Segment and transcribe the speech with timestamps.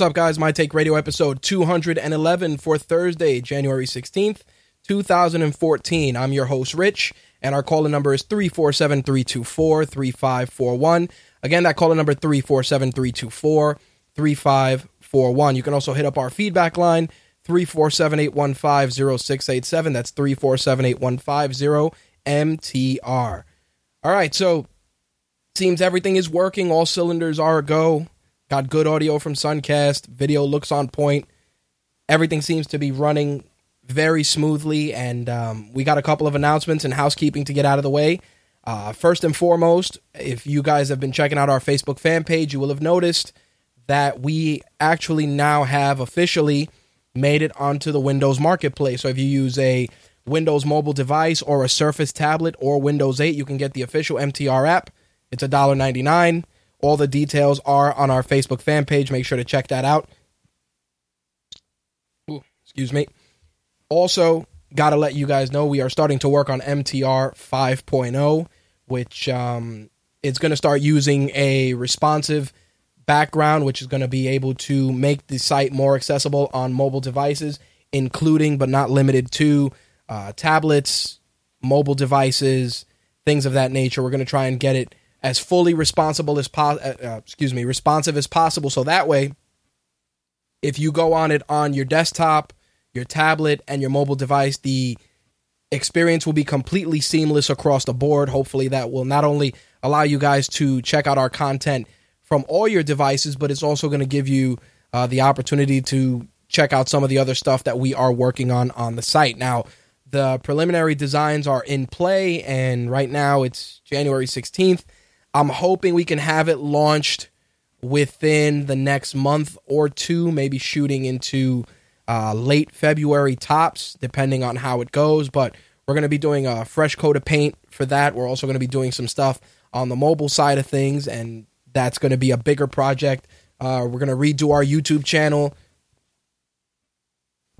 [0.00, 0.38] What's up, guys?
[0.38, 4.40] My Take Radio episode 211 for Thursday, January 16th,
[4.88, 6.16] 2014.
[6.16, 7.12] I'm your host, Rich,
[7.42, 11.10] and our calling number is 347 324 3541.
[11.42, 13.78] Again, that calling number 347 324
[14.14, 15.56] 3541.
[15.56, 17.10] You can also hit up our feedback line
[17.44, 19.92] 347 815 0687.
[19.92, 21.90] That's 347 815
[22.24, 23.42] MTR.
[24.02, 24.64] All right, so
[25.54, 26.72] seems everything is working.
[26.72, 28.06] All cylinders are a go.
[28.50, 30.08] Got good audio from Suncast.
[30.08, 31.28] Video looks on point.
[32.08, 33.44] Everything seems to be running
[33.84, 37.78] very smoothly, and um, we got a couple of announcements and housekeeping to get out
[37.78, 38.18] of the way.
[38.64, 42.52] Uh, first and foremost, if you guys have been checking out our Facebook fan page,
[42.52, 43.32] you will have noticed
[43.86, 46.68] that we actually now have officially
[47.14, 49.02] made it onto the Windows Marketplace.
[49.02, 49.86] So if you use a
[50.26, 54.16] Windows mobile device or a Surface tablet or Windows 8, you can get the official
[54.16, 54.90] MTR app.
[55.30, 56.42] It's $1.99.
[56.82, 59.10] All the details are on our Facebook fan page.
[59.10, 60.08] Make sure to check that out.
[62.30, 63.06] Ooh, excuse me.
[63.88, 68.46] Also, got to let you guys know we are starting to work on MTR 5.0,
[68.86, 69.90] which um,
[70.22, 72.52] it's going to start using a responsive
[73.06, 77.00] background, which is going to be able to make the site more accessible on mobile
[77.00, 77.58] devices,
[77.92, 79.72] including but not limited to
[80.08, 81.18] uh, tablets,
[81.62, 82.86] mobile devices,
[83.24, 84.02] things of that nature.
[84.02, 87.52] We're going to try and get it as fully responsible as po- uh, uh, excuse
[87.52, 88.70] me responsive as possible.
[88.70, 89.32] So that way
[90.62, 92.52] if you go on it on your desktop
[92.92, 94.96] your tablet and your mobile device the
[95.70, 98.28] experience will be completely seamless across the board.
[98.28, 101.86] Hopefully that will not only allow you guys to check out our content
[102.22, 104.58] from all your devices but it's also going to give you
[104.92, 108.50] uh, the opportunity to check out some of the other stuff that we are working
[108.50, 109.36] on on the site.
[109.36, 109.66] Now
[110.10, 114.84] the preliminary designs are in play and right now it's january 16th
[115.34, 117.30] I'm hoping we can have it launched
[117.82, 121.64] within the next month or two, maybe shooting into
[122.08, 125.28] uh, late February tops, depending on how it goes.
[125.28, 125.54] But
[125.86, 128.14] we're going to be doing a fresh coat of paint for that.
[128.14, 129.40] We're also going to be doing some stuff
[129.72, 133.26] on the mobile side of things, and that's going to be a bigger project.
[133.60, 135.54] Uh, we're going to redo our YouTube channel.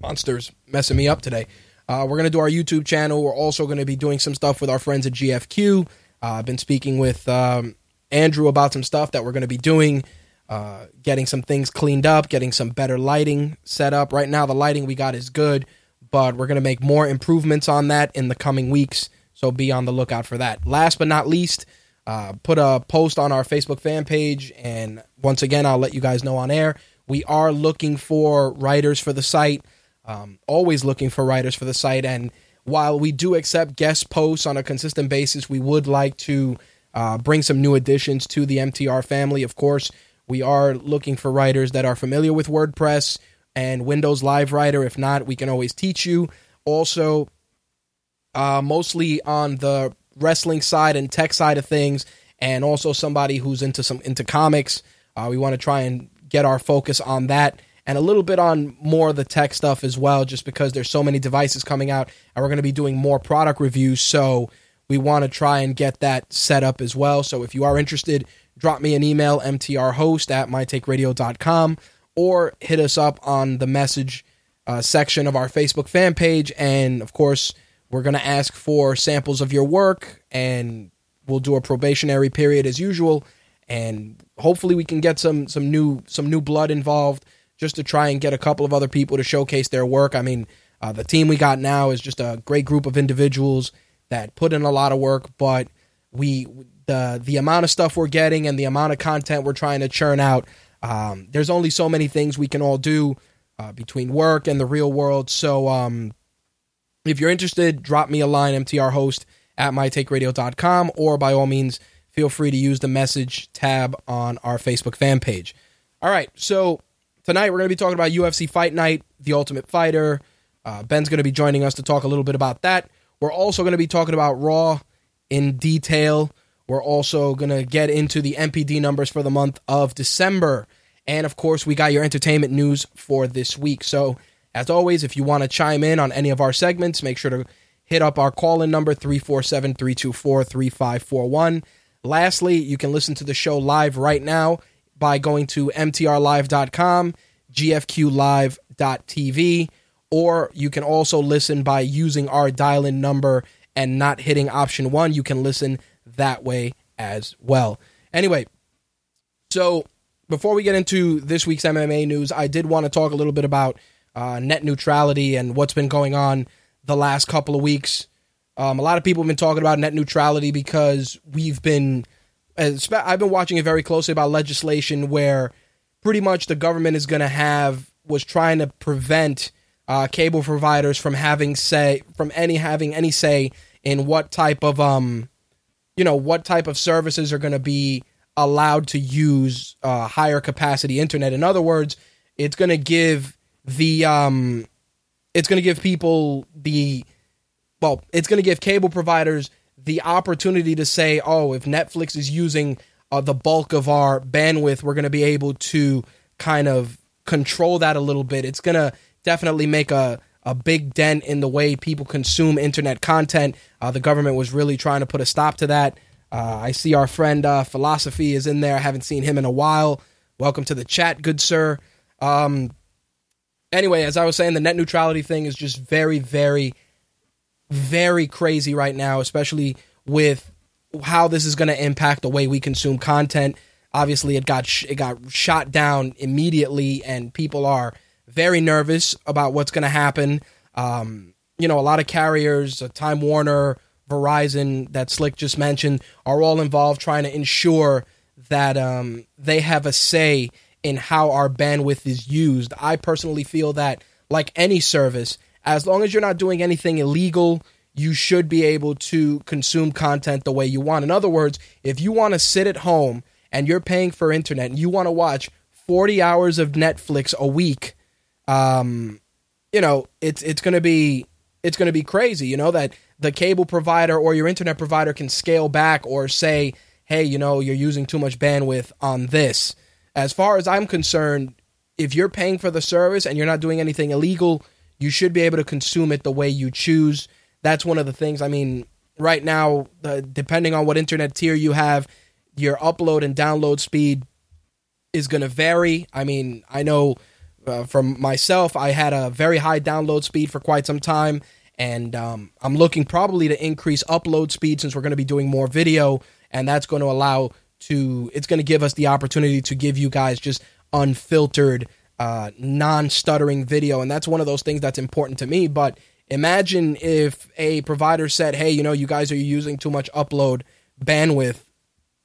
[0.01, 1.47] Monsters messing me up today.
[1.89, 3.23] Uh, we're going to do our YouTube channel.
[3.23, 5.89] We're also going to be doing some stuff with our friends at GFQ.
[6.23, 7.77] Uh, I've been speaking with um,
[8.11, 10.05] Andrew about some stuff that we're going to be doing,
[10.49, 14.13] uh, getting some things cleaned up, getting some better lighting set up.
[14.13, 15.67] Right now, the lighting we got is good,
[16.11, 19.09] but we're going to make more improvements on that in the coming weeks.
[19.33, 20.67] So be on the lookout for that.
[20.67, 21.65] Last but not least,
[22.07, 26.01] uh, put a post on our Facebook fan page, and once again, I'll let you
[26.01, 26.75] guys know on air.
[27.07, 29.65] We are looking for writers for the site.
[30.05, 32.33] Um, always looking for writers for the site, and
[32.71, 36.57] while we do accept guest posts on a consistent basis, we would like to
[36.95, 39.43] uh, bring some new additions to the MTR family.
[39.43, 39.91] Of course,
[40.29, 43.19] we are looking for writers that are familiar with WordPress
[43.55, 44.85] and Windows Live Writer.
[44.85, 46.29] If not, we can always teach you.
[46.65, 47.29] Also,
[48.35, 52.07] uh, mostly on the wrestling side and tech side of things,
[52.39, 54.83] and also somebody who's into some into comics.
[55.17, 58.39] Uh, we want to try and get our focus on that and a little bit
[58.39, 61.91] on more of the tech stuff as well, just because there's so many devices coming
[61.91, 64.01] out, and we're going to be doing more product reviews.
[64.01, 64.51] So
[64.89, 67.23] we want to try and get that set up as well.
[67.23, 68.27] So if you are interested,
[68.59, 71.79] drop me an email, mtrhost at mytakeradio.com,
[72.17, 74.25] or hit us up on the message
[74.67, 76.53] uh, section of our Facebook fan page.
[76.59, 77.55] And of course,
[77.91, 80.91] we're going to ask for samples of your work, and
[81.27, 83.25] we'll do a probationary period as usual.
[83.69, 87.25] And hopefully, we can get some some new some new blood involved
[87.61, 90.15] just to try and get a couple of other people to showcase their work.
[90.15, 90.47] I mean,
[90.81, 93.71] uh, the team we got now is just a great group of individuals
[94.09, 95.69] that put in a lot of work, but
[96.11, 96.47] we
[96.87, 99.89] the the amount of stuff we're getting and the amount of content we're trying to
[99.89, 100.49] churn out.
[100.83, 103.15] Um, there's only so many things we can all do
[103.59, 105.29] uh, between work and the real world.
[105.29, 106.13] So um,
[107.05, 109.27] if you're interested, drop me a line, MTR host
[109.59, 111.79] at mytakeradio.com, or by all means,
[112.09, 115.55] feel free to use the message tab on our Facebook fan page.
[116.01, 116.81] All right, so
[117.25, 120.21] tonight we're going to be talking about UFC Fight Night, The Ultimate Fighter.
[120.65, 122.91] Uh, Ben's going to be joining us to talk a little bit about that.
[123.21, 124.81] We're also going to be talking about Raw
[125.29, 126.31] in detail.
[126.69, 130.67] We're also going to get into the NPD numbers for the month of December.
[131.07, 133.83] And of course, we got your entertainment news for this week.
[133.85, 134.17] So,
[134.55, 137.31] as always, if you want to chime in on any of our segments, make sure
[137.31, 137.45] to
[137.85, 141.65] hit up our call in number 347 324 3541.
[142.03, 144.59] Lastly, you can listen to the show live right now
[145.01, 147.15] by going to mtrlive.com,
[147.53, 148.59] gfqlive.tv,
[150.13, 153.43] or you can also listen by using our dial in number
[153.75, 155.13] and not hitting option one.
[155.13, 155.81] You can listen
[156.17, 157.81] that way as well.
[158.13, 158.47] Anyway,
[159.51, 159.85] so
[160.29, 163.33] before we get into this week's MMA news, I did want to talk a little
[163.33, 163.79] bit about
[164.15, 166.47] uh, net neutrality and what's been going on
[166.85, 168.07] the last couple of weeks.
[168.57, 172.05] Um, a lot of people have been talking about net neutrality because we've been,
[172.61, 175.51] I've been watching it very closely about legislation where
[176.03, 179.53] pretty much the government is going to have was trying to prevent
[179.89, 183.51] uh, cable providers from having say from any having any say
[183.83, 185.29] in what type of um
[185.97, 188.03] you know what type of services are going to be
[188.37, 191.33] allowed to use uh, higher capacity internet.
[191.33, 191.97] In other words,
[192.37, 194.67] it's going to give the um
[195.35, 197.05] it's going to give people the
[197.81, 199.51] well, it's going to give cable providers
[199.85, 202.79] the opportunity to say, "Oh, if Netflix is using
[203.11, 206.03] uh, the bulk of our bandwidth, we're going to be able to
[206.39, 208.93] kind of control that a little bit." It's going to
[209.23, 213.57] definitely make a a big dent in the way people consume internet content.
[213.81, 215.99] Uh, the government was really trying to put a stop to that.
[216.33, 218.77] Uh, I see our friend uh, Philosophy is in there.
[218.77, 220.01] I haven't seen him in a while.
[220.39, 221.79] Welcome to the chat, good sir.
[222.21, 222.71] Um,
[223.73, 226.75] anyway, as I was saying, the net neutrality thing is just very, very,
[227.71, 229.77] very crazy right now, especially
[230.07, 230.51] with
[231.03, 233.57] how this is going to impact the way we consume content.
[233.93, 237.95] Obviously, it got sh- it got shot down immediately, and people are
[238.29, 240.41] very nervous about what's going to happen.
[240.75, 243.77] Um, you know, a lot of carriers, uh, Time Warner,
[244.09, 248.05] Verizon, that Slick just mentioned, are all involved trying to ensure
[248.49, 250.51] that um, they have a say
[250.83, 252.73] in how our bandwidth is used.
[252.81, 257.63] I personally feel that, like any service, as long as you're not doing anything illegal,
[257.95, 261.05] you should be able to consume content the way you want.
[261.05, 264.71] In other words, if you want to sit at home and you're paying for internet
[264.71, 265.51] and you want to watch
[265.87, 267.97] 40 hours of Netflix a week,
[268.47, 269.21] um,
[269.73, 271.27] you know, it's it's going to be
[271.63, 275.13] it's going to be crazy, you know, that the cable provider or your internet provider
[275.13, 279.77] can scale back or say, "Hey, you know, you're using too much bandwidth on this."
[280.17, 281.55] As far as I'm concerned,
[281.99, 284.65] if you're paying for the service and you're not doing anything illegal,
[285.01, 287.27] you should be able to consume it the way you choose.
[287.63, 288.41] That's one of the things.
[288.41, 288.87] I mean,
[289.19, 292.07] right now, uh, depending on what internet tier you have,
[292.57, 294.25] your upload and download speed
[295.13, 296.07] is going to vary.
[296.13, 297.17] I mean, I know
[297.67, 301.43] uh, from myself, I had a very high download speed for quite some time,
[301.79, 305.49] and um, I'm looking probably to increase upload speed since we're going to be doing
[305.49, 306.21] more video,
[306.51, 309.97] and that's going to allow to it's going to give us the opportunity to give
[309.97, 311.89] you guys just unfiltered,
[312.21, 315.69] uh, non-stuttering video, and that's one of those things that's important to me.
[315.69, 315.99] But
[316.29, 320.63] imagine if a provider said, "Hey, you know, you guys are using too much upload
[321.03, 321.65] bandwidth."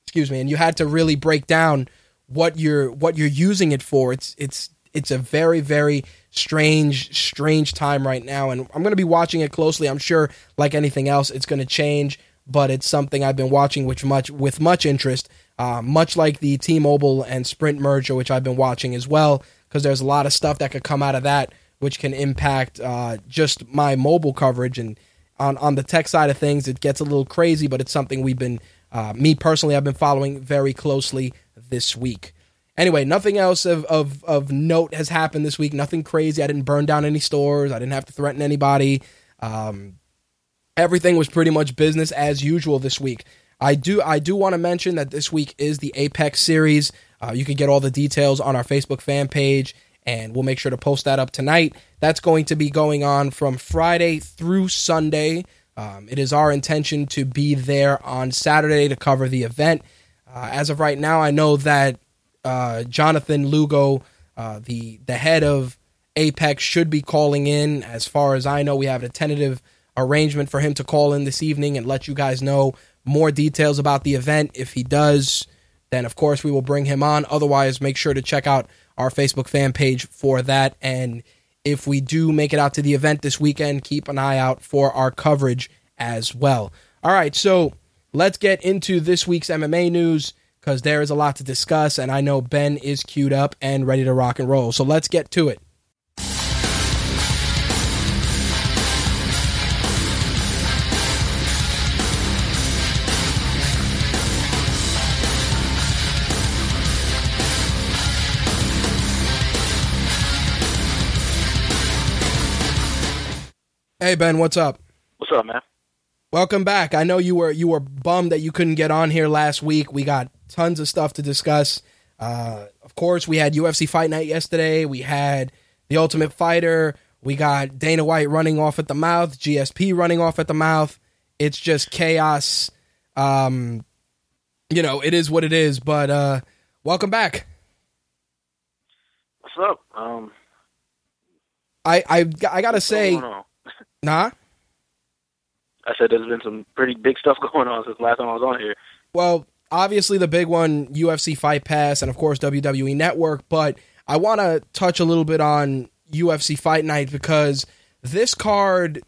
[0.05, 1.87] Excuse me, and you had to really break down
[2.27, 4.11] what you're what you're using it for.
[4.11, 9.03] It's it's it's a very very strange strange time right now and i'm to be
[9.03, 13.35] watching it closely i'm sure like anything else it's to change but it's something i've
[13.35, 15.27] been watching with much with much interest
[15.59, 19.43] uh, much like the t-mobile and sprint merger which i've been watching as well
[19.75, 22.79] because there's a lot of stuff that could come out of that which can impact
[22.79, 24.98] uh, just my mobile coverage and
[25.38, 28.22] on, on the tech side of things it gets a little crazy but it's something
[28.22, 28.58] we've been
[28.94, 32.32] uh, me personally i've been following very closely this week
[32.77, 35.72] Anyway, nothing else of, of, of note has happened this week.
[35.72, 36.44] Nothing crazy.
[36.44, 37.72] I didn't burn down any stores.
[37.72, 39.01] I didn't have to threaten anybody.
[39.39, 40.00] Um,
[40.75, 43.24] everything was pretty much business as usual this week.
[43.59, 46.91] I do I do want to mention that this week is the Apex series.
[47.21, 50.59] Uh, you can get all the details on our Facebook fan page, and we'll make
[50.59, 51.75] sure to post that up tonight.
[52.00, 55.45] That's going to be going on from Friday through Sunday.
[55.77, 59.81] Um, it is our intention to be there on Saturday to cover the event.
[60.27, 62.00] Uh, as of right now, I know that
[62.43, 64.03] uh, Jonathan Lugo,
[64.38, 65.77] uh, the the head of
[66.15, 67.83] Apex, should be calling in.
[67.83, 69.62] As far as I know, we have a tentative
[69.97, 72.74] arrangement for him to call in this evening and let you guys know
[73.05, 74.51] more details about the event.
[74.53, 75.47] If he does,
[75.91, 77.25] then of course we will bring him on.
[77.29, 80.75] Otherwise, make sure to check out our Facebook fan page for that.
[80.81, 81.24] And
[81.63, 84.62] if we do make it out to the event this weekend, keep an eye out
[84.62, 86.74] for our coverage as well.
[87.03, 87.74] All right, so
[88.13, 92.12] let's get into this week's MMA news because there is a lot to discuss, and
[92.12, 94.71] I know Ben is queued up and ready to rock and roll.
[94.71, 95.59] So let's get to it.
[113.99, 114.77] Hey Ben, what's up?
[115.19, 115.61] What's up, man?
[116.29, 116.93] Welcome back.
[116.93, 119.93] I know you were you were bummed that you couldn't get on here last week.
[119.93, 121.81] We got tons of stuff to discuss.
[122.19, 124.83] Uh, of course, we had UFC Fight Night yesterday.
[124.83, 125.53] We had
[125.87, 126.95] the Ultimate Fighter.
[127.21, 129.39] We got Dana White running off at the mouth.
[129.39, 130.99] GSP running off at the mouth.
[131.39, 132.69] It's just chaos.
[133.15, 133.85] Um,
[134.69, 135.79] you know, it is what it is.
[135.79, 136.41] But uh,
[136.83, 137.47] welcome back.
[139.39, 139.79] What's up?
[139.95, 140.31] Um,
[141.85, 143.44] I I I gotta say, what's going on?
[144.05, 144.31] Nah.
[145.85, 148.43] I said there's been some pretty big stuff going on since last time I was
[148.43, 148.75] on here.
[149.13, 153.47] Well, obviously the big one, UFC Fight Pass, and of course WWE Network.
[153.50, 157.65] But I want to touch a little bit on UFC Fight Night because
[158.01, 159.01] this card,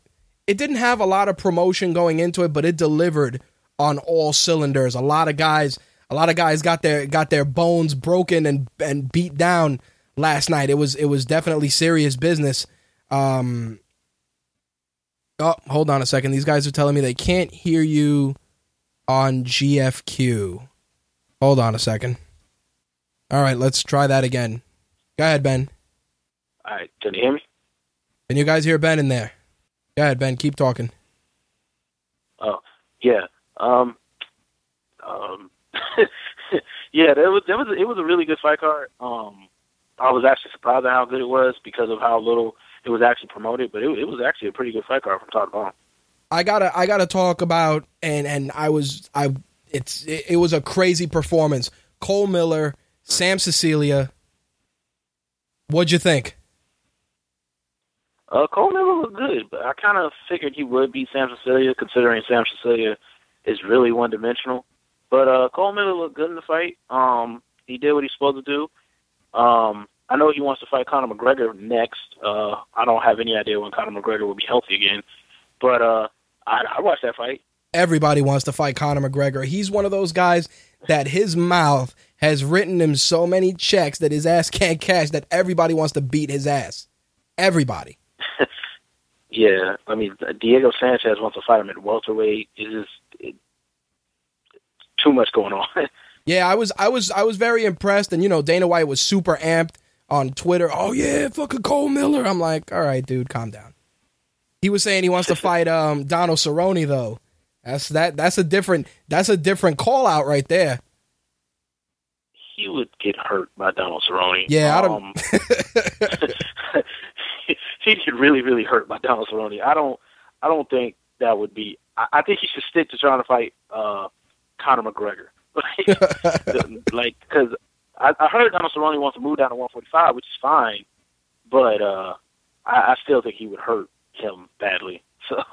[0.45, 3.41] it didn't have a lot of promotion going into it, but it delivered
[3.79, 4.95] on all cylinders.
[4.95, 5.77] A lot of guys,
[6.09, 9.79] a lot of guys got their got their bones broken and and beat down
[10.15, 10.69] last night.
[10.69, 12.65] It was it was definitely serious business.
[13.11, 13.79] Um,
[15.39, 16.31] Oh, hold on a second.
[16.31, 18.35] These guys are telling me they can't hear you
[19.07, 20.67] on GFQ.
[21.41, 22.17] Hold on a second.
[23.29, 24.61] All right, let's try that again.
[25.17, 25.69] Go ahead, Ben.
[26.65, 27.41] All right, can you hear me?
[28.29, 29.33] Can you guys hear Ben in there?
[29.95, 30.37] Go ahead, Ben.
[30.37, 30.91] Keep talking.
[32.39, 32.59] Oh,
[33.01, 33.21] yeah.
[33.57, 33.95] Um,
[35.05, 35.51] um,
[36.91, 37.13] yeah.
[37.13, 38.89] There was there was it was a really good fight card.
[38.99, 39.46] Um,
[39.99, 43.01] I was actually surprised at how good it was because of how little it was
[43.01, 45.51] actually promoted, but it, it was actually a pretty good fight card from top to
[45.51, 45.73] bottom.
[46.29, 49.33] I gotta I gotta talk about and and I was I
[49.67, 51.71] it's it, it was a crazy performance.
[51.99, 54.11] Cole Miller, Sam Sicilia.
[55.69, 56.37] What'd you think?
[58.29, 61.73] Uh, Cole Miller was good, but I kind of figured he would beat Sam Sicilia,
[61.73, 62.97] considering Sam Sicilia
[63.45, 64.65] is really one dimensional.
[65.09, 66.77] But uh, Cole Miller looked good in the fight.
[66.89, 68.67] Um, he did what he's supposed to do.
[69.33, 71.99] Um, I know he wants to fight Conor McGregor next.
[72.23, 75.03] Uh, I don't have any idea when Conor McGregor will be healthy again,
[75.59, 76.07] but uh,
[76.45, 77.41] I, I watched that fight.
[77.73, 79.45] Everybody wants to fight Conor McGregor.
[79.45, 80.47] He's one of those guys
[80.87, 85.25] that his mouth has written him so many checks that his ass can't cash that
[85.29, 86.87] everybody wants to beat his ass.
[87.37, 87.97] Everybody.
[89.29, 92.49] Yeah, I mean Diego Sanchez wants to fight him at welterweight.
[92.55, 93.35] It's just it,
[95.03, 95.67] too much going on.
[96.27, 99.01] Yeah, I was I was I was very impressed and you know Dana White was
[99.01, 99.75] super amped
[100.09, 100.69] on Twitter.
[100.71, 102.23] Oh yeah, fucking Cole Miller.
[102.27, 103.73] I'm like, "All right, dude, calm down."
[104.61, 107.19] He was saying he wants to fight um Donald Cerrone though.
[107.63, 110.79] That's that that's a different that's a different call out right there.
[112.55, 114.45] he would get hurt by Donald Cerrone.
[114.49, 115.13] Yeah, I don't- Um,
[117.85, 119.61] he'd get really, really hurt by Donald Cerrone.
[119.63, 119.99] I don't,
[120.41, 121.77] I don't think that would be.
[121.95, 124.07] I, I think he should stick to trying to fight uh,
[124.59, 125.27] Conor McGregor.
[126.93, 127.53] like, because
[127.97, 130.85] I, I heard Donald Cerrone wants to move down to 145, which is fine,
[131.49, 132.13] but uh,
[132.65, 135.03] I, I still think he would hurt him badly.
[135.29, 135.43] So.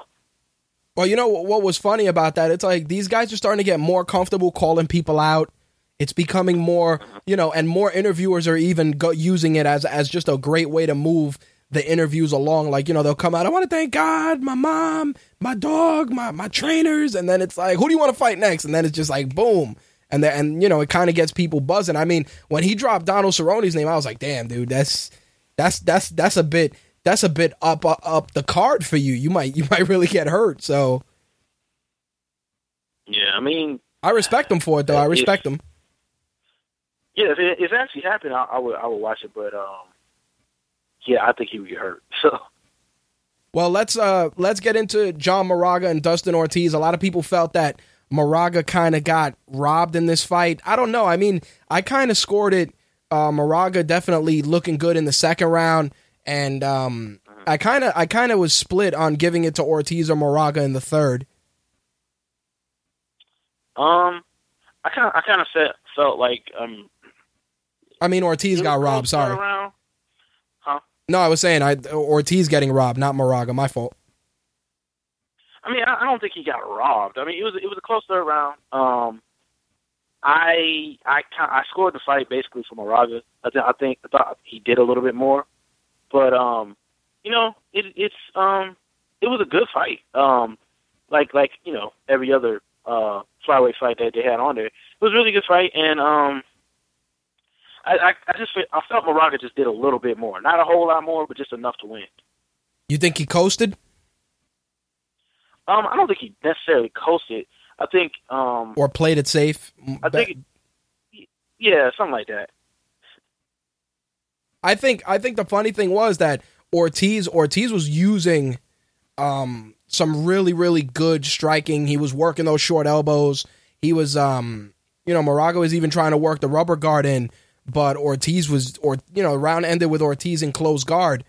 [0.95, 2.51] Well, you know what was funny about that?
[2.51, 5.51] It's like these guys are starting to get more comfortable calling people out.
[5.99, 10.07] It's becoming more, you know, and more interviewers are even go- using it as as
[10.09, 11.37] just a great way to move
[11.71, 12.69] the interviews along.
[12.69, 16.11] Like, you know, they'll come out, I want to thank God, my mom, my dog,
[16.11, 18.65] my my trainers, and then it's like, who do you want to fight next?
[18.65, 19.75] And then it's just like, boom.
[20.11, 21.95] And then, and you know, it kind of gets people buzzing.
[21.95, 25.09] I mean, when he dropped Donald Cerrone's name, I was like, damn, dude, that's
[25.57, 29.13] that's that's that's a bit that's a bit up up, up the card for you.
[29.13, 30.61] You might you might really get hurt.
[30.61, 31.01] So
[33.07, 34.97] Yeah, I mean, I respect him for it, though.
[34.97, 35.59] I If- respect him.
[37.15, 39.31] yeah, if it, if it actually happened, I, I would, I would watch it.
[39.33, 39.87] But um,
[41.05, 42.03] yeah, I think he would get hurt.
[42.21, 42.37] So.
[43.53, 46.73] Well, let's uh let's get into John Moraga and Dustin Ortiz.
[46.73, 50.61] A lot of people felt that Moraga kind of got robbed in this fight.
[50.65, 51.05] I don't know.
[51.05, 52.73] I mean, I kind of scored it.
[53.11, 55.93] Uh, Moraga definitely looking good in the second round,
[56.25, 60.09] and um, I kind of I kind of was split on giving it to Ortiz
[60.09, 61.25] or Moraga in the third.
[63.77, 64.23] Um,
[64.83, 65.47] I kind of, I kind of
[65.95, 66.89] felt like um,
[68.01, 69.07] I mean, Ortiz got robbed.
[69.07, 69.35] Sorry.
[69.35, 69.71] turnaround.
[71.07, 73.53] No, I was saying I Ortiz getting robbed, not Moraga.
[73.53, 73.95] My fault.
[75.65, 77.17] I mean, I, I don't think he got robbed.
[77.17, 78.57] I mean, it was it was a close third round.
[78.71, 79.21] Um,
[80.23, 83.21] I I I scored the fight basically for Moraga.
[83.43, 85.45] I, th- I think I thought he did a little bit more,
[86.11, 86.77] but um,
[87.23, 88.77] you know, it it's um,
[89.21, 89.99] it was a good fight.
[90.13, 90.57] Um,
[91.09, 94.67] like like you know every other uh flyweight fight that they had on there.
[94.67, 96.43] It was a really good fight, and um,
[97.85, 100.63] I I, I just I felt Moraga just did a little bit more, not a
[100.63, 102.03] whole lot more, but just enough to win.
[102.87, 103.77] You think he coasted?
[105.67, 107.45] Um, I don't think he necessarily coasted.
[107.77, 109.73] I think um or played it safe.
[110.03, 110.37] I think
[111.59, 112.49] yeah, something like that.
[114.63, 116.41] I think I think the funny thing was that
[116.73, 118.59] Ortiz Ortiz was using
[119.17, 121.87] um some really really good striking.
[121.87, 123.45] He was working those short elbows.
[123.81, 124.73] He was um
[125.05, 127.29] you know Moraga was even trying to work the rubber guard in,
[127.65, 131.23] but Ortiz was or you know round ended with Ortiz in close guard,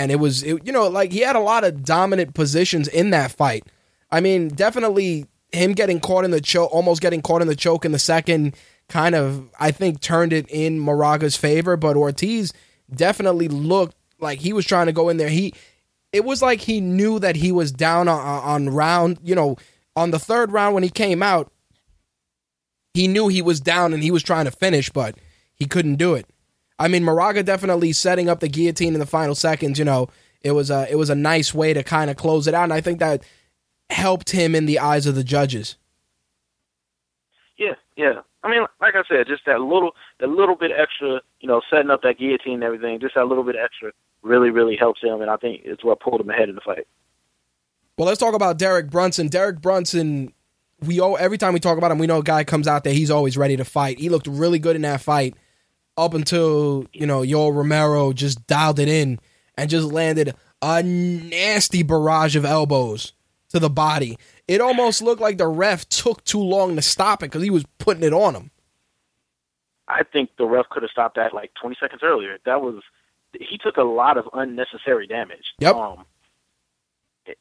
[0.00, 3.10] and it was it, you know like he had a lot of dominant positions in
[3.10, 3.64] that fight.
[4.10, 7.84] I mean, definitely him getting caught in the choke, almost getting caught in the choke
[7.84, 8.56] in the second,
[8.88, 11.76] kind of I think turned it in Moraga's favor.
[11.76, 12.52] But Ortiz
[12.94, 15.28] definitely looked like he was trying to go in there.
[15.28, 15.54] He
[16.12, 19.56] it was like he knew that he was down on, on round, you know,
[19.94, 21.52] on the third round when he came out.
[22.94, 25.16] He knew he was down and he was trying to finish, but
[25.54, 26.26] he couldn't do it.
[26.80, 29.78] I mean, Moraga definitely setting up the guillotine in the final seconds.
[29.78, 30.08] You know,
[30.40, 32.72] it was a it was a nice way to kind of close it out, and
[32.72, 33.22] I think that
[33.90, 35.76] helped him in the eyes of the judges.
[37.58, 38.22] Yeah, yeah.
[38.42, 41.90] I mean, like I said, just that little, that little bit extra, you know, setting
[41.90, 45.30] up that guillotine and everything, just that little bit extra really, really helps him, and
[45.30, 46.86] I think it's what pulled him ahead in the fight.
[47.98, 49.28] Well, let's talk about Derek Brunson.
[49.28, 50.32] Derek Brunson,
[50.80, 52.94] we all every time we talk about him, we know a guy comes out there,
[52.94, 53.98] he's always ready to fight.
[53.98, 55.34] He looked really good in that fight
[56.00, 59.18] up until you know Yoel Romero just dialed it in
[59.56, 63.12] and just landed a nasty barrage of elbows
[63.50, 64.18] to the body.
[64.48, 67.64] It almost looked like the ref took too long to stop it because he was
[67.78, 68.50] putting it on him.
[69.88, 72.38] I think the ref could have stopped that like 20 seconds earlier.
[72.46, 72.82] That was
[73.38, 75.54] he took a lot of unnecessary damage.
[75.58, 75.74] Yep.
[75.74, 76.04] Um,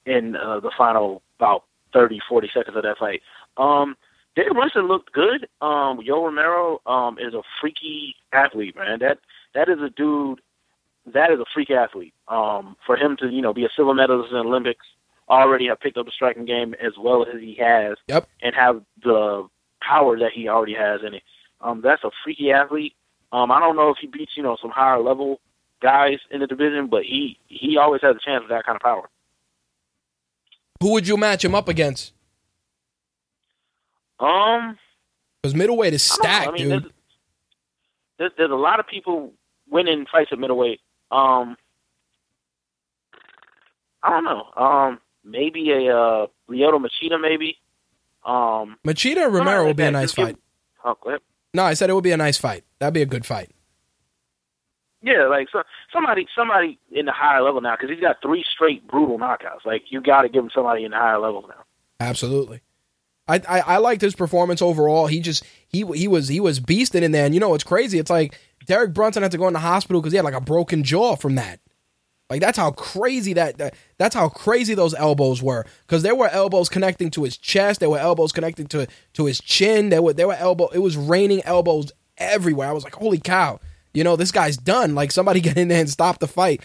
[0.06, 3.22] in uh, the final about 30, 40 seconds of that fight.
[3.58, 3.96] Um,
[4.40, 5.50] Derek Brunson looked good.
[5.60, 9.00] Um, Yoel Romero um, is a freaky athlete, man.
[9.00, 9.20] That
[9.54, 10.40] that is a dude.
[11.06, 12.14] That is a freak athlete.
[12.30, 14.86] Um, for him to you know be a silver medalist in the Olympics,
[15.28, 18.30] already have picked up the striking game as well as he has, yep.
[18.42, 19.46] and have the
[19.82, 21.24] power that he already has in it.
[21.60, 22.94] Um, that's a freaky athlete.
[23.34, 25.42] Um, I don't know if he beats you know some higher level
[25.82, 28.82] guys in the division, but he he always has a chance with that kind of
[28.82, 29.10] power.
[30.82, 32.14] Who would you match him up against?
[34.20, 34.78] Um,
[35.42, 36.84] because middleweight is stacked, I, mean, dude.
[36.84, 36.94] There's,
[38.18, 39.34] there's, there's a lot of people
[39.70, 40.82] winning fights at middleweight.
[41.12, 41.56] Um,
[44.04, 44.44] I don't know.
[44.56, 47.58] Um, maybe a uh, Lyoto Machida, maybe.
[48.26, 50.38] Um, Machida Romero will be a nice fight.
[50.84, 50.96] oh.
[51.54, 52.64] No, I said it would be a nice fight.
[52.80, 53.50] That'd be a good fight.
[55.02, 58.86] Yeah, like so, somebody, somebody in the higher level now because he's got three straight
[58.88, 59.66] brutal knockouts.
[59.66, 61.64] Like you got to give him somebody in the higher level now.
[62.02, 62.62] Absolutely.
[63.30, 65.06] I, I, I liked his performance overall.
[65.06, 68.00] He just he he was he was beasting in there, and you know what's crazy?
[68.00, 70.42] It's like Derek Brunson had to go in the hospital because he had like a
[70.42, 71.60] broken jaw from that.
[72.30, 76.28] Like that's how crazy that, that that's how crazy those elbows were because there were
[76.30, 80.14] elbows connecting to his chest, there were elbows connecting to to his chin, there were
[80.14, 82.68] there were elbow it was raining elbows everywhere.
[82.68, 83.60] I was like, holy cow,
[83.94, 84.96] you know this guy's done.
[84.96, 86.62] Like somebody get in there and stop the fight.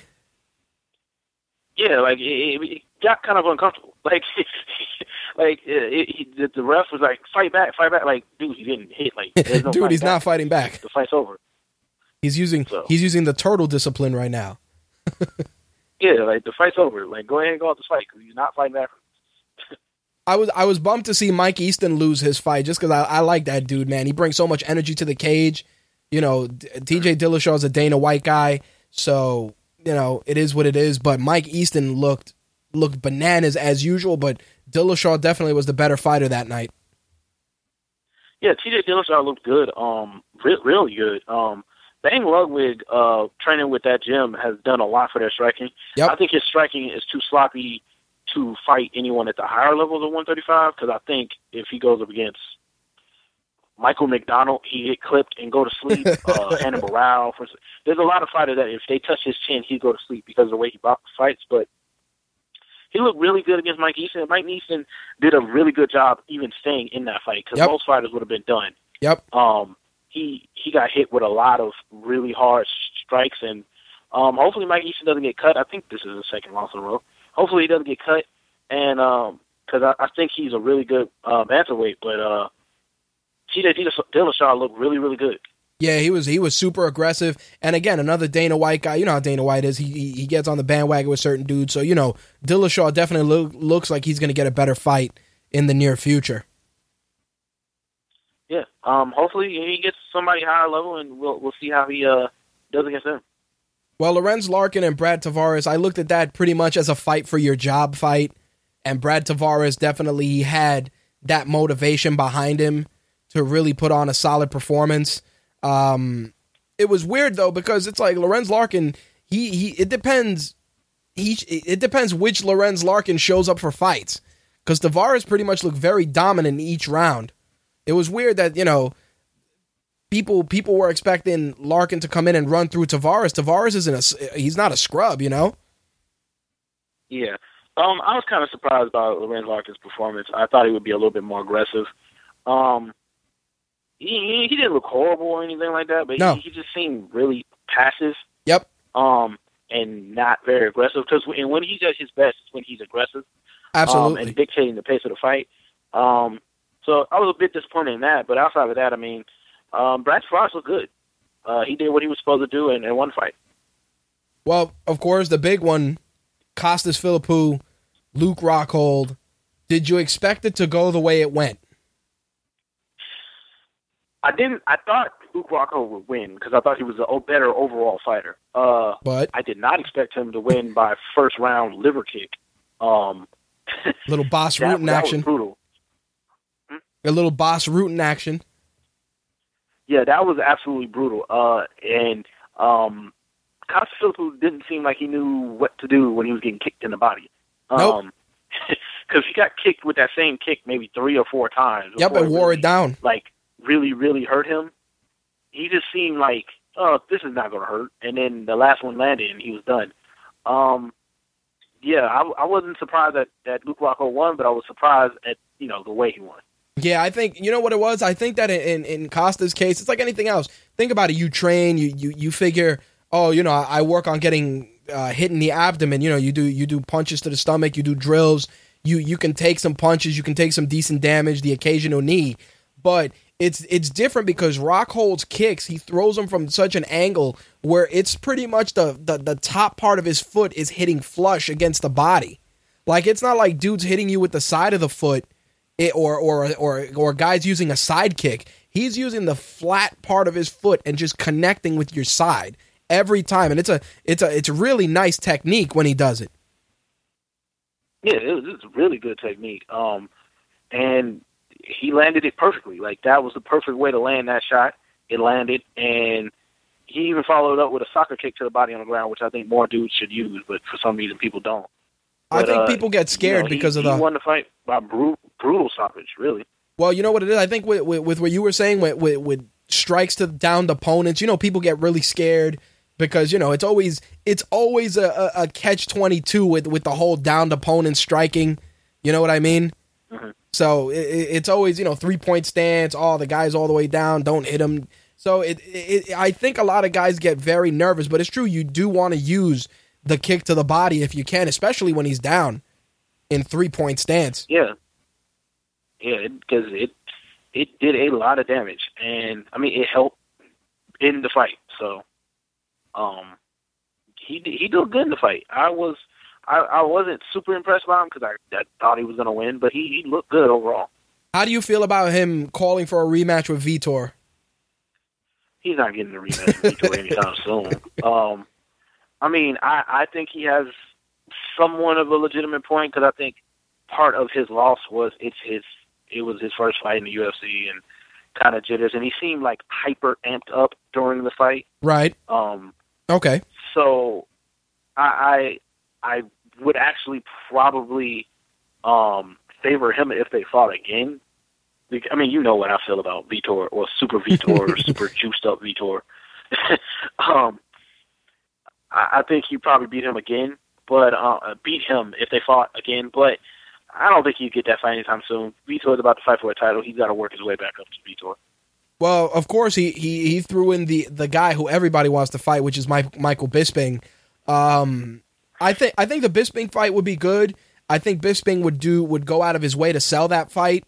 [1.76, 3.94] Yeah, like it, it got kind of uncomfortable.
[4.04, 4.22] Like
[5.36, 8.64] like uh, it, it, the ref was like, "Fight back, fight back!" Like, dude, he
[8.64, 9.12] didn't hit.
[9.16, 10.06] Like, no dude, he's back.
[10.08, 10.80] not fighting back.
[10.80, 11.38] The fight's over.
[12.22, 14.58] He's using So- he's using the turtle discipline right now.
[16.00, 17.06] Yeah, like the fight's over.
[17.06, 18.90] Like, go ahead and go out the fight because he's not fighting back.
[20.26, 23.04] I was I was bummed to see Mike Easton lose his fight just because I,
[23.04, 24.04] I like that dude, man.
[24.04, 25.64] He brings so much energy to the cage.
[26.10, 30.66] You know, TJ Dillashaw is a Dana White guy, so you know it is what
[30.66, 30.98] it is.
[30.98, 32.34] But Mike Easton looked
[32.74, 36.70] looked bananas as usual, but Dillashaw definitely was the better fighter that night.
[38.40, 38.82] Yeah, T.J.
[38.82, 39.70] Dillashaw looked good.
[39.76, 41.22] Um, re- really good.
[41.28, 41.64] Um,
[42.02, 45.70] Bang Ludwig, uh, training with that gym has done a lot for their striking.
[45.96, 46.10] Yep.
[46.10, 47.82] I think his striking is too sloppy
[48.34, 52.02] to fight anyone at the higher levels of 135 because I think if he goes
[52.02, 52.38] up against
[53.78, 56.06] Michael McDonald, he get clipped and go to sleep.
[56.28, 57.46] uh, Renan Barão, for,
[57.86, 60.24] there's a lot of fighters that if they touch his chin, he'd go to sleep
[60.26, 60.80] because of the way he
[61.16, 61.42] fights.
[61.48, 61.68] But
[62.94, 64.24] he looked really good against Mike Easton.
[64.28, 64.86] Mike Easton
[65.20, 67.68] did a really good job even staying in that fight because Yep.
[67.68, 68.72] most fighters would have been done.
[69.02, 69.34] Yep.
[69.34, 69.76] Um,
[70.08, 72.66] he he got hit with a lot of really hard
[73.04, 73.64] strikes, and
[74.12, 75.56] um, hopefully Mike Easton doesn't get cut.
[75.56, 77.02] I think this is the second loss in a row.
[77.32, 78.24] Hopefully he doesn't get cut,
[78.70, 81.96] and um, because I, I think he's a really good uh, bantamweight.
[82.00, 82.48] But uh,
[83.54, 83.76] TJ
[84.14, 85.40] Dillashaw looked really, really good.
[85.80, 88.94] Yeah, he was he was super aggressive, and again, another Dana White guy.
[88.94, 89.78] You know how Dana White is.
[89.78, 91.72] He he, he gets on the bandwagon with certain dudes.
[91.72, 92.14] So you know,
[92.46, 95.18] Dillashaw definitely look, looks like he's going to get a better fight
[95.50, 96.44] in the near future.
[98.48, 102.28] Yeah, um, hopefully he gets somebody higher level, and we'll we'll see how he uh
[102.72, 103.20] does against them.
[103.98, 107.28] Well, Lorenz Larkin and Brad Tavares, I looked at that pretty much as a fight
[107.28, 108.32] for your job fight,
[108.84, 110.90] and Brad Tavares definitely had
[111.22, 112.86] that motivation behind him
[113.30, 115.22] to really put on a solid performance.
[115.64, 116.34] Um,
[116.78, 118.94] it was weird though because it's like Lorenz Larkin.
[119.24, 119.70] He he.
[119.70, 120.54] It depends.
[121.16, 124.20] He it depends which Lorenz Larkin shows up for fights
[124.64, 127.32] because Tavares pretty much looked very dominant in each round.
[127.86, 128.92] It was weird that you know
[130.10, 133.32] people people were expecting Larkin to come in and run through Tavares.
[133.32, 135.54] Tavares isn't a he's not a scrub, you know.
[137.08, 137.36] Yeah,
[137.76, 140.28] um, I was kind of surprised by Lorenz Larkin's performance.
[140.34, 141.86] I thought he would be a little bit more aggressive.
[142.46, 142.92] Um,
[144.06, 146.36] he he didn't look horrible or anything like that, but no.
[146.36, 148.14] he, he just seemed really passive.
[148.46, 148.68] Yep.
[148.94, 149.38] Um,
[149.70, 153.24] and not very aggressive because and when he's at his best, is when he's aggressive.
[153.74, 154.22] Absolutely.
[154.22, 155.48] Um, and dictating the pace of the fight.
[155.92, 156.40] Um,
[156.84, 159.24] so I was a bit disappointed in that, but outside of that, I mean,
[159.72, 160.88] um, Brad Frost looked good.
[161.44, 163.34] Uh, he did what he was supposed to do in, in one fight.
[164.44, 165.98] Well, of course, the big one,
[166.56, 167.60] Costas Philippou,
[168.14, 169.16] Luke Rockhold.
[169.68, 171.58] Did you expect it to go the way it went?
[174.24, 174.62] I didn't.
[174.66, 178.38] I thought Luke Rockhold would win because I thought he was a better overall fighter.
[178.54, 182.30] Uh, but I did not expect him to win by first round liver kick.
[182.80, 183.28] Um,
[184.08, 184.24] little
[184.58, 185.20] that, Rutten that action.
[185.20, 185.58] brutal.
[186.70, 186.78] Hmm?
[187.04, 188.40] A little Bas Rutten action.
[189.86, 191.26] Yeah, that was absolutely brutal.
[191.28, 192.24] Uh, and
[192.56, 193.12] um,
[194.40, 196.96] didn't seem like he knew what to do when he was getting kicked in the
[196.96, 197.30] body.
[197.70, 197.94] Nope.
[197.94, 198.12] Um,
[199.08, 201.92] because he got kicked with that same kick maybe three or four times.
[201.98, 202.96] Yep, it wore really, it down.
[203.02, 203.24] Like
[203.66, 204.70] really, really hurt him.
[205.50, 206.46] He just seemed like,
[206.76, 207.90] oh, this is not going to hurt.
[208.02, 209.92] And then the last one landed, and he was done.
[210.46, 210.92] Um,
[211.82, 215.36] yeah, I, I wasn't surprised that that Luke Rockhold won, but I was surprised at
[215.58, 216.40] you know the way he won.
[216.76, 218.02] Yeah, I think you know what it was.
[218.02, 220.48] I think that in in Costa's case, it's like anything else.
[220.76, 221.16] Think about it.
[221.16, 222.80] You train, you you you figure,
[223.12, 226.00] oh, you know, I work on getting uh, hit in the abdomen.
[226.00, 228.48] You know, you do you do punches to the stomach, you do drills.
[228.82, 232.36] You you can take some punches, you can take some decent damage, the occasional knee,
[232.82, 237.88] but it's it's different because Rockhold's kicks, he throws them from such an angle where
[237.90, 241.82] it's pretty much the, the the top part of his foot is hitting flush against
[241.82, 242.40] the body.
[242.86, 245.24] Like it's not like dudes hitting you with the side of the foot
[245.78, 248.48] it, or or or or guys using a side kick.
[248.70, 252.56] He's using the flat part of his foot and just connecting with your side
[252.88, 256.20] every time, and it's a it's a it's a really nice technique when he does
[256.20, 256.30] it.
[258.02, 259.64] Yeah, it was, it was a really good technique.
[259.70, 260.10] Um,
[260.70, 261.22] and
[261.66, 262.78] he landed it perfectly.
[262.78, 264.74] Like that was the perfect way to land that shot.
[265.08, 266.30] It landed, and
[266.86, 269.22] he even followed up with a soccer kick to the body on the ground, which
[269.22, 271.66] I think more dudes should use, but for some reason people don't.
[272.30, 274.46] I think uh, people get scared you know, he- because of he won the fight
[274.66, 276.08] by brutal, brutal stoppage.
[276.18, 276.44] Really,
[276.78, 277.36] Well, you know what it is.
[277.36, 280.70] I think with with, with what you were saying with, with with strikes to downed
[280.70, 282.58] opponents, you know, people get really scared
[282.98, 286.84] because you know it's always it's always a, a, a catch twenty two with with
[286.84, 288.58] the whole downed opponent striking.
[289.02, 289.72] You know what I mean?
[290.10, 290.32] Mhm.
[290.54, 292.94] So it, it- it's always you know three point stance.
[292.96, 294.22] Oh, the guy's all the way down.
[294.22, 294.88] Don't hit him.
[295.16, 298.44] So it, it I think a lot of guys get very nervous, but it's true.
[298.44, 299.68] You do want to use
[300.02, 302.62] the kick to the body if you can, especially when he's down
[303.30, 304.46] in three point stance.
[304.48, 304.72] yeah,
[306.00, 306.90] yeah, because it
[307.54, 310.18] it did a lot of damage, and I mean it helped
[311.00, 311.58] in the fight.
[311.78, 312.02] So,
[312.94, 313.36] um,
[314.20, 315.46] he he did good in the fight.
[315.48, 315.96] I was
[316.46, 319.32] I, I wasn't super impressed by him because I, I thought he was going to
[319.32, 320.90] win, but he, he looked good overall.
[321.32, 324.12] How do you feel about him calling for a rematch with Vitor?
[325.60, 327.80] He's not getting the rematch with Vitor anytime soon.
[328.02, 328.46] Um,
[329.20, 330.66] I mean, I, I think he has
[331.58, 333.36] somewhat of a legitimate point because I think
[333.88, 335.62] part of his loss was it's his
[336.10, 337.80] it was his first fight in the UFC and
[338.40, 341.66] kind of jitters, and he seemed like hyper amped up during the fight.
[341.82, 342.14] Right.
[342.28, 342.74] Um,
[343.10, 343.42] Okay.
[343.74, 344.26] so
[344.96, 345.58] I
[346.04, 346.22] I,
[346.60, 348.26] would actually probably
[348.84, 351.20] um, favor him if they fought again.
[352.10, 355.46] I mean, you know what I feel about Vitor or Super Vitor or Super Juiced
[355.46, 356.00] Up Vitor.
[357.18, 357.60] um,
[358.90, 360.56] I, I think he probably beat him again,
[360.88, 363.10] but uh, beat him if they fought again.
[363.12, 363.38] But
[363.94, 365.54] I don't think he'd get that fight anytime soon.
[365.68, 366.82] Vitor's about to fight for a title.
[366.82, 368.34] He's got to work his way back up to Vitor.
[369.00, 372.38] Well, of course he he he threw in the the guy who everybody wants to
[372.38, 374.02] fight, which is Mike, Michael Bisping.
[374.46, 375.22] Um,
[375.60, 377.54] I think I think the Bisping fight would be good.
[377.88, 380.84] I think Bisping would do would go out of his way to sell that fight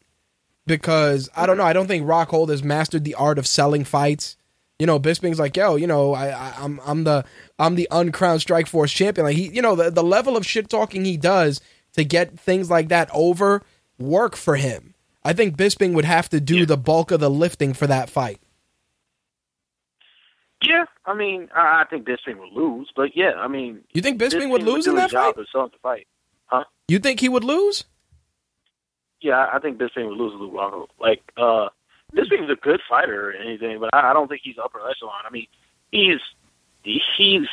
[0.67, 1.65] because I don't know.
[1.65, 4.37] I don't think Rockhold has mastered the art of selling fights.
[4.79, 7.25] You know, Bisping's like, yo, you know, I, I I'm I'm the
[7.59, 9.27] I'm the uncrowned Strikeforce champion.
[9.27, 11.61] Like he, you know, the the level of shit talking he does
[11.95, 13.63] to get things like that over
[13.99, 14.95] work for him.
[15.25, 16.65] I think Bisping would have to do Yeah.
[16.67, 18.39] the bulk of the lifting for that fight.
[20.63, 24.21] Yeah, I mean, I, I think Bisping would lose, but yeah, I mean, You think
[24.21, 25.47] Bisping, would lose do in that job fight?
[25.53, 26.07] the fight.
[26.47, 26.65] Huh?
[26.89, 27.85] You think he would lose?
[29.21, 30.89] Yeah, I think Bisping would lose to Luke Rockhold.
[30.99, 31.69] Like, uh,
[32.15, 35.15] Bisping's a good fighter or anything, but I, I don't think he's upper echelon.
[35.27, 35.47] I mean,
[35.93, 36.21] he's
[36.83, 37.47] he's.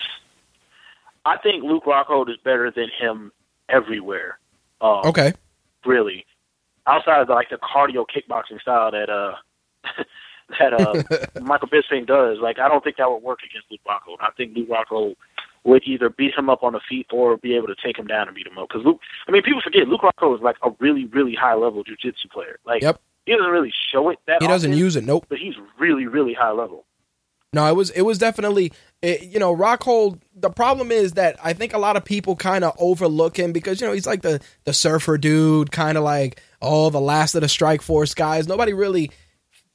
[1.25, 3.31] I think Luke Rockhold is better than him
[3.69, 4.39] everywhere.
[4.81, 5.33] Um, Okay.
[5.85, 6.25] really,
[6.85, 9.35] outside of like the cardio kickboxing style that uh
[10.59, 12.39] that uh Michael Bisping does.
[12.41, 14.17] Like, I don't think that would work against Luke Rockhold.
[14.21, 15.15] I think Luke Rockhold
[15.65, 18.27] would either beat him up on the feet or be able to take him down
[18.27, 18.67] and beat him up.
[18.67, 21.83] Because Luke, I mean, people forget Luke Rockhold is like a really, really high level
[21.83, 22.59] jujitsu player.
[22.65, 22.99] Like, Yep.
[23.25, 24.41] he doesn't really show it that.
[24.41, 25.05] He doesn't use it.
[25.05, 25.25] Nope.
[25.29, 26.83] but he's really, really high level.
[27.55, 30.19] No, it was it was definitely it, you know Rockhold.
[30.35, 33.79] The problem is that I think a lot of people kind of overlook him because
[33.79, 37.41] you know he's like the the surfer dude, kind of like oh the last of
[37.41, 38.47] the Strikeforce guys.
[38.47, 39.11] Nobody really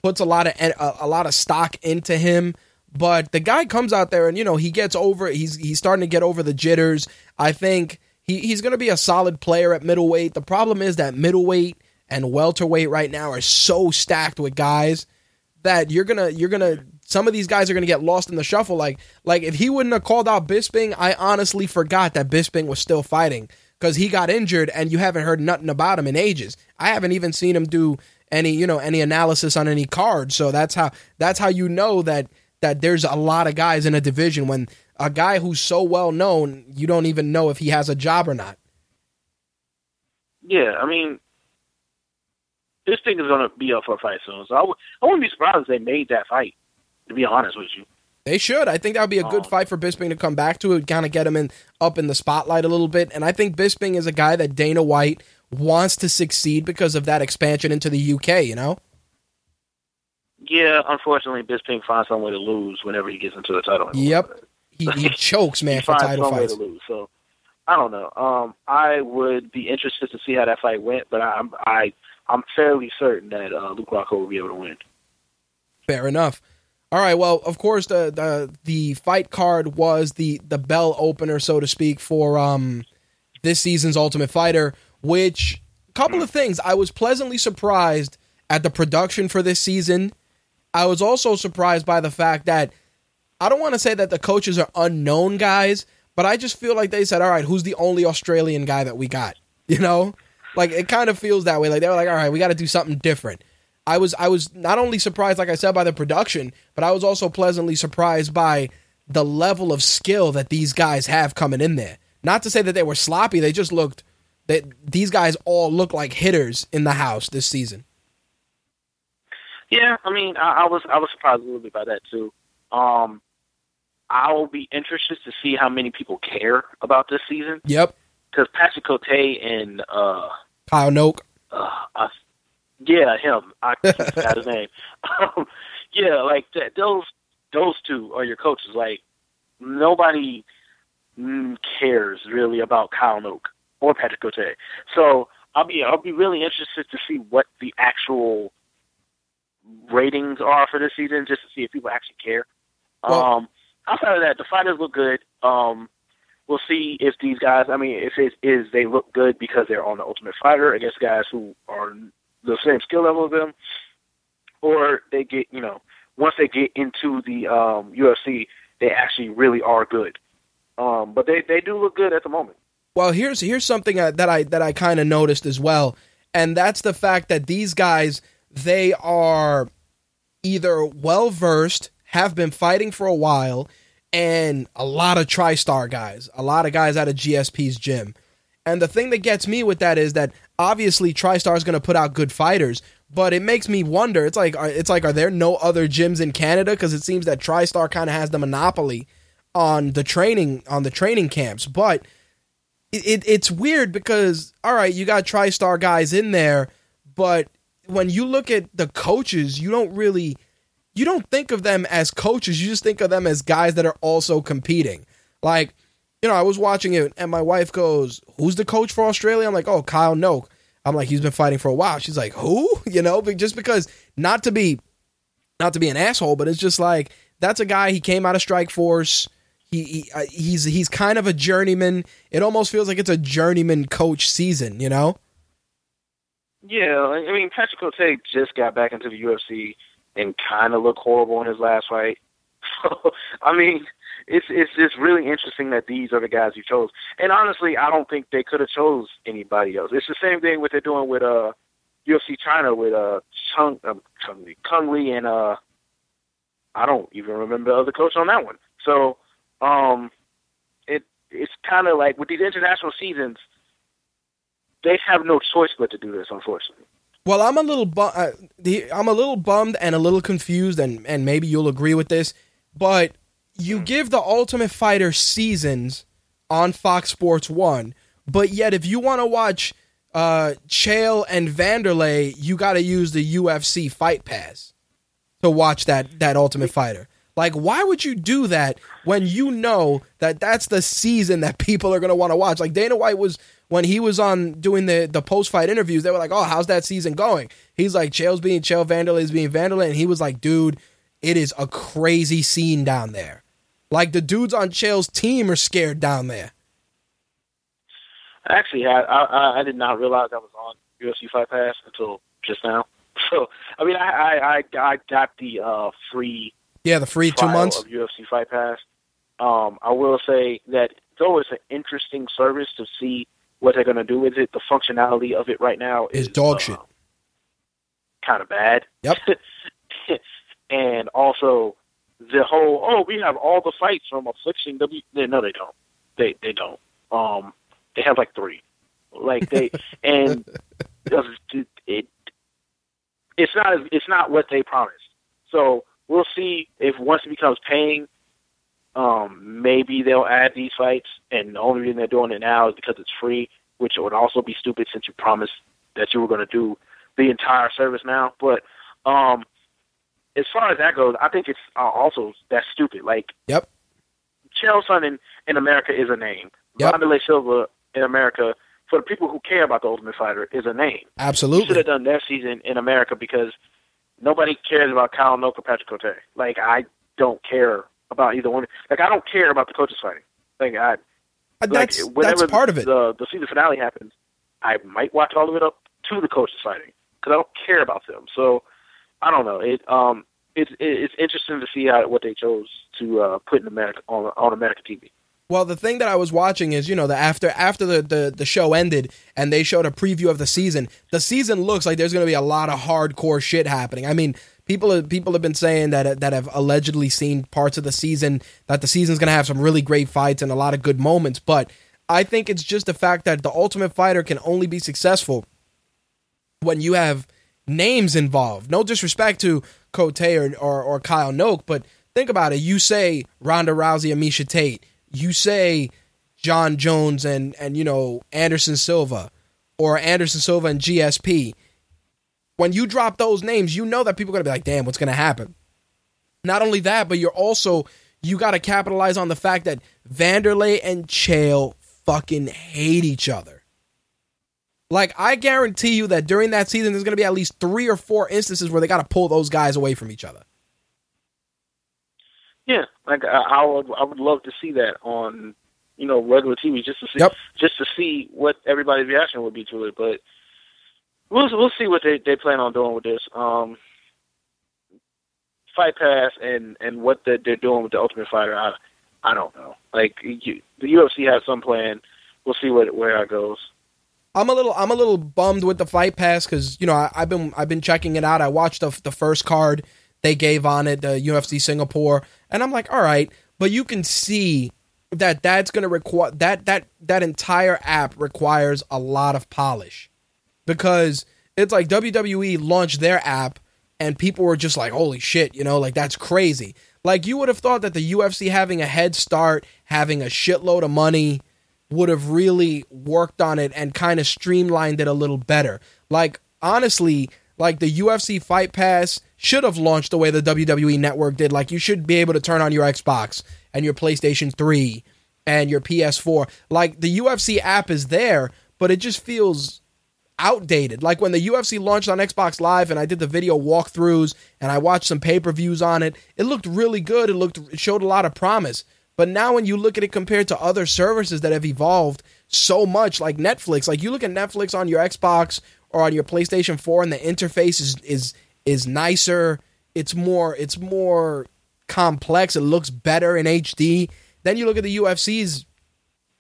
[0.03, 2.55] puts a lot of a, a lot of stock into him.
[2.97, 5.27] But the guy comes out there and you know he gets over.
[5.29, 7.07] He's he's starting to get over the jitters.
[7.39, 10.35] I think he, he's going to be a solid player at middleweight.
[10.35, 11.77] The problem is that middleweight
[12.09, 15.07] and welterweight right now are so stacked with guys
[15.63, 18.45] that you're gonna you're gonna some of these guys are gonna get lost in the
[18.45, 18.77] shuffle.
[18.77, 22.79] Like like if he wouldn't have called out Bisping, I honestly forgot that Bisping was
[22.79, 26.57] still fighting because he got injured and you haven't heard nothing about him in ages.
[26.79, 27.97] I haven't even seen him do
[28.33, 30.35] any you know any analysis on any cards.
[30.37, 32.27] So that's how that's how you know that
[32.61, 34.69] that there's a lot of guys in a division when
[35.01, 38.29] a guy who's so well known you don't even know if he has a job
[38.29, 38.59] or not.
[40.47, 41.19] Yeah, I mean,
[42.87, 44.45] this thing is going to be up for a fight soon.
[44.49, 46.55] So I w- I wouldn't be surprised if they made that fight.
[47.09, 47.85] To be honest with you.
[48.27, 48.69] They should.
[48.69, 49.49] I think that would be a good Oh.
[49.49, 50.75] fight for Bisping to come back to.
[50.75, 53.11] It kind of get him in up in the spotlight a little bit.
[53.15, 57.05] And I think Bisping is a guy that Dana White wants to succeed because of
[57.07, 58.45] that expansion into the UK.
[58.45, 58.79] You know.
[60.49, 63.91] Yeah, unfortunately, Bisping finds some way to lose whenever he gets into the title.
[63.93, 64.41] Yep.
[64.71, 66.53] He, he chokes, man, he for finds title some fights.
[66.53, 66.81] way to lose.
[66.87, 67.11] So
[67.67, 68.11] I don't know.
[68.17, 71.93] Um, I would be interested to see how that fight went, but I'm I
[72.29, 74.77] I'm fairly certain that uh, Luke Rockhold will be able to win.
[75.87, 76.41] Fair enough.
[76.91, 77.15] All right.
[77.15, 81.67] Well, of course, the the the fight card was the the bell opener, so to
[81.67, 82.85] speak, for um
[83.43, 84.75] this season's Ultimate Fighter.
[85.01, 85.63] Which
[85.95, 90.13] couple of things, I was pleasantly surprised at the production for this season.
[90.73, 92.73] I was also surprised by the fact that
[93.41, 96.75] I don't want to say that the coaches are unknown guys, but I just feel
[96.75, 99.37] like they said, "All right, who's the only Australian guy that we got?"
[99.69, 100.15] You know,
[100.57, 101.69] like it kind of feels that way.
[101.69, 103.45] Like they were like, "All right, we got to do something different."
[103.87, 106.91] I was I was not only surprised, like I said, by the production, but I
[106.91, 108.71] was also pleasantly surprised by
[109.07, 111.99] the level of skill that these guys have coming in there.
[112.23, 114.05] Not to say that they were sloppy; they just looked.
[114.49, 117.85] That these guys all look like hitters in the house this season.
[119.71, 122.33] Yeah, I mean, I, I was I was surprised a little bit by that too.
[122.73, 123.21] Um,
[124.11, 127.95] I will be interested to see how many people care about this season Yep,
[128.31, 130.29] because Patrick Cote and uh,
[130.71, 131.21] Kyle Noke.
[131.53, 132.09] uh, I,
[132.81, 133.53] yeah, him.
[133.63, 134.69] I forgot his name.
[135.21, 135.47] Um,
[135.93, 137.05] yeah, like that, those
[137.53, 138.71] those two are your coaches.
[138.75, 139.01] Like
[139.61, 140.45] nobody
[141.19, 143.47] mm, cares really about Kyle Noke
[143.81, 144.57] or Patrick Cote.
[144.95, 148.53] So I'll be I'll be really interested to see what the actual
[149.93, 152.47] ratings are for this season, just to see if people actually care.
[153.03, 153.49] Well- um,
[153.87, 155.21] outside of that, the fighters look good.
[155.43, 155.89] Um,
[156.47, 157.67] we'll see if these guys.
[157.69, 161.01] I mean, if it is they look good because they're on the Ultimate Fighter against
[161.01, 161.95] guys who are
[162.45, 163.55] the same skill level as them,
[164.63, 165.81] or they get you know
[166.17, 168.47] once they get into the um, UFC,
[168.81, 170.19] they actually really are good.
[170.77, 172.57] Um, but they they do look good at the moment.
[172.99, 175.97] Well, here's here's something uh, that I that I kind of noticed as well,
[176.35, 179.69] and that's the fact that these guys they are
[180.43, 183.69] either well versed, have been fighting for a while,
[184.13, 188.17] and a lot of TriStar guys, a lot of guys out of GSP's gym.
[188.67, 191.81] And the thing that gets me with that is that obviously TriStar is going to
[191.81, 194.27] put out good fighters, but it makes me wonder.
[194.27, 196.73] It's like are- it's like are there no other gyms in Canada?
[196.73, 199.07] Because it seems that TriStar kind of has the monopoly
[199.55, 202.05] on the training on the training camps, but
[202.93, 206.69] it, it, it's weird because all right, you got TriStar guys in there,
[207.15, 207.49] but
[207.87, 210.37] when you look at the coaches, you don't really
[210.95, 212.61] you don't think of them as coaches.
[212.61, 215.07] You just think of them as guys that are also competing.
[215.43, 215.75] Like
[216.23, 219.47] you know, I was watching it and my wife goes, Who's the coach for Australia?
[219.47, 220.47] I'm like, Oh, Kyle Noke.
[220.85, 221.99] I'm like, he's been fighting for a while.
[221.99, 222.69] She's like, Who?
[222.87, 224.81] You know, just because not to be
[225.61, 227.93] not to be an asshole, but it's just like that's a guy.
[227.93, 229.29] He came out of Strikeforce.
[229.71, 232.05] He, he uh, he's he's kind of a journeyman.
[232.31, 235.19] It almost feels like it's a journeyman coach season, you know.
[236.63, 239.77] Yeah, I mean Patrick Cote just got back into the UFC
[240.17, 242.19] and kind of looked horrible in his last fight.
[242.83, 243.87] So I mean,
[244.27, 246.91] it's it's just really interesting that these are the guys you chose.
[247.19, 249.91] And honestly, I don't think they could have chose anybody else.
[249.93, 251.53] It's the same thing what they're doing with uh
[252.09, 253.21] UFC China with uh
[253.55, 255.57] Chung um, Chung Lee, Cung Le and uh
[256.75, 258.57] I don't even remember the other coach on that one.
[258.85, 259.19] So
[259.61, 260.11] um
[260.87, 263.37] it it's kind of like with these international seasons,
[264.85, 266.85] they have no choice but to do this, unfortunately.
[267.27, 270.79] Well, I'm a little bu- uh, the, I'm a little bummed and a little confused,
[270.79, 272.33] and and maybe you'll agree with this,
[272.77, 273.13] but
[273.59, 276.07] you give the Ultimate Fighter seasons
[276.49, 277.95] on Fox Sports One,
[278.27, 279.75] but yet if you want to watch
[280.15, 284.73] uh, Chael and Vanderlei, you got to use the UFC Fight Pass
[285.43, 287.09] to watch that that Ultimate Fighter.
[287.39, 291.95] Like, why would you do that when you know that that's the season that people
[291.95, 292.59] are going to want to watch?
[292.59, 296.03] Like Dana White was when he was on doing the the post fight interviews.
[296.03, 299.51] They were like, "Oh, how's that season going?" He's like, "Chael's being Chael, Vanderlei's being
[299.51, 300.81] Vanderlei," and he was like, "Dude,
[301.23, 303.45] it is a crazy scene down there.
[303.89, 306.51] Like the dudes on Chael's team are scared down there."
[308.49, 312.65] Actually, I I, I did not realize I was on UFC Fight Pass until just
[312.65, 312.85] now.
[313.31, 313.49] So
[313.79, 316.53] I mean, I I I, I got the uh, free
[316.89, 318.79] yeah the free two months of UFC Fight Pass.
[319.41, 323.29] Um, I will say that it's always an interesting service to see
[323.61, 326.29] what they're going to do with it, the functionality of it right now is, is
[326.29, 326.79] dog uh, shit.
[328.25, 328.85] Kind of bad.
[329.03, 329.19] Yep.
[330.71, 331.77] and also
[332.21, 335.01] the whole oh we have all the fights from Affliction W.
[335.15, 335.75] No, they don't.
[336.17, 336.81] They they don't.
[337.11, 337.53] Um,
[337.97, 338.63] they have like three.
[339.13, 339.71] Like they
[340.03, 340.45] and
[341.87, 342.07] it
[343.37, 344.97] it's not it's not what they promised.
[345.51, 348.09] So we'll see if once it becomes paying,
[348.97, 351.09] um, maybe they'll add these fights.
[351.31, 354.43] And the only reason they're doing it now is because it's free, which would also
[354.43, 355.53] be stupid since you promised
[355.97, 356.77] that you were going to do
[357.17, 358.33] the entire service now.
[358.41, 358.63] But
[359.07, 359.45] um,
[360.37, 363.03] as far as that goes, I think it's uh, also that's stupid.
[363.05, 363.69] Like, yep,
[364.61, 366.51] Chael Sonnen in America is a name.
[366.79, 366.95] Yep.
[366.95, 368.55] Wanderlei Silva in America
[368.89, 371.01] for the people who care about the Ultimate Fighter is a name.
[371.19, 371.67] Absolutely.
[371.67, 373.53] should have done that season in America because
[374.21, 376.17] nobody cares about Kyle Noke or Patrick Cote.
[376.35, 376.85] Like I
[377.17, 378.67] don't care about either one.
[378.91, 380.23] Like I don't care about the coaches fighting.
[380.61, 380.97] Like I.
[381.61, 382.85] That's like, whenever that's part of it.
[382.85, 384.13] The the season finale happens,
[384.63, 385.79] I might watch all of it up
[386.09, 388.27] to the coaches fighting because I don't care about them.
[388.35, 388.63] So
[389.23, 389.61] I don't know.
[389.61, 393.67] It um it's it's interesting to see how what they chose to uh, put in
[393.67, 395.11] America on on American TV.
[395.51, 398.35] Well, the thing that I was watching is, you know, the after after the, the,
[398.37, 400.89] the show ended and they showed a preview of the season.
[401.11, 404.05] The season looks like there's going to be a lot of hardcore shit happening.
[404.05, 404.35] I mean,
[404.67, 408.43] people have, people have been saying that that have allegedly seen parts of the season
[408.67, 411.01] that the season's going to have some really great fights and a lot of good
[411.01, 411.39] moments.
[411.39, 411.73] But
[412.11, 415.47] I think it's just the fact that the Ultimate Fighter can only be successful
[416.61, 417.27] when you have
[417.67, 418.71] names involved.
[418.71, 422.57] No disrespect to Cote or, or, or Kyle Noke, but think about it.
[422.57, 425.91] You say Ronda Rousey and Miesha Tate you say
[426.37, 429.31] John Jones and and you know Anderson Silva
[429.79, 431.53] or Anderson Silva and GSP,
[432.57, 434.99] when you drop those names, you know that people are gonna be like, "Damn, what's
[434.99, 435.55] gonna happen?"
[436.45, 437.87] Not only that, but you're also
[438.23, 439.81] you got to capitalize on the fact that
[440.13, 443.63] Vanderlei and Chael fucking hate each other.
[444.91, 447.97] Like I guarantee you that during that season, there's gonna be at least three or
[447.97, 450.43] four instances where they got to pull those guys away from each other.
[452.67, 455.55] Yeah, like I, I would, I would love to see that on,
[455.97, 457.33] you know, regular TV just to see, yep.
[457.59, 459.95] just to see what everybody's reaction would be to it.
[459.97, 460.21] But
[461.31, 463.21] we'll we'll see what they they plan on doing with this.
[463.35, 463.79] Um,
[465.75, 468.73] Fight Pass and and what they're, they're doing with the Ultimate Fighter, I
[469.23, 469.75] I don't know.
[469.93, 472.01] Like you, the UFC has some plan.
[472.45, 473.59] We'll see what where it goes.
[474.35, 477.11] I'm a little I'm a little bummed with the Fight Pass because you know I,
[477.15, 478.41] have been I've been checking it out.
[478.41, 479.85] I watched the the first card
[480.23, 484.05] they gave on it, the UFC Singapore, and I'm like, all right, but you can
[484.05, 484.73] see
[485.11, 490.11] that that's going to require that that that entire app requires a lot of polish
[490.67, 491.25] because
[491.57, 493.59] it's like WWE launched their app
[493.99, 496.75] and people were just like, holy shit, you know, like that's crazy.
[497.05, 500.83] Like you would have thought that the UFC having a head start, having a shitload
[500.83, 501.41] of money,
[501.91, 505.81] would have really worked on it and kind of streamlined it a little better.
[506.11, 511.37] Like honestly, like the UFC Fight Pass should have launched the way the WWE network
[511.37, 511.53] did.
[511.53, 513.43] Like you should be able to turn on your Xbox
[513.73, 515.05] and your PlayStation 3
[515.47, 516.49] and your PS4.
[516.71, 519.81] Like the UFC app is there, but it just feels
[520.39, 521.03] outdated.
[521.03, 524.71] Like when the UFC launched on Xbox Live and I did the video walkthroughs and
[524.71, 527.31] I watched some pay-per-views on it, it looked really good.
[527.31, 528.85] It looked it showed a lot of promise.
[529.17, 532.87] But now when you look at it compared to other services that have evolved so
[532.87, 535.61] much like Netflix, like you look at Netflix on your Xbox
[535.91, 538.35] or on your PlayStation 4 and the interface is is
[538.65, 539.61] is nicer,
[539.95, 541.47] it's more it's more
[541.87, 544.11] complex, it looks better in HD.
[544.43, 545.65] Then you look at the UFC's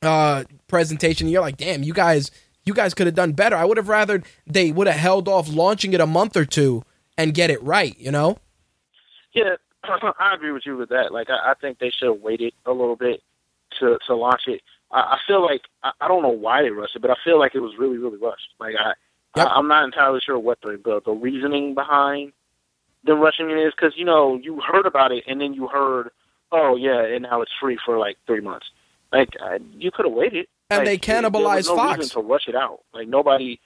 [0.02, 2.30] uh presentation and you're like, "Damn, you guys
[2.68, 3.56] you guys could have done better.
[3.56, 6.84] I would have rather they would have held off launching it a month or two
[7.16, 8.38] and get it right, you know?
[9.32, 11.12] Yeah, I agree with you with that.
[11.12, 13.22] Like, I, I think they should have waited a little bit
[13.80, 14.60] to to launch it.
[14.92, 17.38] I, I feel like I, I don't know why they rushed it, but I feel
[17.38, 18.48] like it was really, really rushed.
[18.60, 18.92] Like, I,
[19.38, 19.46] Yep.
[19.48, 22.32] I I'm not entirely sure what the the, the reasoning behind
[23.04, 26.10] them rushing it is, because you know you heard about it and then you heard,
[26.52, 28.66] oh yeah, and now it's free for like three months.
[29.12, 30.46] Like, I, you could have waited.
[30.68, 31.98] And Like, they there- there was cannibalized no Fox.
[31.98, 32.80] reason to rush it out.
[32.92, 33.58] Like nobody,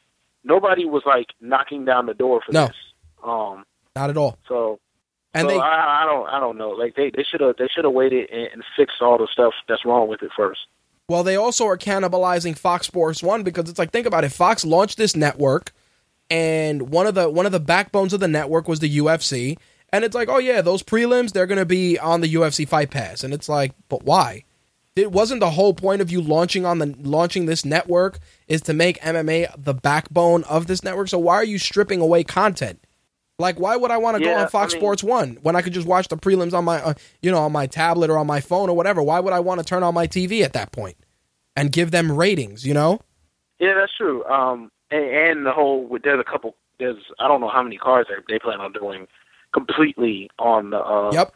[0.44, 2.66] nobody was like knocking down the door for No.
[2.66, 2.76] this.
[3.24, 3.64] Um.
[3.96, 4.38] Not at all.
[4.48, 4.78] So
[5.34, 6.70] And so they I, I don't I don't know.
[6.70, 9.52] Like they they should have they should have waited and, and fixed all the stuff
[9.68, 10.60] that's wrong with it first.
[11.08, 14.30] Well, they also are cannibalizing Fox Sports One because it's like think about it.
[14.30, 15.72] Fox launched this network,
[16.30, 19.58] and one of the one of the backbones of the network was the UFC,
[19.92, 22.90] and it's like, oh yeah, those prelims they're going to be on the UFC Fight
[22.90, 24.44] Pass, and it's like, but why?
[24.94, 28.74] It wasn't the whole point of you launching on the launching this network is to
[28.74, 31.08] make MMA the backbone of this network.
[31.08, 32.84] So why are you stripping away content?
[33.38, 35.62] Like, why would I want to go on Fox I mean- Sports One when I
[35.62, 38.26] could just watch the prelims on my, uh, you know, on my tablet or on
[38.26, 39.02] my phone or whatever?
[39.02, 40.96] Why would I want to turn on my TV at that point
[41.56, 42.66] and give them ratings?
[42.66, 43.00] You know?
[43.58, 44.24] Yeah, that's true.
[44.26, 48.06] Um, and, and the whole there's a couple there's I don't know how many cars
[48.08, 49.06] they they plan on doing
[49.52, 51.34] completely on the uh, Yep.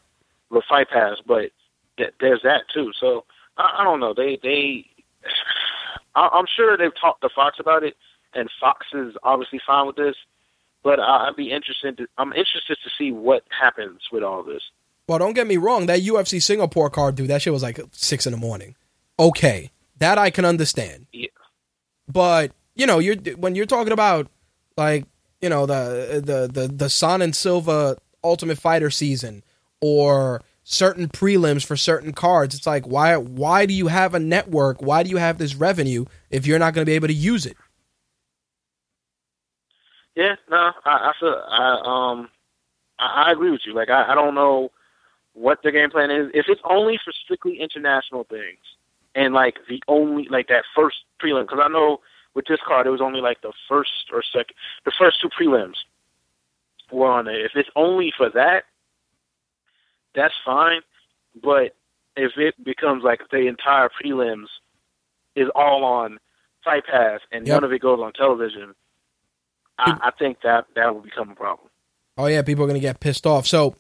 [0.51, 1.51] the fight pass, but
[1.97, 2.93] th- there's that too.
[3.01, 3.25] So
[3.57, 4.13] I, I don't know.
[4.15, 4.87] They they
[6.15, 7.97] I, I'm sure they've talked to Fox about it,
[8.35, 10.17] and Fox is obviously fine with this.
[10.87, 11.97] But I, I'd be interested.
[11.97, 14.63] To, I'm interested to see what happens with all this.
[15.09, 15.87] Well, don't get me wrong.
[15.87, 18.77] That UFC Singapore card, dude, that shit was like six in the morning.
[19.19, 21.07] Okay, that I can understand.
[21.13, 21.27] Yeah.
[22.07, 24.29] But you know, you're when you're talking about
[24.77, 25.07] like
[25.41, 29.43] you know the the the the Son and Silva Ultimate Fighter season
[29.81, 32.55] or certain prelims for certain cards.
[32.55, 34.81] It's like why why do you have a network?
[34.81, 37.45] Why do you have this revenue if you're not going to be able to use
[37.45, 37.57] it?
[40.17, 42.29] Yeah, no, I, I feel I um
[42.99, 43.75] I, I agree with you.
[43.75, 44.73] Like I, I don't know
[45.35, 46.31] what the game plan is.
[46.35, 48.59] If it's only for strictly international things,
[49.15, 52.01] and like the only like that first prelim, because I know
[52.35, 54.55] with this card it was only like the first or second,
[54.85, 55.77] the first two prelims
[56.91, 57.45] were on there.
[57.45, 58.65] If it's only for that,
[60.15, 60.81] that's fine.
[61.43, 61.77] But
[62.17, 64.47] if it becomes like the entire prelims
[65.35, 66.19] is all on
[66.65, 67.55] Fight Pass and Yep.
[67.55, 68.75] none of it goes on television,
[69.79, 71.69] I, I think that that will become a problem.
[72.17, 73.47] Oh yeah, people are going to get pissed off.
[73.47, 73.77] So,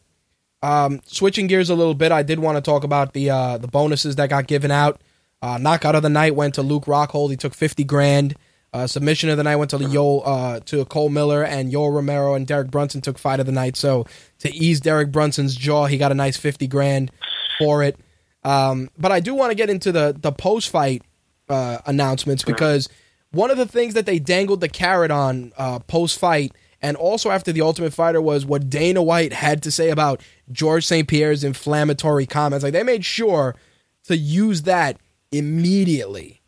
[0.62, 3.68] um, switching gears a little bit, I did want to talk about the uh, the
[3.68, 5.00] bonuses that got given out.
[5.42, 7.30] Uh, knockout of the night went to Luke Rockhold.
[7.30, 8.34] He took fifty grand.
[8.72, 12.34] Uh, submission of the night went to Yo uh, to Cole Miller and Yoel Romero
[12.34, 13.74] and Derek Brunson took fight of the night.
[13.74, 14.06] So
[14.40, 17.10] to ease Derek Brunson's jaw, he got a nice fifty grand
[17.58, 17.96] for it.
[18.44, 21.02] Um, but I do want to get into the the post fight
[21.48, 22.88] uh, announcements because
[23.32, 26.52] one of the things that they dangled the carrot on uh, post fight
[26.82, 30.22] and also after the Ultimate Fighter was what Dana White had to say about
[30.52, 31.08] George St.
[31.08, 32.62] Pierre's inflammatory comments.
[32.62, 33.56] Like they made sure
[34.04, 34.98] to use that
[35.32, 36.42] immediately.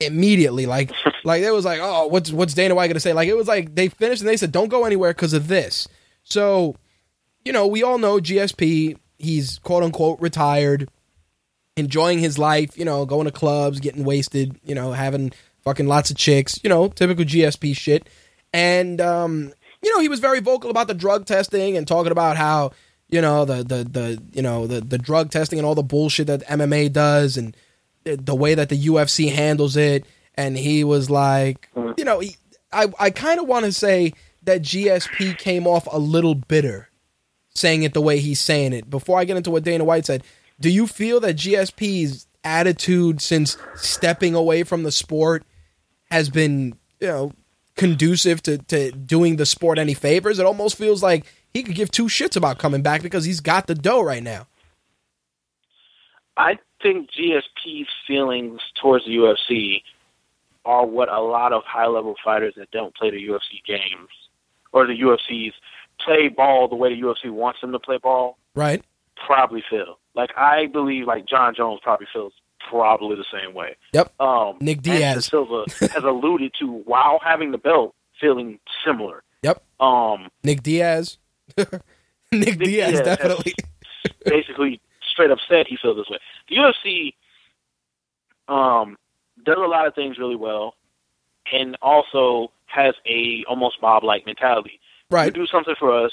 [0.00, 0.90] Immediately, like,
[1.24, 3.12] like it was like, oh, what's what's Dana White gonna say?
[3.12, 5.86] Like it was like they finished and they said, don't go anywhere because of this.
[6.24, 6.76] So,
[7.44, 8.98] you know, we all know GSP.
[9.18, 10.90] He's quote unquote retired
[11.76, 15.32] enjoying his life, you know, going to clubs, getting wasted, you know, having
[15.62, 18.08] fucking lots of chicks, you know, typical GSP shit.
[18.52, 19.52] And um,
[19.82, 22.72] you know, he was very vocal about the drug testing and talking about how,
[23.08, 26.26] you know, the the the you know, the the drug testing and all the bullshit
[26.26, 27.56] that MMA does and
[28.04, 30.04] the, the way that the UFC handles it
[30.34, 32.36] and he was like, you know, he,
[32.72, 34.12] I I kind of want to say
[34.44, 36.88] that GSP came off a little bitter
[37.54, 38.88] saying it the way he's saying it.
[38.88, 40.24] Before I get into what Dana White said,
[40.58, 45.44] do you feel that GSP's attitude since stepping away from the sport
[46.12, 47.32] has been, you know,
[47.76, 50.38] conducive to, to doing the sport any favors?
[50.38, 53.66] It almost feels like he could give two shits about coming back because he's got
[53.66, 54.46] the dough right now.
[56.36, 59.82] I think GSP's feelings towards the UFC
[60.64, 64.08] are what a lot of high level fighters that don't play the UFC games
[64.72, 65.54] or the UFC's
[66.00, 68.82] play ball the way the UFC wants them to play ball Right?
[69.26, 69.98] probably feel.
[70.14, 72.32] Like I believe like John Jones probably feels
[72.68, 73.76] probably the same way.
[73.92, 74.12] Yep.
[74.20, 75.26] Um, Nick Diaz.
[75.26, 79.22] Silva has alluded to while having the belt feeling similar.
[79.42, 79.62] Yep.
[79.80, 81.18] Um, Nick Diaz.
[82.32, 83.54] Nick, Diaz, Diaz definitely.
[84.24, 86.18] basically straight up said he feels this way.
[86.48, 87.14] The UFC
[88.52, 88.96] um,
[89.44, 90.74] does a lot of things really well,
[91.52, 94.80] and also has a almost mob like mentality.
[95.10, 95.32] You Right.
[95.34, 96.12] do something for us,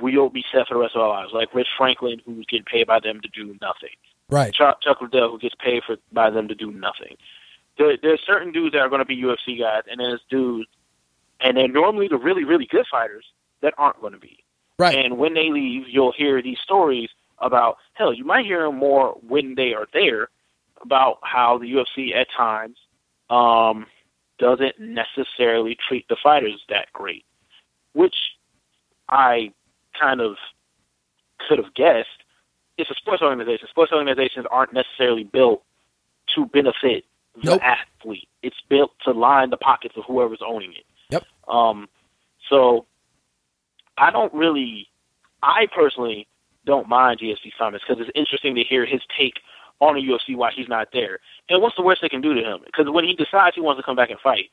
[0.00, 1.32] we'll be set for the rest of our lives.
[1.34, 3.90] Like Rich Franklin, who's getting paid by them to do nothing.
[4.30, 4.52] Right.
[4.52, 7.16] Chuck, Chuck Liddell, who gets paid for by them to do nothing.
[7.78, 10.68] There, there's certain dudes that are going to be UFC guys, and then there's dudes,
[11.40, 13.24] and they're normally the really, really good fighters
[13.62, 14.44] that aren't going to be.
[14.78, 14.96] Right.
[15.04, 18.12] And when they leave, you'll hear these stories about hell.
[18.12, 20.28] You might hear them more when they are there
[20.82, 22.76] about how the UFC at times
[23.28, 23.86] um,
[24.38, 27.24] doesn't necessarily treat the fighters that great,
[27.92, 28.16] which
[29.08, 29.52] I
[29.98, 30.36] kind of
[31.48, 32.08] could have guessed.
[32.80, 33.68] It's a sports organization.
[33.68, 35.62] Sports organizations aren't necessarily built
[36.34, 37.04] to benefit
[37.42, 37.62] the Nope.
[37.62, 38.28] athlete.
[38.42, 40.84] It's built to line the pockets of whoever's owning it.
[41.10, 41.24] Yep.
[41.48, 41.88] Um,
[42.48, 42.86] so
[43.98, 44.88] I don't really,
[45.42, 46.26] I personally
[46.66, 49.34] don't mind GSP comments because it's interesting to hear his take
[49.80, 51.18] on the UFC why he's not there.
[51.48, 52.60] And what's the worst they can do to him?
[52.64, 54.50] Because when he decides he wants to come back and fight,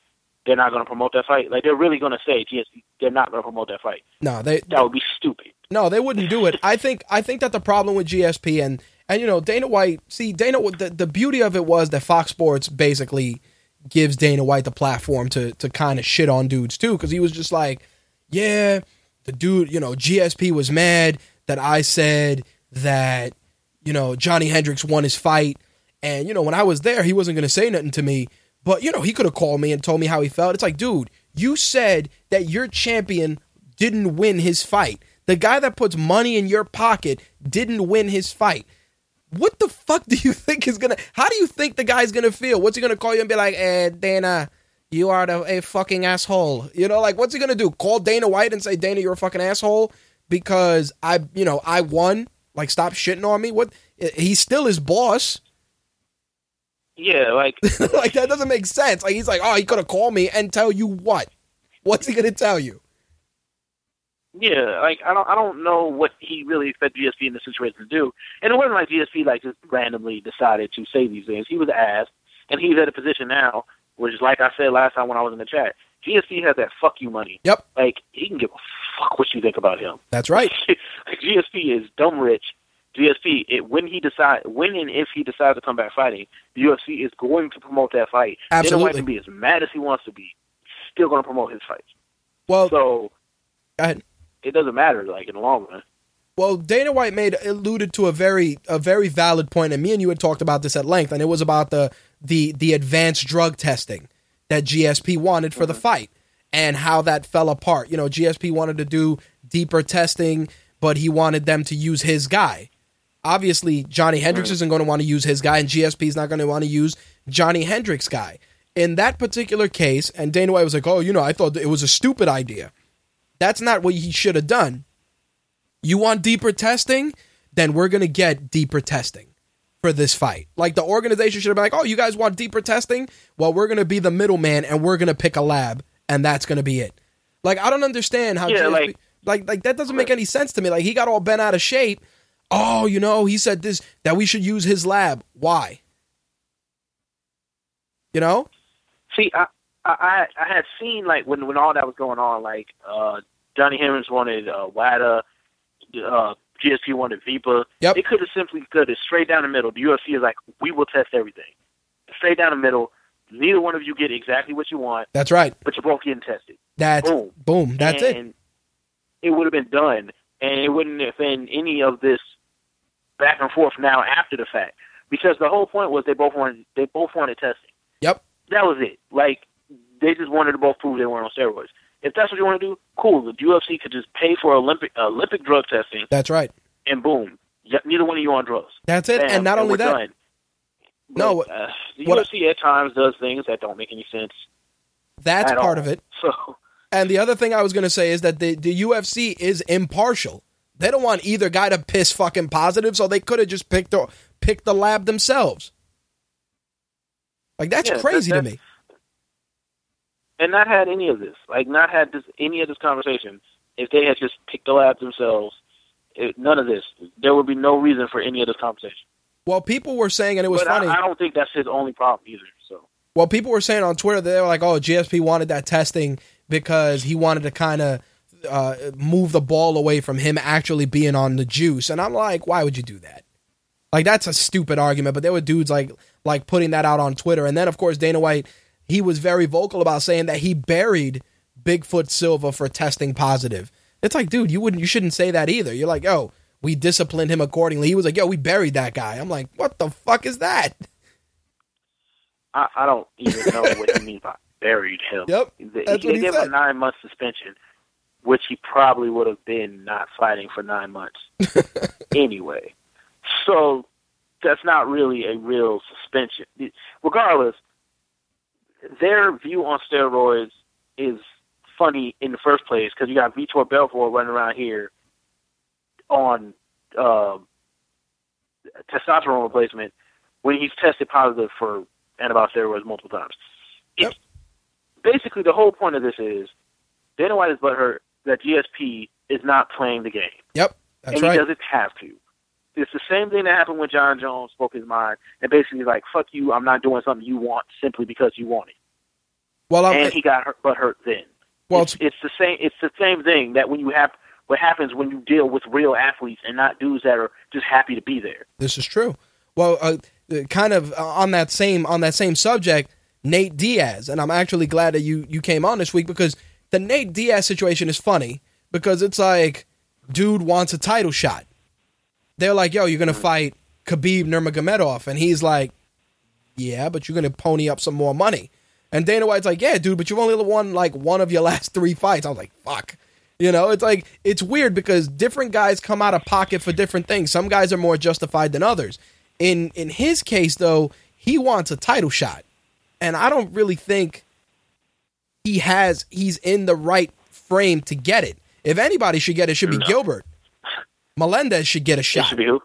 [0.47, 1.51] they're not going to promote that fight.
[1.51, 4.01] Like they're really going to say GSP, they're not going to promote that fight.
[4.21, 5.47] No, they That would be stupid.
[5.69, 6.55] No, they wouldn't do it.
[6.63, 9.99] I think I think that the problem with GSP and and you know Dana White.
[10.07, 10.59] See, Dana.
[10.71, 13.41] The, the beauty of it was that Fox Sports basically
[13.89, 17.19] gives Dana White the platform to to kind of shit on dudes too, because he
[17.19, 17.85] was just like,
[18.29, 18.79] yeah,
[19.25, 19.71] the dude.
[19.71, 23.33] You know, GSP was mad that I said that
[23.83, 25.57] you know Johny Hendricks won his fight,
[26.01, 28.27] and you know when I was there, he wasn't going to say nothing to me.
[28.67, 30.53] But you know he could have called me and told me how he felt.
[30.53, 33.39] It's like, dude, you said that your champion
[33.77, 35.01] didn't win his fight.
[35.25, 38.65] The guy that puts money in your pocket didn't win his fight.
[39.29, 40.97] What the fuck do you think is gonna?
[41.13, 42.59] How do you think the guy's gonna feel?
[42.59, 44.49] What's he gonna call you and be like, "Eh, Dana,
[44.91, 46.69] you are the, a fucking asshole"?
[46.73, 47.71] You know, like what's he gonna do?
[47.71, 49.93] Call Dana White and say, "Dana, you're a fucking asshole
[50.27, 53.51] because I, you know, I won." Like, stop shitting on me.
[53.51, 53.71] What?
[54.15, 55.39] He's still his boss.
[56.97, 57.55] Yeah, like
[57.93, 59.03] like that doesn't make sense.
[59.03, 61.29] Like he's like, oh, he could have called me and tell you what?
[61.83, 62.81] What's he gonna tell you?
[64.39, 67.79] Yeah, like I don't I don't know what he really expected GSP in this situation
[67.79, 68.11] to do.
[68.41, 71.45] And it wasn't like GSP like just randomly decided to say these things.
[71.49, 72.11] He was asked
[72.49, 75.21] and he's at a position now, which is like I said last time when I
[75.21, 75.75] was in the chat,
[76.05, 77.39] GSP has that fuck you money.
[77.43, 79.97] Yep, Like he can give a fuck what you think about him.
[80.11, 80.51] that's right.
[81.07, 82.43] like GSP is dumb rich.
[82.97, 86.25] GSP, it, when he decide, when and if he decides to come back fighting,
[86.55, 88.37] the UFC is going to promote that fight.
[88.49, 88.93] Dana White Absolutely.
[88.93, 90.35] can be as mad as he wants to be,
[90.91, 91.87] still going to promote his fights.
[92.47, 93.11] Well, So
[94.43, 95.83] it doesn't matter, like in the long run.
[96.37, 100.01] Well, Dana White made alluded to a very a very valid point, and me and
[100.01, 101.91] you had talked about this at length, and it was about the
[102.21, 104.07] the the advanced drug testing
[104.49, 105.81] that GSP wanted for the mm-hmm.
[105.81, 106.11] fight
[106.53, 107.89] and how that fell apart.
[107.89, 109.17] You know, GSP wanted to do
[109.47, 110.47] deeper testing,
[110.79, 112.69] but he wanted them to use his guy.
[113.27, 116.29] Obviously, Johny Hendricks isn't going to want to use his guy, and GSP is not
[116.29, 116.95] going to want to use
[117.27, 118.39] Johny Hendricks' guy.
[118.73, 121.65] In that particular case, and Dana White was like, "Oh, you know, I thought it
[121.67, 122.71] was a stupid idea."
[123.39, 124.85] That's not what he should have done.
[125.83, 127.13] You want deeper testing?
[127.53, 129.27] Then we're going to get deeper testing
[129.81, 130.47] for this fight.
[130.55, 133.07] Like the organization should have been like, oh, you guys want deeper testing?
[133.37, 136.23] Well, we're going to be the middleman and we're going to pick a lab and
[136.25, 136.99] that's going to be it.
[137.43, 140.53] Like, I don't understand how Yeah, GSP like- like, like, that doesn't make any sense
[140.53, 140.69] to me.
[140.69, 141.99] Like, he got all bent out of shape.
[142.49, 145.23] Oh, you know, he said this, that we should use his lab.
[145.33, 145.81] Why?
[148.13, 148.47] You know?
[149.15, 149.47] See, I,
[149.85, 153.21] I I had seen like when when all that was going on, like uh
[153.55, 155.23] Johny Hendricks wanted uh, WADA,
[156.05, 156.33] uh,
[156.63, 157.65] GSP wanted VIPA.
[157.81, 157.97] Yep.
[157.97, 159.71] It could have simply cut it straight down the middle.
[159.71, 161.43] The UFC is like, we will test everything,
[162.15, 162.91] straight down the middle.
[163.31, 165.53] Neither one of you get exactly what you want, That's right.
[165.63, 166.57] but you're both getting tested.
[166.77, 167.31] That's Boom.
[167.45, 167.77] boom.
[167.77, 168.33] That's it.
[169.21, 169.31] it.
[169.31, 172.19] would have been done, and it wouldn't have been any of this
[173.19, 174.75] back and forth now after the fact.
[175.09, 177.69] Because the whole point was they both wanted they both wanted testing.
[178.01, 178.23] Yep.
[178.51, 178.99] That was it.
[179.11, 179.45] Like
[180.01, 181.67] they just wanted to both prove they weren't on steroids.
[182.03, 183.23] If that's what you want to do, cool.
[183.23, 186.51] The UFC could just pay for Olympic uh, Olympic drug testing, That's right.
[186.85, 187.39] and boom,
[187.85, 188.71] neither one of you on drugs.
[188.85, 189.21] That's it.
[189.21, 190.09] Bam, and not only that, done.
[191.09, 194.31] No, But, uh, the what- UFC at times does things that don't make any sense.
[195.23, 195.83] that's part all.
[195.83, 196.01] of it.
[196.21, 196.31] So
[196.91, 199.61] And the other thing I was going to say is that the, the UFC is
[199.61, 200.43] impartial.
[200.79, 203.91] They don't want either guy to piss fucking positive, so they could have just picked
[203.91, 204.07] the,
[204.41, 205.71] picked the lab themselves.
[207.59, 208.59] Like, that's Yeah, that- crazy to me.
[210.39, 213.41] and not had any of this, like not had this any of this conversation.
[213.77, 215.55] If they had just picked the lab themselves,
[216.15, 216.83] it, none of this.
[217.17, 218.97] There would be no reason for any of this conversation.
[219.47, 220.87] Well, people were saying, and it was but funny.
[220.87, 222.41] I, I don't think that's his only problem either.
[222.69, 225.65] So well, people were saying on Twitter that they were like, "Oh, GSP wanted that
[225.65, 226.19] testing
[226.49, 228.01] because he wanted to kind of
[228.49, 232.47] uh, move the ball away from him actually being on the juice." And I'm like,
[232.47, 233.23] "Why would you do that?"
[233.93, 235.13] Like that's a stupid argument.
[235.13, 235.91] But there were dudes like
[236.25, 238.47] like putting that out on Twitter, and then of course Dana White
[238.87, 241.21] he was very vocal about saying that he buried
[241.61, 243.71] Bigfoot Silva for testing positive.
[244.01, 245.73] It's like, dude, you wouldn't, you shouldn't say that either.
[245.73, 246.31] You're like, oh,
[246.61, 247.87] we disciplined him accordingly.
[247.89, 249.15] He was like, yo, we buried that guy.
[249.15, 250.73] I'm like, what the fuck is that?
[252.53, 255.25] I, I don't even know what you mean by buried him.
[255.27, 256.43] Yep, The- he he gave said.
[256.47, 257.55] him a nine month suspension,
[258.27, 261.17] which he probably would have been not fighting for nine months
[262.15, 262.73] anyway.
[263.45, 263.85] So
[264.43, 266.45] that's not really a real suspension.
[267.01, 267.55] Regardless,
[268.99, 270.51] their view on steroids
[270.97, 271.19] is
[271.77, 274.91] funny in the first place because you got Vitor Belfort running around here
[276.09, 276.53] on
[276.97, 277.37] uh,
[278.91, 279.93] testosterone replacement
[280.41, 281.85] when he's tested positive for
[282.19, 283.35] anabolic steroids multiple times.
[283.97, 284.15] Yep.
[285.01, 286.49] Basically the whole point of this is
[287.17, 290.23] Dana White is butthurt that GSP is not playing the game,
[290.53, 291.31] Yep, that's and right.
[291.33, 292.11] he doesn't have to.
[292.75, 296.03] It's the same thing that happened when John Jones spoke his mind and basically like,
[296.13, 298.75] "Fuck you, I'm not doing something you want simply because you want it."
[299.69, 301.23] Well, I'm, and he got hurt, but hurt then.
[301.69, 302.57] well, it's, it's the same.
[302.59, 304.11] It's the same thing that when you have
[304.45, 307.95] what happens when you deal with real athletes and not dudes that are just happy
[307.95, 308.45] to be there.
[308.59, 309.15] This is true.
[309.55, 309.97] Well, uh,
[310.31, 312.91] uh, kind of uh, on that same on that same subject,
[313.23, 316.35] Nate Diaz, and I'm actually glad that you you came on this week because
[316.71, 318.41] the Nate Diaz situation is funny
[318.71, 319.65] because it's like,
[320.11, 321.45] dude wants a title shot.
[322.37, 323.55] They're like, yo, you're gonna fight
[323.85, 325.71] Khabib Nurmagomedov, and he's like,
[326.55, 328.51] yeah, but you're gonna pony up some more money.
[328.91, 331.73] And Dana White's like, yeah, dude, but you've only won like one of your last
[331.73, 332.25] three fights.
[332.25, 332.95] I was like, fuck.
[333.39, 337.07] You know, it's like it's weird because different guys come out of pocket for different
[337.07, 337.29] things.
[337.29, 338.97] Some guys are more justified than others.
[339.37, 342.43] In in his case though, he wants a title shot.
[342.99, 344.25] And I don't really think
[345.47, 348.37] he has he's in the right frame to get it.
[348.63, 349.85] If anybody should get it, it should be No.
[349.87, 350.25] Gilbert.
[351.17, 352.25] Melendez should get a It shot.
[352.27, 352.61] should be who?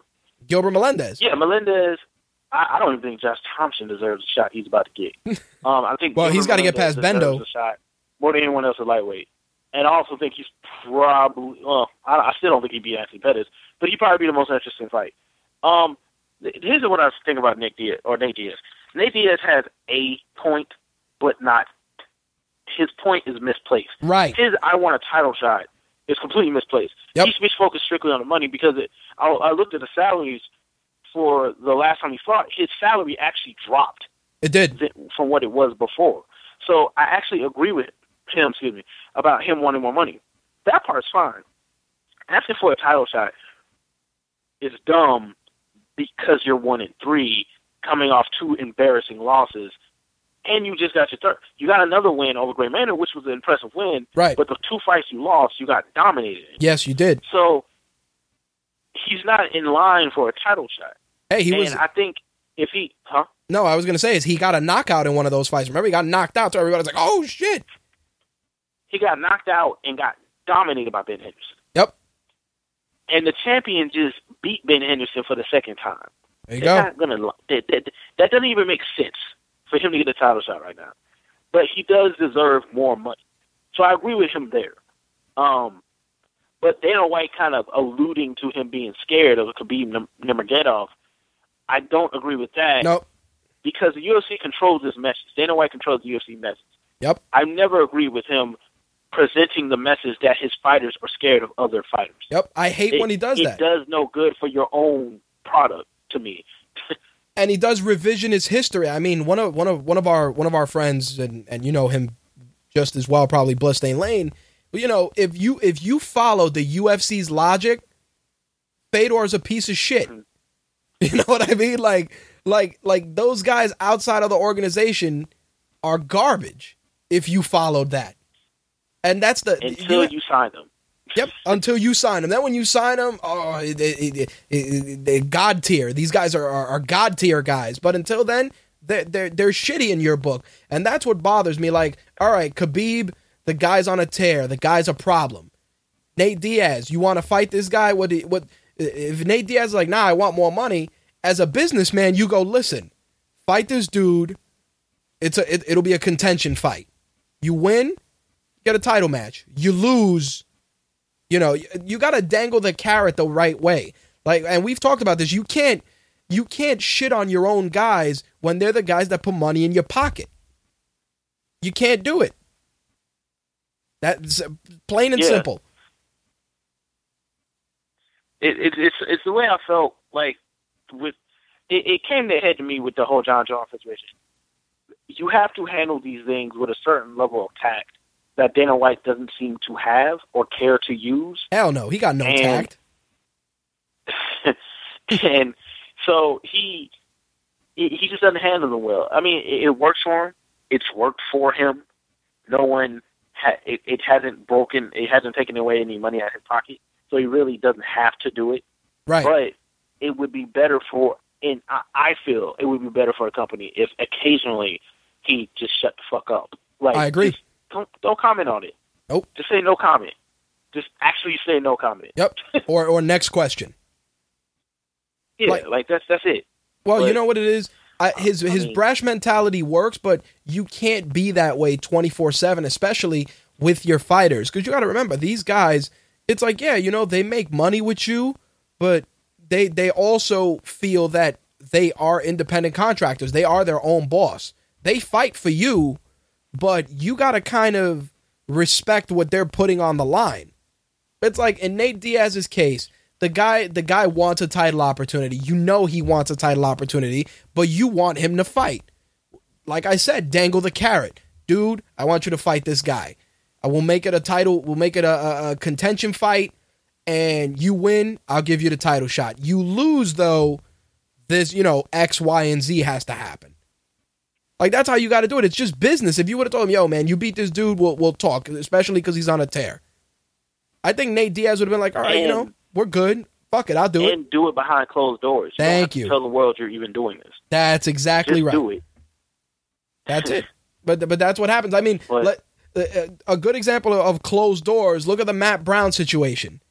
[0.47, 1.21] Gilbert Melendez.
[1.21, 1.97] Yeah, Melendez.
[2.51, 5.39] I, I don't even think Josh Thomson deserves a shot he's about to get.
[5.65, 7.41] Um, I think Well, he's gotta get Melendez past Bendo.
[7.41, 7.75] A shot
[8.19, 9.29] more than anyone else at lightweight,
[9.73, 10.45] and I also think he's
[10.85, 11.57] probably.
[11.63, 13.47] Well, I, I still don't think he'd beat Anthony Pettis,
[13.79, 15.13] but he'd probably be the most interesting fight.
[15.63, 15.97] Um,
[16.41, 18.55] here's what I was thinking about Nick Diaz or Nate Diaz.
[18.93, 20.67] Nate Diaz has a point,
[21.21, 21.67] but not.
[22.77, 23.89] His point is misplaced.
[24.01, 24.35] Right.
[24.35, 25.65] His I want a title shot
[26.07, 26.93] is completely misplaced.
[27.15, 27.25] Yep.
[27.27, 29.87] He should be focused strictly on the money because it, I, I looked at the
[29.95, 30.41] salaries
[31.13, 32.47] for the last time he fought.
[32.55, 34.05] His salary actually dropped
[34.41, 34.91] It did.
[35.15, 36.23] from what it was before.
[36.65, 37.87] So I actually agree with
[38.29, 38.83] him, excuse me,
[39.15, 40.19] about him wanting more money.
[40.65, 41.43] That part's fine.
[42.29, 43.33] Asking for a title shot
[44.61, 45.35] is dumb
[45.95, 47.45] because you're one in three,
[47.83, 49.71] coming off two embarrassing losses,
[50.45, 51.37] and you just got your third.
[51.57, 54.05] You got another win over Gray Maynard, which was an impressive win.
[54.15, 54.35] Right.
[54.37, 56.39] But the two fights you lost, you got dominated.
[56.39, 56.57] in.
[56.59, 57.21] Yes, you did.
[57.31, 57.65] So
[59.05, 60.97] he's not in line for a title shot.
[61.29, 62.17] Hey, he and was I think
[62.57, 63.25] if he, huh?
[63.49, 65.69] No, I was gonna say is he got a knockout in one of those fights.
[65.69, 66.53] Remember, he got knocked out.
[66.53, 67.63] So everybody's like, "Oh shit!"
[68.87, 70.15] He got knocked out and got
[70.47, 71.57] dominated by Ben Henderson.
[71.75, 71.95] Yep,
[73.09, 75.97] and the champion just beat Ben Henderson for the second time.
[76.47, 76.83] there you They're go.
[76.83, 77.17] not gonna.
[77.49, 79.15] That, that, that doesn't even make sense
[79.73, 80.91] for him to get a title shot right now.
[81.51, 83.21] But he does deserve more money,
[83.75, 84.73] so I agree with him there.
[85.37, 85.81] Um,
[86.61, 90.87] but Dana White kind of alluding to him being scared of Khabib Nurm- Nurmagomedov.
[91.67, 93.03] I don't agree with that No,
[93.63, 95.25] because the UFC controls this message.
[95.35, 96.59] Dana White controls the UFC message.
[96.99, 98.55] yep, I never agree with him
[99.11, 102.51] presenting the message that his fighters are scared of other fighters yep.
[102.55, 106.19] I hate when he does it that, does no good for your own product to
[106.19, 106.45] me.
[107.35, 108.87] and he does revisionist history.
[108.89, 111.65] I mean, one of one of one of our one of our friends, and and
[111.65, 112.11] you know him
[112.73, 114.31] just as well, probably Bloodstain Lane.
[114.71, 117.81] But, You know, if you if you follow the UFC's logic,
[118.91, 120.09] Fedor's a piece of shit.
[120.09, 120.19] Mm-hmm.
[121.01, 121.79] You know what I mean?
[121.79, 122.13] Like,
[122.45, 125.27] like, like those guys outside of the organization
[125.83, 126.77] are garbage.
[127.09, 128.15] If you followed that,
[129.03, 130.69] and that's the until you- you sign them.
[131.15, 132.31] Yep, until you sign them.
[132.31, 135.93] Then when you sign them, oh, they god tier.
[135.93, 137.79] These guys are, are, are god tier guys.
[137.79, 138.51] But until then,
[138.81, 141.71] they're, they're they're shitty in your book, and that's what bothers me.
[141.71, 143.13] Like, all right, Khabib,
[143.45, 144.47] the guy's on a tear.
[144.47, 145.51] The guy's a problem.
[146.17, 147.93] Nate Diaz, you want to fight this guy?
[147.93, 148.11] What?
[148.23, 148.45] What?
[148.77, 150.89] If Nate Diaz is like, nah, I want more money.
[151.23, 152.91] As a businessman, you go listen,
[153.45, 154.35] fight this dude.
[155.21, 156.87] It's a it, it'll be a contention fight.
[157.41, 157.95] You win,
[158.65, 159.45] get a title match.
[159.55, 160.43] You lose,
[161.33, 163.91] you know, you, got to dangle the carrot the right way.
[164.23, 165.31] Like, and we've talked about this.
[165.31, 165.83] You can't,
[166.29, 169.71] you can't shit on your own guys when they're the guys that put money in
[169.71, 170.27] your pocket.
[171.63, 172.33] You can't do it.
[174.01, 174.43] That's
[174.87, 175.29] plain and Yeah.
[175.29, 175.59] simple.
[178.39, 180.35] it, it, it's it's the way I felt like
[180.91, 181.15] with
[181.69, 184.09] it, it came to head to me with the whole John John situation.
[185.07, 187.97] You have to handle these things with a certain level of tact
[188.37, 191.39] that Dana White doesn't seem to have or care to use.
[191.51, 192.77] Hell no, he got no And- tact.
[195.23, 195.53] and
[196.05, 196.89] so he
[197.75, 199.07] he just doesn't handle them well.
[199.11, 200.33] I mean, it, it works for him.
[200.69, 201.83] It's worked for him.
[202.47, 203.01] No one
[203.33, 204.91] ha- it, it hasn't broken.
[204.93, 206.77] It hasn't taken away any money out of his pocket.
[207.09, 208.63] So he really doesn't have to do it.
[209.07, 209.23] Right.
[209.25, 209.53] But
[210.05, 213.31] it would be better for, and I, I feel it would be better for a
[213.31, 214.81] company if occasionally
[215.21, 216.51] he just shut the fuck up.
[216.79, 217.31] Like I agree.
[217.31, 217.43] just
[217.73, 218.75] don't don't comment on it.
[219.09, 219.27] Nope.
[219.35, 220.13] Just say no comment.
[220.73, 222.11] Just actually say no comment.
[222.15, 222.35] Yep.
[222.67, 223.73] or or next question.
[225.37, 226.45] Yeah, Like- like, that's that's it.
[226.85, 227.69] Well, you know what it is.
[227.99, 232.31] I, his his mean- brash mentality works, but you can't be that way twenty four
[232.31, 233.27] seven, especially
[233.59, 234.49] with your fighters.
[234.49, 235.89] Because you got to remember, these guys.
[236.27, 238.35] It's like, yeah, you know, they make money with you,
[238.79, 239.05] but
[239.49, 241.37] they they also feel that
[241.71, 243.31] they are independent contractors.
[243.31, 244.53] They are their own boss.
[244.83, 245.97] They fight for you,
[246.57, 248.11] but you got to kind of
[248.47, 250.51] respect what they're putting on the line.
[251.21, 252.89] It's like in Nate Diaz's case,
[253.19, 255.37] the guy the guy wants a title opportunity.
[255.37, 258.83] You know he wants a title opportunity, but you want him to fight.
[259.65, 261.21] Like I said, dangle the carrot.
[261.47, 263.15] Dude, I want you to fight this guy.
[263.63, 266.53] Uh, I will make it a title, we'll make it a, a, a contention fight,
[267.07, 269.39] and you win, I'll give you the title shot.
[269.39, 270.59] You lose though,
[271.29, 273.52] this, you know, X, Y, and Z has to happen.
[274.59, 275.45] Like that's how you got to do it.
[275.45, 276.19] It's just business.
[276.19, 278.47] If you would have told him, "Yo, man, you beat this dude, we'll we'll talk,"
[278.49, 279.81] especially because he's on a tear.
[280.83, 283.25] I think Nate Diaz would have been like, "All right, you know, we're good.
[283.51, 285.53] Fuck it, I'll do it." and do it behind closed doors.
[285.57, 286.07] You don't Thank you.
[286.07, 287.33] Tell the world you're even doing this.
[287.49, 288.51] That's exactly Just right.
[288.53, 288.83] do it.
[290.05, 290.45] That's it.
[290.85, 291.73] But but that's what happens.
[291.73, 292.25] I mean, But-
[292.75, 295.07] let, uh, a good example of, of closed doors.
[295.07, 296.61] Look at the Matt Brown situation.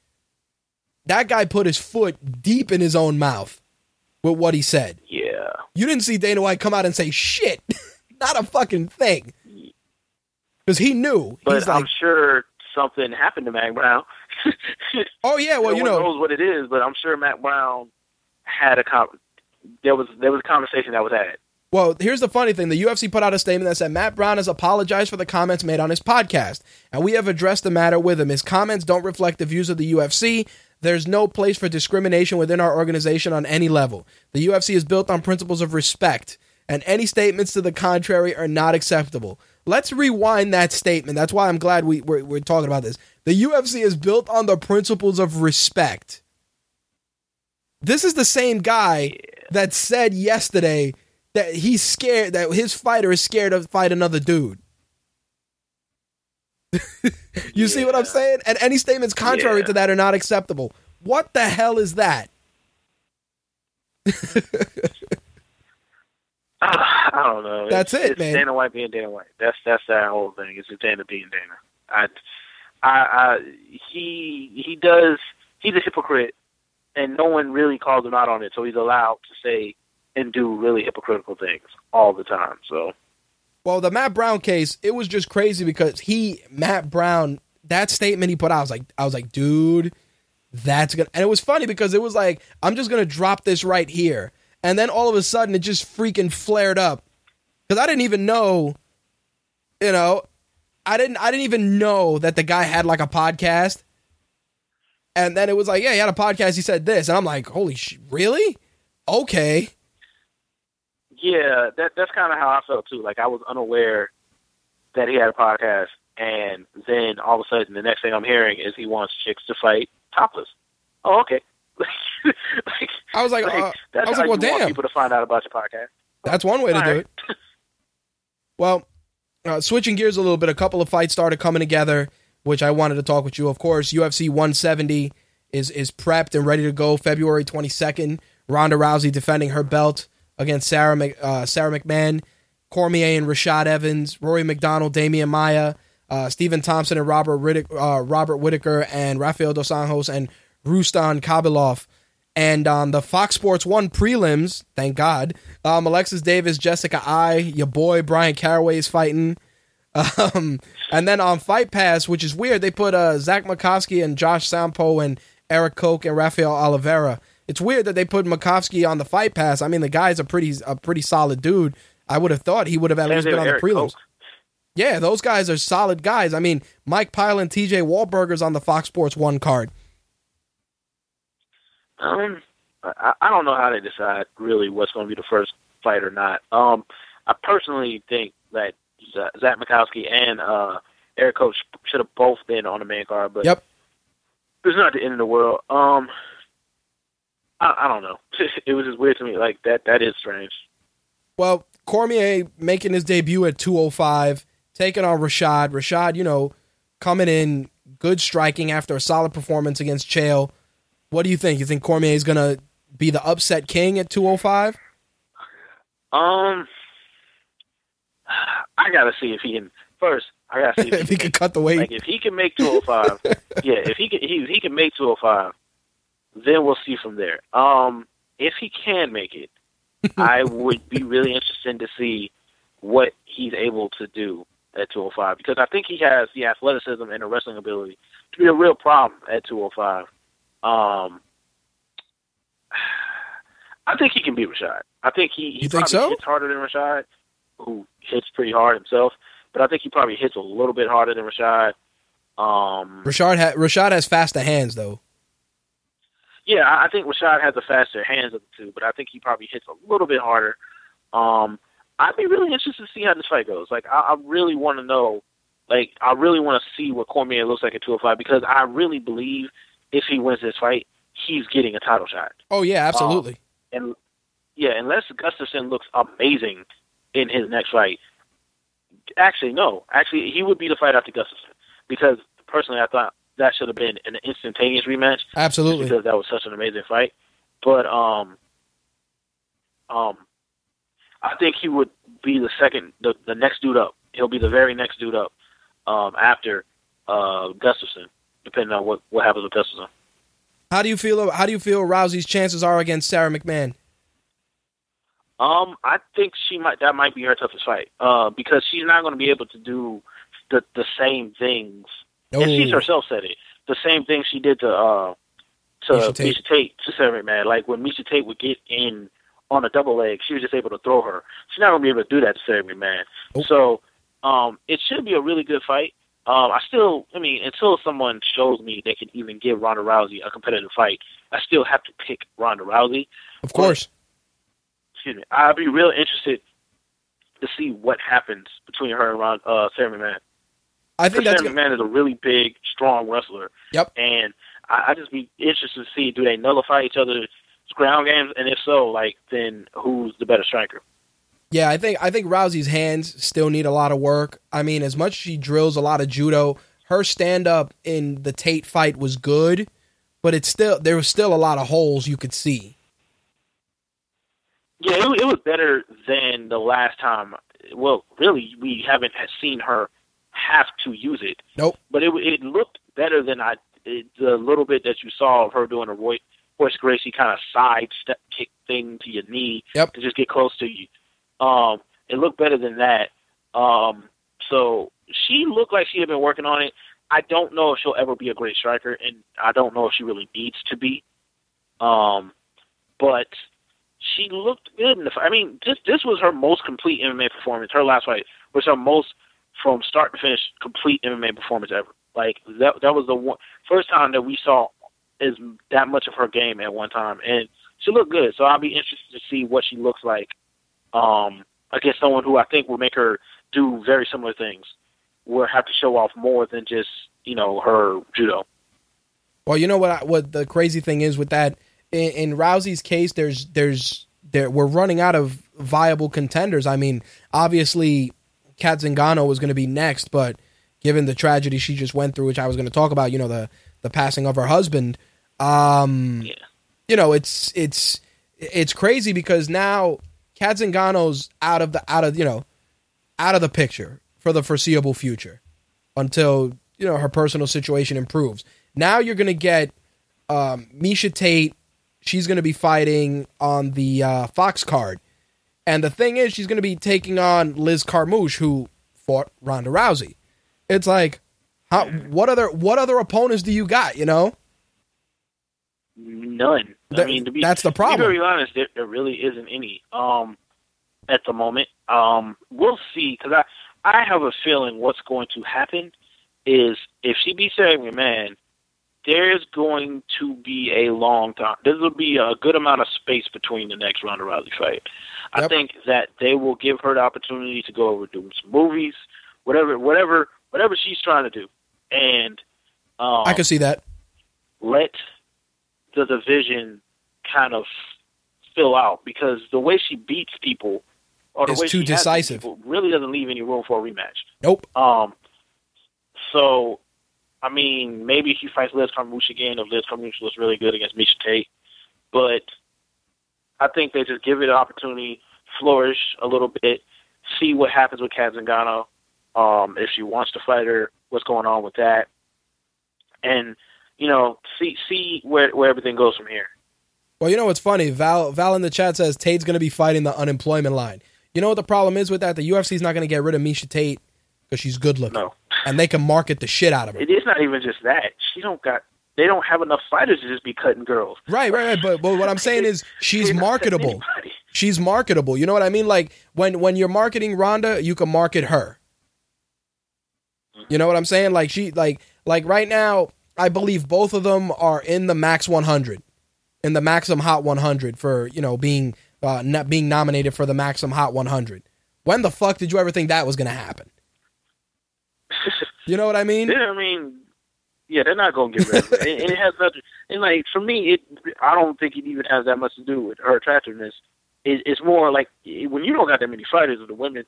[1.07, 3.63] That guy put his foot deep in his own mouth
[4.23, 5.01] with what he said.
[5.09, 5.22] Yeah.
[5.75, 7.61] You didn't see Dana White come out and say shit,
[8.21, 9.33] not a fucking thing,
[10.67, 11.39] because he knew.
[11.45, 14.03] But He's like, I'm sure something happened to Matt Brown.
[15.25, 17.43] oh yeah, well no you one know, knows what it is, but I'm sure Matt
[17.43, 17.89] Brown
[18.45, 19.09] had a con-
[19.83, 21.37] there was there was a conversation that was had.
[21.73, 22.69] Well, here's the funny thing.
[22.69, 25.65] The UFC put out a statement that said Matt Brown has apologized for the comments
[25.65, 26.61] made on his podcast,
[26.93, 28.29] and we have addressed the matter with him.
[28.29, 30.47] His comments don't reflect the views of the UFC.
[30.83, 34.07] There's no place for discrimination within our organization on any level.
[34.33, 38.49] The UFC is built on principles of respect, and any statements to the contrary are
[38.49, 39.41] not acceptable.
[39.65, 41.17] Let's rewind that statement.
[41.17, 42.99] That's why I'm glad we, we're, we're talking about this.
[43.25, 46.23] The UFC is built on the principles of respect.
[47.81, 49.19] This is the same guy
[49.53, 50.95] that said yesterday
[51.35, 54.59] that he's scared that his fighter is scared to fight another dude.
[57.55, 58.39] you see what I'm saying?
[58.47, 59.67] And any statements contrary Yeah.
[59.67, 60.73] to that are not acceptable.
[61.03, 62.31] What the hell is that?
[66.65, 67.69] Ah, I don't know.
[67.69, 68.35] That's It's- it, it's man.
[68.35, 69.27] Dana White being Dana White.
[69.41, 70.55] That's that's that whole thing.
[70.57, 71.59] It's just Dana being Dana.
[71.89, 72.07] I,
[72.85, 73.39] I, I,
[73.91, 75.19] he he does.
[75.59, 76.35] He's a hypocrite,
[76.95, 78.53] and no one really calls him out on it.
[78.55, 79.75] So he's allowed to say
[80.15, 82.59] and do really hypocritical things all the time.
[82.69, 82.93] So
[83.65, 88.31] Well, the Matt Brown case, it was just crazy because he Matt Brown that statement
[88.31, 89.95] he put out I was like I was like, dude,
[90.53, 93.65] that's gonna and it was funny because it was like, I'm just gonna drop this
[93.65, 94.33] right here.
[94.65, 97.05] And then all of a sudden it just freaking flared up.
[97.69, 98.75] Because I didn't even know,
[99.81, 100.23] you know,
[100.85, 103.83] I didn't I didn't even know that the guy had like a podcast.
[105.15, 107.09] And then it was like, yeah, he had a podcast, he said this.
[107.09, 108.57] And I'm like, holy sh really?
[109.09, 109.69] Okay.
[111.23, 113.01] Yeah, that that's kind of how I felt too.
[113.01, 114.11] Like I was unaware
[114.95, 115.87] that he had a podcast,
[116.19, 119.45] and then all of a sudden, the next thing I'm hearing is he wants chicks
[119.47, 120.49] to fight topless.
[121.05, 121.41] Oh, okay.
[121.79, 124.69] like, I was like, like, uh, that's I was like, well damn.
[124.69, 125.89] people to find out about your podcast.
[126.25, 127.07] That's one way to All do right.
[127.29, 127.37] it.
[128.59, 128.87] Well,
[129.45, 132.09] uh, switching gears a little bit, a couple of fights started coming together,
[132.45, 133.49] which I wanted to talk with you.
[133.49, 135.11] Of course, UFC 170
[135.53, 136.97] is is prepped and ready to go.
[136.97, 140.07] February 22nd, Ronda Rousey defending her belt
[140.39, 142.23] against Sarah uh, Sara McMann,
[142.71, 145.75] Cormier and Rashad Evans, Rory MacDonald, Demian Maia,
[146.11, 150.29] uh, Stephen Thompson and Robert Riddick, uh, Robert Whittaker and Rafael dos Anjos and
[150.65, 151.87] Rustam Khabilov.
[152.35, 157.67] And on the Fox Sports One prelims, thank God, um, Alexis Davis, Jessica Eye, your
[157.67, 159.37] boy Brian Caraway is fighting.
[160.35, 160.59] Um,
[160.91, 164.49] and then on Fight Pass, which is weird, they put uh, Zach Makovsky and Josh
[164.49, 165.21] Sampo and
[165.51, 169.63] Erik Koch and Rafael Oliveira it's weird that they put Makovsky on the fight pass.
[169.63, 171.75] I mean, the guy's a pretty a pretty solid dude.
[172.09, 173.95] I would have thought he would have at least been on the prelims.
[174.75, 176.33] Yeah, those guys are solid guys.
[176.33, 179.71] I mean, Mike Pyle and TJ Waldburger's on the Fox Sports One card.
[181.99, 182.43] Um,
[182.83, 185.53] I, I don't know how they decide really what's going to be the first
[185.85, 186.41] fight or not.
[186.51, 186.85] Um,
[187.27, 188.75] I personally think that
[189.41, 190.81] Zach Makovsky and uh,
[191.17, 193.63] Erik Koch should have both been on the main card, but Yep.
[194.65, 195.61] it's not the end of the world.
[195.71, 196.09] Um,
[197.63, 198.19] I, I don't know.
[198.67, 199.39] it was just weird to me.
[199.39, 200.53] Like that, that is strange.
[201.39, 204.45] Well, Cormier making his debut at 205,
[204.75, 205.71] taking on Rashad.
[205.71, 206.53] Rashad, you know,
[207.01, 210.51] coming in good striking after a solid performance against Chael.
[211.11, 211.61] What do you think?
[211.61, 212.63] You think Cormier is going to
[212.97, 214.77] be the upset king at 205?
[216.13, 216.69] Um,
[218.77, 219.71] I gotta see if he can.
[219.99, 221.79] First, I gotta see if, if he can cut the weight.
[221.79, 223.21] Like if he can make 205,
[223.65, 225.53] yeah, if he can, he, he can make 205,
[226.35, 227.41] then we'll see from there.
[227.53, 228.07] Um,
[228.39, 229.51] if he can make it,
[230.17, 232.31] I would be really interested to see
[232.81, 237.23] what he's able to do at 205 because I think he has the athleticism and
[237.23, 237.99] the wrestling ability
[238.33, 240.07] to be a real problem at 205.
[240.65, 241.21] Um,
[243.87, 244.81] I think he can beat Rashad.
[245.03, 246.09] I think he, he You think probably so?
[246.11, 247.05] hits harder than Rashad,
[247.59, 249.13] who hits pretty hard himself.
[249.53, 251.73] But I think he probably hits a little bit harder than Rashad.
[252.39, 255.01] Um, Rashad, ha- Rashad has faster hands, though.
[256.45, 259.21] Yeah, I think Rashad has the faster hands of the two, but I think he
[259.21, 260.57] probably hits a little bit harder.
[261.13, 261.59] Um,
[261.99, 263.69] I'd be really interested to see how this fight goes.
[263.71, 265.23] Like, I, I really want to know.
[265.69, 268.99] Like, I really want to see what Cormier looks like at 205 because I really
[268.99, 269.51] believe
[269.93, 270.87] if he wins this fight,
[271.27, 272.33] he's getting a title shot.
[272.51, 273.39] Oh, yeah, absolutely.
[273.73, 273.95] And
[274.57, 276.65] yeah, unless Gustafsson looks amazing
[277.15, 277.99] in his next fight,
[279.17, 281.55] actually no, actually he would be the fight after Gustafsson
[281.89, 285.85] because personally I thought that should have been an instantaneous rematch absolutely.
[285.85, 287.13] because that was such an amazing fight.
[287.63, 288.39] But um,
[289.91, 290.17] um,
[291.23, 291.91] I think he would
[292.23, 293.97] be the second, the the next dude up.
[294.13, 295.33] He'll be the very next dude up
[295.87, 296.65] um, after
[297.09, 298.07] uh, Gustafsson,
[298.45, 299.89] depending on what what happens with Gustafsson.
[300.71, 301.31] How do you feel?
[301.31, 303.75] How do you feel Rousey's chances are against Sara McMann?
[305.41, 307.89] Um, I think she might that might be her toughest fight.
[307.99, 310.01] Uh, because she's not going to be able to do
[310.53, 311.87] the the same things.
[312.33, 312.77] And she's Oh.
[312.77, 313.37] herself said it.
[313.69, 315.15] The same thing she did to uh
[315.87, 316.45] to Miesha Miesha Tate.
[316.45, 317.45] Tate, to Sara McMann.
[317.45, 319.11] Like when Miesha Tate would get in
[319.51, 321.25] on a double leg, she was just able to throw her.
[321.51, 323.03] She's not going to be able to do that to Sara McMann.
[323.35, 323.45] Nope.
[323.47, 323.81] So,
[324.23, 325.93] um, it should be a really good fight.
[326.27, 330.25] Um, I still, I mean, until someone shows me they can even give Ronda Rousey
[330.25, 331.01] a competitive fight,
[331.33, 333.09] I still have to pick Ronda Rousey
[333.43, 333.89] Of course.
[334.95, 336.41] excuse me, I'd be real interested
[337.41, 340.19] to see what happens between her and Ron, uh, Sara McMann.
[341.03, 343.51] I think Because that's gonna, McMann is a really big, strong wrestler.
[343.73, 343.93] Yep.
[343.97, 344.33] And
[344.69, 347.29] I, I just be interested to see do they nullify each other's
[347.75, 350.83] ground games, and if so, like then who's the better striker?
[351.51, 354.41] Yeah, I think I think Rousey's hands still need a lot of work.
[354.53, 358.23] I mean, as much as she drills a lot of judo, her stand up in
[358.23, 359.69] the Tate fight was good,
[360.23, 362.77] but it's still there was still a lot of holes you could see.
[364.81, 367.35] Yeah, it, it was better than the last time.
[367.75, 369.89] Well, really, we haven't seen her
[370.51, 371.43] have to use it.
[371.57, 371.77] Nope.
[371.91, 375.53] But it it looked better than I it, the little bit that you saw of
[375.53, 376.19] her doing a Roy,
[376.59, 379.95] Royce Gracie kind of side step kick thing to your knee Yep.
[379.95, 380.87] to just get close to you.
[381.45, 381.79] Um,
[382.09, 383.09] it looked better than that.
[383.59, 384.05] Um,
[384.51, 384.91] so
[385.27, 386.73] she looked like she had been working on it.
[387.11, 389.93] I don't know if she'll ever be a great striker, and I don't know if
[389.97, 391.03] she really needs to be.
[391.81, 392.33] Um,
[392.99, 393.27] but
[393.99, 395.11] she looked good in the.
[395.21, 397.71] I mean, this this was her most complete MMA performance.
[397.73, 398.25] Her last fight
[398.55, 399.09] was her most
[399.63, 401.89] from start to finish complete MMA performance ever.
[402.15, 403.39] Like that that was the one
[403.69, 404.69] first time that we saw
[405.21, 405.37] is
[405.71, 407.49] that much of her game at one time, and
[407.79, 408.35] she looked good.
[408.37, 410.29] So I'll be interested to see what she looks like
[410.93, 413.19] um, against someone who I think will make her
[413.53, 414.65] do very similar things.
[415.25, 416.89] Will have to show off more than just
[417.25, 418.45] you know her judo.
[419.47, 419.91] Well, you know what?
[419.91, 421.59] I, what the crazy thing is with that
[421.93, 426.67] in, in Rousey's case, there's there's there we're running out of viable contenders.
[426.67, 427.03] I mean,
[427.33, 428.13] obviously,
[428.63, 430.37] Cat Zingano was going to be next, but
[430.81, 433.19] given the tragedy she just went through, which I was going to talk about, you
[433.19, 433.51] know, the
[433.81, 434.97] the passing of her husband,
[435.41, 436.35] um, Yeah.
[436.87, 438.01] you know, it's it's
[438.39, 439.99] it's crazy because now
[440.37, 442.45] Cat Zingano's out of the out of you know
[443.19, 445.41] out of the picture for the foreseeable future
[445.97, 448.45] until you know her personal situation improves.
[448.75, 449.73] Now you're going to get
[450.29, 451.55] um, Miesha Tate.
[452.01, 454.99] She's going to be fighting on the uh, Fox card,
[455.67, 459.71] and the thing is, she's going to be taking on Liz Carmouche, who fought Ronda
[459.71, 460.17] Rousey.
[460.69, 461.21] It's like,
[461.71, 463.97] how, what other what other opponents do you got?
[463.97, 464.35] You know,
[465.97, 466.75] none.
[466.91, 468.01] That- I mean, to be that's the problem.
[468.01, 470.37] To be very honest, there, there really isn't any um,
[471.09, 471.69] at the moment.
[471.89, 473.45] Um, we'll see because I
[473.85, 475.93] I have a feeling what's going to happen
[476.45, 478.37] is if she beats Sarah man,
[479.07, 481.57] there's going to be a long time.
[481.65, 484.83] There will be a good amount of space between the next Ronda Rousey fight.
[485.35, 485.51] I Yep.
[485.51, 488.95] think that they will give her the opportunity to go over do some movies,
[489.45, 491.49] whatever, whatever, whatever she's trying to do,
[491.91, 492.41] and
[492.99, 493.83] um, I can see that.
[494.61, 494.91] let
[495.95, 496.81] the division
[497.33, 497.65] kind of
[498.55, 500.83] fill out because the way she beats people
[501.35, 502.41] or the Is way too she decisive.
[502.43, 504.19] people really doesn't leave any room for a rematch.
[504.43, 504.67] Nope.
[504.77, 505.15] Um,
[506.33, 506.81] so
[507.43, 510.97] I mean, maybe she fights Liz Carmouche again if Liz Carmouche was really good against
[510.97, 511.49] Miesha Tate,
[512.13, 512.43] but
[513.63, 515.21] I think they just give it an opportunity,
[515.61, 516.81] flourish a little bit,
[517.39, 518.87] see what happens with Cat Zingano.
[519.35, 522.09] Um, if she wants to fight her, what's going on with that,
[523.23, 523.57] and
[523.99, 526.47] you know, see see where where everything goes from here.
[527.21, 527.91] Well, you know what's funny?
[527.91, 531.01] Val Val in the chat says Tate's going to be fighting the unemployment line.
[531.35, 532.37] You know what the problem is with that?
[532.37, 534.01] The UFC's not going to get rid of Miesha Tate
[534.45, 535.33] because she's good looking, No,
[535.65, 537.01] and they can market the shit out of her.
[537.01, 538.13] it is not even just that.
[538.35, 538.83] She don't got.
[539.17, 541.19] They don't have enough fighters to just be cutting girls.
[541.29, 541.79] Right, right, right.
[541.83, 544.03] But, but what I'm saying is she's They're not cutting marketable.
[544.53, 545.37] She's marketable.
[545.37, 545.87] You know what I mean?
[545.87, 548.79] Like when when you're marketing Ronda, you can market her.
[550.69, 551.33] You know what I'm saying?
[551.33, 555.49] Like she like like right now, I believe both of them are in the max
[555.49, 556.03] 100,
[556.63, 560.55] in the Maxim Hot 100 for you know being uh, not being nominated for the
[560.55, 561.63] Maxim Hot 100.
[562.05, 563.91] When the fuck did you ever think that was gonna happen?
[565.85, 566.49] You know what I mean?
[566.49, 567.23] Yeah, I mean,
[567.93, 569.01] yeah, they're not gonna get rid of it.
[569.01, 569.83] and, and it has nothing.
[570.09, 571.01] And like for me, it
[571.41, 573.95] I don't think it even has that much to do with her attractiveness.
[574.45, 577.27] It, it's more like when you don't got that many fighters in the women's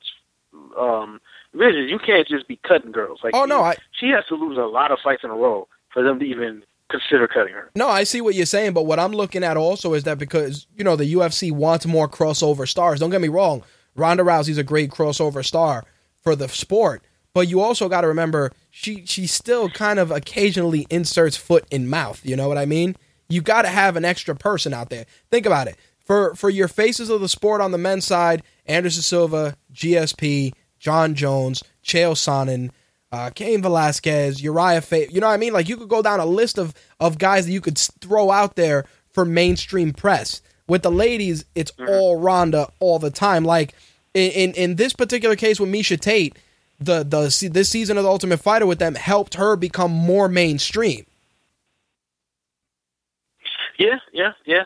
[0.77, 1.19] um
[1.51, 3.19] division, you can't just be cutting girls.
[3.23, 5.67] Like, Oh no, I she has to lose a lot of fights in a row
[5.93, 7.71] for them to even consider cutting her.
[7.75, 10.67] No, I see what you're saying, but what I'm looking at also is that because
[10.75, 12.99] you know the UFC wants more crossover stars.
[12.99, 13.63] Don't get me wrong,
[13.95, 15.85] Ronda Rousey's a great crossover star
[16.21, 17.03] for the sport,
[17.35, 21.87] but you also got to remember she she still kind of occasionally inserts foot in
[21.89, 22.21] mouth.
[22.23, 22.95] You know what I mean?
[23.27, 25.05] You got to have an extra person out there.
[25.29, 25.75] Think about it.
[26.05, 31.13] For for your faces of the sport on the men's side, Anderson Silva, GSP, Jon
[31.13, 32.69] Jones, Chael Sonnen,
[33.11, 35.11] uh, Cain Velasquez, Urijah Faber.
[35.11, 35.51] You know what I mean?
[35.51, 38.55] Like you could go down a list of of guys that you could throw out
[38.55, 40.41] there for mainstream press.
[40.69, 43.43] With the ladies, it's all Ronda all the time.
[43.43, 43.75] Like
[44.13, 46.37] in, in in this particular case with Miesha Tate,
[46.79, 51.05] the the this season of the Ultimate Fighter with them helped her become more mainstream.
[53.77, 54.63] Yeah, yeah, yeah.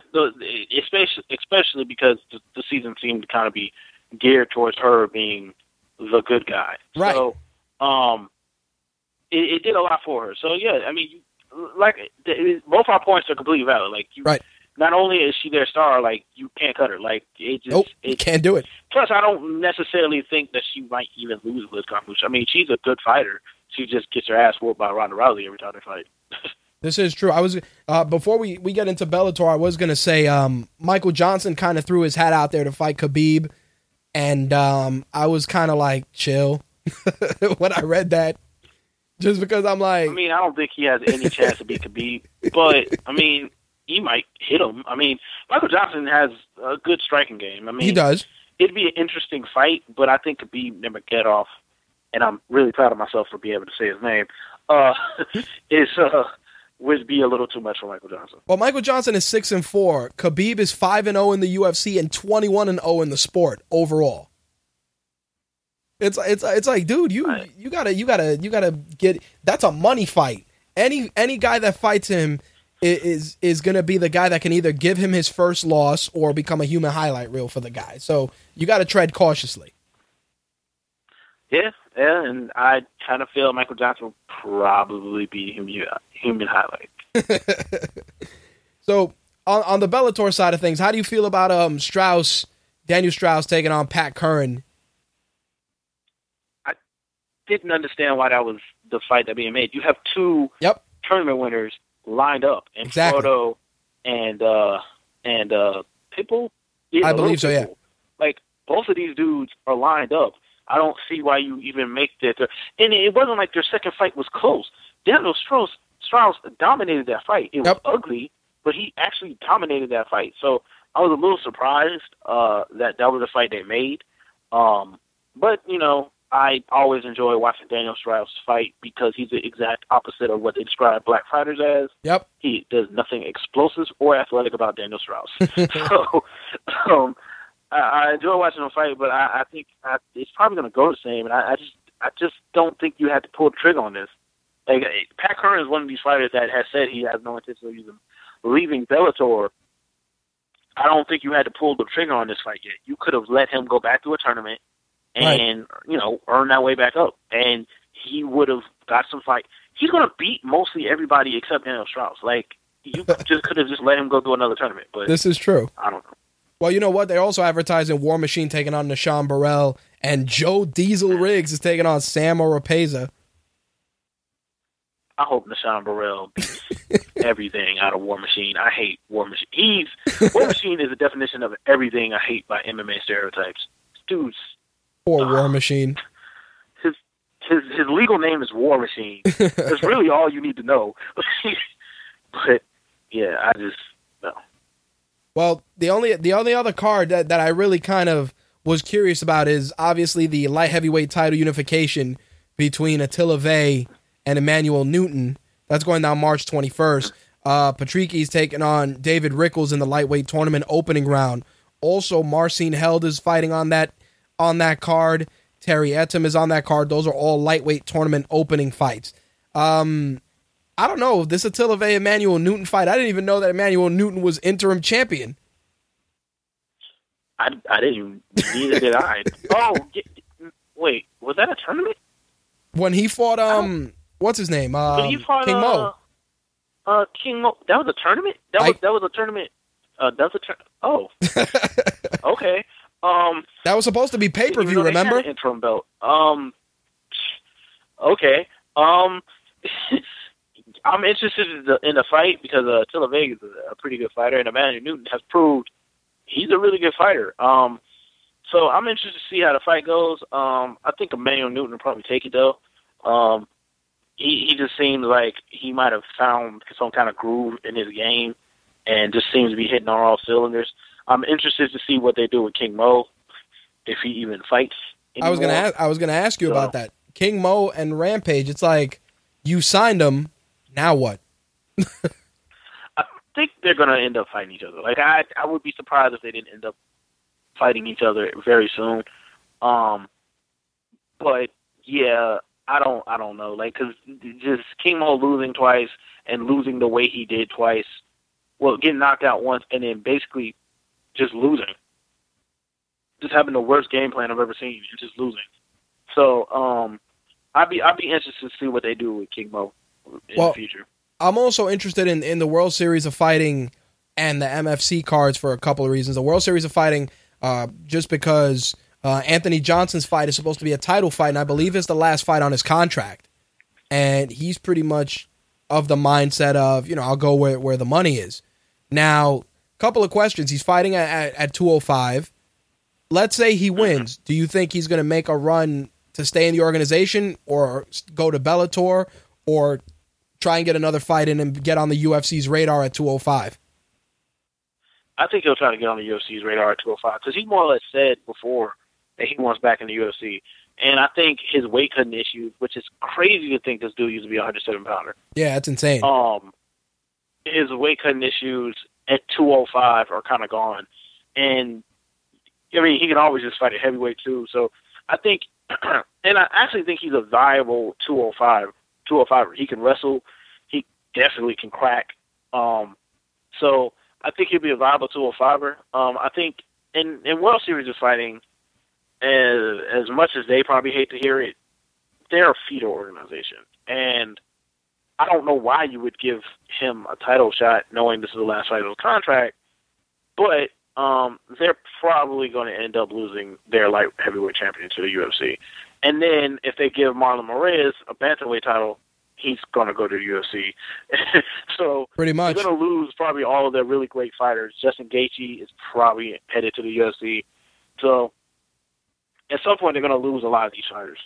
[0.78, 3.74] Especially especially because the, the season seemed to kind of be
[4.20, 5.54] geared towards her being
[5.98, 6.76] the good guy.
[6.96, 7.16] Right.
[7.16, 7.36] So,
[7.80, 8.30] um,
[9.32, 10.36] it, it did a lot for her.
[10.40, 11.22] So yeah, I mean,
[11.78, 12.12] like
[12.68, 13.92] both our points are completely valid.
[13.92, 14.42] Like you, Right.
[14.80, 17.00] Not only is she their star, like you can't cut her.
[17.00, 18.66] Like it just Nope, you it, can't do it.
[18.92, 22.24] Plus, I don't necessarily think that she might even lose Liz Carmouche.
[22.24, 23.42] I mean, she's a good fighter.
[23.68, 26.08] She just gets her ass whooped by Ronda Rousey every time they fight.
[26.82, 27.30] This is true.
[27.30, 27.60] I was
[27.90, 29.52] uh, before we, we get into Bellator.
[29.52, 32.72] I was gonna say um, Michael Johnson kind of threw his hat out there to
[32.72, 33.52] fight Khabib,
[34.16, 36.62] and um, I was kind of like chill
[37.58, 38.38] when I read that,
[39.20, 41.82] just because I'm like, I mean, I don't think he has any chance to beat
[41.82, 42.24] Khabib,
[42.54, 43.50] but I mean,
[43.90, 44.84] he might hit him.
[44.88, 45.18] I mean,
[45.50, 46.30] Michael Johnson has
[46.64, 47.68] a good striking game.
[47.68, 48.26] I mean, he does.
[48.60, 51.46] It'd be an interesting fight, but I think Khabib Nurmagomedov,
[52.14, 54.26] and I'm really proud of myself for being able to say his name,
[54.70, 54.94] uh,
[55.72, 56.24] is uh,
[56.78, 58.40] would be a little too much for Michael Johnson.
[58.48, 60.12] Well, Michael Johnson is six and four.
[60.18, 63.18] Khabib is five and zero in the UFC and twenty one and zero in the
[63.18, 64.30] sport overall.
[66.00, 67.52] It's it's it's like, dude, you Right.
[67.58, 69.22] you gotta you gotta you gotta get.
[69.44, 70.46] That's a money fight.
[70.78, 72.40] Any any guy that fights him
[72.82, 76.34] is is gonna be the guy that can either give him his first loss or
[76.34, 77.98] become a human highlight reel for the guy.
[77.98, 79.74] So you got to tread cautiously.
[81.52, 85.68] Yeah, yeah, and I kind of feel Michael Johnson will probably be him
[86.12, 86.90] human highlight.
[88.82, 89.14] So
[89.46, 92.48] on on the Bellator side of things, how do you feel about um Straus,
[92.88, 94.64] Daniel Straus taking on Pat Curran?
[96.66, 96.74] I
[97.48, 98.58] didn't understand why that was
[98.90, 99.72] the fight that being made.
[99.74, 100.84] You have two Yep.
[101.04, 101.74] tournament winners
[102.06, 103.54] lined up, and Exactly.
[104.06, 104.80] And uh
[105.24, 105.84] and uh
[106.18, 106.50] Pitbull.
[106.92, 107.66] Yeah, I believe so, yeah.
[107.66, 107.76] Pitbull.
[108.20, 108.38] Like
[108.68, 110.34] both of these dudes are lined up.
[110.68, 112.36] I don't see why you even make that.
[112.78, 114.70] And it wasn't like their second fight was close.
[115.06, 115.70] Daniel Straus
[116.02, 117.50] Straus dominated that fight.
[117.54, 118.32] It was ugly,
[118.64, 120.34] but he actually dominated that fight.
[120.40, 120.64] So
[120.96, 124.04] I was a little surprised uh, that that was the fight they made.
[124.52, 125.00] Um,
[125.36, 130.30] but you know, I always enjoy watching Daniel Straus fight because he's the exact opposite
[130.30, 131.90] of what they describe black fighters as.
[132.04, 132.28] Yep.
[132.38, 135.30] He does nothing explosive or athletic about Daniel Straus.
[135.40, 136.24] so,
[136.90, 137.16] um,
[137.72, 140.76] I, I enjoy watching him fight, but I, I think I, it's probably going to
[140.76, 141.26] go the same.
[141.26, 141.72] And I, I just,
[142.02, 144.10] I just don't think you have to pull the trigger on this.
[144.68, 144.84] Like
[145.18, 147.74] Pat Curran is one of these fighters that has said he has no intention of
[147.74, 147.96] even
[148.44, 149.50] leaving Bellator.
[150.78, 152.76] I don't think you had to pull the trigger on this fight yet.
[152.86, 154.62] You could have let him go back to a tournament
[155.16, 155.68] and right.
[155.88, 159.46] you know earn that way back up, and he would have got some fight.
[159.74, 162.18] He's going to beat mostly everybody except Daniel Straus.
[162.24, 164.88] Like you just could have just let him go to another tournament.
[164.94, 165.70] But this is true.
[165.78, 166.14] I don't know.
[166.62, 167.08] Well, you know what?
[167.08, 171.86] They're also advertising War Machine taking on Nah-Shon Burrell, and Joe Diesel Riggs is taking
[171.86, 173.10] on Sam Oropeza.
[175.18, 176.62] I hope Nah-Shon Burrell beats
[177.18, 178.58] everything out of War Machine.
[178.58, 179.48] I hate War Machine.
[179.52, 183.68] He's War Machine is the definition of everything I hate by MMA stereotypes.
[184.08, 184.36] Dude's
[185.18, 185.98] Poor War Machine.
[186.84, 186.94] His
[187.50, 189.22] his his legal name is War Machine.
[189.24, 190.96] That's really all you need to know.
[192.34, 192.62] but
[193.12, 193.78] yeah, I just
[194.22, 194.34] no.
[195.36, 198.34] Well, the only the only other card that, that I really kind of
[198.66, 202.18] was curious about is obviously the light heavyweight title unification
[202.58, 203.88] between Attila Végh
[204.26, 205.38] and Emmanuel Newton.
[205.68, 207.12] That's going down March 21st.
[207.46, 211.46] Uh, Patricky's taking on David Rickels in the lightweight tournament opening round.
[211.82, 213.94] Also, Marcin Held is fighting on that
[214.40, 215.28] on that card.
[215.60, 216.90] Terry Etim is on that card.
[216.90, 219.14] Those are all lightweight tournament opening fights.
[219.54, 220.22] Um,
[220.78, 222.88] I don't know this Attila Végh Emmanuel Newton fight.
[222.88, 225.38] I didn't even know that Emmanuel Newton was interim champion.
[227.38, 228.24] I, I didn't.
[228.54, 229.24] Neither did I.
[229.54, 229.76] oh,
[230.76, 231.98] wait, was that a tournament?
[232.74, 234.76] When he fought um what's his name?
[234.76, 235.94] Um, fought, King Mo.
[236.86, 237.58] Uh, uh, King Mo.
[237.68, 238.38] That was a tournament.
[238.54, 239.50] That was that was a tournament.
[239.98, 241.10] Uh, that was a tur- oh.
[242.34, 242.64] okay.
[243.04, 243.44] Um.
[243.66, 244.84] That was supposed to be pay per view.
[244.84, 245.20] Remember?
[245.20, 245.86] interim belt.
[246.02, 246.54] Um.
[248.02, 248.48] Okay.
[248.76, 249.22] Um.
[250.86, 253.98] I'm interested in the, in the fight because uh, Tilla Vega is a, a pretty
[253.98, 255.70] good fighter, and Emmanuel Newton has proved
[256.26, 257.34] he's a really good fighter.
[257.40, 257.80] Um.
[258.52, 260.20] So I'm interested to see how the fight goes.
[260.32, 260.78] Um.
[260.84, 262.58] I think Emmanuel Newton will probably take it though.
[263.04, 263.48] Um
[264.20, 267.88] he he just seems like he might have found some kind of groove in his
[267.94, 268.36] game,
[268.86, 270.72] and just seems to be hitting on all cylinders.
[271.10, 273.06] I'm interested to see what they do with King Mo,
[273.86, 274.76] if he even fights.
[275.16, 275.28] Anymore.
[275.28, 278.00] I was gonna ask, I was gonna ask you so, about that King Mo and
[278.00, 278.48] Rampage.
[278.48, 279.02] It's like
[279.44, 280.30] you signed them,
[280.76, 281.20] now what?
[282.98, 283.04] I
[283.36, 284.82] think they're gonna end up fighting each other.
[284.82, 286.76] Like I I would be surprised if they didn't end up
[287.58, 289.04] fighting each other very soon.
[289.62, 290.08] Um,
[291.20, 291.50] but
[291.84, 292.38] yeah,
[292.68, 293.96] I don't I don't know like because
[294.40, 295.90] just King Mo losing twice
[296.28, 297.88] and losing the way he did twice,
[298.60, 300.56] well getting knocked out once and then basically
[301.20, 301.66] just losing,
[303.22, 305.40] just having the worst game plan I've ever seen and just losing.
[306.16, 307.00] So um,
[307.54, 309.74] I'd be I'd be interested to see what they do with King Mo
[310.08, 310.88] in well, the future.
[311.20, 313.72] I'm also interested in in the World Series of Fighting
[314.18, 316.16] and the MFC cards for a couple of reasons.
[316.16, 317.10] The World Series of Fighting,
[317.42, 321.38] uh, just because uh, Anthony Johnson's fight is supposed to be a title fight, and
[321.38, 323.28] I believe it's the last fight on his contract.
[323.92, 325.30] And he's pretty much
[325.70, 328.42] of the mindset of, you know, I'll go where, where the money is.
[328.92, 329.44] Now,
[329.80, 330.52] couple of questions.
[330.52, 332.32] He's fighting at, at, at 205.
[333.10, 334.18] Let's say he wins.
[334.18, 337.88] Do you think he's going to make a run to stay in the organization or
[338.14, 339.06] go to Bellator
[339.46, 339.82] or
[340.40, 343.58] try and get another fight in and get on the UFC's radar at 205?
[345.18, 347.64] I think he'll try to get on the UFC's radar at 205 because he more
[347.64, 348.76] or less said before
[349.18, 350.42] that he wants back in the UFC.
[350.82, 354.24] And I think his weight cutting issues, which is crazy to think this dude used
[354.24, 355.16] to be a 107 pounder.
[355.36, 356.02] Yeah, that's insane.
[356.04, 356.54] Um,
[357.46, 358.78] his weight cutting issues
[359.10, 360.88] at 205 are kind of gone,
[361.36, 361.84] and
[362.74, 364.46] I mean he can always just fight at heavyweight too.
[364.52, 364.72] So
[365.10, 365.42] I think,
[366.24, 368.70] and I actually think he's a viable 205
[369.10, 369.58] 205.
[369.58, 370.24] He can wrestle.
[370.68, 372.10] He definitely can crack.
[372.54, 372.96] Um,
[373.60, 375.76] so I think he'll be a viable 205er.
[375.94, 376.58] Um, I think
[376.94, 378.40] in in World Series of Fighting,
[379.22, 381.56] as as much as they probably hate to hear it,
[382.32, 383.58] they're a feeder organization,
[383.88, 384.40] and
[385.20, 386.42] I don't know why you would give
[386.80, 389.56] him a title shot knowing this is the last fight of the contract,
[390.38, 390.70] but
[391.00, 395.58] um, they're probably going to end up losing their light heavyweight champion to the UFC.
[396.02, 398.98] And then if they give Marlon Moraes a bantamweight title,
[399.36, 400.74] he's going to go to the UFC.
[401.78, 404.74] so pretty much they're going to lose probably all of their really great fighters.
[404.82, 407.44] Justin Gaethje is probably headed to the UFC.
[408.00, 408.32] So
[409.52, 411.20] at some point they're going to lose a lot of these fighters.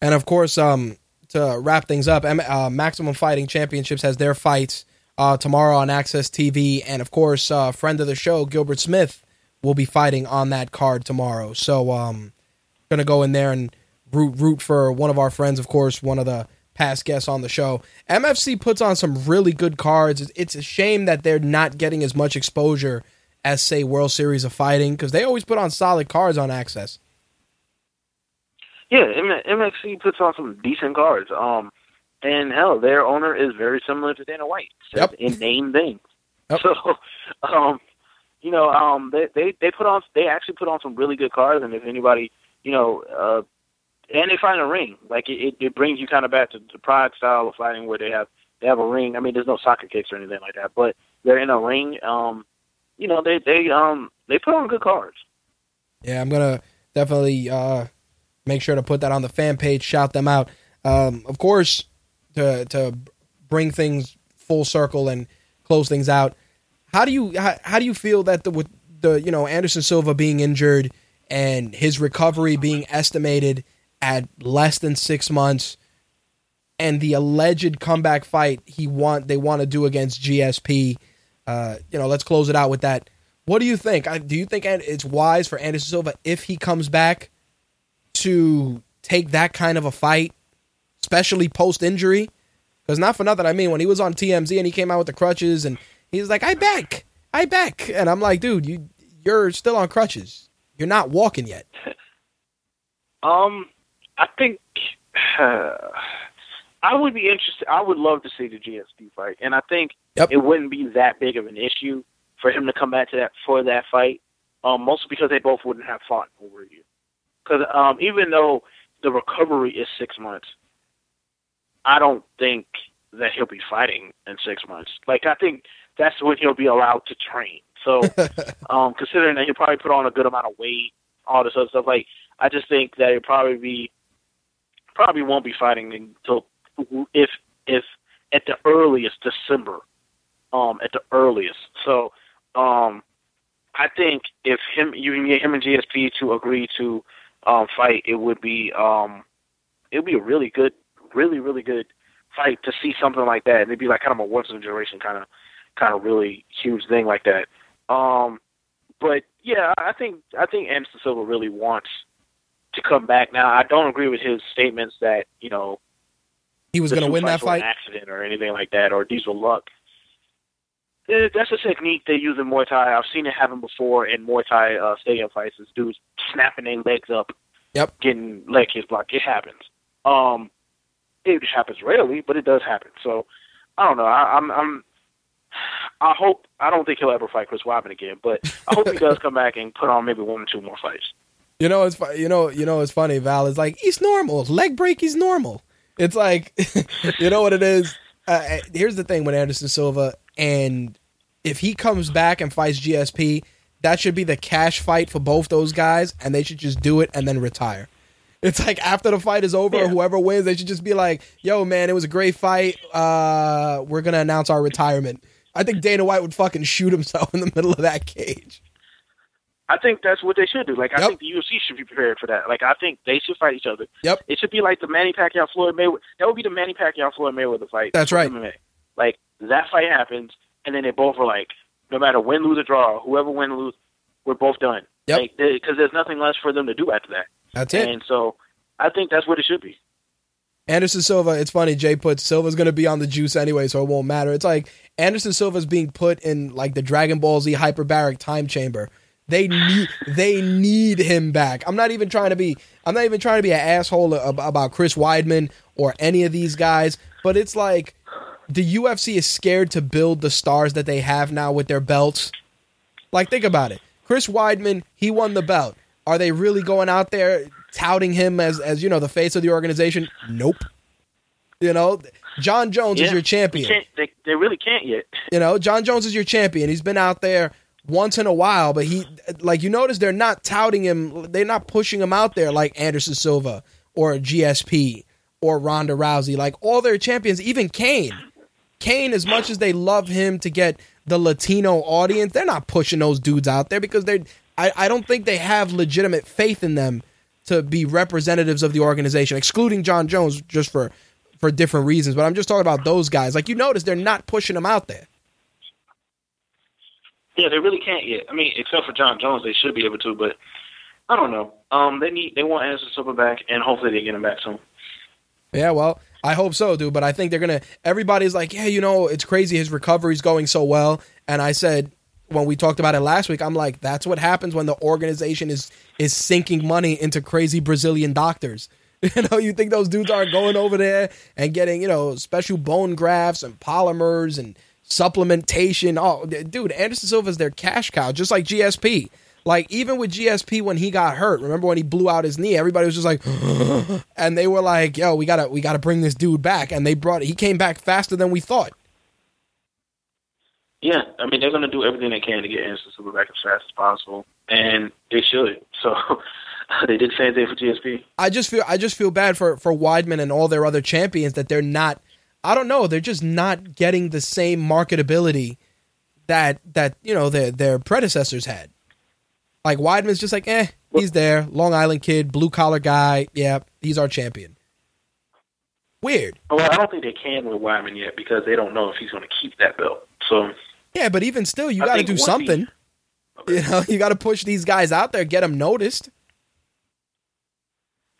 [0.00, 0.96] And of course, um,
[1.30, 4.84] to wrap things up, uh, Maximum Fighting Championships has their fights
[5.16, 9.24] uh, tomorrow on AXS TV, and of course, uh, friend of the show Gilbert Smith
[9.62, 11.52] will be fighting on that card tomorrow.
[11.52, 12.32] So, um,
[12.88, 13.74] gonna go in there and
[14.12, 17.42] root root for one of our friends, of course, one of the past guests on
[17.42, 17.82] the show.
[18.08, 20.30] MFC puts on some really good cards.
[20.36, 23.02] It's a shame that they're not getting as much exposure
[23.44, 26.98] as say World Series of Fighting because they always put on solid cards on AXS.
[28.90, 29.04] Yeah,
[29.46, 31.30] MFC puts on some decent cards.
[31.36, 31.70] Um,
[32.22, 35.12] and hell, their owner is very similar to Dana White yep.
[35.14, 36.00] in name things.
[36.50, 36.60] Yep.
[36.62, 36.74] So,
[37.42, 37.80] um,
[38.40, 41.32] you know, um, they they they put on they actually put on some really good
[41.32, 42.32] cards, and if anybody,
[42.62, 43.42] you know, uh,
[44.12, 46.78] and they find a ring, like it, it brings you kind of back to the
[46.78, 48.28] Pride style of fighting where they have
[48.60, 49.16] they have a ring.
[49.16, 51.98] I mean, there's no soccer kicks or anything like that, but they're in a ring.
[52.02, 52.46] Um,
[52.96, 55.16] you know, they they um they put on good cards.
[56.02, 56.62] Yeah, I'm gonna
[56.94, 57.86] definitely uh
[58.48, 59.82] make sure to put that on the fan page.
[59.82, 60.48] Shout them out.
[60.84, 61.84] Um, of course,
[62.34, 62.98] to to
[63.48, 65.26] bring things full circle and
[65.64, 66.34] close things out.
[66.86, 68.68] How do you how, how do you feel that the with
[69.00, 70.90] the you know Anderson Silva being injured
[71.30, 73.64] and his recovery being estimated
[74.00, 75.76] at less than six months,
[76.78, 80.96] and the alleged comeback fight he want they want to do against GSP?
[81.46, 83.10] Uh, you know, let's close it out with that.
[83.44, 84.06] What do you think?
[84.26, 87.30] Do you think it's wise for Anderson Silva if he comes back
[88.22, 90.32] to take that kind of a fight,
[91.02, 92.28] especially post injury?
[92.82, 94.98] Because not for nothing, I mean, when he was on TMZ and he came out
[94.98, 95.78] with the crutches and
[96.10, 97.04] he's like, "I back,
[97.34, 98.88] I back," and I'm like, "Dude, you
[99.22, 100.48] you're still on crutches.
[100.76, 101.66] You're not walking yet."
[103.22, 103.66] Um,
[104.16, 104.60] I think
[105.38, 105.76] uh,
[106.82, 107.66] I would be interested.
[107.68, 110.28] I would love to see the GSP fight, and I think yep.
[110.30, 112.04] it wouldn't be that big of an issue
[112.40, 114.20] for him to come back to that for that fight.
[114.64, 116.82] Um, mostly because they both wouldn't have fought over you.
[117.48, 118.62] Because um, even though
[119.02, 120.48] the recovery is six months,
[121.84, 122.66] I don't think
[123.12, 124.90] that he'll be fighting in six months.
[125.06, 125.64] Like I think
[125.96, 127.60] that's when he'll be allowed to train.
[127.84, 128.00] So,
[128.70, 130.92] um, considering that he'll probably put on a good amount of weight,
[131.26, 132.06] all this other stuff, like
[132.38, 133.90] I just think that he'll probably be
[134.94, 136.46] probably won't be fighting until
[137.14, 137.30] if
[137.66, 137.84] if
[138.32, 139.78] at the earliest December,
[140.52, 141.58] um, at the earliest.
[141.84, 142.12] So,
[142.54, 143.02] um,
[143.74, 147.04] I think if him you can get him and GSP to agree to
[147.48, 149.24] um, fight, it would be um,
[149.90, 150.72] it would be a really good,
[151.14, 151.86] really really good
[152.36, 153.62] fight to see something like that.
[153.62, 155.24] And it'd be like kind of a once in a generation kind of
[155.76, 157.46] kind of really huge thing like that.
[157.92, 158.38] Um,
[159.00, 161.88] but yeah, I think I think Anderson Silva really wants
[162.74, 163.32] to come back.
[163.32, 165.80] Now, I don't agree with his statements that you know
[166.72, 169.34] he was going to win that fight, accident or anything like that, or these were
[169.34, 169.64] luck.
[171.08, 172.94] That's a technique they use in Muay Thai.
[172.94, 175.56] I've seen it happen before in Muay Thai uh, stadium fights.
[175.58, 175.98] Is dudes
[176.32, 177.32] snapping their legs up,
[177.72, 179.12] yep, getting leg kicks blocked.
[179.12, 179.62] It happens.
[180.04, 180.50] Um,
[181.24, 182.90] it just happens rarely, but it does happen.
[183.02, 183.26] So
[183.78, 184.04] I don't know.
[184.04, 184.84] I, I'm I'm
[186.00, 188.98] I hope I don't think he'll ever fight Chris Weidman again, but I hope he
[188.98, 191.12] does come back and put on maybe one or two more fights.
[191.58, 193.18] You know, it's you know, you know, it's funny.
[193.18, 194.44] Val is like he's normal.
[194.44, 195.62] Leg break, he's normal.
[195.98, 196.52] It's like,
[197.18, 197.96] you know what it is.
[198.26, 200.97] Uh, here's the thing with Anderson Silva, and
[201.44, 203.42] if he comes back and fights GSP,
[203.82, 207.00] that should be the cash fight for both those guys, and they should just do
[207.00, 207.88] it and then retire.
[208.42, 209.88] It's like after the fight is over, yeah.
[209.88, 212.76] whoever wins, they should just be like, "Yo, man, it was a great fight.
[212.92, 215.24] Uh, we're gonna announce our retirement."
[215.54, 218.62] I think Dana White would fucking shoot himself in the middle of that cage.
[219.68, 220.76] I think that's what they should do.
[220.76, 221.08] Like I yep.
[221.08, 222.48] think the UFC should be prepared for that.
[222.48, 223.86] Like I think they should fight each other.
[224.02, 224.20] Yep.
[224.28, 225.98] It should be like the Manny Pacquiao Floyd Mayweather.
[226.18, 227.90] That would be the Manny Pacquiao Floyd Mayweather fight.
[227.92, 228.30] That's right.
[228.30, 228.52] MMA.
[228.96, 230.30] Like that fight happens,
[230.68, 231.48] and then they both were like,
[231.90, 233.72] no matter win, lose, or draw, whoever win, lose,
[234.26, 234.82] we're both done.
[235.06, 235.20] Yep.
[235.38, 237.24] Because like, there's nothing less for them to do after that.
[237.54, 237.88] That's it.
[237.88, 238.36] And so
[238.78, 239.76] I think that's what it should be.
[240.66, 243.82] Anderson Silva, it's funny, Jay puts Silva's going to be on the juice anyway, so
[243.82, 244.30] it won't matter.
[244.34, 248.90] It's like Anderson Silva's being put in like the Dragon Ball Z hyperbaric time chamber.
[249.28, 251.64] They need they need him back.
[251.66, 252.54] I'm not even trying to be
[252.84, 256.54] I'm not even trying to be an asshole about Chris Weidman or any of these
[256.54, 257.94] guys, but it's like
[258.48, 262.32] the UFC is scared to build the stars that they have now with their belts.
[263.12, 263.80] Like think about it.
[264.04, 265.76] Chris Weidman, he won the belt.
[266.06, 269.42] Are they really going out there touting him as as you know the face of
[269.42, 270.08] the organization?
[270.30, 270.56] Nope.
[271.60, 272.00] You know,
[272.38, 273.68] Jon Jones yeah, is your champion.
[273.96, 275.04] They, they really can't yet.
[275.32, 276.70] You know, Jon Jones is your champion.
[276.70, 277.52] He's been out there
[277.86, 279.04] once in a while, but he
[279.40, 281.30] like you notice they're not touting him.
[281.30, 283.62] They're not pushing him out there like Anderson Silva
[283.94, 285.04] or GSP
[285.42, 286.36] or Ronda Rousey.
[286.36, 288.12] Like all their champions, even Cain.
[288.80, 293.00] Cain, as much as they love him to get the Latino audience, they're not pushing
[293.00, 294.20] those dudes out there because they're.
[294.56, 297.02] I, I don't think they have legitimate faith in them
[297.46, 300.90] to be representatives of the organization, excluding Jon Jones just for
[301.38, 302.14] for different reasons.
[302.16, 303.34] But I'm just talking about those guys.
[303.34, 305.06] Like you notice, they're not pushing them out there.
[307.36, 308.24] Yeah, they really can't yet.
[308.28, 310.14] I mean, except for Jon Jones, they should be able to.
[310.14, 310.36] But
[311.08, 311.54] I don't know.
[311.70, 314.58] Um, they need they want Anderson Silva back, and hopefully they get him back soon.
[315.52, 316.92] Yeah, well, I hope so, dude.
[316.92, 317.62] But I think they're gonna.
[317.84, 319.56] Everybody's like, yeah, you know, it's crazy.
[319.56, 321.00] His recovery's going so well.
[321.26, 321.90] And I said
[322.28, 325.48] when we talked about it last week, I'm like, that's what happens when the organization
[325.48, 328.68] is is sinking money into crazy Brazilian doctors.
[329.14, 332.58] You know, you think those dudes aren't going over there and getting, you know, special
[332.58, 335.96] bone grafts and polymers and supplementation.
[336.02, 339.08] Oh, dude, Anderson Silva's their cash cow, just like GSP.
[339.48, 342.58] Like even with GSP when he got hurt, remember when he blew out his knee?
[342.58, 343.22] Everybody was just like,
[344.16, 346.92] and they were like, "Yo, we gotta, we gotta bring this dude back." And they
[346.92, 348.72] brought, he came back faster than we thought.
[350.82, 353.28] Yeah, I mean they're going to do everything they can to get Anderson Silva back
[353.30, 355.64] as fast as possible, and they should.
[355.82, 355.94] So
[356.86, 358.04] they did the same thing for GSP.
[358.18, 361.32] I just feel, I just feel bad for for Weidman and all their other champions
[361.32, 362.02] that they're not.
[362.44, 365.56] I don't know, they're just not getting the same marketability
[366.26, 368.68] that that you know their their predecessors had.
[369.68, 373.26] Like Weidman's just like, eh, he's there, Long Island kid, blue collar guy.
[373.34, 374.56] Yeah, he's our champion.
[376.02, 376.38] Weird.
[376.50, 379.10] Well, I don't think they can with Weidman yet because they don't know if he's
[379.10, 380.08] going to keep that belt.
[380.26, 380.52] So
[380.94, 382.66] yeah, but even still, you got to do something.
[383.46, 386.08] He, you know, you got to push these guys out there, get them noticed.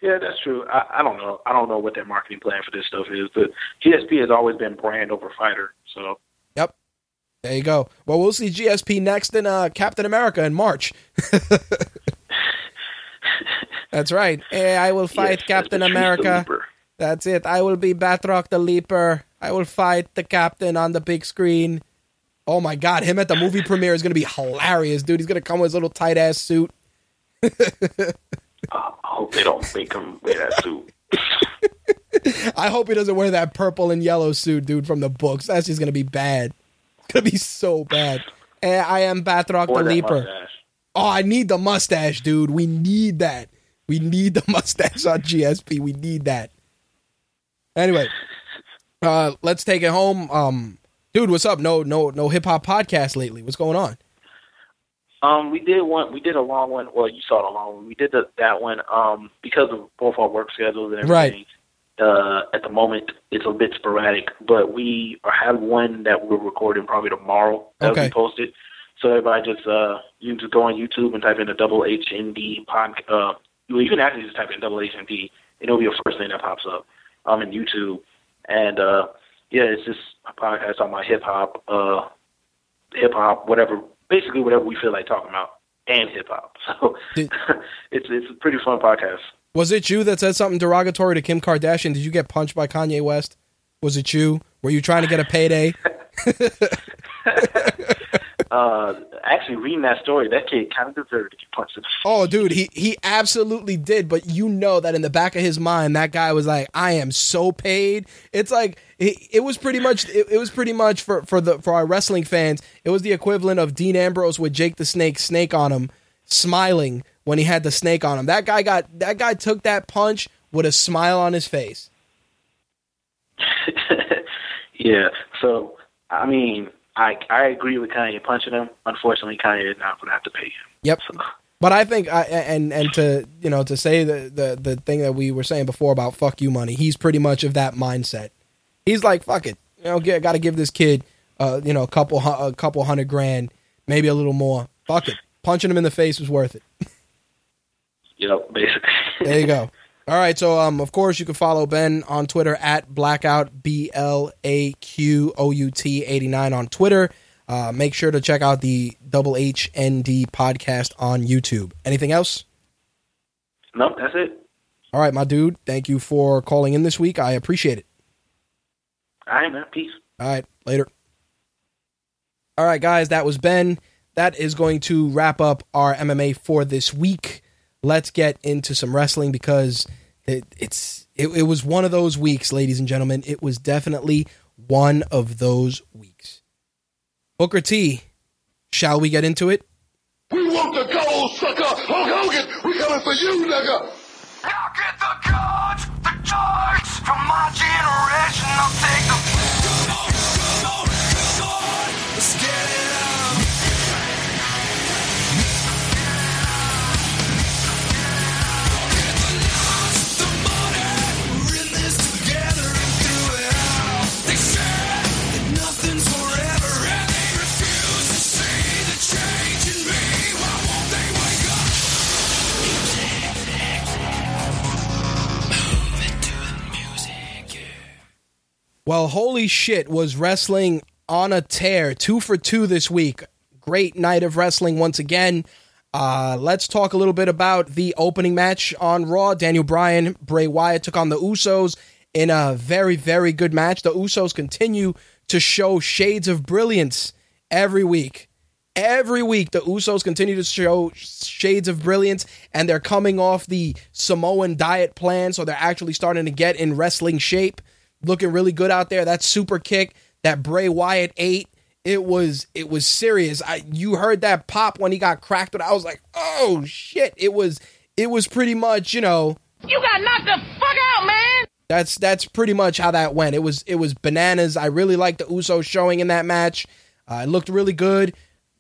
[0.03, 0.67] Yeah, that's true.
[0.69, 1.41] I, I don't know.
[1.47, 3.51] I don't know what their marketing plan for this stuff is, but
[3.83, 5.73] GSP has always been brand over fighter.
[5.95, 6.21] So
[7.43, 7.89] there you go.
[8.07, 10.93] Well, we'll see GSP next in uh, Captain America in March.
[13.91, 14.41] that's right.
[14.51, 16.45] Hey, I will fight yes, Captain America.
[16.99, 17.47] That's it.
[17.47, 19.25] I will be Batroc the Leaper.
[19.41, 21.81] I will fight the captain on the big screen.
[22.47, 25.21] Oh my god, him at the movie premiere is gonna be hilarious, dude.
[25.21, 26.71] He's gonna come with his little tight ass suit.
[27.43, 27.51] uh,
[28.73, 30.93] I hope they don't make him wear that suit.
[32.57, 35.47] I hope he doesn't wear that purple and yellow suit, dude, from the books.
[35.47, 36.53] That's just gonna be bad.
[37.13, 38.23] Gonna be so bad.
[38.63, 40.23] And I am Batroc the Leaper.
[40.23, 40.49] Mustache.
[40.95, 42.51] Oh, I need the mustache, dude.
[42.51, 43.51] We need that.
[43.89, 45.79] We need the mustache on GSP.
[45.79, 46.51] We need that.
[47.77, 48.09] Anyway,
[49.03, 50.31] uh, let's take it home.
[50.31, 50.79] Um,
[51.15, 51.59] dude, what's up?
[51.59, 53.43] No, no, no hip hop podcast lately.
[53.43, 53.97] What's going on?
[55.23, 56.13] Um, we did one.
[56.13, 56.89] We did a long one.
[56.95, 57.87] Well, you saw the long one.
[57.87, 58.81] We did the, that one.
[58.93, 61.13] Um, because of both our work schedules and everything.
[61.13, 61.47] Right.
[62.01, 66.87] Uh, at the moment, it's a bit sporadic, but we have one that we're recording
[66.87, 68.03] probably tomorrow that okay.
[68.03, 68.53] will be posted.
[69.01, 71.81] So everybody just uh, you can just go on YouTube and type in the double
[71.81, 73.03] HND pod.
[73.09, 73.33] Uh,
[73.69, 75.31] you can actually just type in double HND,
[75.61, 76.87] and it'll be the first thing that pops up
[77.27, 77.99] um, in YouTube.
[78.49, 79.09] And uh,
[79.51, 82.09] yeah, it's just a podcast on my hip hop, uh,
[82.95, 83.81] hip hop, whatever,
[84.11, 85.51] basically whatever we feel like talking about,
[85.87, 86.55] and hip hop.
[86.81, 86.97] So
[87.91, 89.19] it's it's a pretty fun podcast.
[89.59, 91.93] Was it you that said something derogatory to Kim Kardashian?
[91.93, 93.37] Did you get punched by Kanye West?
[93.83, 94.41] Was it you?
[94.63, 95.75] Were you trying to get a payday?
[98.53, 98.95] uh,
[99.25, 101.77] actually reading that story, that kid kind of deserved to get punched.
[101.77, 104.09] In the- Oh, dude, he he absolutely did.
[104.09, 106.93] But you know that in the back of his mind, that guy was like, "I
[106.93, 111.03] am so paid." It's like it, it was pretty much it, it, was pretty much
[111.03, 112.63] for for the for our wrestling fans.
[112.85, 115.91] It was the equivalent of Dean Ambrose with Jake the Snake snake on him,
[116.27, 118.25] smiling when he had the snake on him.
[118.25, 121.91] That guy got that guy took that punch with a smile on his face.
[124.79, 125.09] yeah.
[125.43, 125.77] So
[126.09, 128.71] I mean I I agree with Kanye punching him.
[128.87, 130.53] Unfortunately, Kanye is not going to have to pay him.
[130.85, 131.01] Yep.
[131.07, 131.21] So.
[131.61, 135.01] But I think, I, and and to you know to say the, the the thing
[135.01, 138.31] that we were saying before about fuck you money, he's pretty much of that mindset.
[138.87, 141.05] He's like fuck it, you know, got to give this kid,
[141.39, 143.53] uh, you know, a couple a couple hundred grand,
[143.87, 144.69] maybe a little more.
[144.87, 146.63] Fuck it, punching him in the face was worth it.
[148.19, 148.91] Yep, basically.
[149.25, 149.71] there you go.
[150.07, 153.91] All right, so um, of course you can follow Ben on Twitter at blackout b
[153.93, 157.11] l a q o u t eighty nine on Twitter.
[157.47, 161.73] Uh, make sure to check out the Double H N D podcast on YouTube.
[161.85, 162.45] Anything else?
[163.75, 164.49] Nope, that's it.
[164.93, 165.57] All right, my dude.
[165.67, 167.19] Thank you for calling in this week.
[167.19, 167.87] I appreciate it.
[169.27, 169.65] All right, man.
[169.73, 169.93] Peace.
[170.19, 170.89] All right, later.
[172.57, 173.79] All right, guys, that was Ben.
[174.15, 177.43] That is going to wrap up our MMA for this week
[177.83, 179.87] let's get into some wrestling because
[180.27, 183.23] it, it's it, it was one of those weeks, ladies and gentlemen.
[183.27, 184.27] It was definitely
[184.57, 186.43] one of those weeks.
[187.39, 188.03] Booker T,
[188.73, 189.63] shall we get into it?
[190.31, 191.63] We want the gold, sucker!
[191.65, 193.91] Hulk Hogan, we coming for you, nigga!
[228.99, 231.95] Well, holy shit, was wrestling on a tear.
[231.95, 233.23] Two for two this week.
[233.61, 235.45] Great night of wrestling once again.
[235.95, 239.35] Uh, let's talk a little bit about the opening match on Raw.
[239.35, 241.77] Daniel Bryan, Bray Wyatt took on the Usos
[242.13, 243.83] in a very, very good match.
[243.83, 244.95] The Usos continue
[245.29, 247.13] to show shades of brilliance
[247.53, 248.29] every week.
[248.75, 253.77] Every week, the Usos continue to show shades of brilliance, and they're coming off the
[253.93, 257.63] Samoan diet plan, so they're actually starting to get in wrestling shape.
[258.03, 259.05] Looking really good out there.
[259.05, 261.49] That super kick that Bray Wyatt ate,
[261.85, 263.43] it was it was serious.
[263.43, 267.15] I you heard that pop when he got cracked, but I was like, oh shit!
[267.17, 267.61] It was
[267.97, 271.47] it was pretty much you know You got knocked the fuck out, man!
[271.69, 273.35] that's that's pretty much how that went.
[273.35, 274.57] It was it was bananas.
[274.57, 276.67] I really liked the Usos showing in that match.
[277.07, 278.15] Uh, it looked really good.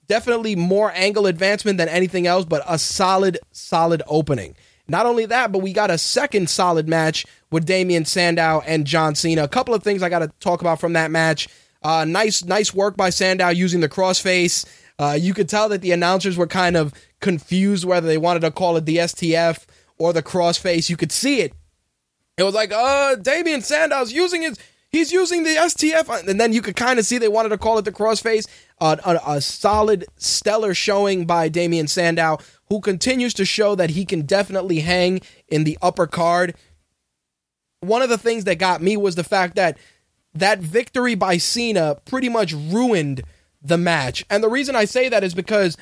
[0.06, 4.55] Definitely more angle advancement than anything else, but a solid solid opening.
[4.89, 9.15] Not only that, but we got a second solid match with Damien Sandow and John
[9.15, 9.44] Cena.
[9.44, 11.48] A couple of things I got to talk about from that match.
[11.82, 14.66] Uh, nice nice work by Sandow using the crossface.
[14.98, 18.51] Uh, you could tell that the announcers were kind of confused whether they wanted to
[18.51, 19.65] call it the STF
[19.97, 20.90] or the crossface.
[20.90, 21.52] You could see it
[22.39, 24.59] it was like, uh, Damien Sandow's using his,
[24.90, 26.28] he's using the STF.
[26.28, 28.47] And then you could kind of see they wanted to call it the crossface.
[28.81, 32.39] Uh, a, a solid, stellar showing by Damien Sandow,
[32.69, 36.55] who continues to show that he can definitely hang in the upper card.
[37.81, 39.78] One of the things that got me was the fact that
[40.35, 43.23] that victory by Cena pretty much ruined
[43.60, 44.24] the match.
[44.31, 45.77] And the reason I say that is because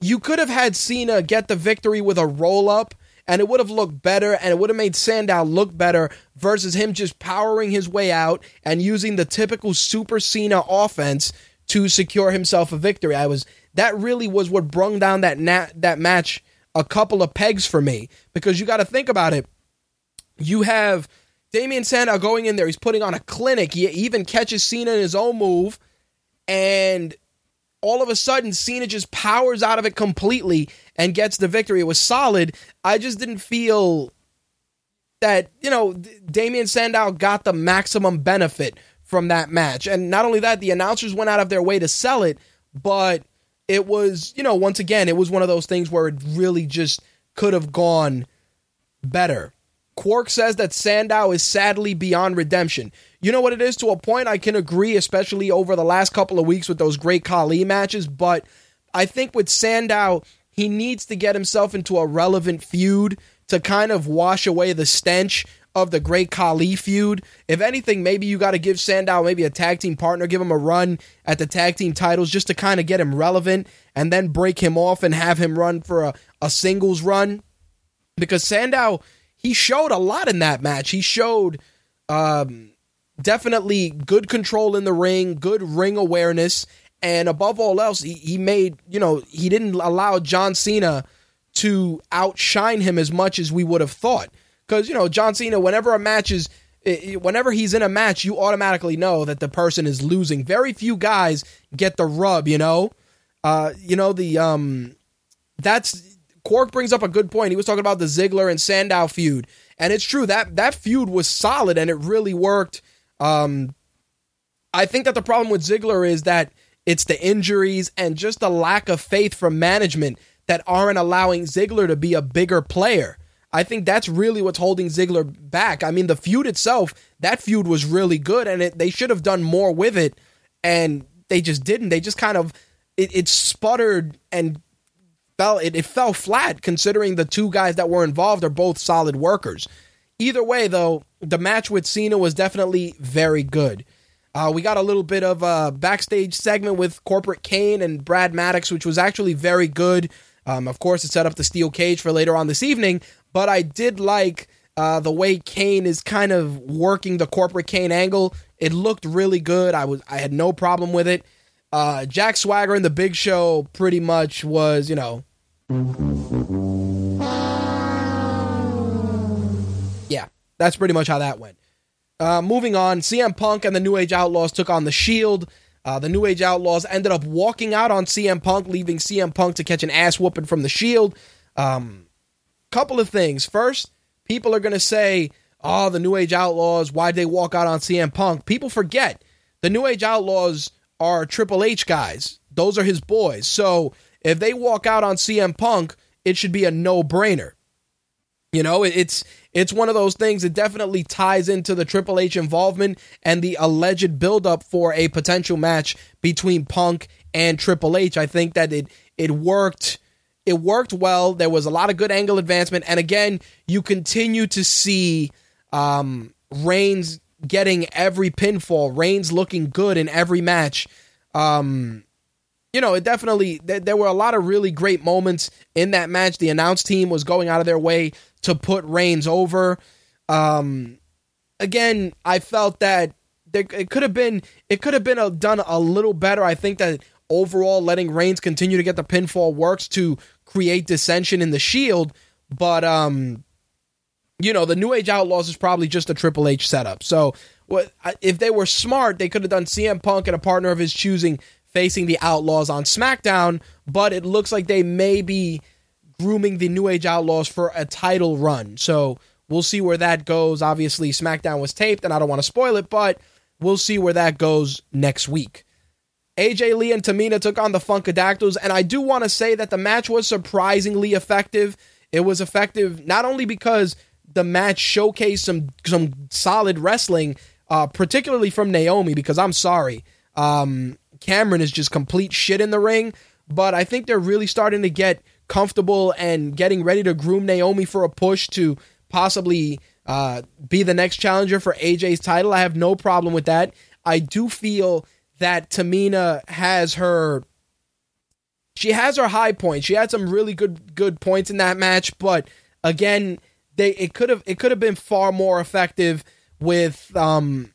[0.00, 2.94] you could have had Cena get the victory with a roll up
[3.28, 6.74] and it would have looked better and it would have made Sandow look better versus
[6.74, 11.32] him just powering his way out and using the typical Super Cena offense
[11.68, 13.14] to secure himself a victory.
[13.14, 13.44] I was
[13.74, 16.42] that really was what brung down that na- that match
[16.74, 19.46] a couple of pegs for me because you got to think about it.
[20.38, 21.08] You have
[21.52, 23.72] Damien Sandow going in there, he's putting on a clinic.
[23.72, 25.78] He even catches Cena in his own move
[26.46, 27.14] and
[27.86, 31.78] all of a sudden Cena just powers out of it completely and gets the victory.
[31.78, 32.56] It was solid.
[32.82, 34.12] I just didn't feel
[35.20, 39.86] that, you know, Damien Sandow got the maximum benefit from that match.
[39.86, 42.38] And not only that, the announcers went out of their way to sell it,
[42.74, 43.22] but
[43.68, 46.66] it was, you know, once again, it was one of those things where it really
[46.66, 47.02] just
[47.36, 48.26] could have gone
[49.04, 49.52] better.
[49.96, 52.92] Quark says that Sandow is sadly beyond redemption.
[53.20, 53.76] You know what it is?
[53.76, 56.96] To a point, I can agree, especially over the last couple of weeks with those
[56.96, 58.06] great Khali matches.
[58.06, 58.44] But
[58.92, 63.18] I think with Sandow, he needs to get himself into a relevant feud
[63.48, 65.44] to kind of wash away the stench
[65.74, 67.22] of the great Khali feud.
[67.48, 70.50] If anything, maybe you got to give Sandow maybe a tag team partner, give him
[70.50, 74.10] a run at the tag team titles just to kind of get him relevant and
[74.10, 77.42] then break him off and have him run for a, a singles run.
[78.16, 79.02] Because Sandow,
[79.46, 80.90] he showed a lot in that match.
[80.90, 81.60] He showed
[82.08, 82.70] um,
[83.22, 86.66] definitely good control in the ring, good ring awareness,
[87.00, 91.04] and above all else, he, he made, you know, he didn't allow John Cena
[91.54, 94.30] to outshine him as much as we would have thought.
[94.66, 96.48] Because, you know, John Cena, whenever a match is,
[97.20, 100.44] whenever he's in a match, you automatically know that the person is losing.
[100.44, 101.44] Very few guys
[101.76, 102.90] get the rub, you know?
[103.44, 104.96] Uh, you know, the, um,
[105.58, 106.15] that's,
[106.46, 107.50] Quark brings up a good point.
[107.50, 109.48] He was talking about the Ziggler and Sandow feud.
[109.78, 112.82] And it's true that that feud was solid and it really worked.
[113.18, 113.74] Um,
[114.72, 116.52] I think that the problem with Ziggler is that
[116.86, 121.88] it's the injuries and just the lack of faith from management that aren't allowing Ziggler
[121.88, 123.18] to be a bigger player.
[123.52, 125.82] I think that's really what's holding Ziggler back.
[125.82, 129.24] I mean, the feud itself, that feud was really good, and it, they should have
[129.24, 130.16] done more with it,
[130.62, 131.88] and they just didn't.
[131.88, 132.52] They just kind of
[132.96, 134.60] it, it sputtered and
[135.38, 135.58] fell.
[135.58, 139.68] It, it fell flat considering the two guys that were involved are both solid workers.
[140.18, 143.84] Either way, though, the match with Cena was definitely very good.
[144.34, 148.34] Uh, we got a little bit of a backstage segment with Corporate Kane and Brad
[148.34, 150.10] Maddox, which was actually very good.
[150.46, 153.00] Um, of course, it set up the steel cage for later on this evening,
[153.32, 157.90] but I did like uh, the way Kane is kind of working the Corporate Kane
[157.90, 158.34] angle.
[158.58, 159.74] It looked really good.
[159.74, 161.24] I was I had no problem with it.
[161.72, 165.24] Uh, Jack Swagger and the Big Show pretty much was, you know.
[170.08, 170.26] Yeah,
[170.58, 171.58] that's pretty much how that went.
[172.18, 175.50] Uh, moving on, CM Punk and the New Age Outlaws took on the Shield.
[175.84, 179.56] Uh, the New Age Outlaws ended up walking out on CM Punk, leaving CM Punk
[179.56, 181.16] to catch an ass whooping from the Shield.
[181.56, 182.06] Um,
[182.72, 183.44] couple of things.
[183.44, 183.90] First,
[184.24, 185.30] people are going to say,
[185.60, 189.22] "Oh, the New Age Outlaws, why'd they walk out on CM Punk?" People forget
[189.60, 190.70] the New Age Outlaws
[191.00, 192.40] are Triple H guys.
[192.50, 193.46] Those are his boys.
[193.46, 193.92] So
[194.22, 195.94] if they walk out on CM Punk,
[196.24, 197.52] it should be a no brainer.
[198.52, 200.42] You know, it's it's one of those things.
[200.42, 205.56] It definitely ties into the Triple H involvement and the alleged buildup for a potential
[205.56, 208.16] match between Punk and Triple H.
[208.16, 209.98] I think that it it worked.
[210.46, 211.34] It worked well.
[211.34, 215.32] There was a lot of good angle advancement, and again, you continue to see
[215.72, 218.96] um, Reigns getting every pinfall.
[218.96, 220.86] Reigns looking good in every match.
[221.34, 222.04] Um,
[222.72, 226.10] you know, it definitely there, there were a lot of really great moments in that
[226.10, 226.38] match.
[226.38, 228.12] The announce team was going out of their way
[228.42, 229.78] to put Reigns over.
[230.28, 230.98] Um,
[231.58, 233.14] again, I felt that
[233.50, 236.44] there, it could have been it could have been a, done a little better.
[236.44, 241.42] I think that overall, letting Reigns continue to get the pinfall works to create dissension
[241.42, 242.12] in the Shield,
[242.54, 243.44] but um,
[244.38, 247.02] you know, the New Age Outlaws is probably just a Triple H setup.
[247.02, 247.34] So,
[247.66, 249.18] what if they were smart?
[249.18, 252.70] They could have done CM Punk and a partner of his choosing facing the Outlaws
[252.70, 253.60] on SmackDown.
[253.86, 255.60] But it looks like they may be
[256.20, 258.76] grooming the New Age Outlaws for a title run.
[258.76, 259.18] So
[259.48, 260.62] we'll see where that goes.
[260.62, 263.20] Obviously, SmackDown was taped, and I don't want to spoil it, but
[263.60, 265.64] we'll see where that goes next week.
[266.36, 269.70] AJ Lee and Tamina took on the Funkadactyls, and I do want to say that
[269.70, 271.76] the match was surprisingly effective.
[272.12, 273.96] It was effective not only because
[274.32, 277.36] the match showcased some some solid wrestling,
[277.68, 279.14] uh, particularly from Naomi.
[279.14, 280.04] Because I'm sorry,
[280.34, 283.12] um, Cameron is just complete shit in the ring.
[283.48, 287.84] But I think they're really starting to get comfortable and getting ready to groom Naomi
[287.84, 288.76] for a push to
[289.08, 292.52] possibly uh, be the next challenger for AJ's title.
[292.52, 293.72] I have no problem with that.
[294.04, 295.06] I do feel
[295.38, 297.44] that Tamina has her
[298.76, 299.86] she has her high points.
[299.86, 302.48] She had some really good good points in that match, but
[302.84, 303.38] again,
[303.76, 306.24] they it could have it could have been far more effective
[306.60, 307.72] with um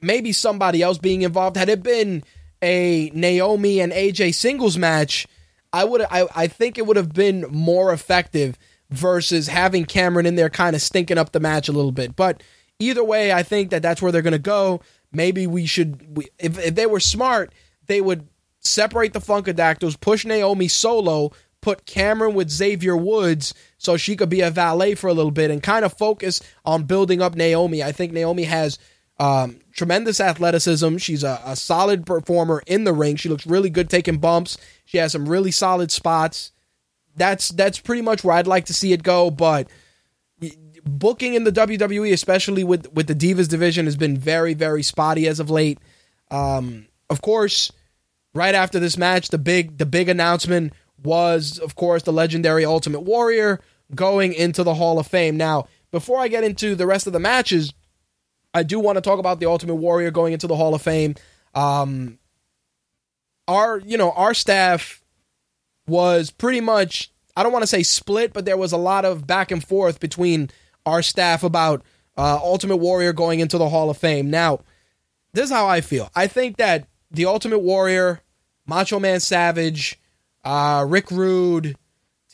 [0.00, 1.56] maybe somebody else being involved.
[1.56, 2.24] Had it been
[2.60, 5.26] a Naomi and AJ singles match,
[5.72, 8.58] I would I I think it would have been more effective
[8.90, 12.14] versus having Cameron in there kind of stinking up the match a little bit.
[12.14, 12.42] But
[12.78, 14.80] either way, I think that that's where they're going to go.
[15.12, 17.54] Maybe we should we, if if they were smart,
[17.86, 18.28] they would
[18.60, 21.32] separate the Funkadactyls, push Naomi solo,
[21.62, 25.50] put Cameron with Xavier Woods so she could be a valet for a little bit
[25.50, 27.82] and kind of focus on building up Naomi.
[27.82, 28.78] I think Naomi has
[29.18, 30.98] um, tremendous athleticism.
[30.98, 33.16] She's a, a solid performer in the ring.
[33.16, 34.58] She looks really good taking bumps.
[34.84, 36.52] She has some really solid spots.
[37.16, 39.68] That's that's pretty much where I'd like to see it go, but
[40.84, 45.28] booking in the WWE, especially with with the Divas division, has been very very spotty
[45.28, 45.78] as of late.
[46.30, 47.70] Um, of course,
[48.34, 50.72] right after this match, the big the big announcement
[51.04, 53.60] was, of course, the legendary Ultimate Warrior
[53.94, 55.36] going into the Hall of Fame.
[55.36, 57.72] Now, before I get into the rest of the matches,
[58.54, 61.14] I do want to talk about the Ultimate Warrior going into the Hall of Fame.
[61.54, 62.18] Um,
[63.48, 65.02] our you know our staff
[65.86, 69.26] was pretty much I don't want to say split, but there was a lot of
[69.26, 70.50] back and forth between
[70.84, 71.82] our staff about
[72.16, 74.30] uh, Ultimate Warrior going into the Hall of Fame.
[74.30, 74.60] Now,
[75.32, 76.10] this is how I feel.
[76.14, 78.20] I think that the Ultimate Warrior,
[78.66, 79.98] Macho Man Savage,
[80.44, 81.76] uh, Rick Rude,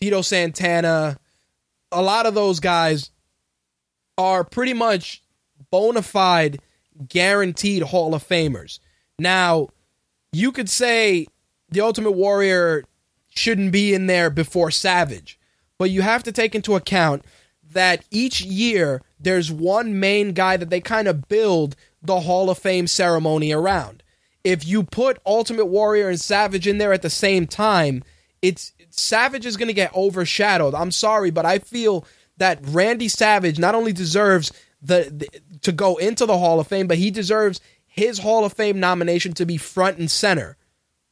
[0.00, 1.18] Tito Santana,
[1.90, 3.10] a lot of those guys
[4.16, 5.22] are pretty much
[5.70, 6.60] bona fide,
[7.08, 8.80] guaranteed Hall of Famers.
[9.18, 9.68] Now,
[10.32, 11.26] you could say
[11.70, 12.84] the Ultimate Warrior
[13.28, 15.38] shouldn't be in there before Savage,
[15.78, 17.24] but you have to take into account
[17.70, 22.58] that each year there's one main guy that they kind of build the Hall of
[22.58, 24.02] Fame ceremony around.
[24.48, 28.02] If you put Ultimate Warrior and Savage in there at the same time,
[28.40, 30.74] it's Savage is going to get overshadowed.
[30.74, 32.06] I'm sorry, but I feel
[32.38, 34.50] that Randy Savage not only deserves
[34.80, 38.54] the, the to go into the Hall of Fame, but he deserves his Hall of
[38.54, 40.56] Fame nomination to be front and center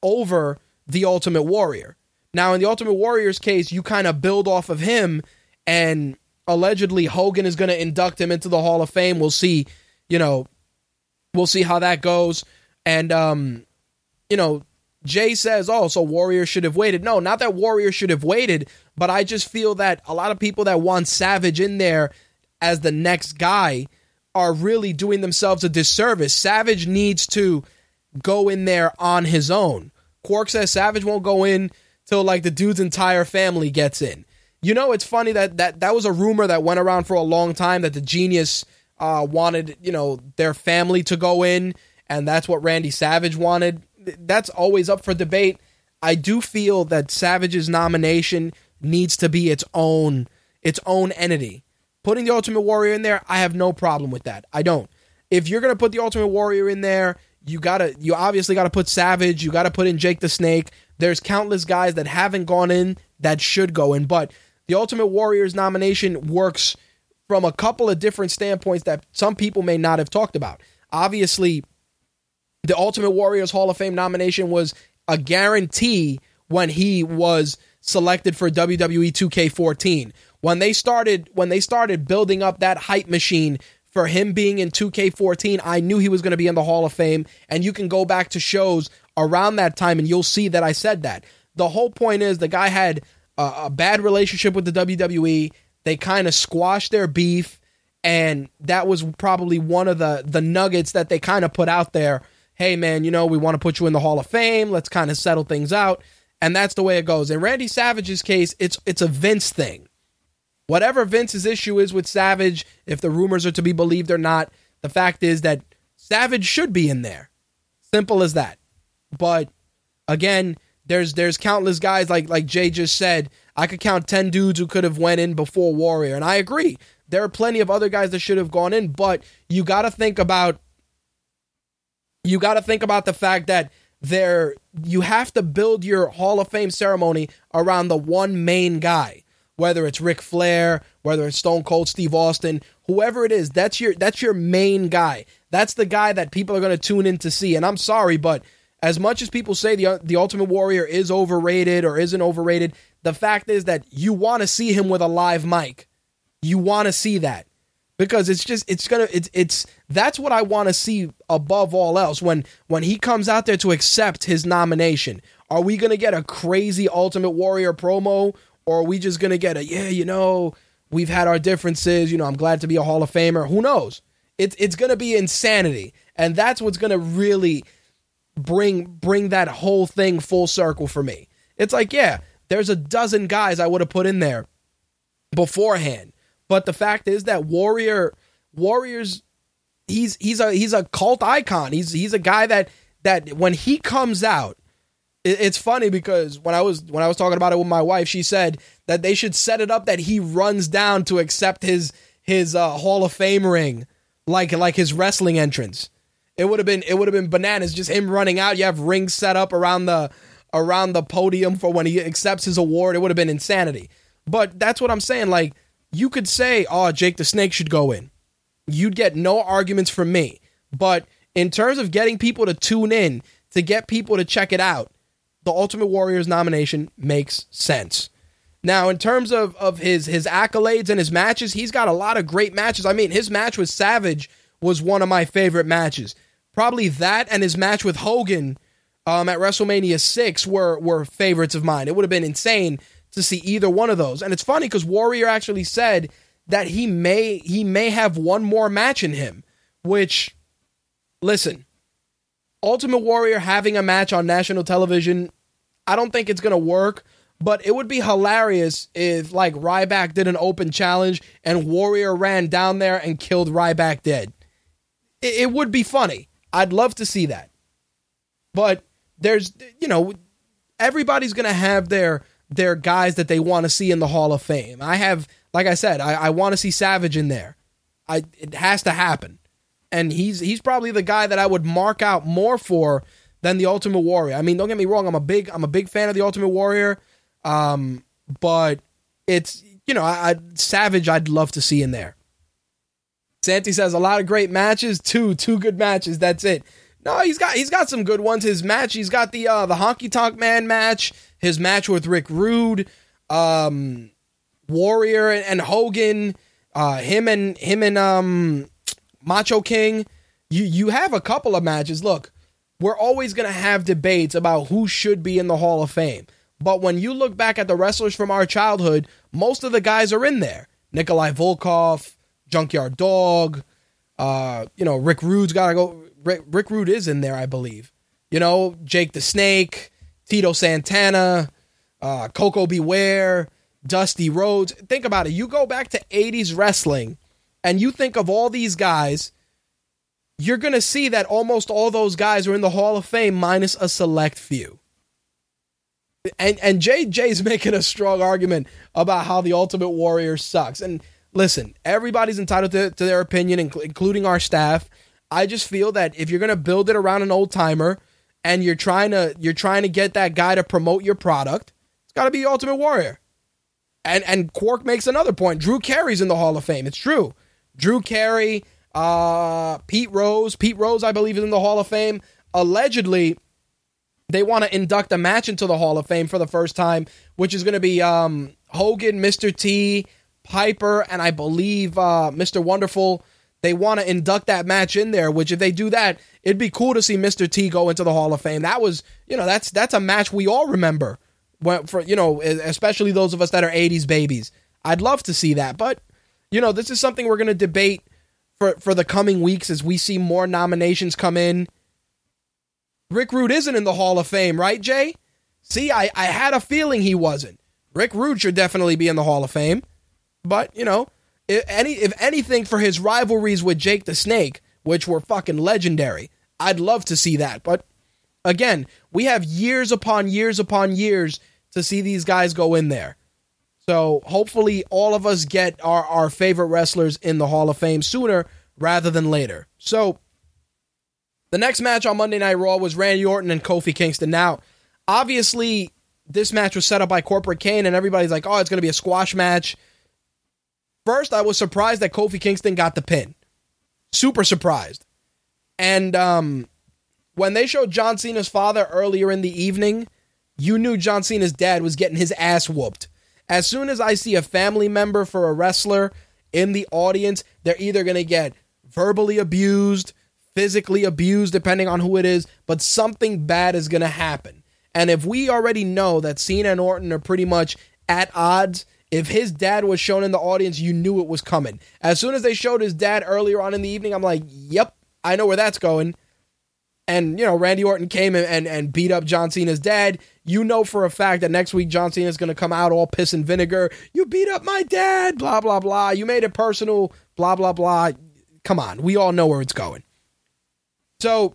[0.02, 0.56] over
[0.86, 1.98] the Ultimate Warrior.
[2.32, 5.20] Now, in the Ultimate Warrior's case, you kind of build off of him,
[5.66, 9.18] and allegedly Hogan is going to induct him into the Hall of Fame.
[9.18, 9.66] We'll see,
[10.08, 10.46] you know,
[11.34, 12.42] we'll see how that goes.
[12.86, 13.66] And, um,
[14.30, 14.62] you know,
[15.04, 17.04] Jay says, oh, so Warrior should have waited.
[17.04, 20.38] No, not that Warrior should have waited, but I just feel that a lot of
[20.38, 22.10] people that want Savage in there
[22.62, 23.86] as the next guy
[24.34, 26.34] are really doing themselves a disservice.
[26.34, 27.64] Savage needs to
[28.22, 29.90] go in there on his own.
[30.22, 31.70] Quark says Savage won't go in
[32.06, 34.24] till like the dude's entire family gets in.
[34.62, 37.22] You know, it's funny that that that was a rumor that went around for a
[37.22, 38.64] long time that the genius
[38.98, 41.74] uh, wanted, you know, their family to go in,
[42.08, 43.82] and that's what Randy Savage wanted.
[43.98, 45.58] That's always up for debate.
[46.02, 50.28] I do feel that Savage's nomination needs to be its own
[50.62, 51.62] its own entity.
[52.02, 54.44] Putting the Ultimate Warrior in there, I have no problem with that.
[54.52, 54.88] I don't.
[55.30, 57.16] If you're gonna put the Ultimate Warrior in there,
[57.46, 60.70] you gotta you obviously gotta put Savage, you gotta put in Jake the Snake.
[60.98, 64.32] There's countless guys that haven't gone in that should go in, but
[64.68, 66.76] the Ultimate Warrior's nomination works
[67.28, 70.62] from a couple of different standpoints that some people may not have talked about.
[70.92, 71.64] Obviously,
[72.66, 74.74] the Ultimate Warriors Hall of Fame nomination was
[75.08, 80.12] a guarantee when he was selected for WWE 2K14.
[80.40, 83.58] When they started when they started building up that hype machine
[83.90, 86.84] for him being in 2K14, I knew he was going to be in the Hall
[86.84, 90.48] of Fame and you can go back to shows around that time and you'll see
[90.48, 91.24] that I said that.
[91.54, 93.02] The whole point is the guy had
[93.38, 95.52] a, a bad relationship with the WWE.
[95.84, 97.58] They kind of squashed their beef
[98.04, 101.92] and that was probably one of the the nuggets that they kind of put out
[101.92, 102.22] there.
[102.56, 104.70] Hey man, you know, we want to put you in the Hall of Fame.
[104.70, 106.02] Let's kind of settle things out.
[106.40, 107.30] And that's the way it goes.
[107.30, 109.88] In Randy Savage's case, it's it's a Vince thing.
[110.66, 114.50] Whatever Vince's issue is with Savage, if the rumors are to be believed or not,
[114.82, 115.62] the fact is that
[115.96, 117.30] Savage should be in there.
[117.92, 118.58] Simple as that.
[119.16, 119.50] But
[120.08, 120.56] again,
[120.86, 123.30] there's there's countless guys like like Jay just said.
[123.54, 126.78] I could count ten dudes who could have went in before Warrior, and I agree.
[127.08, 129.90] There are plenty of other guys that should have gone in, but you got to
[129.90, 130.60] think about
[132.26, 133.70] you got to think about the fact that
[134.00, 134.54] there
[134.84, 139.22] you have to build your Hall of Fame ceremony around the one main guy.
[139.56, 143.94] Whether it's Ric Flair, whether it's Stone Cold Steve Austin, whoever it is, that's your
[143.94, 145.24] that's your main guy.
[145.50, 147.56] That's the guy that people are going to tune in to see.
[147.56, 148.42] And I'm sorry, but
[148.82, 153.14] as much as people say the the Ultimate Warrior is overrated or isn't overrated, the
[153.14, 155.88] fact is that you want to see him with a live mic.
[156.42, 157.46] You want to see that
[157.98, 161.98] because it's just it's gonna it's it's that's what I want to see above all
[161.98, 165.20] else when when he comes out there to accept his nomination.
[165.50, 168.34] Are we gonna get a crazy Ultimate Warrior promo,
[168.66, 170.54] or are we just gonna get a yeah, you know,
[170.90, 172.12] we've had our differences.
[172.12, 173.48] You know, I'm glad to be a Hall of Famer.
[173.48, 174.02] Who knows?
[174.38, 177.64] It's it's gonna be insanity, and that's what's gonna really
[178.34, 181.28] bring bring that whole thing full circle for me.
[181.56, 182.18] It's like yeah,
[182.48, 184.46] there's a dozen guys I would have put in there
[185.34, 186.12] beforehand
[186.48, 188.14] but the fact is that Warrior
[188.54, 189.22] Warriors
[189.88, 191.72] he's he's a he's a cult icon.
[191.72, 192.68] He's he's a guy that
[193.02, 194.58] that when he comes out
[195.26, 197.82] it, it's funny because when I was when I was talking about it with my
[197.82, 201.62] wife, she said that they should set it up that he runs down to accept
[201.62, 201.92] his
[202.22, 203.86] his uh, Hall of Fame ring
[204.26, 205.90] like like his wrestling entrance.
[206.36, 208.56] It would have been it would have been bananas just him running out.
[208.56, 210.10] You have rings set up around the
[210.54, 212.94] around the podium for when he accepts his award.
[212.94, 213.90] It would have been insanity.
[214.28, 215.54] But that's what I'm saying like
[215.96, 218.10] you could say, "Oh, Jake the Snake should go in."
[218.66, 220.40] You'd get no arguments from me.
[220.76, 224.60] But in terms of getting people to tune in, to get people to check it
[224.60, 224.90] out,
[225.44, 228.10] the Ultimate Warriors nomination makes sense.
[228.62, 232.16] Now, in terms of, of his his accolades and his matches, he's got a lot
[232.16, 232.84] of great matches.
[232.84, 234.28] I mean, his match with Savage
[234.60, 236.14] was one of my favorite matches.
[236.52, 238.58] Probably that and his match with Hogan
[239.06, 241.86] um, at WrestleMania six were were favorites of mine.
[241.86, 242.80] It would have been insane
[243.16, 244.22] to see either one of those.
[244.22, 246.12] And it's funny because Warrior actually said
[246.46, 249.42] that he may he may have one more match in him,
[249.82, 250.36] which
[251.20, 251.64] listen,
[252.62, 255.30] Ultimate Warrior having a match on national television,
[255.86, 257.04] I don't think it's to work,
[257.40, 262.48] but it would be hilarious if like Ryback did an open challenge and Warrior ran
[262.48, 264.32] down there and killed Ryback dead.
[265.22, 266.28] It, it would be funny.
[266.52, 267.50] I'd love to see that.
[268.52, 268.84] But
[269.18, 270.12] there's you know
[270.78, 274.42] everybody's to have their their guys that they want to see in the Hall of
[274.42, 274.80] Fame.
[274.80, 277.56] I have, like I said, I, I want to see Savage in there.
[278.08, 279.38] I it has to happen,
[279.90, 283.02] and he's he's probably the guy that I would mark out more for
[283.42, 284.36] than the Ultimate Warrior.
[284.36, 286.20] I mean, don't get me wrong, I'm a big I'm a big fan of the
[286.20, 287.00] Ultimate Warrior,
[287.44, 288.04] um,
[288.40, 288.80] but
[289.26, 292.16] it's you know I, I Savage I'd love to see in there.
[293.42, 296.20] Santi says a lot of great matches, two two good matches.
[296.20, 296.62] That's it.
[297.06, 298.44] No, he's got he's got some good ones.
[298.44, 302.28] His match, he's got the uh, the Honky Tonk Man match his match with Rick
[302.28, 302.88] Rude,
[303.30, 304.10] um,
[304.68, 306.34] Warrior and, and Hogan,
[306.74, 308.68] uh, him and him and um,
[309.22, 310.06] Macho King.
[310.50, 312.04] You you have a couple of matches.
[312.04, 312.32] Look,
[312.80, 316.26] we're always gonna have debates about who should be in the Hall of Fame.
[316.58, 320.12] But when you look back at the wrestlers from our childhood, most of the guys
[320.12, 320.68] are in there.
[320.90, 322.14] Nikolai Volkov,
[322.48, 323.62] Junkyard Dog,
[324.18, 326.02] uh, you know, Rick Rude's gotta go.
[326.26, 327.92] Rick, Rick Rude is in there, I believe.
[328.30, 329.90] You know, Jake the Snake,
[330.28, 331.48] Tito Santana,
[332.02, 332.80] uh, Koko B.
[332.80, 333.48] Ware,
[333.86, 334.72] Dusty Rhodes.
[334.72, 335.32] Think about it.
[335.32, 337.18] You go back to 80s wrestling
[337.62, 339.32] and you think of all these guys,
[340.38, 343.34] you're going to see that almost all those guys are in the Hall of Fame
[343.34, 344.78] minus a select few.
[346.38, 350.80] And and JJ's making a strong argument about how the Ultimate Warrior sucks.
[350.80, 354.88] And listen, everybody's entitled to, to their opinion, including our staff.
[355.30, 357.98] I just feel that if you're going to build it around an old timer,
[358.44, 361.72] and you're trying to you're trying to get that guy to promote your product,
[362.04, 363.18] it's got to be Ultimate Warrior.
[364.04, 365.60] and and Quark makes another point.
[365.60, 366.86] Drew Carey's in the Hall of Fame.
[366.86, 367.34] It's true.
[367.76, 368.62] Drew Carey,
[368.94, 372.22] uh, Pete Rose, Pete Rose, I believe, is in the Hall of Fame.
[372.54, 373.36] Allegedly,
[374.28, 377.06] they want to induct a match into the Hall of Fame for the first time,
[377.34, 379.54] which is going to be um, Hogan, Mr.
[379.54, 380.06] T,
[380.44, 382.62] Piper, and I believe uh, Mr.
[382.62, 383.24] Wonderful.
[383.62, 385.30] They want to induct that match in there.
[385.30, 387.50] Which, if they do that, it'd be cool to see Mr.
[387.50, 388.62] T go into the Hall of Fame.
[388.62, 391.18] That was, you know, that's that's a match we all remember.
[391.60, 394.52] When, for you know, especially those of us that are '80s babies.
[394.84, 395.98] I'd love to see that, but
[396.50, 398.02] you know, this is something we're going to debate
[398.58, 401.66] for for the coming weeks as we see more nominations come in.
[403.10, 405.14] Rick Rude isn't in the Hall of Fame, right, Jay?
[405.62, 407.60] See, I, I had a feeling he wasn't.
[407.94, 409.82] Rick Rude should definitely be in the Hall of Fame,
[410.44, 411.08] but you know,
[411.48, 416.30] if any if anything for his rivalries with Jake the Snake, which were fucking legendary,
[416.58, 417.62] I'd love to see that.
[417.62, 417.86] But
[418.44, 421.40] again, we have years upon years upon years
[421.72, 423.16] to see these guys go in there.
[423.88, 428.02] So hopefully, all of us get our, our favorite wrestlers in the Hall of Fame
[428.02, 428.46] sooner
[428.78, 429.68] rather than later.
[429.78, 430.18] So,
[431.52, 434.30] the next match on Monday Night Raw was Randy Orton and Kofi Kingston.
[434.30, 434.58] Now,
[435.06, 435.90] obviously,
[436.28, 438.82] this match was set up by Corporate Kane, and everybody's like, oh, it's going to
[438.82, 439.76] be a squash match.
[441.06, 443.36] First, I was surprised that Kofi Kingston got the pin.
[444.12, 445.06] Super surprised.
[445.78, 446.66] And um,
[447.36, 450.08] when they showed John Cena's father earlier in the evening,
[450.58, 453.06] you knew John Cena's dad was getting his ass whooped.
[453.48, 456.12] As soon as I see a family member for a wrestler
[456.52, 458.54] in the audience, they're either going to get
[458.84, 460.12] verbally abused,
[460.54, 464.64] physically abused, depending on who it is, but something bad is going to happen.
[464.92, 467.76] And if we already know that Cena and Orton are pretty much
[468.08, 471.80] at odds, if his dad was shown in the audience, you knew it was coming.
[472.00, 474.96] As soon as they showed his dad earlier on in the evening, I'm like, yep,
[475.22, 476.14] I know where that's going
[477.08, 480.64] and you know Randy Orton came and, and, and beat up John Cena's dad, you
[480.64, 483.06] know for a fact that next week John Cena is going to come out all
[483.06, 483.90] piss and vinegar.
[484.12, 486.10] You beat up my dad, blah blah blah.
[486.10, 488.12] You made it personal, blah blah blah.
[488.64, 490.02] Come on, we all know where it's going.
[491.20, 491.54] So,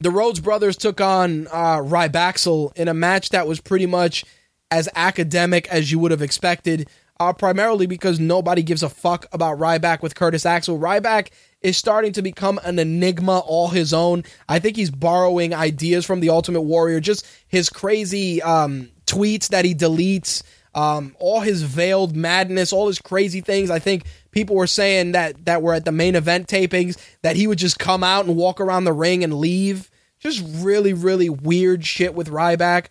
[0.00, 4.24] the Rhodes brothers took on uh, Rybaxel in a match that was pretty much
[4.70, 6.88] as academic as you would have expected.
[7.18, 10.78] Uh, primarily because nobody gives a fuck about Ryback with Curtis Axel.
[10.78, 11.30] Ryback
[11.62, 14.22] is starting to become an enigma all his own.
[14.50, 19.64] I think he's borrowing ideas from the Ultimate Warrior, just his crazy um, tweets that
[19.64, 20.42] he deletes,
[20.74, 23.70] um, all his veiled madness, all his crazy things.
[23.70, 27.46] I think people were saying that that were at the main event tapings that he
[27.46, 29.90] would just come out and walk around the ring and leave.
[30.20, 32.86] Just really, really weird shit with Ryback.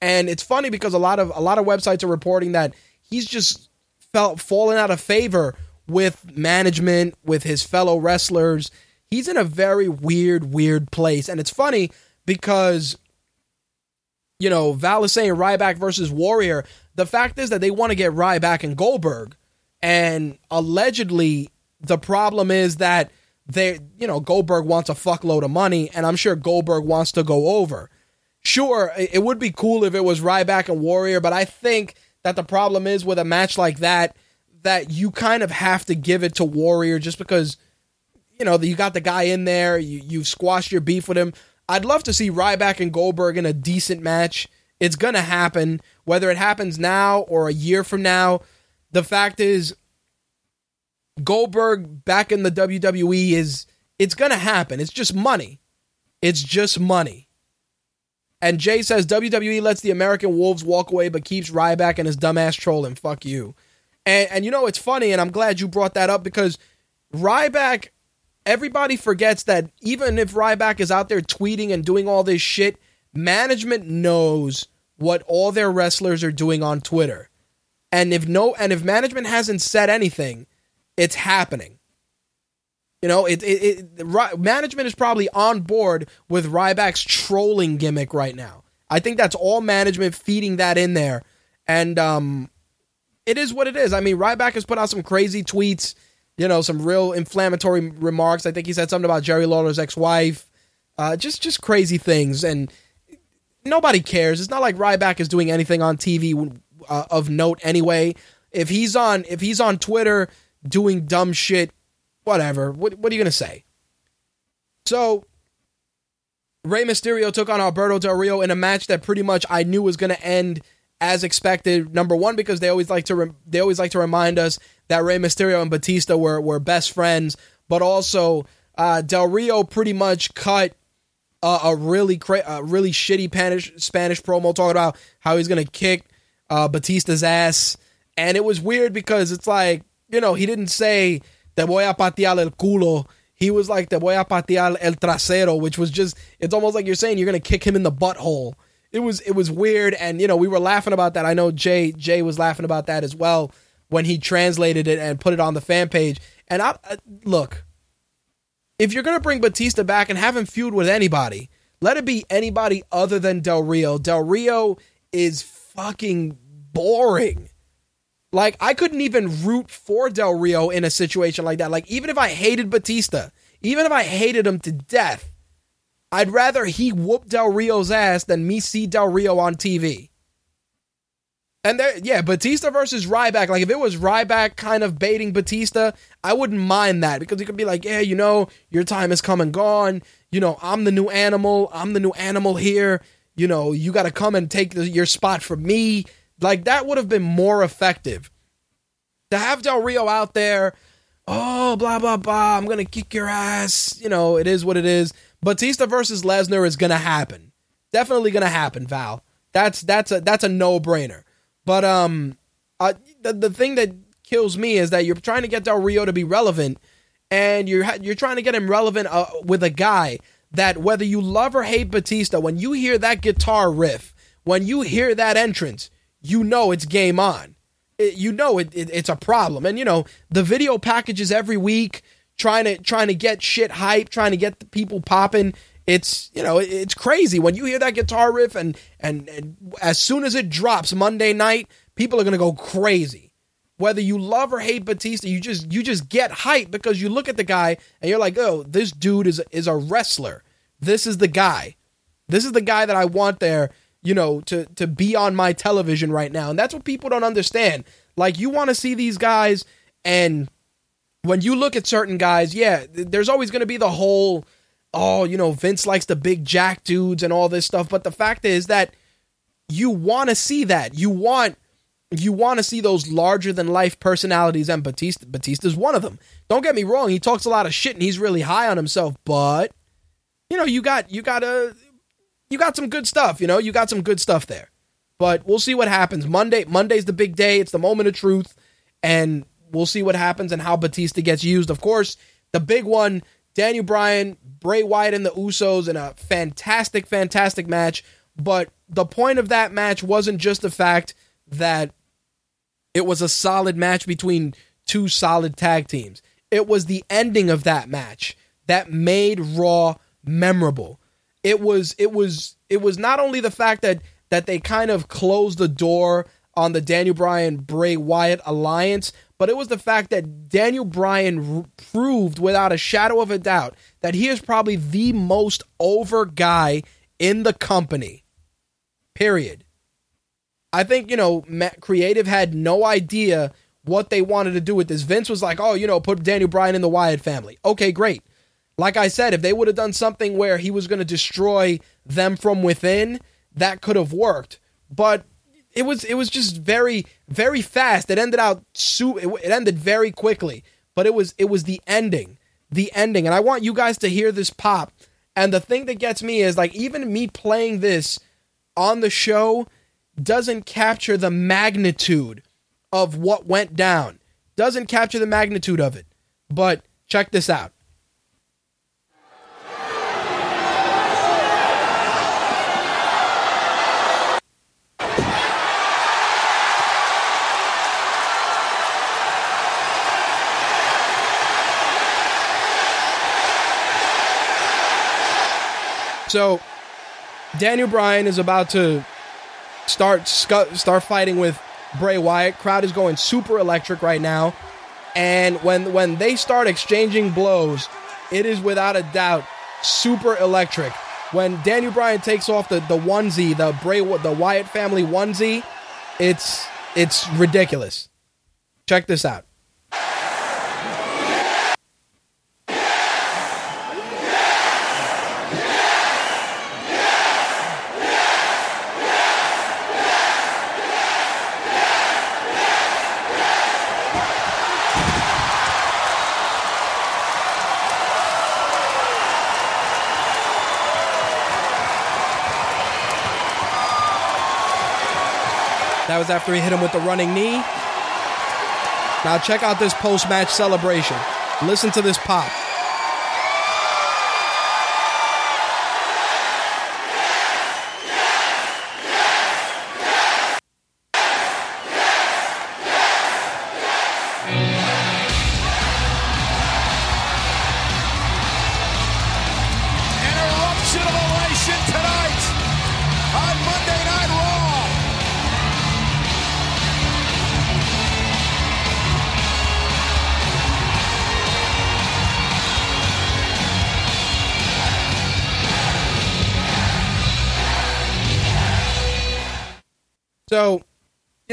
[0.00, 3.26] And it's funny because a lot of a lot of websites are reporting that he's
[3.26, 3.70] just
[4.12, 5.54] felt fallen out of favor
[5.86, 8.70] with management, with his fellow wrestlers.
[9.10, 11.28] He's in a very weird, weird place.
[11.28, 11.90] And it's funny
[12.26, 12.96] because,
[14.38, 16.64] you know, Val is saying Ryback versus Warrior.
[16.94, 19.36] The fact is that they want to get Ryback and Goldberg.
[19.82, 21.50] And allegedly,
[21.80, 23.10] the problem is that
[23.46, 27.22] they, you know, Goldberg wants a fuckload of money, and I'm sure Goldberg wants to
[27.22, 27.90] go over.
[28.44, 31.94] Sure, it would be cool if it was Ryback and Warrior, but I think
[32.24, 34.16] that the problem is with a match like that,
[34.62, 37.56] that you kind of have to give it to Warrior just because
[38.38, 41.32] you know you got the guy in there, you you've squashed your beef with him.
[41.68, 44.46] I'd love to see Ryback and Goldberg in a decent match.
[44.78, 48.40] It's gonna happen, whether it happens now or a year from now.
[48.92, 49.74] The fact is,
[51.22, 53.66] Goldberg back in the WWE is
[53.98, 54.80] it's gonna happen.
[54.80, 55.60] It's just money.
[56.20, 57.23] It's just money.
[58.44, 62.18] And Jay says WWE lets the American Wolves walk away, but keeps Ryback and his
[62.18, 62.94] dumbass trolling.
[62.94, 63.54] Fuck you.
[64.04, 66.58] And and you know it's funny, and I'm glad you brought that up because
[67.14, 67.88] Ryback,
[68.44, 72.76] everybody forgets that even if Ryback is out there tweeting and doing all this shit,
[73.14, 74.68] management knows
[74.98, 77.30] what all their wrestlers are doing on Twitter.
[77.90, 80.46] And if no and if management hasn't said anything,
[80.98, 81.78] it's happening.
[83.04, 88.34] You know, it, it, it management is probably on board with Ryback's trolling gimmick right
[88.34, 88.64] now.
[88.88, 91.20] I think that's all management feeding that in there.
[91.66, 92.48] And um
[93.26, 93.92] it is what it is.
[93.92, 95.94] I mean, Ryback has put out some crazy tweets,
[96.38, 98.46] you know, some real inflammatory remarks.
[98.46, 100.50] I think he said something about Jerry Lawler's ex-wife,
[100.96, 102.72] uh, just just crazy things, and
[103.66, 104.40] nobody cares.
[104.40, 106.58] It's not like Ryback is doing anything on TV
[106.88, 108.14] uh, of note anyway.
[108.50, 110.30] If he's on if he's on Twitter
[110.66, 111.70] doing dumb shit,
[112.24, 112.72] whatever.
[112.72, 113.64] What what are you gonna say?
[114.86, 115.24] So.
[116.66, 119.82] Rey Mysterio took on Alberto Del Rio in a match that pretty much I knew
[119.82, 120.62] was going to end
[120.98, 121.94] as expected.
[121.94, 125.04] Number one, because they always like to re- they always like to remind us that
[125.04, 127.36] Rey Mysterio and Batista were were best friends,
[127.68, 128.46] but also
[128.78, 130.74] uh, Del Rio pretty much cut
[131.42, 135.66] a, a really cra- a really shitty Spanish Spanish promo talking about how he's gonna
[135.66, 136.04] kick
[136.48, 137.76] uh, Batista's ass.
[138.16, 141.20] And it was weird because it's like, you know, he didn't say
[141.56, 143.06] te voy a patear el culo.
[143.34, 146.86] He was like te voy a patear el trasero, which was just it's almost like
[146.86, 148.54] you're saying you're gonna kick him in the butthole.
[148.92, 151.26] It was it was weird, and you know we were laughing about that.
[151.26, 153.50] I know Jay Jay was laughing about that as well
[153.88, 156.20] when he translated it and put it on the fan page.
[156.48, 156.76] And I,
[157.24, 157.64] look,
[158.78, 161.50] if you're gonna bring Batista back and have him feud with anybody,
[161.80, 163.98] let it be anybody other than Del Rio.
[163.98, 164.76] Del Rio
[165.12, 166.38] is fucking
[166.72, 167.48] boring.
[168.34, 171.70] Like I couldn't even root for Del Rio in a situation like that.
[171.70, 173.28] Like even if I hated Batista,
[173.62, 175.30] even if I hated him to death,
[176.10, 180.10] I'd rather he whoop Del Rio's ass than me see Del Rio on TV.
[181.62, 183.48] And there, yeah, Batista versus Ryback.
[183.48, 185.92] Like if it was Ryback kind of baiting Batista,
[186.22, 189.22] I wouldn't mind that because he could be like, yeah, you know, your time has
[189.22, 190.02] come and gone.
[190.30, 191.70] You know, I'm the new animal.
[191.72, 193.00] I'm the new animal here.
[193.36, 196.04] You know, you got to come and take the, your spot from me.
[196.40, 198.30] Like that would have been more effective.
[199.30, 200.74] To have Del Rio out there,
[201.26, 204.00] oh blah blah blah, I'm gonna kick your ass.
[204.00, 205.12] You know, it is what it is.
[205.42, 207.52] Batista versus Lesnar is gonna happen.
[207.92, 209.24] Definitely gonna happen, Val.
[209.52, 211.22] That's that's a that's a no brainer.
[211.64, 212.36] But um,
[212.80, 216.04] uh, the the thing that kills me is that you're trying to get Del Rio
[216.04, 216.78] to be relevant,
[217.30, 220.18] and you're you're trying to get him relevant uh, with a guy
[220.50, 224.82] that whether you love or hate Batista, when you hear that guitar riff, when you
[224.82, 225.90] hear that entrance,
[226.24, 227.54] you know it's game on.
[227.98, 231.56] It, you know it, it, it's a problem, and you know the video packages every
[231.56, 232.02] week,
[232.36, 235.54] trying to trying to get shit hype, trying to get the people popping.
[235.86, 240.00] It's you know it's crazy when you hear that guitar riff, and and, and as
[240.00, 243.30] soon as it drops Monday night, people are gonna go crazy.
[243.76, 247.28] Whether you love or hate Batista, you just you just get hype because you look
[247.28, 250.42] at the guy and you're like, oh, this dude is is a wrestler.
[250.80, 251.76] This is the guy.
[252.26, 253.70] This is the guy that I want there
[254.04, 256.50] you know, to to be on my television right now.
[256.50, 257.84] And that's what people don't understand.
[258.16, 259.64] Like you want to see these guys
[260.04, 260.48] and
[261.22, 264.44] when you look at certain guys, yeah, there's always going to be the whole
[264.96, 268.12] oh, you know, Vince likes the big jack dudes and all this stuff, but the
[268.12, 268.94] fact is that
[269.68, 270.96] you want to see that.
[270.96, 271.56] You want
[272.10, 276.20] you want to see those larger than life personalities and Batista Batista's one of them.
[276.48, 278.76] Don't get me wrong, he talks a lot of shit and he's really high on
[278.76, 279.72] himself, but
[280.50, 281.74] you know, you got you got to
[282.50, 284.70] you got some good stuff, you know, you got some good stuff there.
[285.18, 286.26] But we'll see what happens.
[286.26, 287.60] Monday, Monday's the big day.
[287.60, 288.54] It's the moment of truth,
[289.02, 291.70] and we'll see what happens and how Batista gets used.
[291.70, 292.16] Of course,
[292.52, 293.22] the big one:
[293.54, 298.02] Daniel Bryan, Bray Wyatt, and the Usos in a fantastic, fantastic match.
[298.36, 301.14] But the point of that match wasn't just the fact
[301.46, 301.92] that
[302.92, 304.54] it was a solid match between
[304.84, 306.22] two solid tag teams.
[306.50, 311.00] It was the ending of that match that made Raw memorable
[311.44, 315.06] it was it was it was not only the fact that that they kind of
[315.06, 316.26] closed the door
[316.56, 321.56] on the Daniel Bryan Bray Wyatt alliance, but it was the fact that Daniel Bryan
[321.56, 326.24] r- proved without a shadow of a doubt that he is probably the most over
[326.24, 326.82] guy
[327.18, 328.24] in the company.
[329.14, 329.64] Period.
[330.72, 333.52] I think, you know, Matt Creative had no idea
[333.84, 335.02] what they wanted to do with this.
[335.02, 337.58] Vince was like, oh, you know, put Daniel Bryan in the Wyatt family.
[337.64, 338.22] Okay, great.
[338.76, 341.78] Like I said, if they would have done something where he was going to destroy
[342.04, 343.20] them from within,
[343.54, 344.58] that could have worked.
[344.90, 345.24] But
[345.72, 348.10] it was it was just very very fast.
[348.10, 350.64] It ended out su- it ended very quickly.
[350.94, 352.38] But it was it was the ending,
[352.70, 354.92] the ending, and I want you guys to hear this pop.
[355.36, 358.20] And the thing that gets me is like even me playing this
[358.76, 359.66] on the show
[360.20, 362.42] doesn't capture the magnitude
[362.92, 364.20] of what went down.
[364.56, 366.06] Doesn't capture the magnitude of it.
[366.48, 367.72] But check this out.
[386.34, 386.60] So
[387.60, 389.04] Daniel Bryan is about to
[389.86, 391.62] start start fighting with
[392.00, 392.58] Bray Wyatt.
[392.58, 394.52] Crowd is going super electric right now.
[395.14, 397.88] And when when they start exchanging blows,
[398.32, 399.44] it is without a doubt
[399.82, 400.92] super electric.
[401.30, 405.62] When Daniel Bryan takes off the, the onesie, the Bray the Wyatt family onesie,
[406.18, 406.66] it's
[406.96, 408.08] it's ridiculous.
[408.88, 409.43] Check this out.
[436.24, 437.60] was after he hit him with the running knee.
[439.24, 441.16] Now check out this post-match celebration.
[441.62, 442.50] Listen to this pop.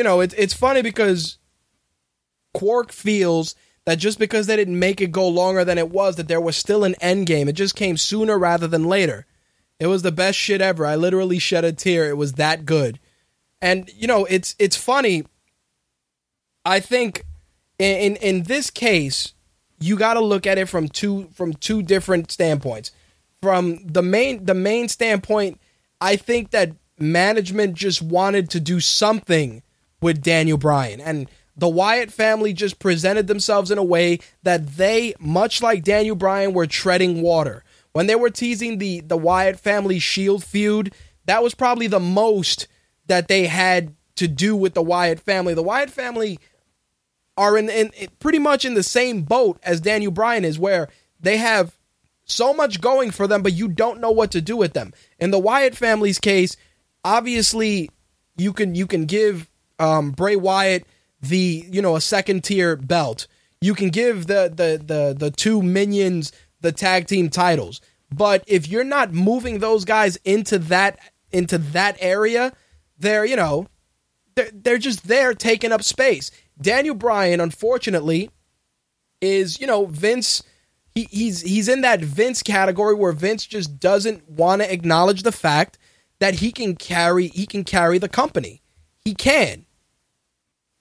[0.01, 1.37] You know, it's it's funny because
[2.55, 3.53] Quark feels
[3.85, 6.57] that just because they didn't make it go longer than it was, that there was
[6.57, 7.47] still an end game.
[7.47, 9.27] It just came sooner rather than later.
[9.79, 10.87] It was the best shit ever.
[10.87, 12.09] I literally shed a tear.
[12.09, 12.99] It was that good.
[13.61, 15.23] And you know, it's it's funny.
[16.65, 17.23] I think
[17.77, 19.35] in in, in this case,
[19.79, 22.89] you got to look at it from two from two different standpoints.
[23.39, 25.61] From the main the main standpoint,
[26.01, 29.61] I think that management just wanted to do something
[30.01, 35.13] with Daniel Bryan and the Wyatt family just presented themselves in a way that they
[35.19, 37.63] much like Daniel Bryan were treading water.
[37.91, 40.93] When they were teasing the the Wyatt family Shield feud,
[41.25, 42.67] that was probably the most
[43.07, 45.53] that they had to do with the Wyatt family.
[45.53, 46.39] The Wyatt family
[47.37, 50.89] are in, in, in pretty much in the same boat as Daniel Bryan is, where
[51.19, 51.77] they have
[52.23, 54.93] so much going for them, but you don't know what to do with them.
[55.19, 56.55] In the Wyatt family's case,
[57.03, 57.89] obviously
[58.37, 59.49] you can you can give
[59.81, 60.85] um, Bray Wyatt
[61.21, 63.27] the you know a second tier belt.
[63.61, 66.31] You can give the the the the two minions
[66.61, 67.81] the tag team titles.
[68.13, 70.99] But if you're not moving those guys into that
[71.31, 72.53] into that area,
[72.97, 73.67] they're you know
[74.35, 76.31] they're they're just there taking up space.
[76.59, 78.29] Daniel Bryan, unfortunately,
[79.21, 80.43] is you know Vince.
[80.93, 85.31] He, he's he's in that Vince category where Vince just doesn't want to acknowledge the
[85.31, 85.77] fact
[86.19, 88.61] that he can carry he can carry the company.
[89.05, 89.65] He can.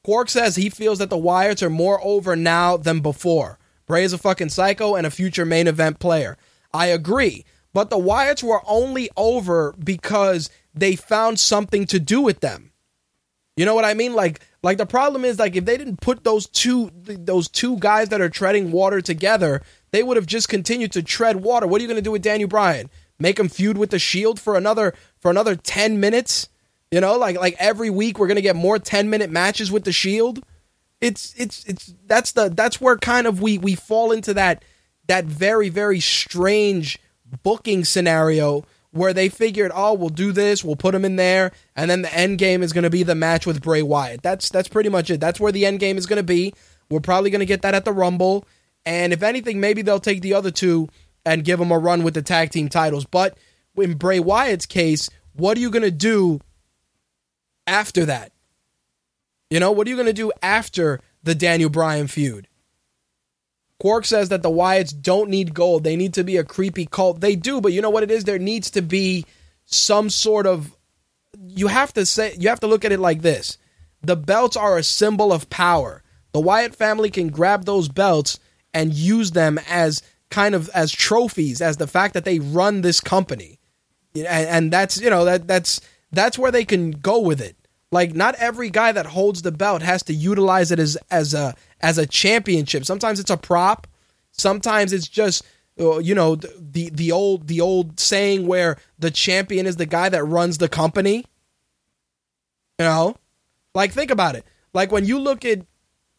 [0.02, 3.58] Quark says he feels that the Wyatts are more over now than before.
[3.86, 6.38] Bray is a fucking psycho and a future main event player.
[6.72, 12.40] I agree, but the Wyatts were only over because they found something to do with
[12.40, 12.72] them.
[13.56, 14.14] You know what I mean?
[14.14, 18.08] Like like the problem is like if they didn't put those two those two guys
[18.08, 19.60] that are treading water together,
[19.90, 21.66] they would have just continued to tread water.
[21.66, 22.88] What are you going to do with Daniel Bryan?
[23.18, 26.48] Make him feud with the Shield for another for another 10 minutes?
[26.90, 29.92] You know, like like every week we're to get more 10 minute matches with the
[29.92, 30.44] Shield?
[31.00, 34.64] It's it's it's that's the that's where kind of we we fall into that
[35.06, 36.98] that very very strange
[37.42, 41.88] booking scenario where they figured, oh, we'll do this, we'll put him in there, and
[41.88, 44.22] then the end game is to be the match with Bray Wyatt.
[44.22, 45.20] That's that's pretty much it.
[45.20, 46.52] That's where the end game is to be.
[46.90, 48.44] We're probably to get that at the Rumble,
[48.84, 50.88] and if anything, maybe they'll take the other two
[51.24, 53.04] and give them a run with the tag team titles.
[53.04, 53.38] But
[53.76, 56.40] in Bray Wyatt's case, what are you to do
[57.70, 58.32] after that?
[59.48, 62.48] You know, what are you going to do after the Daniel Bryan feud?
[63.78, 65.84] Quark says that the Wyatts don't need gold.
[65.84, 67.20] They need to be a creepy cult.
[67.20, 68.24] They do, but you know what it is?
[68.24, 69.24] There needs to be
[69.64, 70.76] some sort of
[71.38, 73.56] you have to say you have to look at it like this.
[74.02, 76.02] The belts are a symbol of power.
[76.32, 78.38] The Wyatt family can grab those belts
[78.72, 83.00] and use them as kind of as trophies, as the fact that they run this
[83.00, 83.58] company.
[84.14, 85.80] And, and that's you know that that's
[86.12, 87.56] that's where they can go with it.
[87.92, 91.54] Like not every guy that holds the belt has to utilize it as as a
[91.80, 92.84] as a championship.
[92.84, 93.86] Sometimes it's a prop.
[94.30, 95.44] Sometimes it's just
[95.80, 100.08] uh, you know the the old the old saying where the champion is the guy
[100.08, 101.24] that runs the company.
[102.78, 103.16] You know,
[103.74, 104.44] like think about it.
[104.72, 105.62] Like when you look at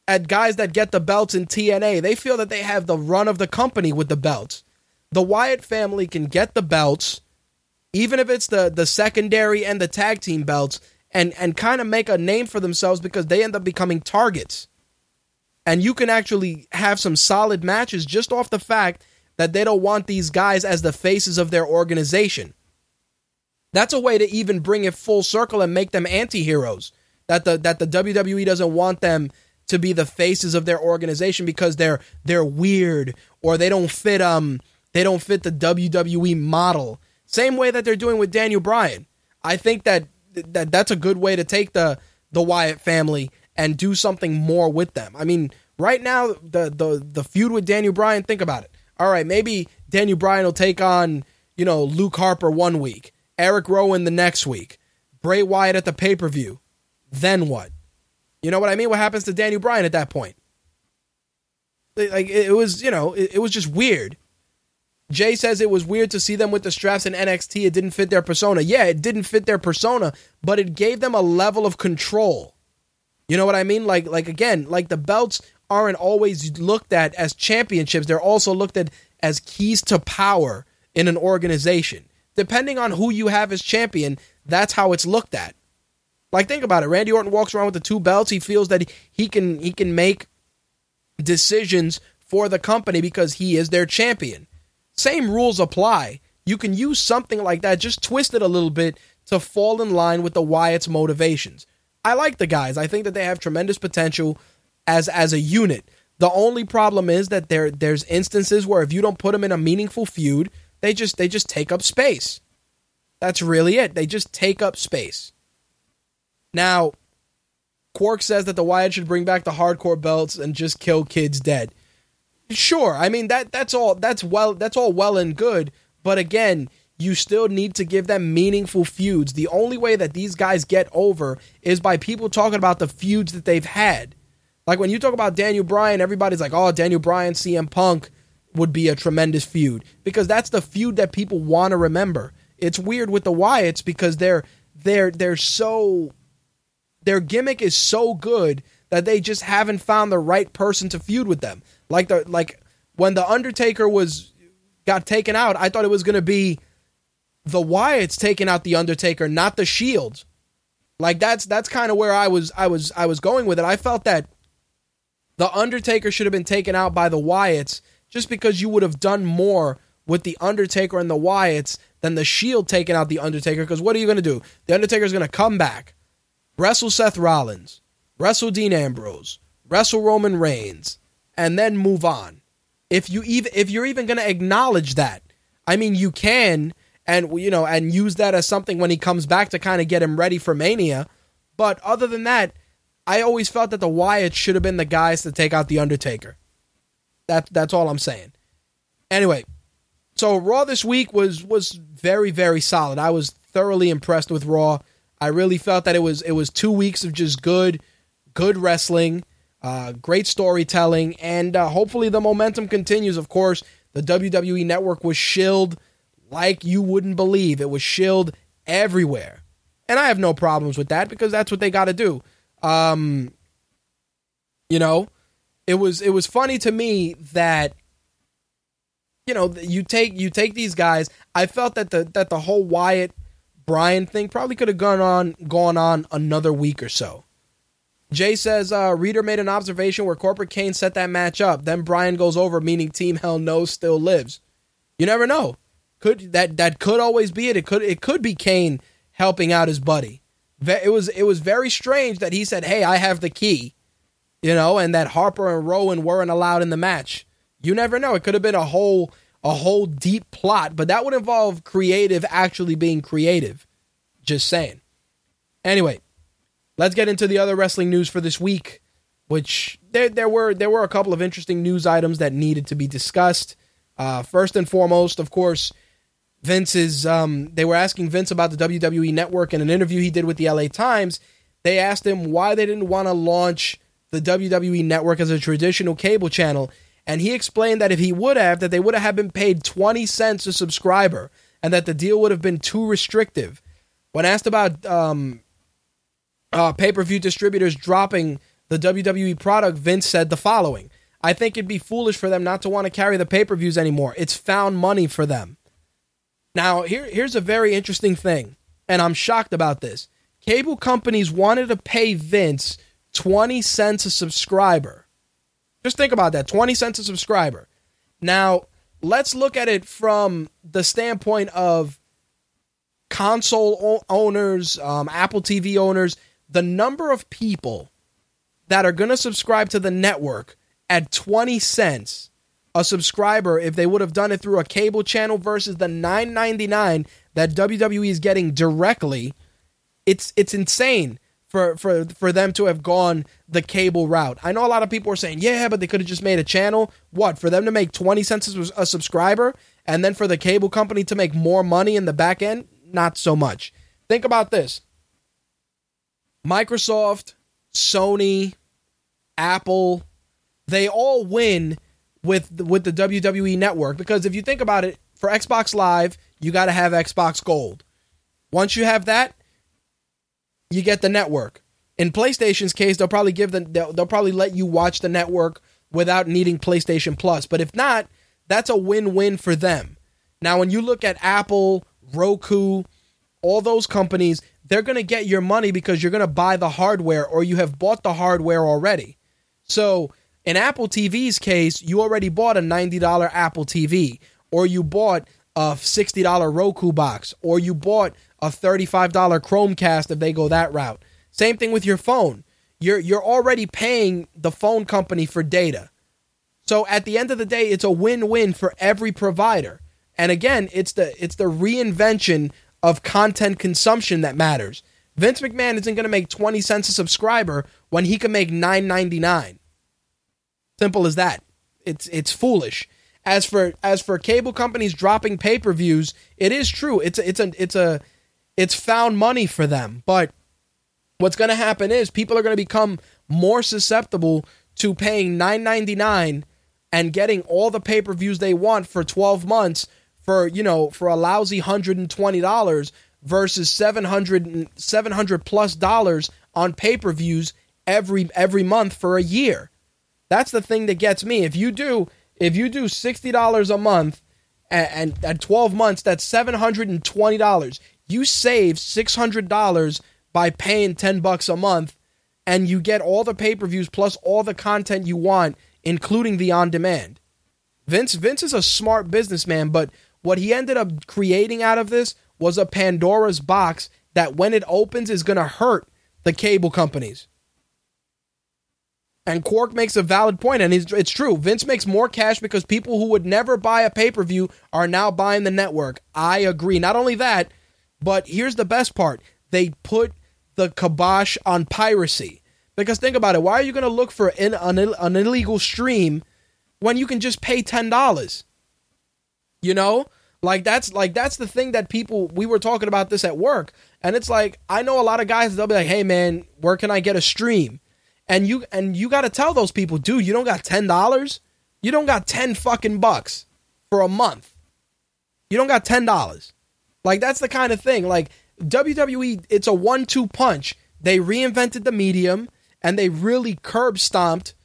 [0.07, 3.29] at guys that get the belts in TNA, they feel that they have the run
[3.29, 4.63] of the company with the belts.
[5.11, 7.21] The Wyatt family can get the belts,
[7.93, 10.81] even if it's the the secondary and the tag team belts,
[11.13, 14.67] and and kind of make a name for themselves because they end up becoming targets.
[15.65, 19.05] And you can actually have some solid matches just off the fact
[19.37, 22.53] that they don't want these guys as the faces of their organization.
[23.73, 26.91] That's a way to even bring it full circle and make them anti-heroes.
[27.27, 29.29] That the that the WWE doesn't want them
[29.67, 34.21] to be the faces of their organization because they're they're weird or they don't fit
[34.21, 34.59] um
[34.93, 36.99] they don't fit the WWE model.
[37.25, 39.05] Same way that they're doing with Daniel Bryan.
[39.43, 41.99] I think that that that's a good way to take the
[42.31, 45.15] the Wyatt family and do something more with them.
[45.17, 48.71] I mean, right now the the the feud with Daniel Bryan, think about it.
[48.97, 51.23] All right, maybe Daniel Bryan will take on,
[51.57, 54.77] you know, Luke Harper one week, Eric Rowan the next week,
[55.21, 56.59] Bray Wyatt at the pay-per-view.
[57.11, 57.71] Then what?
[58.41, 58.89] You know what I mean?
[58.89, 60.35] What happens to Daniel Bryan at that point?
[61.95, 64.17] Like it it was, you know, it, it was just weird.
[65.11, 67.65] Jay says it was weird to see them with the straps in NXT.
[67.65, 68.61] It didn't fit their persona.
[68.61, 72.55] Yeah, it didn't fit their persona, but it gave them a level of control.
[73.27, 73.85] You know what I mean?
[73.85, 78.05] Like like again, like the belts aren't always looked at as championships.
[78.05, 78.89] They're also looked at
[79.21, 82.05] as keys to power in an organization.
[82.35, 85.55] Depending on who you have as champion, that's how it's looked at.
[86.31, 86.87] Like think about it.
[86.87, 88.31] Randy Orton walks around with the two belts.
[88.31, 90.27] He feels that he can he can make
[91.21, 94.47] decisions for the company because he is their champion.
[94.95, 96.19] Same rules apply.
[96.45, 99.91] You can use something like that, just twist it a little bit to fall in
[99.91, 101.65] line with the Wyatt's motivations.
[102.03, 102.77] I like the guys.
[102.77, 104.37] I think that they have tremendous potential
[104.87, 105.87] as as a unit.
[106.17, 109.51] The only problem is that there there's instances where if you don't put them in
[109.51, 110.49] a meaningful feud,
[110.81, 112.41] they just they just take up space.
[113.19, 113.93] That's really it.
[113.93, 115.31] They just take up space.
[116.53, 116.93] Now,
[117.93, 121.39] Quark says that the Wyatt should bring back the hardcore belts and just kill kids
[121.39, 121.73] dead.
[122.51, 125.71] Sure, I mean that that's all that's well that's all well and good,
[126.03, 129.33] but again, you still need to give them meaningful feuds.
[129.33, 133.33] The only way that these guys get over is by people talking about the feuds
[133.33, 134.15] that they've had.
[134.67, 138.09] Like when you talk about Daniel Bryan, everybody's like, "Oh, Daniel Bryan, CM Punk
[138.53, 142.77] would be a tremendous feud because that's the feud that people want to remember." It's
[142.77, 144.43] weird with the Wyatts because they're
[144.75, 146.11] they're they're so
[147.03, 151.27] their gimmick is so good that they just haven't found the right person to feud
[151.27, 151.63] with them.
[151.91, 152.59] Like the like
[152.95, 154.31] when the Undertaker was
[154.85, 156.59] got taken out, I thought it was going to be
[157.45, 160.25] the Wyatts taking out the Undertaker, not the Shield.
[160.99, 163.65] Like that's that's kind of where I was I was I was going with it.
[163.65, 164.27] I felt that
[165.37, 168.99] the Undertaker should have been taken out by the Wyatts just because you would have
[168.99, 173.63] done more with the Undertaker and the Wyatts than the Shield taking out the Undertaker.
[173.63, 174.41] Because what are you going to do?
[174.67, 175.95] The Undertaker's going to come back,
[176.57, 177.81] wrestle Seth Rollins,
[178.19, 180.99] wrestle Dean Ambrose, wrestle Roman Reigns,
[181.37, 182.41] and then move on.
[182.89, 185.23] If you even if you're even going to acknowledge that,
[185.65, 186.73] I mean, you can
[187.05, 189.87] and you know and use that as something when he comes back to kind of
[189.87, 191.07] get him ready for Mania.
[191.57, 192.53] But other than that,
[193.07, 195.79] I always felt that the Wyatt should have been the guys to take out the
[195.79, 196.37] Undertaker.
[197.27, 198.33] That that's all I'm saying.
[199.09, 199.43] Anyway,
[200.15, 202.99] so Raw this week was was very very solid.
[202.99, 204.79] I was thoroughly impressed with Raw.
[205.19, 207.81] I really felt that it was it was two weeks of just good
[208.33, 209.23] good wrestling,
[209.61, 213.17] uh, great storytelling, and uh, hopefully the momentum continues.
[213.17, 213.63] Of course,
[213.93, 215.79] the WWE Network was shilled
[216.29, 217.61] like you wouldn't believe.
[217.61, 218.35] It was shilled
[218.65, 219.43] everywhere,
[219.87, 222.21] and I have no problems with that because that's what they got to do.
[222.63, 223.33] Um,
[224.69, 225.09] you know,
[225.67, 227.73] it was it was funny to me that
[229.27, 231.09] you know you take you take these guys.
[231.35, 233.11] I felt that the that the whole Wyatt
[233.65, 237.25] Bryan thing probably could have gone on gone on another week or so.
[238.11, 241.63] Jay says, uh, Reader made an observation where Corporate Kane set that match up.
[241.63, 244.41] Then Bryan goes over, meaning Team Hell No still lives.
[244.97, 245.55] You never know.
[245.99, 247.57] Could that that could always be it.
[247.57, 248.81] It could it could be Kane
[249.11, 250.21] helping out his buddy.
[250.65, 253.75] It was it was very strange that he said, "Hey, I have the key,"
[254.41, 257.27] you know, and that Harper and Rowan weren't allowed in the match.
[257.61, 258.15] You never know.
[258.15, 259.11] It could have been a whole
[259.43, 263.67] a whole deep plot, but that would involve creative actually being creative.
[264.23, 264.81] Just saying.
[265.63, 265.99] Anyway,
[266.81, 268.81] let's get into the other wrestling news for this week,
[269.27, 272.75] which there there were there were a couple of interesting news items that needed to
[272.75, 273.55] be discussed.
[273.97, 275.71] Uh, first and foremost, of course,
[276.41, 277.05] Vince is.
[277.05, 280.37] Um, they were asking Vince about the WWE Network in an interview he did with
[280.37, 281.19] the LA Times.
[281.63, 283.79] They asked him why they didn't want to launch
[284.09, 286.71] the WWE Network as a traditional cable channel,
[287.05, 290.07] and he explained that if he would have, that they would have been paid twenty
[290.07, 291.29] cents a subscriber,
[291.61, 293.61] and that the deal would have been too restrictive.
[294.13, 295.41] When asked about um,
[296.53, 300.89] uh, pay per view distributors dropping the WWE product, Vince said the following
[301.23, 303.55] I think it'd be foolish for them not to want to carry the pay per
[303.55, 304.15] views anymore.
[304.17, 305.57] It's found money for them.
[306.55, 308.55] Now, here, here's a very interesting thing,
[308.87, 310.09] and I'm shocked about this.
[310.41, 312.77] Cable companies wanted to pay Vince
[313.13, 315.05] 20 cents a subscriber.
[315.83, 317.67] Just think about that 20 cents a subscriber.
[318.21, 318.63] Now,
[319.01, 321.99] let's look at it from the standpoint of
[323.09, 326.15] console owners, um, Apple TV owners,
[326.51, 327.91] the number of people
[328.67, 330.57] that are going to subscribe to the network
[330.89, 332.29] at 20 cents
[332.73, 337.07] a subscriber if they would have done it through a cable channel versus the 9.99
[337.33, 339.33] that WWE is getting directly
[340.05, 344.39] it's it's insane for for for them to have gone the cable route.
[344.41, 346.39] I know a lot of people are saying, "Yeah, but they could have just made
[346.39, 347.37] a channel." What?
[347.37, 349.53] For them to make 20 cents a subscriber
[349.85, 352.69] and then for the cable company to make more money in the back end?
[352.85, 353.73] Not so much.
[354.07, 354.81] Think about this.
[356.45, 357.33] Microsoft,
[357.73, 358.55] Sony,
[359.37, 360.03] Apple,
[360.67, 361.77] they all win
[362.23, 366.51] with with the WWE network because if you think about it, for Xbox Live, you
[366.51, 367.83] got to have Xbox Gold.
[368.51, 369.35] Once you have that,
[370.71, 371.61] you get the network.
[371.97, 375.61] In PlayStation's case, they'll probably give the they'll, they'll probably let you watch the network
[375.91, 377.45] without needing PlayStation Plus.
[377.45, 378.07] But if not,
[378.47, 379.97] that's a win-win for them.
[380.41, 382.83] Now, when you look at Apple, Roku,
[383.43, 384.41] all those companies,
[384.71, 387.57] they're going to get your money because you're going to buy the hardware or you
[387.57, 389.17] have bought the hardware already.
[389.63, 390.13] So,
[390.45, 394.19] in Apple TV's case, you already bought a $90 Apple TV
[394.49, 395.27] or you bought
[395.57, 399.11] a $60 Roku box or you bought a $35
[399.41, 401.03] Chromecast if they go that route.
[401.31, 402.45] Same thing with your phone.
[402.79, 405.89] You're you're already paying the phone company for data.
[406.65, 409.81] So at the end of the day, it's a win-win for every provider.
[410.17, 412.51] And again, it's the it's the reinvention
[412.83, 414.83] of content consumption that matters.
[415.15, 419.57] Vince McMahon isn't going to make 20 cents a subscriber when he can make 9.99.
[420.79, 421.43] Simple as that.
[421.85, 422.87] It's it's foolish.
[423.23, 426.99] As for as for cable companies dropping pay-per-views, it is true.
[426.99, 428.01] It's a, it's a it's a
[428.57, 430.31] it's found money for them, but
[431.19, 434.45] what's going to happen is people are going to become more susceptible
[434.75, 436.43] to paying 9.99
[436.91, 439.87] and getting all the pay-per-views they want for 12 months
[440.23, 442.91] for you know for a lousy $120
[443.23, 447.53] versus 700 700 plus dollars on pay-per-views
[447.87, 449.71] every every month for a year.
[450.29, 451.43] That's the thing that gets me.
[451.43, 452.07] If you do
[452.37, 454.21] if you do $60 a month
[454.69, 460.01] and, and at 12 months that's $720 you save $600
[460.33, 461.95] by paying 10 bucks a month
[462.47, 466.69] and you get all the pay-per-views plus all the content you want including the on
[466.69, 467.19] demand.
[467.87, 469.89] Vince Vince is a smart businessman, but
[470.21, 474.63] what he ended up creating out of this was a Pandora's box that when it
[474.67, 475.87] opens is going to hurt
[476.23, 477.27] the cable companies.
[479.25, 481.37] And Quark makes a valid point, and it's, true.
[481.37, 484.87] Vince makes more cash because people who would never buy a pay per view are
[484.87, 486.01] now buying the network.
[486.15, 486.79] I agree.
[486.79, 487.51] Not only that,
[488.01, 489.21] but here's the best part
[489.51, 490.13] they put
[490.55, 492.41] the kibosh on piracy.
[492.75, 496.23] Because think about it, why are you going to look for an, an, illegal stream
[496.79, 498.43] when you can just pay ten dollars?
[499.61, 500.05] You know,
[500.41, 503.73] like that's like that's the thing that people we were talking about this at work,
[504.01, 506.77] and it's like I know a lot of guys they'll be like, "Hey man, where
[506.77, 507.79] can I get a stream?"
[508.27, 511.41] And you and you got to tell those people, dude, you don't got ten dollars,
[511.81, 513.45] you don't got ten fucking bucks
[513.89, 514.55] for a month,
[515.49, 516.53] you don't got ten dollars.
[517.03, 518.07] Like that's the kind of thing.
[518.07, 520.75] Like WWE, it's a one-two punch.
[520.99, 522.49] They reinvented the medium
[522.81, 524.55] and they really curb stomped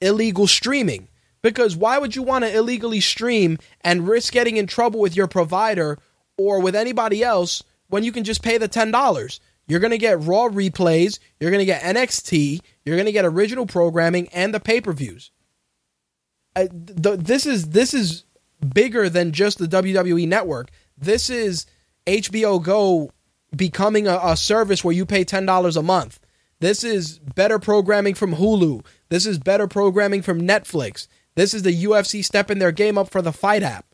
[0.00, 1.08] illegal streaming.
[1.44, 5.26] Because why would you want to illegally stream and risk getting in trouble with your
[5.26, 5.98] provider
[6.38, 9.40] or with anybody else when you can just pay the $10?
[9.66, 13.26] You're going to get Raw replays, you're going to get NXT, you're going to get
[13.26, 15.30] original programming and the pay-per-views.
[16.56, 18.24] Uh, the, this is this is
[18.72, 20.70] bigger than just the WWE network.
[20.96, 21.66] This is
[22.06, 23.10] HBO Go
[23.54, 26.20] becoming a, a service where you pay $10 a month.
[26.60, 28.82] This is better programming from Hulu.
[29.10, 31.06] This is better programming from Netflix.
[31.36, 33.86] This is the UFC stepping their game up for the Fight app.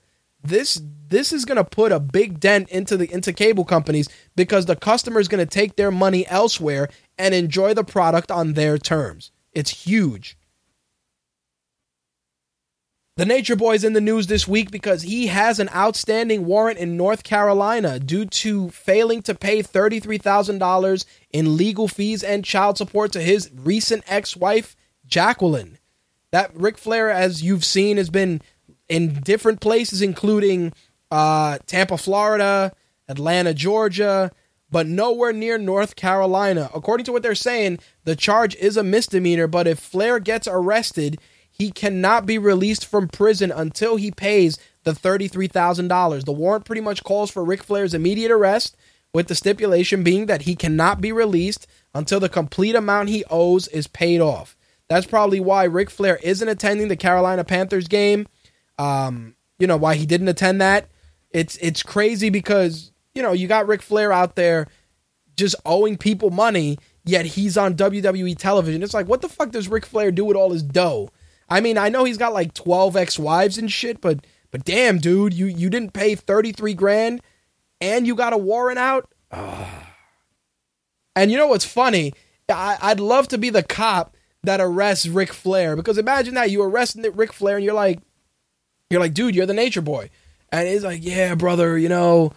[0.43, 4.67] This this is going to put a big dent into the into cable companies because
[4.67, 6.89] the customer is going to take their money elsewhere
[7.19, 9.33] and enjoy the product on their terms.
[9.53, 10.39] It's huge.
[13.17, 16.97] The Nature Boy's in the news this week because he has an outstanding warrant in
[16.97, 23.21] North Carolina due to failing to pay $33,000 in legal fees and child support to
[23.21, 24.75] his recent ex wife,
[25.07, 25.80] Jacqueline.
[26.33, 28.41] That Ric Flair, as you've seen, has been
[28.89, 30.73] in different places, including
[31.11, 32.73] uh, Tampa, Florida,
[33.09, 34.31] Atlanta, Georgia,
[34.71, 36.71] but nowhere near North Carolina.
[36.75, 41.19] According to what they're saying, the charge is a misdemeanor, but if Flair gets arrested,
[41.51, 46.25] he cannot be released from prison until he pays the $33,000.
[46.25, 48.77] The warrant pretty much calls for Ric Flair's immediate arrest,
[49.13, 53.67] with the stipulation being that he cannot be released until the complete amount he owes
[53.69, 54.57] is paid off.
[54.91, 58.27] That's probably why Ric Flair isn't attending the Carolina Panthers game.
[58.77, 60.89] Um, you know why he didn't attend that?
[61.31, 64.67] It's it's crazy because you know you got Ric Flair out there
[65.37, 68.83] just owing people money, yet he's on WWE television.
[68.83, 71.09] It's like what the fuck does Ric Flair do with all his dough?
[71.49, 75.35] I mean, I know he's got like 12 ex-wives and shit, but but damn, dude,
[75.35, 77.21] you you didn't pay 33 grand
[77.81, 79.09] and you got a warrant out?
[81.17, 82.15] And you know what's funny?
[82.49, 86.63] I, I'd love to be the cop that arrests Ric Flair because imagine that you
[86.63, 88.01] arrest Ric Flair and you're like,
[88.89, 90.11] you're like, dude, you're the Nature Boy,
[90.51, 92.33] and he's like, yeah, brother, you know,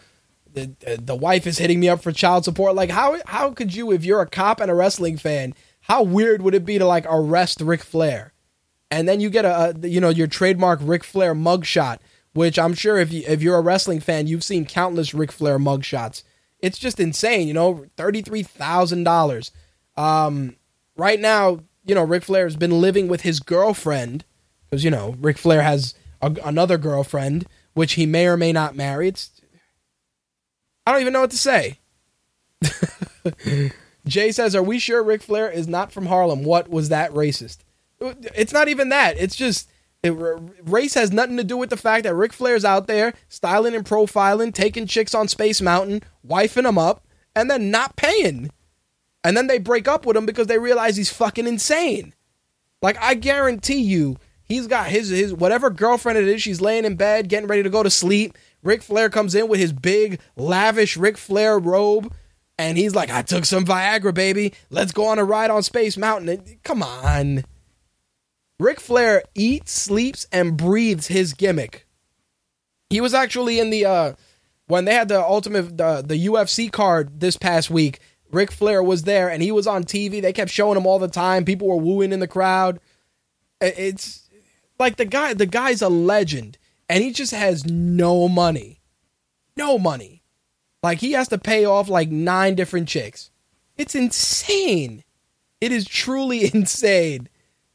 [0.54, 0.72] the
[1.02, 2.76] the wife is hitting me up for child support.
[2.76, 6.42] Like, how how could you, if you're a cop and a wrestling fan, how weird
[6.42, 8.34] would it be to like arrest Ric Flair?
[8.94, 11.98] and then you get a, a you know your trademark Ric Flair mugshot,
[12.34, 15.58] which I'm sure if you if you're a wrestling fan, you've seen countless Ric Flair
[15.58, 16.22] mugshots.
[16.60, 19.52] It's just insane, you know, thirty three thousand dollars.
[19.98, 20.58] Um,
[20.96, 24.26] right now, you know, Ric Flair has been living with his girlfriend
[24.70, 28.76] because you know Ric Flair has a, another girlfriend, which he may or may not
[28.76, 29.08] marry.
[29.10, 29.32] It's
[30.86, 31.80] I don't even know what to say.
[34.08, 36.44] Jay says, "Are we sure Ric Flair is not from Harlem?
[36.44, 37.60] What was that racist?
[38.00, 39.18] It's not even that.
[39.18, 39.70] It's just
[40.02, 40.12] it,
[40.64, 43.86] race has nothing to do with the fact that Ric Flair's out there styling and
[43.86, 47.06] profiling, taking chicks on Space Mountain, wifing them up,
[47.36, 48.52] and then not paying.
[49.24, 52.14] And then they break up with him because they realize he's fucking insane.
[52.82, 56.42] Like I guarantee you, he's got his his whatever girlfriend it is.
[56.42, 58.38] She's laying in bed, getting ready to go to sleep.
[58.62, 62.14] Ric Flair comes in with his big, lavish Ric Flair robe,
[62.58, 64.54] and he's like, "I took some Viagra, baby.
[64.70, 67.46] Let's go on a ride on Space Mountain." And, come on,
[68.60, 71.88] Ric Flair eats, sleeps, and breathes his gimmick.
[72.90, 74.14] He was actually in the uh
[74.68, 78.00] when they had the ultimate the the UFC card this past week.
[78.34, 80.22] Ric Flair was there and he was on TV.
[80.22, 81.46] They kept showing him all the time.
[81.46, 82.80] People were wooing in the crowd.
[83.62, 84.30] It's
[84.80, 86.58] like the guy the guy's a legend
[86.90, 88.82] and he just has no money.
[89.56, 90.24] No money.
[90.82, 93.30] Like he has to pay off like nine different chicks.
[93.78, 95.04] It's insane.
[95.62, 97.30] It is truly insane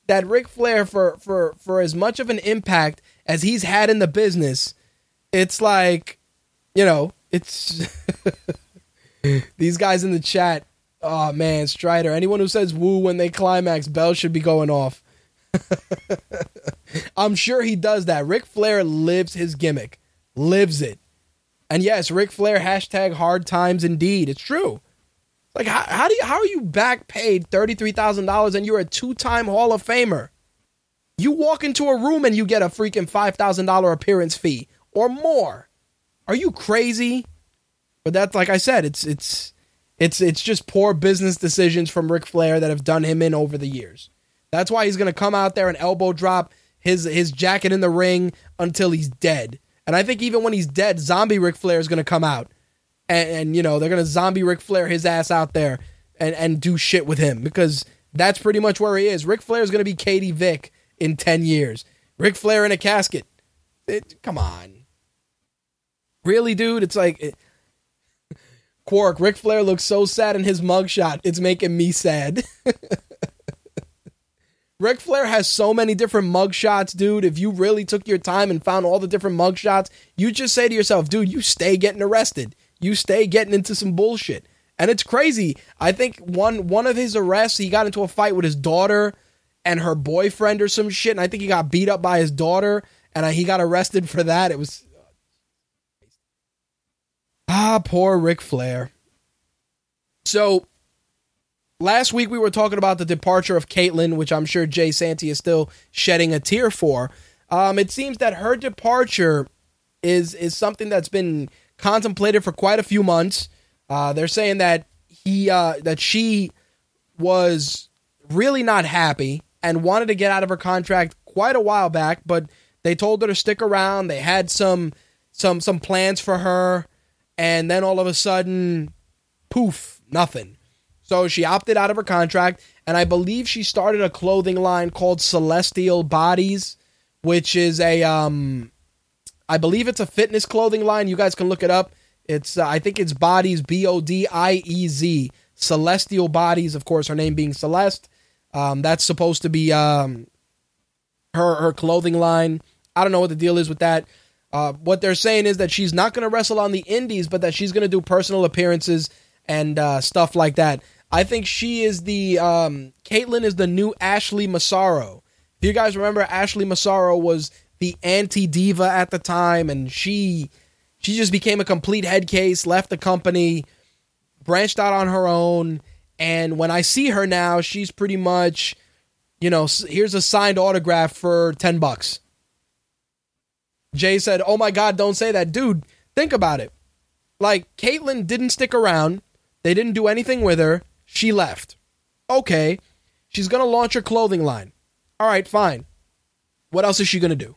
[0.09, 4.01] that Ric Flair for for for as much of an impact as he's had in
[4.01, 4.75] the business,
[5.33, 6.19] it's like,
[6.75, 7.87] you know, it's
[9.57, 10.67] these guys in the chat.
[11.01, 12.13] Oh man, Strider.
[12.13, 15.03] Anyone who says woo when they climax, Bell should be going off.
[17.17, 18.27] I'm sure he does that.
[18.27, 20.01] Ric Flair lives his gimmick,
[20.35, 20.99] lives it.
[21.71, 24.29] And yes, Ric Flair hashtag hard times indeed.
[24.29, 24.81] It's true.
[25.55, 28.65] Like how, how do you how are you back paid thirty three thousand dollars and
[28.65, 30.29] you're a two time Hall of Famer?
[31.17, 34.69] You walk into a room and you get a freaking five thousand dollar appearance fee
[34.93, 35.69] or more.
[36.27, 37.25] Are you crazy?
[38.05, 39.53] But that's like I said, it's it's
[39.99, 43.59] it's it's just poor business decisions from Ric Flair that have done him in over
[43.59, 44.11] the years.
[44.51, 47.91] That's why he's gonna come out there and elbow drop his his jacket in the
[47.91, 49.59] ring until he's dead.
[49.87, 52.51] And I think even when he's dead, zombie Ric Flair is gonna come out
[53.09, 55.79] and, and you know they're gonna zombie Ric Flair his ass out there
[56.21, 59.27] and and do shit with him because that's pretty much where he is.
[59.27, 61.85] Ric Flair is gonna be Katie Vick in ten years.
[62.19, 63.27] Ric Flair in a casket.
[63.87, 64.85] It, come on,
[66.25, 66.85] really, dude?
[66.85, 67.21] It's like.
[67.21, 67.35] It,
[68.89, 71.21] Quark, Ric Flair looks so sad in his mugshot.
[71.23, 72.45] It's making me sad.
[74.81, 77.25] Ric Flair has so many different mugshots, dude.
[77.25, 80.69] If you really took your time and found all the different mugshots, you just say
[80.69, 84.47] to yourself, dude, you stay getting arrested you stay getting into some bullshit.
[84.79, 85.57] And it's crazy.
[85.81, 89.15] I think one one of his arrests, he got into a fight with his daughter
[89.65, 92.31] and her boyfriend or some shit, and I think he got beat up by his
[92.31, 92.85] daughter,
[93.15, 94.53] and he got arrested for that.
[94.53, 94.87] It was
[97.49, 98.91] ah, poor Ric Flair.
[100.25, 100.67] So
[101.81, 105.31] last week we were talking about the departure of Kaitlyn, which I'm sure Jay Santy
[105.31, 107.11] is still shedding a tear for.
[107.51, 109.47] Um, it seems that her departure
[110.03, 113.49] is is something that's been contemplated for quite a few months.
[113.89, 116.51] Uh, they're saying that he uh, that she
[117.19, 117.89] was
[118.31, 122.21] really not happy and wanted to get out of her contract quite a while back,
[122.27, 122.47] but
[122.83, 124.09] they told her to stick around.
[124.09, 124.93] They had some
[125.33, 126.87] some some plans for her,
[127.39, 128.93] and then all of a sudden,
[129.49, 130.57] poof, nothing.
[131.03, 134.91] So she opted out of her contract, and I believe she started a clothing line
[134.91, 136.77] called Celestial Bodies,
[137.23, 138.73] which is a um
[139.49, 141.09] I believe it's a fitness clothing line.
[141.09, 141.93] You guys can look it up.
[142.27, 146.75] It's uh, I think it's Bodies B O D I E Z Celestial Bodies.
[146.75, 148.09] Of course, her name being Celeste.
[148.53, 150.27] Um, that's supposed to be um,
[151.33, 152.61] her her clothing line.
[152.95, 154.07] I don't know what the deal is with that.
[154.53, 157.43] Uh, what they're saying is that she's not going to wrestle on the indies, but
[157.43, 159.11] that she's going to do personal appearances
[159.47, 160.83] and uh, stuff like that.
[161.11, 165.23] I think she is the um, Kaitlyn is the new Ashley Massaro.
[165.61, 170.51] If you guys remember, Ashley Massaro was the anti diva at the time, and she
[170.99, 173.65] she just became a complete head case, left the company,
[174.45, 175.81] branched out on her own.
[176.19, 178.75] And when I see her now, she's pretty much,
[179.41, 182.19] you know, here's a signed autograph for 10 bucks.
[183.95, 185.53] Jay said, Oh my God, don't say that.
[185.53, 185.85] Dude,
[186.15, 186.73] think about it.
[187.41, 189.23] Like, Kaitlyn didn't stick around,
[189.63, 190.83] they didn't do anything with her.
[191.05, 191.77] She left.
[192.29, 192.79] Okay,
[193.29, 194.73] she's to launch her clothing line.
[195.19, 195.87] All right, fine.
[196.71, 197.57] What else is she to do?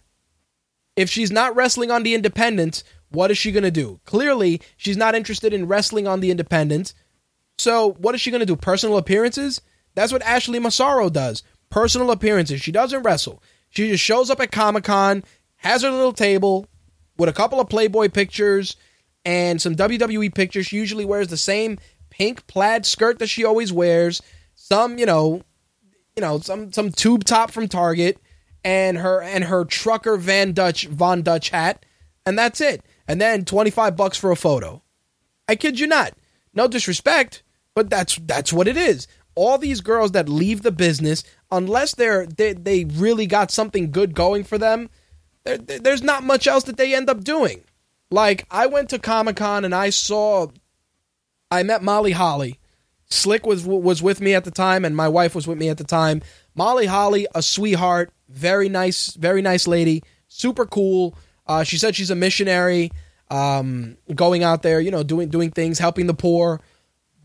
[0.95, 3.99] If she's not wrestling on the independents, what is she to do?
[4.05, 6.93] Clearly, she's not interested in wrestling on the independents.
[7.57, 8.55] So, what is she to do?
[8.55, 9.61] Personal appearances?
[9.95, 11.43] That's what Ashley Massaro does.
[11.69, 12.61] personal appearances.
[12.61, 13.41] She doesn't wrestle.
[13.69, 15.23] She just shows up at Comic Con,
[15.61, 16.67] has her little table
[17.17, 18.75] with a couple of Playboy pictures
[19.23, 20.65] and some WWE pictures.
[20.65, 21.77] She usually wears the same
[22.09, 24.21] pink plaid skirt that she always wears.
[24.55, 25.43] Some, you know,
[26.15, 28.17] you know, some some tube top from Target,
[28.63, 31.85] and her and her trucker Van Dutch Von Dutch hat,
[32.25, 32.83] and that's it.
[33.07, 34.81] And then twenty five bucks for a photo.
[35.47, 36.13] I kid you not.
[36.55, 37.43] No disrespect,
[37.75, 39.07] but that's that's what it is.
[39.35, 44.15] All these girls that leave the business, unless they're they, they really got something good
[44.15, 44.89] going for them,
[45.43, 47.63] there, there's not much else that they end up doing.
[48.09, 50.47] Like I went to Comic Con and I saw,
[51.49, 52.59] I met Molly Holly.
[53.09, 55.77] Slick was was with me at the time, and my wife was with me at
[55.77, 56.21] the time.
[56.55, 61.17] Molly Holly, a sweetheart, very nice, very nice lady, super cool.
[61.45, 62.89] Uh, she said she's a missionary,
[63.29, 66.61] um, going out there, you know, doing doing things, helping the poor,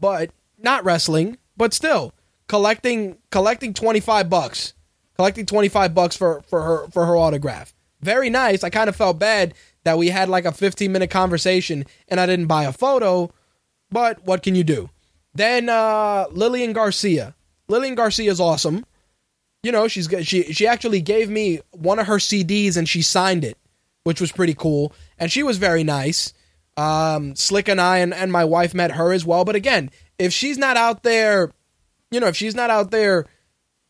[0.01, 2.13] but not wrestling, but still
[2.49, 4.75] collecting collecting twenty five bucks,
[5.15, 7.76] collecting twenty five bucks for for her for her autograph.
[8.07, 8.63] Very nice.
[8.63, 9.53] I kind of felt bad
[9.83, 13.33] that we had like a fifteen minute conversation and I didn't buy a photo,
[13.91, 14.91] but what can you do?
[15.35, 17.35] Then uh, Lillian Garcia.
[17.67, 18.87] Lillian Garcia is awesome.
[19.65, 20.09] You know, she's.
[20.23, 23.59] She she actually gave me one of her CDs and she signed it,
[24.05, 24.93] which was pretty cool.
[25.19, 26.33] And she was very nice.
[26.77, 29.45] Um, Slick and I and, and my wife met her as well.
[29.45, 31.51] But again, if she's not out there,
[32.13, 33.27] you know, if she's not out there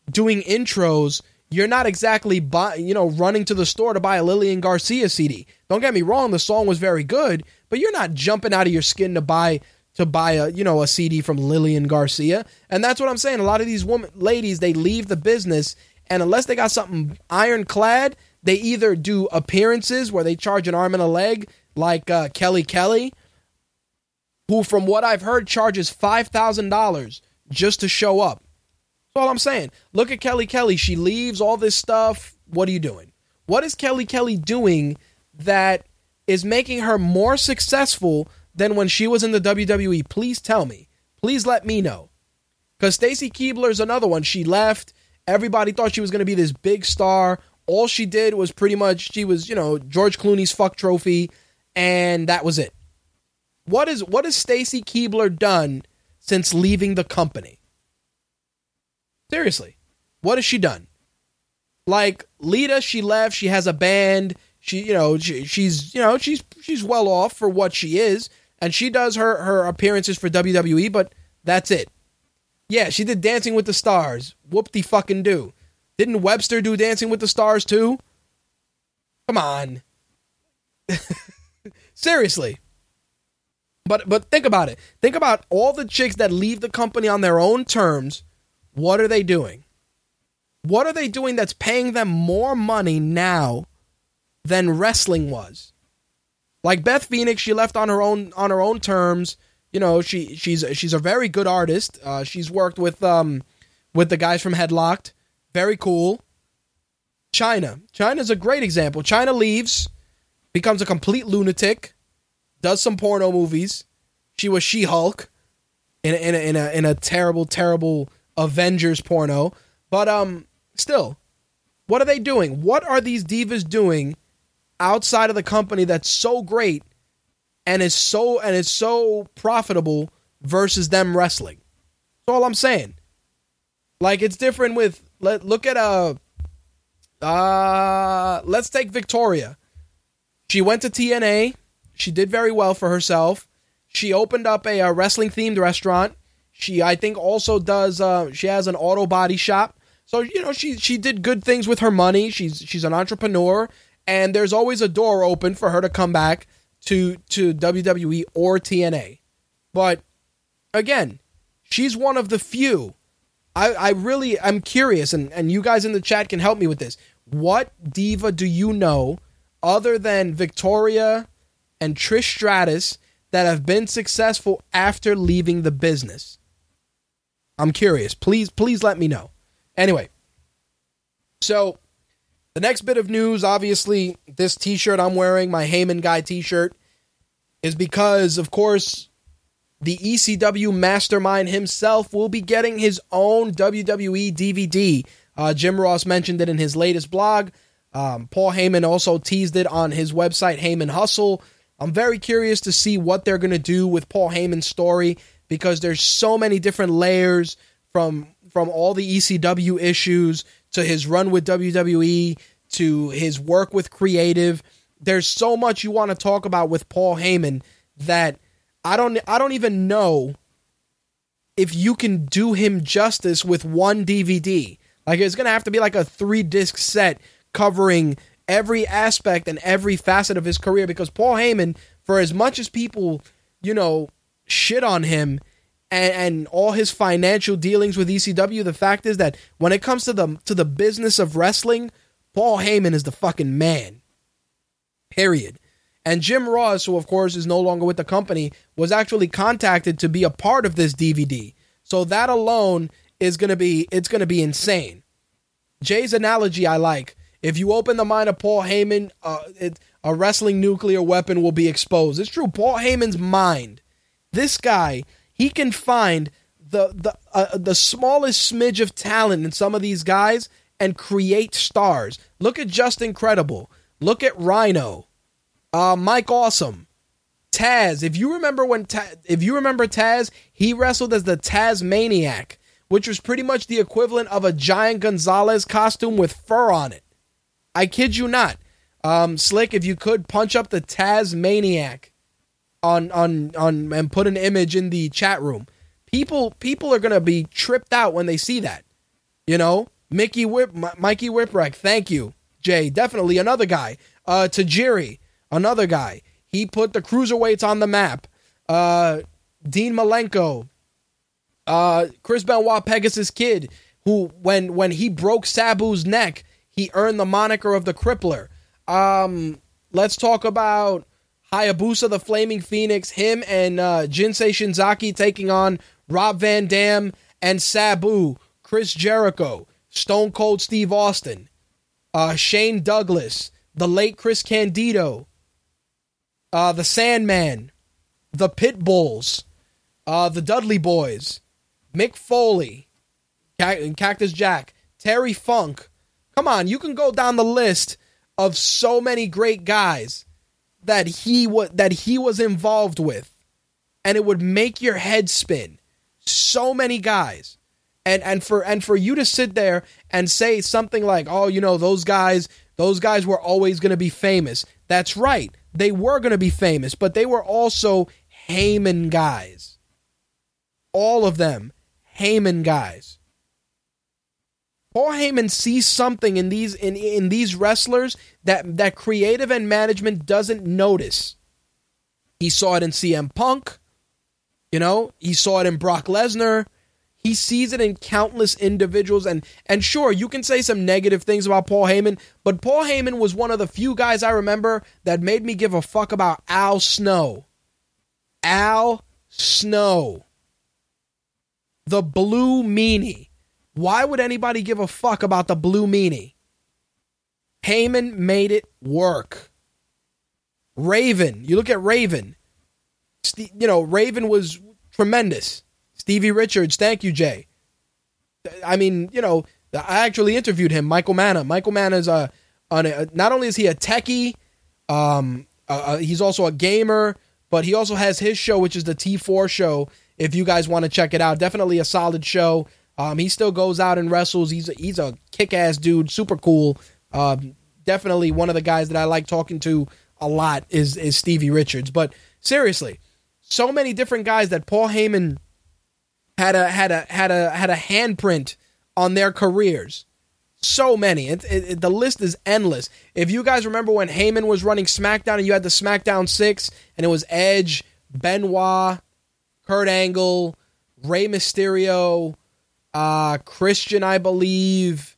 [0.09, 4.23] doing intros, you're not exactly buy, you know, running to the store to buy a
[4.23, 5.47] Lillian Garcia CD.
[5.69, 8.73] Don't get me wrong, the song was very good, but you're not jumping out of
[8.73, 9.61] your skin to buy
[9.95, 12.45] to buy a you know a CD from Lillian Garcia.
[12.69, 13.39] And that's what I'm saying.
[13.39, 15.75] A lot of these women ladies, they leave the business
[16.09, 20.93] and unless they got something ironclad, they either do appearances where they charge an arm
[20.93, 23.13] and a leg like uh, Kelly Kelly,
[24.47, 27.21] who from what I've heard charges $5,000
[27.51, 28.43] just to show up.
[29.17, 29.71] All I'm saying.
[29.93, 30.77] Look at Kelly Kelly.
[30.77, 32.35] She leaves all this stuff.
[32.47, 33.11] What are you doing?
[33.45, 34.97] What is Kelly Kelly doing
[35.33, 35.85] that
[36.27, 40.07] is making her more successful than when she was in the WWE?
[40.09, 40.89] Please tell me.
[41.21, 42.09] Please let me know.
[42.77, 44.23] Because Stacy Keibler is another one.
[44.23, 44.93] She left.
[45.25, 47.39] Everybody thought she was going to be this big star.
[47.65, 51.29] All she did was pretty much, she was, you know, George Clooney's fuck trophy,
[51.75, 52.73] and that was it.
[53.65, 55.83] What is what has Stacy Keibler done
[56.19, 57.56] since leaving the company?
[59.29, 59.77] Seriously,
[60.21, 60.87] what has she done?
[61.85, 63.35] Like Lita, she left.
[63.35, 64.35] She has a band.
[64.59, 68.29] She, you know, she, she's, you know, she's she's well off for what she is,
[68.59, 70.91] and she does her her appearances for WWE.
[70.91, 71.13] But
[71.43, 71.89] that's it.
[72.69, 74.35] Yeah, she did Dancing with the Stars.
[74.49, 75.53] Whoop de fucking do.
[75.97, 77.97] Didn't Webster do Dancing with the Stars too?
[79.27, 79.81] Come on.
[81.93, 82.59] Seriously.
[83.85, 84.77] But but think about it.
[85.01, 88.23] Think about all the chicks that leave the company on their own terms.
[88.77, 89.63] What are they doing?
[90.61, 93.65] What are they doing that's paying them more money now
[94.45, 95.73] than wrestling was?
[96.63, 99.35] Like Beth Phoenix, she left on her own on her own terms.
[99.71, 101.97] You know, she she's she's a very good artist.
[102.03, 103.41] Uh, she's worked with um
[103.95, 105.11] with the guys from Headlocked.
[105.55, 106.23] Very cool.
[107.33, 107.81] Chyna.
[107.93, 109.01] Chyna's a great example.
[109.01, 109.89] Chyna leaves,
[110.53, 111.95] becomes a complete lunatic,
[112.61, 113.85] does some porno movies.
[114.37, 115.31] She was She Hulk
[116.03, 118.07] in a, in a, in a in a terrible terrible
[118.37, 119.53] Avengers porno.
[119.89, 120.45] But um,
[120.75, 121.17] still,
[121.87, 122.61] what are they doing?
[122.61, 124.15] What are these divas doing
[124.79, 126.83] outside of the company that's so great
[127.65, 130.09] and is so and is so profitable
[130.41, 131.57] versus them wrestling?
[132.25, 132.95] That's all I'm saying.
[133.99, 136.17] Like it's different with let look at a
[137.25, 139.57] uh let's take Victoria.
[140.49, 141.55] She went to TNA.
[141.93, 143.47] She did very well for herself.
[143.87, 146.15] She opened up a, a wrestling themed restaurant.
[146.59, 149.79] She I think also does uh she has an auto body shop.
[150.05, 152.31] So you know she she did good things with her money.
[152.31, 153.69] She's she's an entrepreneur
[154.07, 156.47] and there's always a door open for her to come back
[156.85, 159.19] to to WWE or TNA.
[159.71, 160.01] But
[160.73, 161.19] again,
[161.63, 162.95] she's one of the few.
[163.55, 166.65] I, I really I'm curious and, and you guys in the chat can help me
[166.65, 166.97] with this.
[167.25, 169.19] What diva do you know
[169.61, 171.27] other than Victoria
[171.79, 172.97] and Trish Stratus
[173.31, 176.39] that have been successful after leaving the business?
[177.57, 178.13] I'm curious.
[178.13, 179.31] Please, please let me know.
[179.75, 180.09] Anyway,
[181.41, 181.79] so
[182.53, 186.75] the next bit of news, obviously, this T-shirt I'm wearing, my Heyman guy T-shirt,
[187.61, 189.09] is because, of course,
[189.79, 195.05] the ECW mastermind himself will be getting his own WWE DVD.
[195.35, 197.49] Uh, Jim Ross mentioned it in his latest blog.
[197.93, 201.43] Um, Paul Heyman also teased it on his website, Heyman Hustle.
[201.79, 205.17] I'm very curious to see what they're going to do with Paul Heyman's story
[205.47, 207.57] because there's so many different layers
[207.91, 213.91] from from all the ECW issues to his run with WWE to his work with
[213.91, 214.63] creative.
[214.99, 217.61] There's so much you want to talk about with Paul Heyman
[217.97, 218.39] that
[218.83, 220.35] I don't I don't even know
[221.55, 224.77] if you can do him justice with one DVD.
[225.05, 227.19] Like it's going to have to be like a 3 disc set
[227.53, 228.17] covering
[228.47, 232.69] every aspect and every facet of his career because Paul Heyman for as much as
[232.69, 233.21] people,
[233.61, 234.09] you know,
[234.47, 235.39] shit on him
[235.91, 240.05] and, and all his financial dealings with ECW, the fact is that when it comes
[240.05, 241.91] to the to the business of wrestling,
[242.33, 244.01] Paul Heyman is the fucking man.
[245.09, 245.59] Period.
[246.05, 249.99] And Jim Ross, who of course is no longer with the company, was actually contacted
[249.99, 251.53] to be a part of this DVD.
[251.83, 255.03] So that alone is going to be it's to be insane.
[255.83, 257.15] Jay's analogy I like.
[257.41, 261.51] If you open the mind of Paul Heyman, uh, it, a wrestling nuclear weapon will
[261.51, 262.19] be exposed.
[262.19, 262.47] It's true.
[262.47, 263.81] Paul Heyman's mind.
[264.37, 265.01] This guy,
[265.33, 270.03] he can find the the uh, the smallest smidge of talent in some of these
[270.03, 270.47] guys
[270.79, 272.19] and create stars.
[272.39, 273.71] Look at Justin Credible.
[273.99, 275.07] Look at Rhino.
[275.73, 276.85] Uh, Mike Awesome.
[277.51, 278.03] Taz.
[278.03, 282.57] If you remember when Ta- if you remember Taz, he wrestled as the Tazmaniac,
[282.89, 287.03] which was pretty much the equivalent of a giant Gonzalez costume with fur on it.
[287.73, 288.57] I kid you not.
[289.03, 292.11] Um, Slick, if you could punch up the Tazmaniac
[292.83, 295.67] on on on and put an image in the chat room.
[296.05, 298.83] People people are gonna be tripped out when they see that.
[299.45, 301.73] You know, Mickey Whip, M- Mikey Whipwreck.
[301.73, 302.89] Thank you, Jay.
[302.89, 303.97] Definitely another guy.
[304.25, 305.19] Uh, Tajiri,
[305.51, 306.21] another guy.
[306.45, 308.27] He put the cruiserweights on the map.
[308.69, 309.21] Uh,
[309.67, 310.67] Dean Malenko,
[311.65, 313.69] uh, Chris Benoit, Pegasus Kid,
[314.05, 318.47] who when when he broke Sabu's neck, he earned the moniker of the Crippler.
[318.87, 319.59] Um,
[319.91, 321.05] let's talk about
[321.51, 325.79] Hayabusa the Flaming Phoenix, him and uh, Jinsei Shinzaki taking on
[326.09, 331.47] Rob Van Dam and Sabu, Chris Jericho, Stone Cold Steve Austin,
[332.13, 335.27] uh, Shane Douglas, the late Chris Candido,
[336.51, 337.71] uh, the Sandman,
[338.31, 339.45] the Pit Bulls,
[340.05, 341.41] uh, the Dudley Boys,
[341.95, 342.87] Mick Foley,
[343.57, 345.89] Cac- Cactus Jack, Terry Funk.
[346.35, 347.97] Come on, you can go down the list
[348.37, 350.25] of so many great guys
[350.87, 353.33] that he was that he was involved with,
[354.03, 355.79] and it would make your head spin.
[356.19, 357.57] So many guys,
[358.05, 361.61] and and for and for you to sit there and say something like, "Oh, you
[361.61, 366.19] know, those guys, those guys were always going to be famous." That's right, they were
[366.19, 368.07] going to be famous, but they were also
[368.49, 369.77] Heyman guys.
[370.93, 371.73] All of them,
[372.17, 373.16] Heyman guys.
[374.97, 380.25] Paul Heyman sees something in these in, in these wrestlers that that creative and management
[380.25, 381.35] doesn't notice.
[382.39, 383.77] He saw it in CM Punk,
[384.71, 386.65] you know, he saw it in Brock Lesnar.
[387.15, 391.45] He sees it in countless individuals and and sure, you can say some negative things
[391.45, 395.21] about Paul Heyman, but Paul Heyman was one of the few guys I remember that
[395.21, 397.45] made me give a fuck about Al Snow.
[398.41, 400.25] Al Snow.
[401.85, 403.26] The blue meanie.
[403.77, 406.33] Why would anybody give a fuck about the blue meanie?
[407.63, 409.51] Heyman made it work.
[410.75, 412.35] Raven, you look at Raven.
[413.37, 414.59] You know, Raven was
[414.91, 415.63] tremendous.
[415.93, 417.47] Stevie Richards, thank you, Jay.
[418.65, 421.43] I mean, you know, I actually interviewed him, Michael Manna.
[421.43, 422.31] Michael Manna is a,
[422.71, 424.35] a not only is he a techie,
[424.87, 427.17] um, uh, he's also a gamer,
[427.49, 429.89] but he also has his show, which is the T4 show.
[430.17, 432.67] If you guys want to check it out, definitely a solid show.
[432.97, 434.49] Um, he still goes out and wrestles.
[434.49, 436.77] He's a, he's a kick ass dude, super cool.
[437.11, 437.55] Um,
[437.85, 439.87] definitely one of the guys that I like talking to
[440.19, 441.91] a lot is is Stevie Richards.
[441.91, 442.99] But seriously,
[443.41, 445.37] so many different guys that Paul Heyman
[446.37, 448.55] had a had a had a had a handprint
[448.95, 450.05] on their careers.
[450.59, 451.27] So many.
[451.29, 452.89] It, it, it- the list is endless.
[453.13, 456.71] If you guys remember when Heyman was running SmackDown and you had the SmackDown Six,
[456.97, 458.97] and it was Edge, Benoit,
[459.67, 460.55] Kurt Angle,
[461.03, 462.33] Rey Mysterio,
[462.97, 465.17] uh, Christian, I believe,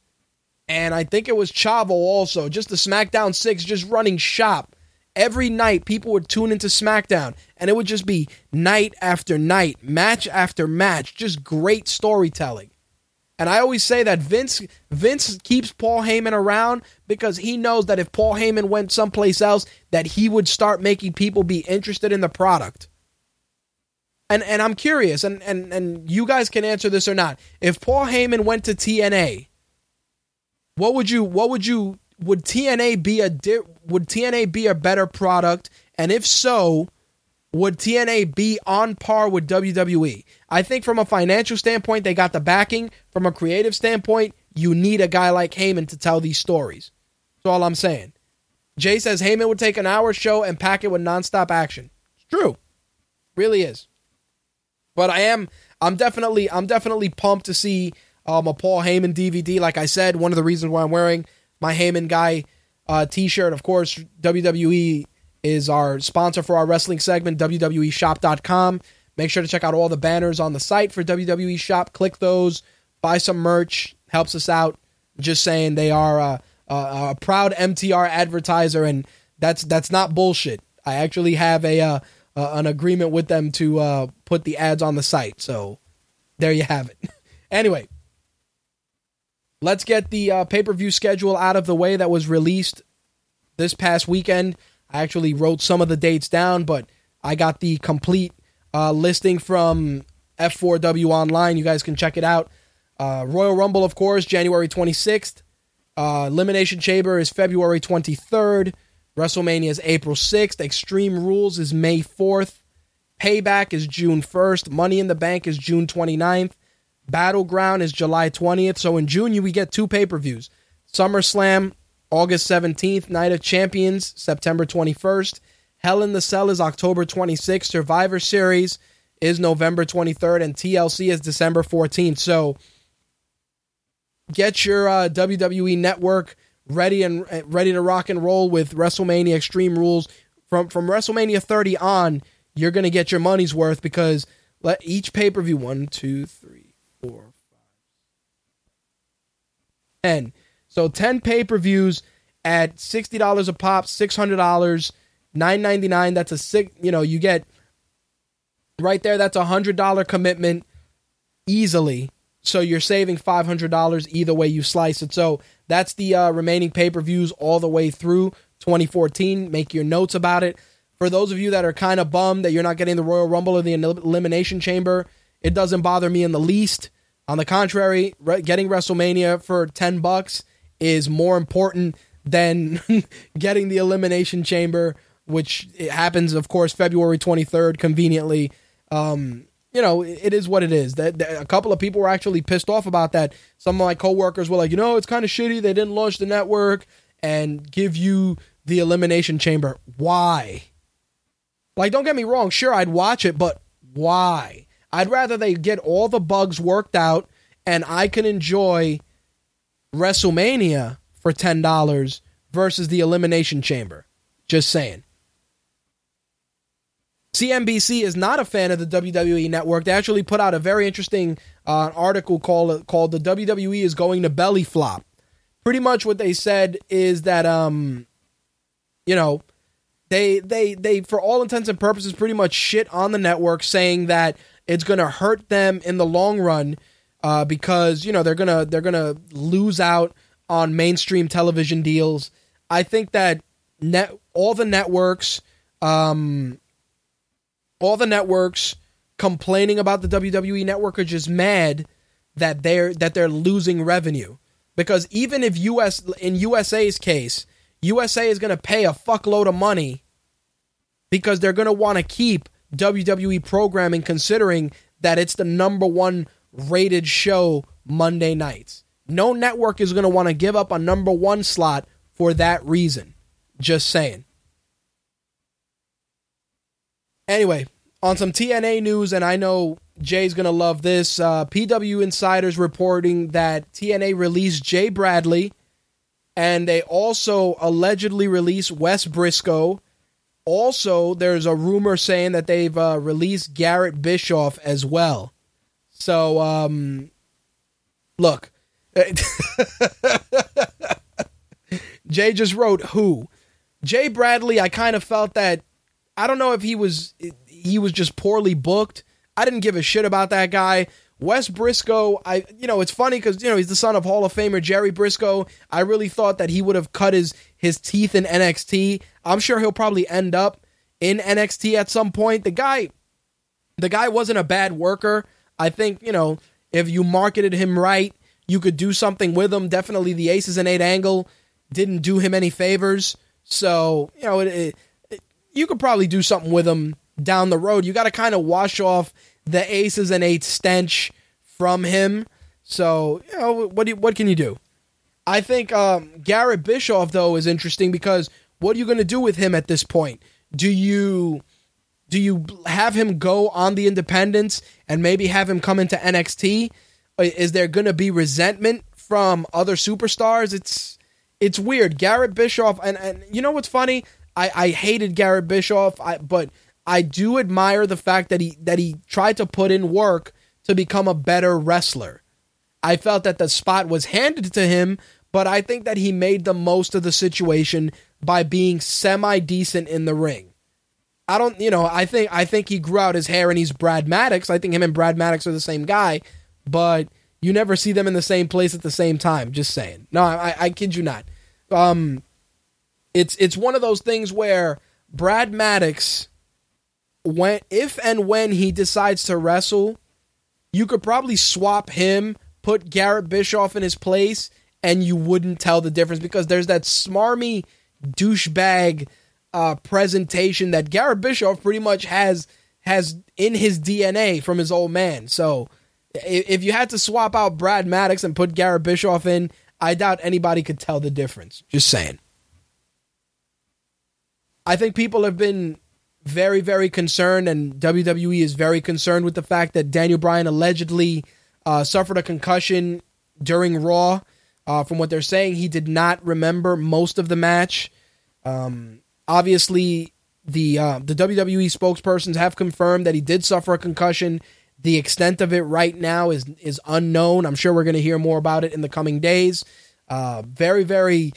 [0.68, 2.50] and I think it was Chavo also.
[2.50, 4.76] Just the SmackDown Six, just running shop.
[5.16, 9.78] Every night, people would tune into SmackDown, and it would just be night after night,
[9.82, 12.72] match after match, just great storytelling.
[13.38, 14.62] And I always say that Vince
[14.92, 19.66] Vince keeps Paul Heyman around because he knows that if Paul Heyman went someplace else,
[19.92, 22.89] that he would start making people be interested in the product.
[24.30, 27.40] And and I'm curious, and and and you guys can answer this or not.
[27.62, 29.48] If Paul Heyman went to TNA,
[30.76, 34.76] what would you what would you would TNA be a di- would TNA be a
[34.76, 35.70] better product?
[35.96, 36.90] And if so,
[37.52, 40.24] would TNA be on par with WWE?
[40.50, 42.92] I think from a financial standpoint, they got the backing.
[43.12, 46.92] From a creative standpoint, you need a guy like Heyman to tell these stories.
[47.38, 48.14] That's all I'm saying.
[48.78, 51.90] Jay says Heyman would take an hour show and pack it with nonstop action.
[52.16, 52.58] It's true.
[53.36, 53.89] Really is.
[55.00, 55.48] But I am
[55.80, 57.94] I'm definitely I'm definitely pumped to see
[58.26, 59.58] um, a Paul Heyman DVD.
[59.58, 61.26] Like I said, one of the reasons why I'm wearing
[61.62, 62.44] my Heyman guy
[62.86, 63.54] uh, t-shirt.
[63.54, 65.06] Of course, WWE
[65.42, 68.82] is our sponsor for our wrestling segment, WWEshop.com.
[69.16, 71.94] Make sure to check out all the banners on the site for WWE Shop.
[71.94, 72.62] Click those,
[73.02, 74.78] buy some merch, helps us out.
[75.18, 76.76] Just saying, they are a, a,
[77.12, 79.08] a proud MTR advertiser, and
[79.38, 80.60] that's that's not bullshit.
[80.86, 82.00] I actually have a uh,
[82.40, 85.42] uh, an agreement with them to uh, put the ads on the site.
[85.42, 85.80] So
[86.38, 87.10] there you have it.
[87.52, 87.90] anyway,
[89.62, 92.82] let's get the uh, pay per view schedule out of the way that was released
[93.58, 94.56] this past weekend.
[94.90, 96.90] I actually wrote some of the dates down, but
[97.22, 98.32] I got the complete
[98.74, 100.06] uh, listing from
[100.40, 101.58] F4W Online.
[101.58, 102.50] You guys can check it out.
[102.98, 105.42] Uh, Royal Rumble, of course, January 26th.
[105.98, 108.74] Uh, Elimination Chamber is February 23rd.
[109.18, 110.60] WrestleMania is April 6th.
[110.60, 112.60] Extreme Rules is May 4th.
[113.20, 114.72] Payback is June 1st.
[114.72, 116.54] Money in the Bank is June 29th.
[117.10, 118.78] Battleground is July 20th.
[118.78, 120.50] So in June, we get two pay per views
[120.94, 121.74] SummerSlam,
[122.12, 123.10] August 17th.
[123.10, 125.40] Night of Champions, September 21st.
[125.78, 127.66] Hell in the Cell is October 26th.
[127.66, 128.80] Survivor Series
[129.22, 130.44] is November 23rd.
[130.44, 132.20] And TLC is December 14th.
[132.20, 132.58] So
[134.32, 136.36] get your uh, WWE network
[136.70, 140.08] ready and eh, ready to rock and roll with WrestleMania Extreme Rules
[140.50, 142.22] from from WrestleMania 30 on.
[142.56, 144.26] You're gonna get your money's worth because
[144.62, 147.60] let each pay per view one, two, three, four, five,
[150.04, 150.34] ten.
[150.68, 152.04] So ten pay per views
[152.44, 154.92] at sixty dollars a pop, six hundred dollars,
[155.34, 156.14] nine ninety nine.
[156.14, 156.70] That's a.
[156.82, 157.46] You know, you get
[158.82, 159.18] right there.
[159.18, 160.66] That's a hundred dollar commitment
[161.48, 162.10] easily.
[162.42, 165.14] So you're saving five hundred dollars either way you slice it.
[165.14, 165.40] So
[165.70, 169.50] that's the uh, remaining pay per views all the way through 2014.
[169.50, 170.58] Make your notes about it.
[170.98, 173.30] For those of you that are kind of bummed that you're not getting the Royal
[173.30, 175.06] Rumble or the Elimination Chamber,
[175.42, 176.90] it doesn't bother me in the least.
[177.30, 180.44] On the contrary, re- getting WrestleMania for 10 bucks
[180.80, 182.82] is more important than
[183.38, 188.52] getting the Elimination Chamber, which it happens, of course, February 23rd, conveniently.
[188.92, 190.96] Um, you know, it is what it is.
[190.96, 193.34] That, that, a couple of people were actually pissed off about that.
[193.58, 195.62] Some of my coworkers were like, you know, it's kind of shitty.
[195.62, 196.86] They didn't launch the network
[197.22, 199.78] and give you the Elimination Chamber.
[199.98, 200.64] Why?
[201.78, 202.50] Like, don't get me wrong.
[202.50, 203.62] Sure, I'd watch it, but
[203.94, 204.66] why?
[204.92, 207.30] I'd rather they get all the bugs worked out
[207.66, 209.00] and I can enjoy
[209.96, 214.08] WrestleMania for ten dollars versus the Elimination Chamber.
[214.48, 215.04] Just saying.
[217.34, 219.84] CNBC is not a fan of the WWE network.
[219.84, 224.24] They actually put out a very interesting uh, article called called "The WWE is going
[224.24, 225.06] to belly flop."
[225.64, 228.08] Pretty much what they said is that um,
[229.06, 229.42] you know,
[230.10, 234.08] they they they for all intents and purposes pretty much shit on the network, saying
[234.08, 236.78] that it's going to hurt them in the long run
[237.24, 240.16] uh, because you know they're gonna they're gonna lose out
[240.50, 242.32] on mainstream television deals.
[242.70, 243.42] I think that
[243.82, 245.42] net all the networks.
[245.82, 246.60] Um,
[247.80, 248.76] all the networks
[249.18, 251.86] complaining about the WWE network are just mad
[252.36, 254.38] that they're that they're losing revenue
[254.76, 257.46] because even if US in USA's case,
[257.82, 260.04] USA is going to pay a fuckload of money
[261.10, 266.28] because they're going to want to keep WWE programming considering that it's the number 1
[266.52, 268.84] rated show Monday nights.
[269.08, 272.64] No network is going to want to give up a number 1 slot for that
[272.66, 273.16] reason.
[273.60, 274.26] Just saying.
[277.30, 277.68] Anyway,
[278.02, 281.20] on some TNA news, and I know Jay's gonna love this.
[281.20, 285.54] Uh, PWInsider's reporting that TNA released Jay Bradley,
[286.36, 289.80] and they also allegedly released Wes Brisco.
[290.44, 295.32] Also, there's a rumor saying that they've uh, released Garrett Bischoff as well.
[295.92, 297.12] So, um,
[298.18, 298.50] look,
[302.08, 303.28] Jay just wrote who.
[303.84, 305.62] Jay Bradley, I kind of felt that
[306.20, 307.14] I don't know if he was
[307.48, 309.06] he was just poorly booked.
[309.38, 310.88] I didn't give a shit about that guy.
[311.22, 314.26] Wes Brisco, I you know, it's funny because you know he's the son of Hall
[314.26, 315.50] of Famer Gerry Brisco.
[315.72, 319.02] I really thought that he would have cut his his teeth in NXT.
[319.24, 320.66] I'm sure he'll probably end up
[321.00, 322.44] in NXT at some point.
[322.44, 322.90] The guy,
[323.78, 325.26] the guy wasn't a bad worker.
[325.58, 326.38] I think you know
[326.74, 328.14] if you marketed him right,
[328.46, 329.70] you could do something with him.
[329.70, 331.30] Definitely, the Aces and Eight angle
[331.72, 333.16] didn't do him any favors.
[333.46, 334.76] So you know, it, it,
[335.60, 337.86] you could probably do something with him down the road.
[337.86, 339.14] You got to kind of wash off
[339.46, 342.26] the aces and eights stench from him.
[342.64, 343.86] So you know what?
[343.86, 344.58] Do you, what can you do?
[345.28, 348.30] I think um, Garrett Bischoff though is interesting because
[348.60, 350.24] what are you going to do with him at this point?
[350.56, 351.42] Do you
[352.08, 356.72] do you have him go on the independents and maybe have him come into NXT?
[357.20, 360.54] Is there going to be resentment from other superstars?
[360.54, 360.98] It's
[361.40, 361.98] it's weird.
[361.98, 364.04] Garrett Bischoff and, and you know what's funny?
[364.36, 366.50] I, I hated Garrett Bischoff, I, but
[366.86, 370.34] I do admire the fact that he that he tried to put in work
[370.64, 372.24] to become a better wrestler.
[372.82, 374.98] I felt that the spot was handed to him,
[375.32, 377.92] but I think that he made the most of the situation
[378.24, 380.54] by being semi decent in the ring.
[381.28, 383.72] I don't, you know, I think I think he grew out his hair and he's
[383.72, 384.50] Brad Maddox.
[384.50, 386.22] I think him and Brad Maddox are the same guy,
[386.68, 387.08] but
[387.42, 389.52] you never see them in the same place at the same time.
[389.52, 390.08] Just saying.
[390.12, 391.26] No, I, I kid you not.
[391.72, 392.24] Um,
[393.20, 394.80] it's it's one of those things where
[395.12, 396.30] Brad Maddox,
[397.24, 400.00] when if and when he decides to wrestle,
[400.72, 404.50] you could probably swap him, put Garrett Bischoff in his place,
[404.82, 407.66] and you wouldn't tell the difference because there's that smarmy
[408.06, 409.10] douchebag
[409.54, 412.48] uh, presentation that Garrett Bischoff pretty much has
[412.82, 415.28] has in his DNA from his old man.
[415.28, 415.68] So
[416.16, 420.20] if you had to swap out Brad Maddox and put Garrett Bischoff in, I doubt
[420.24, 421.64] anybody could tell the difference.
[421.68, 422.20] Just saying.
[424.70, 425.80] I think people have been
[426.26, 431.24] very, very concerned, and WWE is very concerned with the fact that Daniel Bryan allegedly
[431.66, 433.02] uh, suffered a concussion
[433.42, 434.22] during Raw.
[434.68, 437.92] Uh, from what they're saying, he did not remember most of the match.
[438.46, 440.14] Um, obviously,
[440.46, 444.40] the uh, the WWE spokespersons have confirmed that he did suffer a concussion.
[444.78, 447.48] The extent of it right now is is unknown.
[447.48, 449.66] I'm sure we're going to hear more about it in the coming days.
[450.08, 451.34] Uh, very, very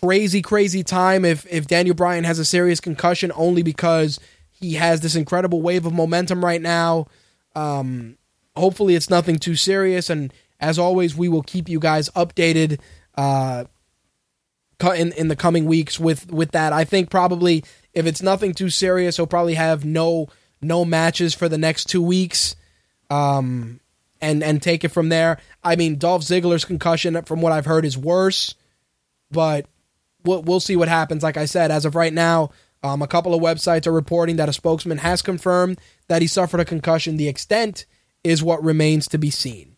[0.00, 4.20] crazy, crazy time if if Daniel Bryan has a serious concussion only because
[4.50, 7.06] he has this incredible wave of momentum right now.
[7.54, 8.16] Um,
[8.56, 10.10] hopefully, it's nothing too serious.
[10.10, 12.80] And as always, we will keep you guys updated
[13.16, 13.64] uh,
[14.96, 16.72] in in the coming weeks with with that.
[16.72, 20.28] I think probably if it's nothing too serious, he'll probably have no
[20.60, 22.56] no matches for the next two weeks.
[23.10, 23.80] Um,
[24.20, 25.38] and and take it from there.
[25.62, 28.54] I mean, Dolph Ziggler's concussion, from what I've heard, is worse,
[29.30, 29.66] but
[30.28, 31.22] we'll, we'll see what happens.
[31.22, 32.50] Like I said, as of right now,
[32.82, 36.60] um, a couple of websites are reporting that a spokesman has confirmed that he suffered
[36.60, 37.16] a concussion.
[37.16, 37.86] The extent
[38.22, 39.76] is what remains to be seen.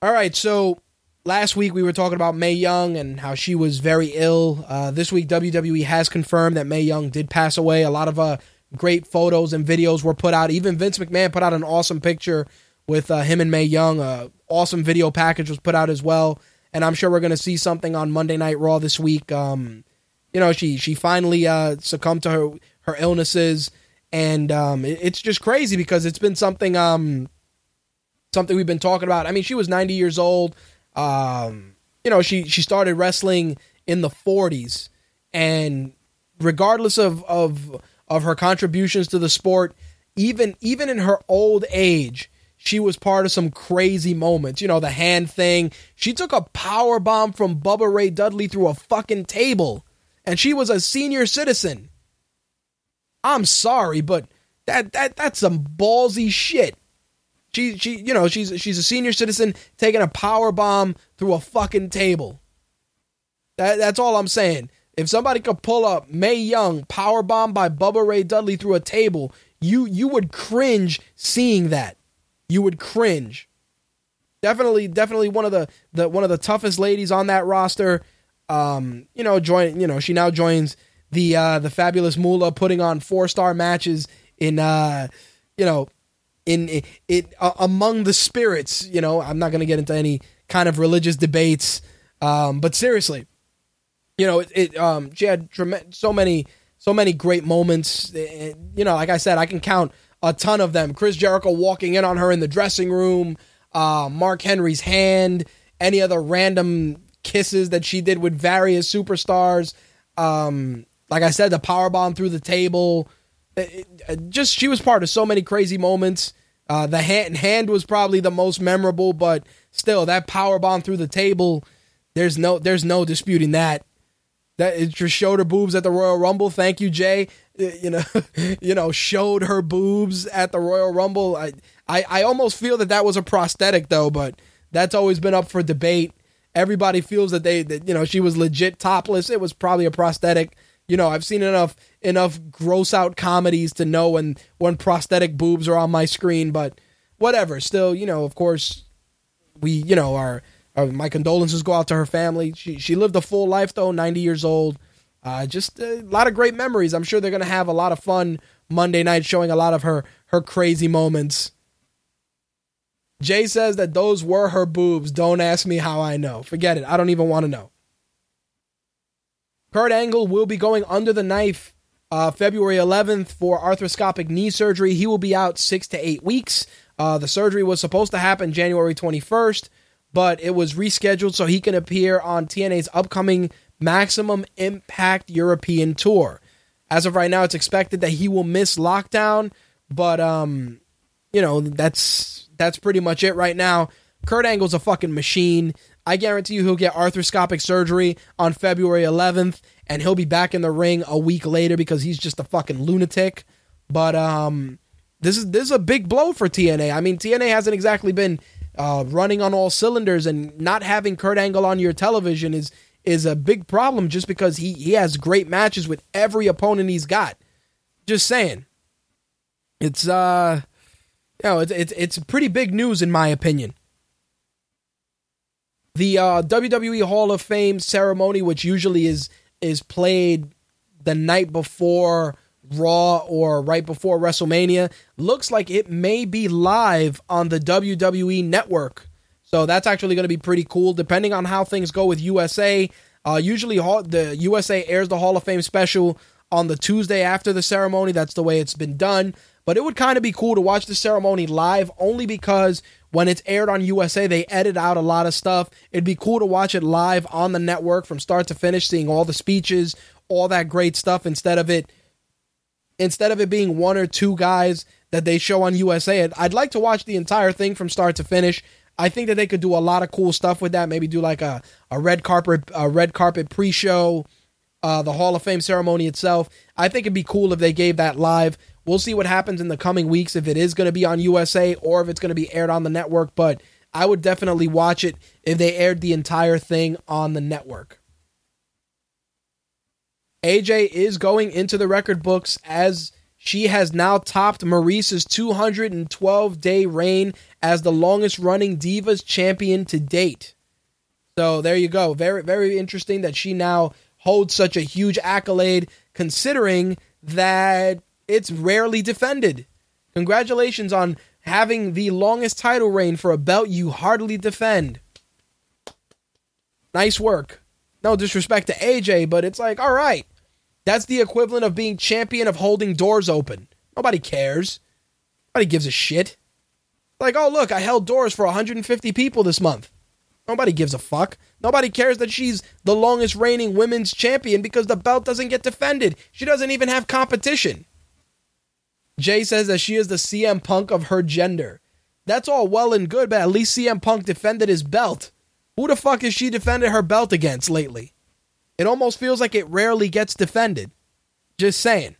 [0.00, 0.80] All right, so
[1.24, 4.64] last week we were talking about Mae Young and how she was very ill.
[4.66, 7.82] Uh, this week, WWE has confirmed that Mae Young did pass away.
[7.82, 8.38] A lot of uh,
[8.76, 10.50] great photos and videos were put out.
[10.50, 12.46] Even Vince McMahon put out an awesome picture
[12.88, 14.00] with uh, him and Mae Young.
[14.00, 16.40] A awesome video package was put out as well
[16.72, 19.30] and I'm sure we're going to see something on Monday Night Raw this week.
[19.30, 19.84] Um,
[20.32, 22.50] you know, she she finally uh, succumbed to her
[22.82, 23.70] her illnesses,
[24.12, 27.28] and um, it, it's just crazy because it's been something um,
[28.32, 29.26] something we've been talking about.
[29.26, 30.56] I mean, she was 90 years old.
[30.96, 34.88] Um, you know, she she started wrestling in the 40s,
[35.32, 35.92] and
[36.40, 39.74] regardless of of of her contributions to the sport,
[40.16, 42.30] even even in her old age,
[42.64, 44.62] she was part of some crazy moments.
[44.62, 45.72] You know, the hand thing.
[45.96, 49.84] She took a power bomb from Bubba Ray Dudley through a fucking table,
[50.24, 51.90] and she was a senior citizen.
[53.24, 54.26] I'm sorry, but
[54.66, 56.76] that that that's some ballsy shit.
[57.52, 61.40] She she you know she's she's a senior citizen taking a power bomb through a
[61.40, 62.40] fucking table.
[63.58, 64.70] That that's all I'm saying.
[64.96, 68.80] If somebody could pull up Mae Young power bomb by Bubba Ray Dudley through a
[68.80, 71.96] table, you you would cringe seeing that
[72.48, 73.48] you would cringe.
[74.42, 78.02] Definitely, definitely one of the, the one of the toughest ladies on that roster.
[78.48, 80.76] Um, you know, join you know, she now joins
[81.12, 85.06] the uh the fabulous Moolah putting on four star matches in uh
[85.56, 85.88] you know
[86.44, 89.94] in it, it uh, among the spirits, you know, I'm not going to get into
[89.94, 91.82] any kind of religious debates
[92.20, 93.26] um but seriously,
[94.18, 96.46] you know, it, it um she had trem- so many
[96.78, 100.72] so many great moments, you know, like I said, I can count a ton of
[100.72, 100.94] them.
[100.94, 103.36] Chris Jericho walking in on her in the dressing room,
[103.72, 105.44] uh, Mark Henry's hand,
[105.80, 109.74] any other random kisses that she did with various superstars.
[110.16, 113.08] Um, like I said, the power bomb through the table.
[113.56, 116.32] It, it, just she was part of so many crazy moments.
[116.68, 120.96] Uh, the hand hand was probably the most memorable, but still, that power bomb through
[120.96, 121.64] the table.
[122.14, 123.84] There's no there's no disputing that.
[124.58, 126.50] That it just showed her boobs at the Royal Rumble.
[126.50, 127.28] Thank you, Jay.
[127.58, 128.02] Uh, you know,
[128.60, 131.36] you know, showed her boobs at the Royal Rumble.
[131.36, 131.52] I,
[131.88, 134.40] I, I almost feel that that was a prosthetic though, but
[134.70, 136.12] that's always been up for debate.
[136.54, 139.30] Everybody feels that they, that, you know, she was legit topless.
[139.30, 140.54] It was probably a prosthetic.
[140.86, 145.66] You know, I've seen enough enough gross out comedies to know when when prosthetic boobs
[145.66, 146.78] are on my screen, but
[147.18, 147.60] whatever.
[147.60, 148.84] Still, you know, of course,
[149.60, 150.42] we, you know, our,
[150.76, 152.52] our my condolences go out to her family.
[152.56, 154.78] She she lived a full life though, 90 years old.
[155.22, 156.92] Uh, just a lot of great memories.
[156.92, 159.82] I'm sure they're gonna have a lot of fun Monday night, showing a lot of
[159.82, 161.52] her her crazy moments.
[163.22, 165.12] Jay says that those were her boobs.
[165.12, 166.42] Don't ask me how I know.
[166.42, 166.84] Forget it.
[166.84, 167.70] I don't even want to know.
[169.72, 171.72] Kurt Angle will be going under the knife
[172.10, 174.92] uh, February 11th for arthroscopic knee surgery.
[174.92, 176.66] He will be out six to eight weeks.
[176.98, 179.70] Uh, the surgery was supposed to happen January 21st,
[180.12, 183.50] but it was rescheduled so he can appear on TNA's upcoming
[183.80, 186.40] Maximum Impact European Tour.
[186.90, 189.52] As of right now, it's expected that he will miss lockdown,
[189.90, 190.80] but um,
[191.32, 193.88] you know that's that's pretty much it right now.
[194.26, 195.74] Kurt Angle's a fucking machine.
[196.06, 200.62] I guarantee you he'll get arthroscopic surgery on February 11th, and he'll be back in
[200.62, 203.44] the ring a week later because he's just a fucking lunatic.
[203.88, 204.78] But um,
[205.20, 206.94] this is this is a big blow for TNA.
[206.94, 208.40] I mean, TNA hasn't exactly been
[208.76, 212.70] uh, running on all cylinders, and not having Kurt Angle on your television is
[213.04, 214.08] is a big problem.
[214.08, 217.36] Just because he he has great matches with every opponent he's got.
[218.06, 218.66] Just saying,
[219.80, 220.62] it's uh,
[221.42, 223.74] you know, it's it's it's pretty big news in my opinion.
[225.94, 229.28] The uh, WWE Hall of Fame ceremony, which usually is
[229.60, 230.54] is played
[231.02, 232.36] the night before
[232.78, 239.08] Raw or right before WrestleMania, looks like it may be live on the WWE Network.
[239.42, 242.88] So that's actually going to be pretty cool, depending on how things go with USA.
[243.24, 246.18] Uh, usually, the USA airs the Hall of Fame special
[246.50, 248.12] on the Tuesday after the ceremony.
[248.12, 249.34] That's the way it's been done.
[249.64, 253.28] But it would kind of be cool to watch the ceremony live, only because when
[253.28, 255.70] it's aired on USA, they edit out a lot of stuff.
[255.92, 259.08] It'd be cool to watch it live on the network from start to finish, seeing
[259.08, 259.94] all the speeches,
[260.28, 261.90] all that great stuff, instead of it
[262.98, 266.28] instead of it being one or two guys that they show on USA.
[266.36, 268.62] I'd like to watch the entire thing from start to finish.
[268.98, 270.88] I think that they could do a lot of cool stuff with that.
[270.88, 274.26] Maybe do like a, a red carpet a red carpet pre-show,
[274.82, 276.48] uh, the Hall of Fame ceremony itself.
[276.76, 278.58] I think it'd be cool if they gave that live.
[278.84, 281.20] We'll see what happens in the coming weeks if it is going to be on
[281.20, 283.34] USA or if it's going to be aired on the network.
[283.34, 283.62] But
[283.94, 288.01] I would definitely watch it if they aired the entire thing on the network.
[290.42, 296.86] AJ is going into the record books as she has now topped Maryse's 212 day
[296.86, 300.54] reign as the longest running Divas champion to date.
[301.38, 302.14] So there you go.
[302.14, 309.00] Very, very interesting that she now holds such a huge accolade considering that it's rarely
[309.00, 309.66] defended.
[310.14, 315.00] Congratulations on having the longest title reign for a belt you hardly defend.
[316.92, 317.62] Nice work.
[318.02, 320.26] No disrespect to AJ, but it's like, all right,
[320.84, 323.68] that's the equivalent of being champion of holding doors open.
[323.96, 324.80] Nobody cares.
[325.54, 326.36] Nobody gives a shit.
[327.20, 329.90] Like, oh, look, I held doors for 150 people this month.
[330.48, 331.38] Nobody gives a fuck.
[331.60, 336.16] Nobody cares that she's the longest reigning women's champion because the belt doesn't get defended.
[336.32, 337.84] She doesn't even have competition.
[339.20, 341.80] Jay says that she is the CM Punk of her gender.
[342.26, 345.30] That's all well and good, but at least CM Punk defended his belt.
[345.76, 348.12] Who the fuck has she defended her belt against lately?
[348.78, 350.90] It almost feels like it rarely gets defended.
[351.58, 352.16] Just saying.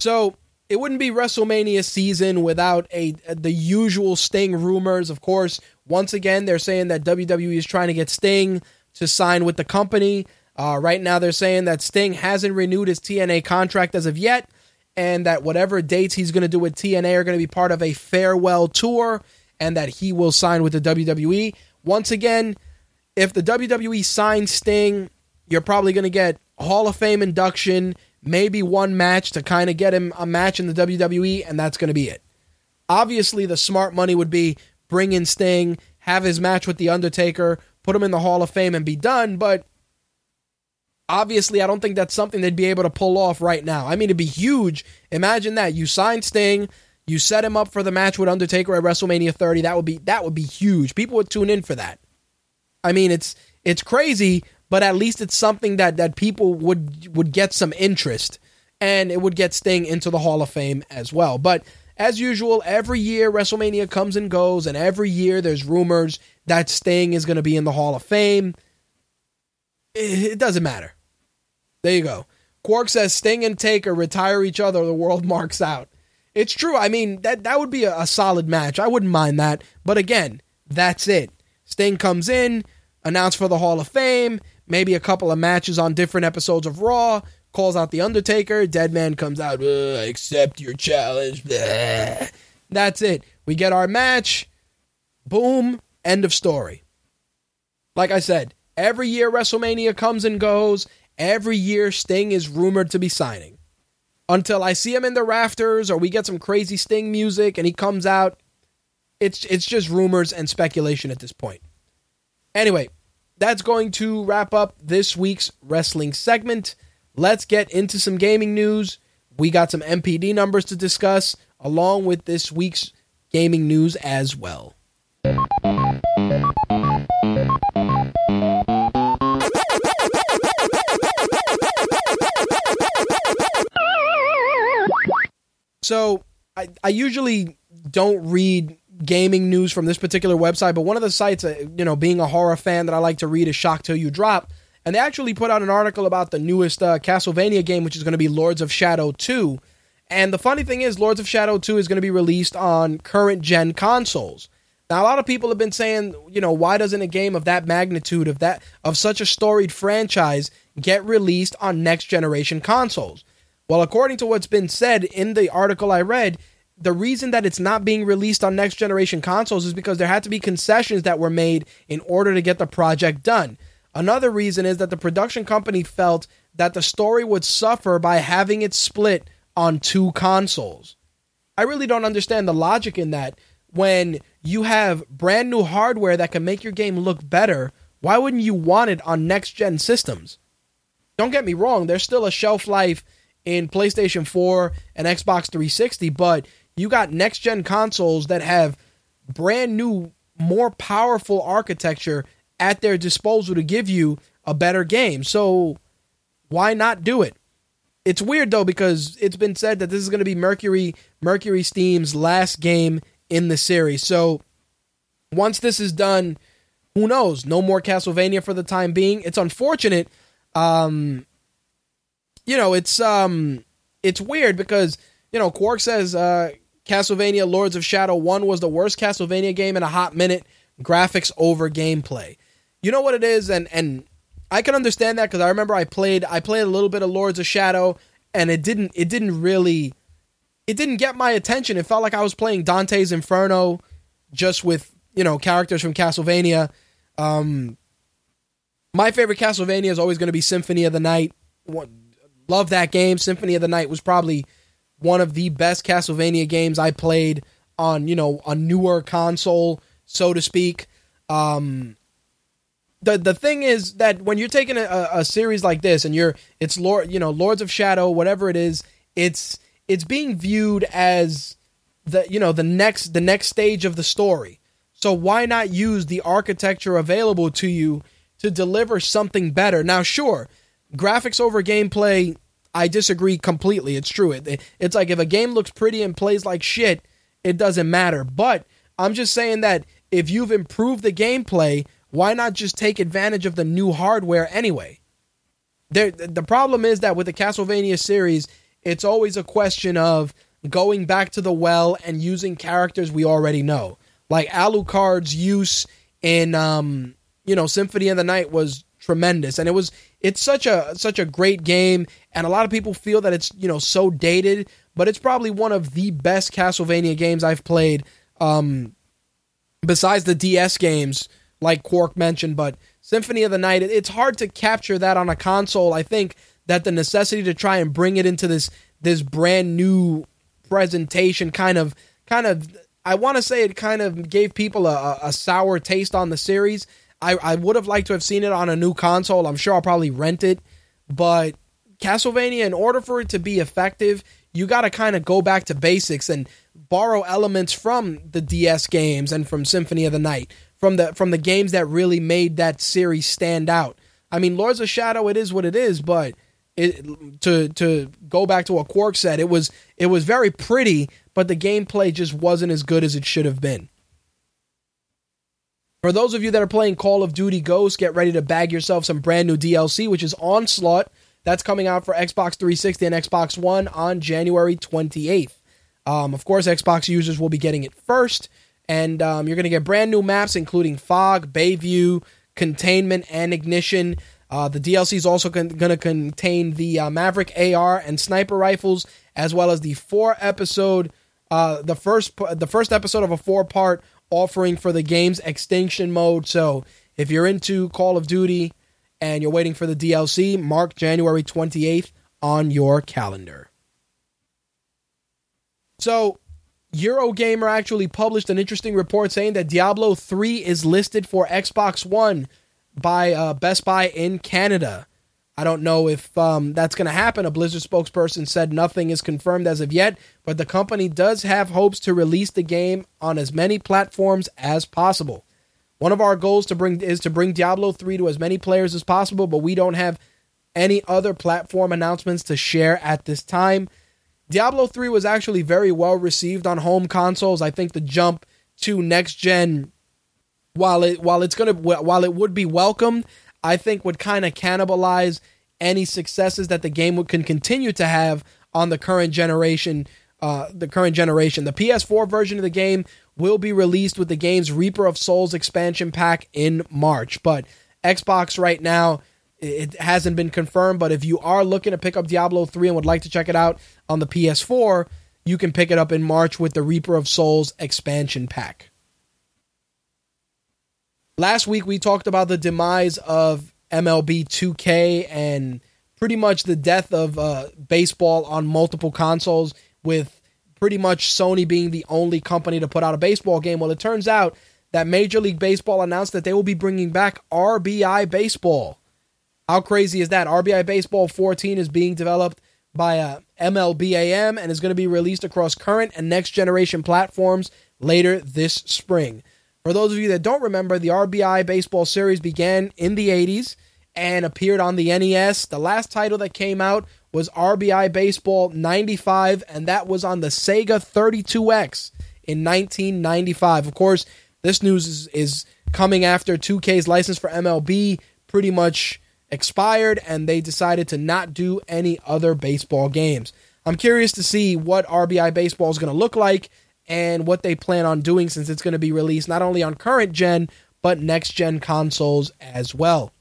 [0.00, 0.36] So
[0.68, 5.10] it wouldn't be WrestleMania season without a the usual Sting rumors.
[5.10, 8.62] Of course, once again they're saying that WWE is trying to get Sting
[8.94, 10.26] to sign with the company.
[10.56, 14.48] Uh, right now they're saying that Sting hasn't renewed his TNA contract as of yet,
[14.96, 17.72] and that whatever dates he's going to do with TNA are going to be part
[17.72, 19.22] of a farewell tour,
[19.60, 21.54] and that he will sign with the WWE.
[21.84, 22.54] Once again,
[23.16, 25.10] if the WWE signs Sting,
[25.46, 29.76] you're probably going to get Hall of Fame induction, maybe one match to kind of
[29.76, 32.22] get him a match in the WWE, and that's going to be it.
[32.88, 34.56] Obviously, the smart money would be
[34.88, 38.50] bring in Sting, have his match with The Undertaker, put him in the Hall of
[38.50, 39.66] Fame, and be done, but
[41.08, 43.86] obviously, I don't think that's something they'd be able to pull off right now.
[43.86, 44.84] I mean, it'd be huge.
[45.10, 45.74] Imagine that.
[45.74, 46.68] You sign Sting.
[47.06, 49.62] You set him up for the match with Undertaker at WrestleMania 30.
[49.62, 50.94] That would be that would be huge.
[50.94, 51.98] People would tune in for that.
[52.84, 57.32] I mean, it's it's crazy, but at least it's something that that people would would
[57.32, 58.38] get some interest,
[58.80, 61.38] and it would get Sting into the Hall of Fame as well.
[61.38, 61.64] But
[61.96, 67.14] as usual, every year WrestleMania comes and goes, and every year there's rumors that Sting
[67.14, 68.54] is going to be in the Hall of Fame.
[69.94, 70.92] It, it doesn't matter.
[71.82, 72.26] There you go.
[72.62, 74.84] Quark says Sting and Taker retire each other.
[74.84, 75.88] The world marks out.
[76.34, 76.76] It's true.
[76.76, 78.78] I mean that that would be a, a solid match.
[78.78, 79.62] I wouldn't mind that.
[79.84, 81.30] But again, that's it.
[81.64, 82.64] Sting comes in,
[83.04, 84.40] announced for the Hall of Fame.
[84.66, 87.20] maybe a couple of matches on different episodes of Raw,
[87.52, 91.44] calls out The Undertaker, Deadman comes out, "Uh, I accept your challenge.
[91.44, 92.28] Blah.
[92.70, 93.22] That's it.
[93.44, 94.48] We get our match.
[95.26, 95.80] Boom.
[96.02, 96.82] End of story.
[97.94, 100.86] Like I said, every year WrestleMania comes and goes.
[101.18, 103.58] Every year Sting is rumored to be signing.
[104.28, 107.66] Until I see him in the rafters or we get some crazy Sting music and
[107.66, 108.40] he comes out,
[109.20, 111.60] it's it's just rumors and speculation at this point.
[112.54, 112.88] Anyway,
[113.38, 116.74] that's going to wrap up this week's wrestling segment.
[117.16, 118.98] Let's get into some gaming news.
[119.36, 122.92] We got some NPD numbers to discuss along with this week's
[123.30, 124.74] gaming news as well.
[135.82, 136.22] So
[136.56, 137.58] I, I usually
[137.90, 141.84] don't read gaming news from this particular website, but one of the sites, uh, you
[141.84, 144.50] know, being a horror fan that I like to read is Shock Till You Drop.
[144.84, 148.02] And they actually put out an article about the newest uh, Castlevania game, which is
[148.02, 149.58] going to be Lords of Shadow 2.
[150.08, 152.98] And the funny thing is, Lords of Shadow 2 is going to be released on
[152.98, 154.48] current gen consoles.
[154.90, 157.46] Now, a lot of people have been saying, you know, why doesn't a game of
[157.46, 163.24] that magnitude, of that, of such a storied franchise, get released on next generation consoles?
[163.66, 166.36] Well, according to what's been said in the article I read,
[166.76, 170.24] the reason that it's not being released on next generation consoles is because there had
[170.24, 173.58] to be concessions that were made in order to get the project done.
[173.94, 178.62] Another reason is that the production company felt that the story would suffer by having
[178.62, 180.96] it split on two consoles.
[181.56, 183.38] I really don't understand the logic in that.
[183.70, 188.42] When you have brand new hardware that can make your game look better, why wouldn't
[188.42, 190.38] you want it on next gen systems?
[191.16, 193.04] Don't get me wrong, there's still a shelf life
[193.44, 196.46] in PlayStation 4 and Xbox 360, but
[196.76, 198.76] you got next gen consoles that have
[199.32, 202.24] brand new, more powerful architecture
[202.58, 205.24] at their disposal to give you a better game.
[205.24, 205.78] So
[206.48, 207.36] why not do it?
[208.04, 211.62] It's weird though because it's been said that this is going to be Mercury Mercury
[211.62, 214.04] Steam's last game in the series.
[214.06, 214.42] So
[215.32, 216.36] once this is done,
[216.94, 217.46] who knows?
[217.46, 219.22] No more Castlevania for the time being.
[219.22, 220.08] It's unfortunate.
[220.54, 221.26] Um,
[222.46, 223.64] you know, it's um,
[224.02, 224.98] it's weird because
[225.32, 226.50] you know Quark says uh,
[226.86, 230.44] Castlevania Lords of Shadow One was the worst Castlevania game in a hot minute.
[230.82, 232.36] Graphics over gameplay.
[232.82, 234.04] You know what it is, and and
[234.50, 237.10] I can understand that because I remember I played I played a little bit of
[237.10, 237.96] Lords of Shadow,
[238.32, 239.94] and it didn't it didn't really
[240.66, 241.76] it didn't get my attention.
[241.76, 243.80] It felt like I was playing Dante's Inferno,
[244.32, 246.70] just with you know characters from Castlevania.
[247.16, 247.78] Um,
[248.92, 251.32] my favorite Castlevania is always going to be Symphony of the Night.
[252.48, 253.18] Love that game.
[253.18, 254.44] Symphony of the Night was probably
[255.04, 257.44] one of the best Castlevania games I played
[257.78, 260.86] on you know a newer console, so to speak.
[261.28, 261.96] Um,
[263.04, 266.34] the the thing is that when you're taking a, a series like this and you're
[266.58, 268.82] it's Lord you know Lords of Shadow whatever it is
[269.14, 271.56] it's it's being viewed as
[272.04, 274.60] the you know the next the next stage of the story
[274.92, 278.02] so why not use the architecture available to you
[278.38, 280.48] to deliver something better now sure
[280.96, 282.36] graphics over gameplay
[282.74, 286.44] I disagree completely it's true it, it's like if a game looks pretty and plays
[286.44, 287.04] like shit
[287.42, 288.66] it doesn't matter but
[288.98, 293.56] I'm just saying that if you've improved the gameplay why not just take advantage of
[293.56, 295.00] the new hardware anyway?
[295.90, 298.46] There, the problem is that with the Castlevania series,
[298.82, 300.32] it's always a question of
[300.70, 303.98] going back to the well and using characters we already know.
[304.30, 305.86] Like Alucard's use
[306.22, 309.90] in, um, you know, Symphony of the Night was tremendous, and it was
[310.24, 313.52] it's such a such a great game, and a lot of people feel that it's
[313.56, 318.04] you know so dated, but it's probably one of the best Castlevania games I've played.
[318.40, 318.96] Um,
[319.86, 321.28] besides the DS games
[321.60, 325.36] like Quark mentioned, but Symphony of the Night, it's hard to capture that on a
[325.36, 325.92] console.
[325.92, 326.36] I think
[326.66, 328.70] that the necessity to try and bring it into this
[329.02, 330.24] this brand new
[330.70, 331.94] presentation kind of
[332.26, 336.14] kind of I want to say it kind of gave people a, a- sour taste
[336.14, 336.86] on the series.
[337.24, 339.46] I, I would have liked to have seen it on a new console.
[339.46, 340.60] I'm sure I'll probably rent it,
[341.08, 341.54] but
[341.98, 344.22] Castlevania, in order for it to be effective,
[344.52, 348.86] you got to kind of go back to basics and borrow elements from the DS
[348.86, 352.56] games and from Symphony of the Night, from the from the games that really made
[352.56, 353.98] that series stand out.
[354.30, 356.34] I mean, Lords of Shadow, it is what it is, but
[356.76, 361.08] it to to go back to what Quark said, it was it was very pretty,
[361.32, 363.88] but the gameplay just wasn't as good as it should have been.
[366.04, 368.72] For those of you that are playing Call of Duty Ghosts, get ready to bag
[368.72, 371.10] yourself some brand new DLC, which is Onslaught.
[371.44, 375.54] That's coming out for Xbox 360 and Xbox One on January 28th.
[376.04, 378.50] Um, of course, Xbox users will be getting it first,
[378.86, 382.22] and um, you're going to get brand new maps, including Fog, Bayview,
[382.54, 384.16] Containment, and Ignition.
[384.50, 388.58] Uh, the DLC is also con- going to contain the uh, Maverick AR and sniper
[388.58, 391.14] rifles, as well as the four episode,
[391.50, 394.04] uh, the first the first episode of a four part
[394.34, 396.46] offering for the game's extinction mode.
[396.46, 396.84] So
[397.16, 398.72] if you're into Call of Duty
[399.20, 403.70] and you're waiting for the DLC, mark January 28th on your calendar.
[405.98, 406.38] So
[406.94, 412.46] Eurogamer actually published an interesting report saying that Diablo 3 is listed for Xbox One
[413.00, 415.06] by uh, Best Buy in Canada.
[415.56, 417.46] I don't know if um, that's going to happen.
[417.46, 421.70] A Blizzard spokesperson said nothing is confirmed as of yet, but the company does have
[421.70, 425.44] hopes to release the game on as many platforms as possible.
[425.98, 428.94] One of our goals to bring is to bring Diablo 3 to as many players
[428.94, 430.18] as possible, but we don't have
[430.74, 433.88] any other platform announcements to share at this time.
[434.50, 437.62] Diablo 3 was actually very well received on home consoles.
[437.62, 438.44] I think the jump
[438.80, 439.92] to next gen
[440.74, 443.24] while it while it's going to while it would be welcomed,
[443.64, 445.40] I think would kind of cannibalize
[445.80, 450.06] any successes that the game would, can continue to have on the current generation
[450.40, 451.64] uh, the current generation.
[451.64, 455.54] The PS4 version of the game will be released with the game's Reaper of Souls
[455.54, 457.42] expansion pack in March.
[457.42, 457.64] But
[458.04, 459.22] Xbox right now
[459.58, 462.94] it hasn't been confirmed, but if you are looking to pick up Diablo 3 and
[462.94, 465.06] would like to check it out on the PS4,
[465.46, 468.90] you can pick it up in March with the Reaper of Souls expansion pack.
[471.36, 475.80] Last week we talked about the demise of MLB 2K and
[476.16, 480.40] pretty much the death of uh, baseball on multiple consoles, with
[480.78, 483.80] pretty much Sony being the only company to put out a baseball game.
[483.80, 484.56] Well, it turns out
[484.92, 489.00] that Major League Baseball announced that they will be bringing back RBI Baseball.
[489.68, 490.46] How crazy is that?
[490.46, 492.60] RBI Baseball 14 is being developed
[492.94, 497.72] by uh, MLBAM and is going to be released across current and next generation platforms
[497.98, 499.42] later this spring.
[499.84, 503.76] For those of you that don't remember, the RBI Baseball series began in the 80s
[504.16, 505.66] and appeared on the NES.
[505.66, 510.46] The last title that came out was RBI Baseball 95, and that was on the
[510.46, 512.12] Sega 32X
[512.44, 513.86] in 1995.
[513.86, 514.24] Of course,
[514.62, 520.62] this news is, is coming after 2K's license for MLB pretty much expired, and they
[520.62, 523.52] decided to not do any other baseball games.
[523.84, 526.70] I'm curious to see what RBI Baseball is going to look like
[527.06, 529.94] and what they plan on doing since it's going to be released not only on
[529.94, 530.68] current gen
[531.02, 533.32] but next gen consoles as well.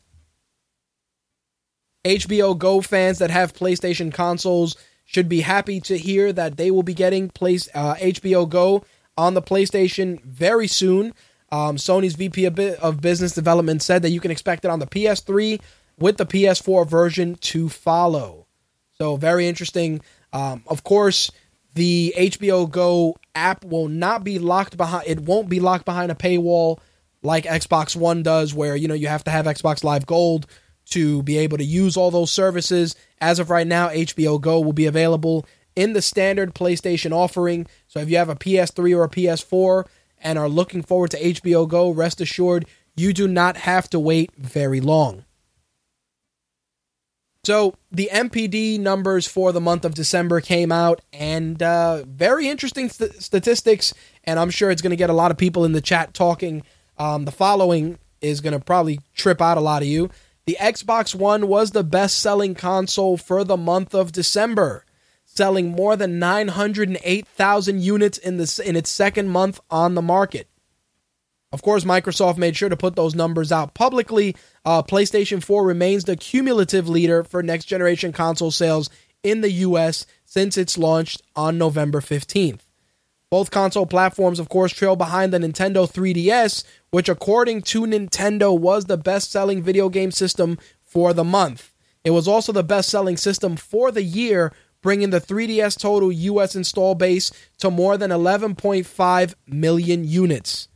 [2.03, 4.75] HBO Go fans that have PlayStation consoles
[5.05, 8.83] should be happy to hear that they will be getting place, uh, HBO Go
[9.17, 11.13] on the PlayStation very soon.
[11.51, 15.61] Um, Sony's VP of Business Development said that you can expect it on the PS3
[15.97, 18.47] with the PS4 version to follow.
[18.97, 20.01] So, very interesting.
[20.33, 21.31] Um, of course,
[21.73, 26.15] the HBO Go app will not be locked behind it won't be locked behind a
[26.15, 26.79] paywall
[27.21, 30.45] like Xbox One does where you know you have to have Xbox Live Gold
[30.91, 32.95] to be able to use all those services.
[33.21, 35.45] As of right now, HBO Go will be available
[35.75, 37.67] in the standard PlayStation offering.
[37.87, 39.85] So if you have a PS3 or a PS4
[40.19, 44.31] and are looking forward to HBO Go, rest assured you do not have to wait
[44.35, 45.25] very long.
[47.45, 52.87] So the NPD numbers for the month of December came out, and uh, very interesting
[52.87, 53.93] st- statistics.
[54.23, 56.63] And I'm sure it's going to get a lot of people in the chat talking.
[56.97, 60.09] Um, the following is going to probably trip out a lot of you.
[60.45, 64.85] The Xbox One was the best-selling console for the month of December,
[65.25, 70.47] selling more than 908,000 units in the in its second month on the market.
[71.53, 74.35] Of course, Microsoft made sure to put those numbers out publicly.
[74.65, 78.89] Uh, PlayStation 4 remains the cumulative leader for next generation console sales
[79.21, 82.61] in the US since its launched on November 15th.
[83.29, 88.85] Both console platforms, of course, trail behind the Nintendo 3DS, which, according to Nintendo, was
[88.85, 91.71] the best selling video game system for the month.
[92.03, 96.55] It was also the best selling system for the year, bringing the 3DS total US
[96.55, 100.67] install base to more than 11.5 million units.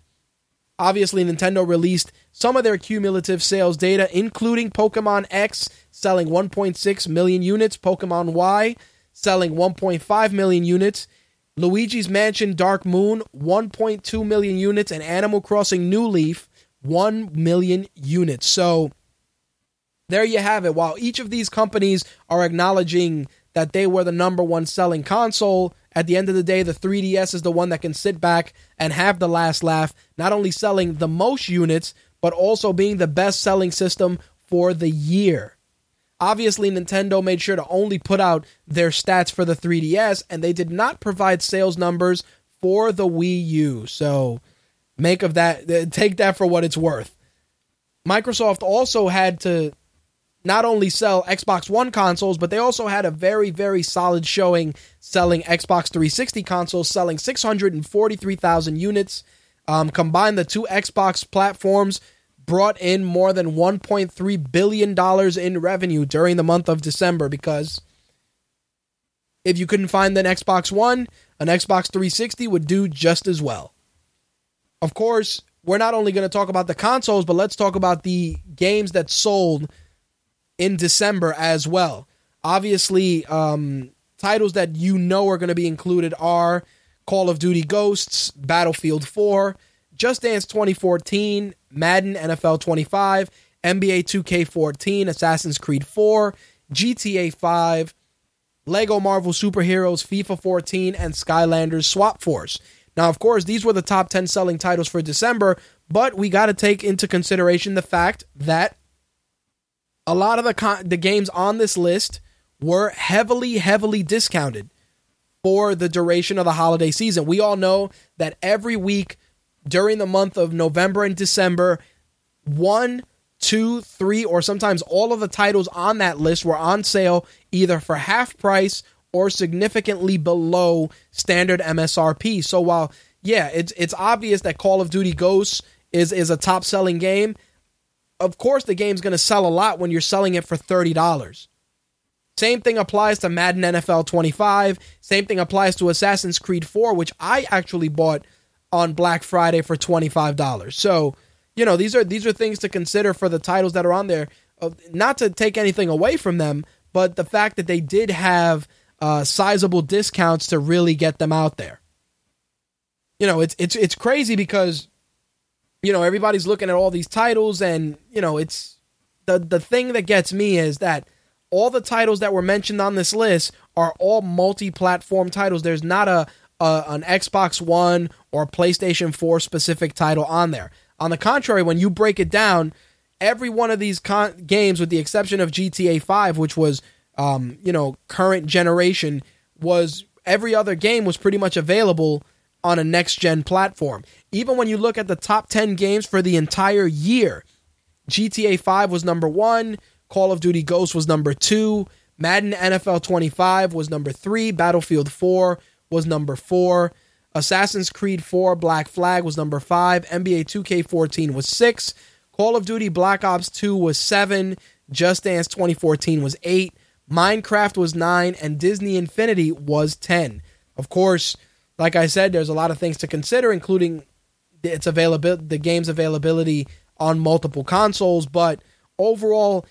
[0.79, 7.41] Obviously, Nintendo released some of their cumulative sales data, including Pokemon X selling 1.6 million
[7.41, 8.75] units, Pokemon Y
[9.11, 11.07] selling 1.5 million units,
[11.55, 16.47] Luigi's Mansion Dark Moon 1.2 million units, and Animal Crossing New Leaf
[16.83, 18.45] 1 million units.
[18.45, 18.91] So
[20.09, 20.75] there you have it.
[20.75, 25.73] While each of these companies are acknowledging that they were the number one selling console,
[25.97, 28.53] at the end of the day, the 3DS is the one that can sit back
[28.77, 33.07] and have the last laugh, not only selling the most units, but also being the
[33.07, 35.57] best selling system for the year.
[36.19, 40.53] Obviously, Nintendo made sure to only put out their stats for the 3DS, and they
[40.53, 42.21] did not provide sales numbers
[42.61, 43.87] for the Wii U.
[43.87, 44.39] So
[44.99, 47.17] make of that, uh, take that for what it's worth.
[48.07, 49.71] Microsoft also had to
[50.47, 54.73] not only sell Xbox One consoles, but they also had a very, very solid showing
[54.99, 59.23] selling Xbox 360 consoles, selling 643,000 units.
[59.67, 62.01] Um, combined, the two Xbox platforms
[62.45, 67.81] brought in more than 1.3 billion dollars in revenue during the month of December because
[69.43, 71.07] if you couldn't find an Xbox One,
[71.39, 73.73] an Xbox 360 would do just as well.
[74.81, 78.03] Of course, we're not only going to talk about the consoles, but let's talk about
[78.03, 79.69] the games that sold
[80.57, 82.07] in December as well.
[82.43, 86.63] Obviously, um, titles that you know are going to be included are
[87.05, 89.55] Call of Duty Ghosts, Battlefield 4,
[89.95, 93.29] Just Dance 2014, Madden NFL 25,
[93.63, 96.33] NBA 2K14, Assassin's Creed 4,
[96.73, 97.93] GTA 5,
[98.65, 102.59] Lego Marvel Superheroes, FIFA 14, and Skylanders Swap Force.
[102.97, 106.47] Now, of course, these were the top 10 selling titles for December, but we got
[106.47, 108.75] to take into consideration the fact that
[110.07, 112.21] a lot of the con- the games on this list
[112.59, 114.69] were heavily heavily discounted
[115.43, 117.25] for the duration of the holiday season.
[117.25, 119.17] We all know that every week
[119.67, 121.79] during the month of November and December,
[122.45, 123.03] one,
[123.39, 127.79] two, three, or sometimes all of the titles on that list were on sale either
[127.79, 132.43] for half price or significantly below standard MSRP.
[132.43, 135.61] So while yeah, it's it's obvious that Call of Duty Ghosts
[135.91, 137.35] is is a top selling game.
[138.19, 140.93] Of course, the game's going to sell a lot when you're selling it for thirty
[140.93, 141.47] dollars.
[142.37, 144.77] Same thing applies to Madden NFL 25.
[145.01, 148.25] Same thing applies to Assassin's Creed 4, which I actually bought
[148.71, 150.71] on Black Friday for $25.
[150.73, 151.15] So,
[151.55, 154.07] you know, these are these are things to consider for the titles that are on
[154.07, 154.27] there.
[154.61, 158.67] Uh, not to take anything away from them, but the fact that they did have
[158.99, 161.81] uh, sizable discounts to really get them out there.
[163.19, 164.87] You know, it's it's it's crazy because
[165.87, 168.77] you know everybody's looking at all these titles, and you know, it's
[169.25, 171.07] the the thing that gets me is that
[171.49, 175.61] all the titles that were mentioned on this list are all multi-platform titles.
[175.61, 176.27] There's not a,
[176.59, 180.71] a an Xbox One or PlayStation 4 specific title on there.
[180.99, 182.73] On the contrary, when you break it down,
[183.21, 186.81] every one of these con- games, with the exception of GTA 5, which was
[187.17, 189.23] um, you know current generation,
[189.57, 192.23] was every other game was pretty much available
[192.63, 194.03] on a next gen platform.
[194.31, 197.43] Even when you look at the top 10 games for the entire year,
[198.09, 199.77] GTA 5 was number one.
[200.09, 201.85] Call of Duty Ghost was number two.
[202.17, 204.51] Madden NFL 25 was number three.
[204.51, 206.93] Battlefield 4 was number four.
[207.35, 210.05] Assassin's Creed 4 Black Flag was number five.
[210.07, 211.93] NBA 2K14 was six.
[212.31, 214.55] Call of Duty Black Ops 2 was seven.
[214.89, 216.73] Just Dance 2014 was eight.
[217.11, 218.35] Minecraft was nine.
[218.41, 220.41] And Disney Infinity was 10.
[220.77, 221.35] Of course,
[221.77, 224.03] like I said, there's a lot of things to consider, including
[224.63, 228.25] its availability, the game's availability on multiple consoles.
[228.25, 228.61] But
[228.97, 229.65] overall,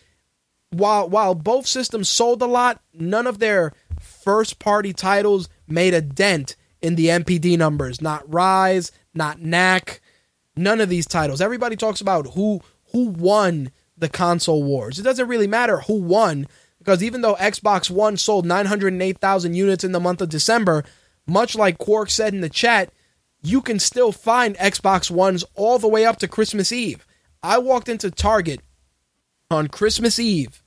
[0.70, 6.00] while while both systems sold a lot, none of their first party titles made a
[6.00, 8.00] dent in the NPD numbers.
[8.00, 10.00] Not Rise, not Knack,
[10.56, 11.40] none of these titles.
[11.40, 12.60] Everybody talks about who
[12.92, 14.98] who won the console wars.
[14.98, 16.46] It doesn't really matter who won
[16.78, 20.84] because even though Xbox One sold 908,000 units in the month of December,
[21.26, 22.92] much like Quark said in the chat,
[23.42, 27.06] you can still find Xbox Ones all the way up to Christmas Eve.
[27.42, 28.60] I walked into Target
[29.50, 30.62] on Christmas Eve,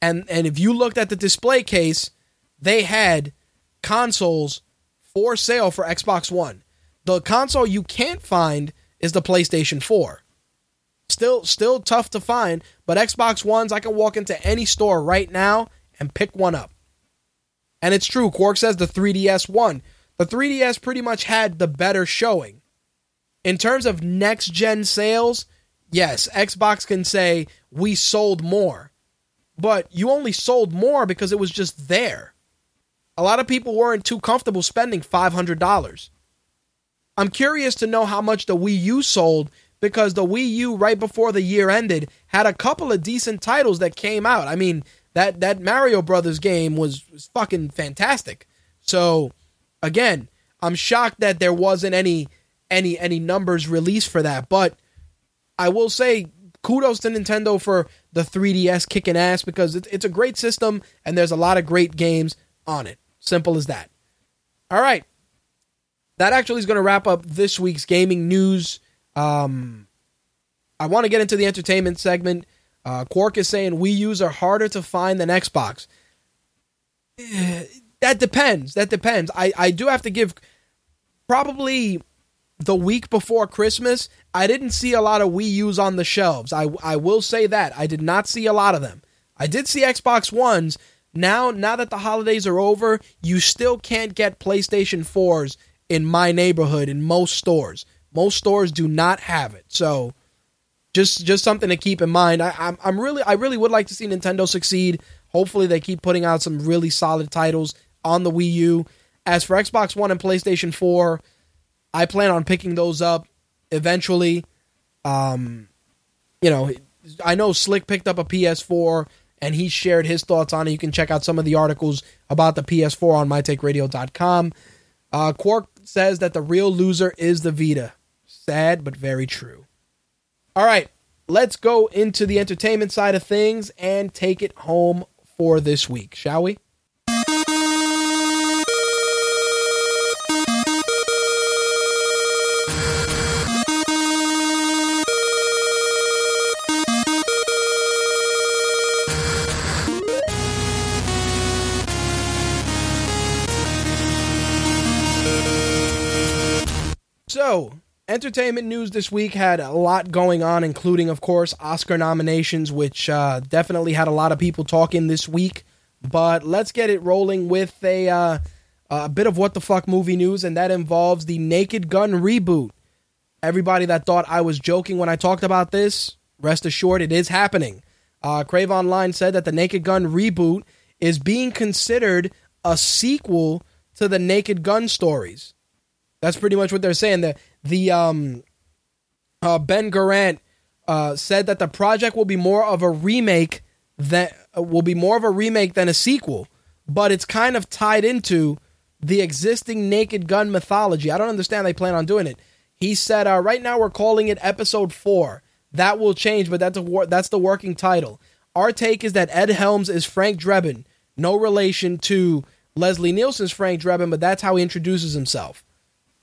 [0.00, 2.10] and and if you looked at the display case,
[2.58, 3.32] they had
[3.82, 4.62] consoles
[5.14, 6.62] for sale for Xbox One.
[7.04, 10.20] The console you can't find is the PlayStation 4.
[11.10, 15.30] Still still tough to find, but Xbox Ones I can walk into any store right
[15.30, 15.68] now
[16.00, 16.72] and pick one up.
[17.82, 19.82] And it's true, Quark says the 3DS won.
[20.18, 22.62] The 3DS pretty much had the better showing.
[23.42, 25.46] In terms of next gen sales,
[25.90, 28.92] yes, Xbox can say we sold more.
[29.58, 32.34] But you only sold more because it was just there.
[33.16, 36.10] A lot of people weren't too comfortable spending $500.
[37.16, 40.98] I'm curious to know how much the Wii U sold because the Wii U right
[40.98, 44.48] before the year ended had a couple of decent titles that came out.
[44.48, 48.48] I mean, that that Mario Brothers game was, was fucking fantastic.
[48.80, 49.30] So,
[49.84, 50.28] again,
[50.60, 52.28] I'm shocked that there wasn't any
[52.70, 54.78] any any numbers released for that, but
[55.58, 56.26] I will say
[56.62, 61.16] kudos to Nintendo for the 3DS kicking ass because it's, it's a great system and
[61.16, 62.98] there's a lot of great games on it.
[63.20, 63.90] Simple as that.
[64.70, 65.04] All right.
[66.16, 68.80] That actually is going to wrap up this week's gaming news.
[69.14, 69.88] Um,
[70.80, 72.46] I want to get into the entertainment segment.
[72.84, 75.86] Uh, Quark is saying Wii U's are harder to find than Xbox.
[78.04, 78.74] That depends.
[78.74, 79.30] That depends.
[79.34, 80.34] I, I do have to give
[81.26, 82.02] probably
[82.58, 86.52] the week before Christmas, I didn't see a lot of Wii U's on the shelves.
[86.52, 87.72] I, I will say that.
[87.74, 89.00] I did not see a lot of them.
[89.38, 90.76] I did see Xbox Ones.
[91.14, 95.56] Now, now that the holidays are over, you still can't get PlayStation 4s
[95.88, 97.86] in my neighborhood in most stores.
[98.12, 99.64] Most stores do not have it.
[99.68, 100.12] So,
[100.92, 102.42] just just something to keep in mind.
[102.42, 105.00] I, I'm I'm really I really would like to see Nintendo succeed.
[105.28, 107.74] Hopefully, they keep putting out some really solid titles
[108.04, 108.86] on the Wii U.
[109.26, 111.20] As for Xbox One and PlayStation 4,
[111.94, 113.26] I plan on picking those up
[113.70, 114.44] eventually.
[115.04, 115.68] Um,
[116.42, 116.70] you know,
[117.24, 119.06] I know Slick picked up a PS4
[119.40, 120.72] and he shared his thoughts on it.
[120.72, 124.52] You can check out some of the articles about the PS4 on mytakeradio.com.
[125.12, 127.92] Uh, Quark says that the real loser is the Vita.
[128.26, 129.66] Sad, but very true.
[130.56, 130.88] All right,
[131.28, 135.04] let's go into the entertainment side of things and take it home
[135.36, 136.58] for this week, shall we?
[157.46, 157.74] So,
[158.08, 163.10] entertainment news this week had a lot going on, including, of course, Oscar nominations, which
[163.10, 165.64] uh, definitely had a lot of people talking this week.
[166.00, 168.38] But let's get it rolling with a uh,
[168.88, 172.70] a bit of what the fuck movie news, and that involves the Naked Gun reboot.
[173.42, 177.28] Everybody that thought I was joking when I talked about this, rest assured, it is
[177.28, 177.82] happening.
[178.22, 180.62] Uh, Crave Online said that the Naked Gun reboot
[180.98, 182.32] is being considered
[182.64, 183.62] a sequel
[183.96, 185.52] to the Naked Gun stories.
[186.24, 187.20] That's pretty much what they're saying.
[187.20, 188.44] The the um
[189.42, 190.38] uh, Ben Garant
[190.88, 193.62] uh, said that the project will be more of a remake
[193.98, 196.48] that uh, will be more of a remake than a sequel,
[196.88, 198.56] but it's kind of tied into
[199.00, 201.10] the existing Naked Gun mythology.
[201.10, 202.38] I don't understand they plan on doing it.
[202.74, 205.42] He said, uh, "Right now we're calling it Episode Four.
[205.72, 208.18] That will change, but that's a that's the working title.
[208.56, 210.86] Our take is that Ed Helms is Frank Drebin,
[211.18, 212.44] no relation to
[212.74, 215.63] Leslie Nielsen's Frank Drebin, but that's how he introduces himself."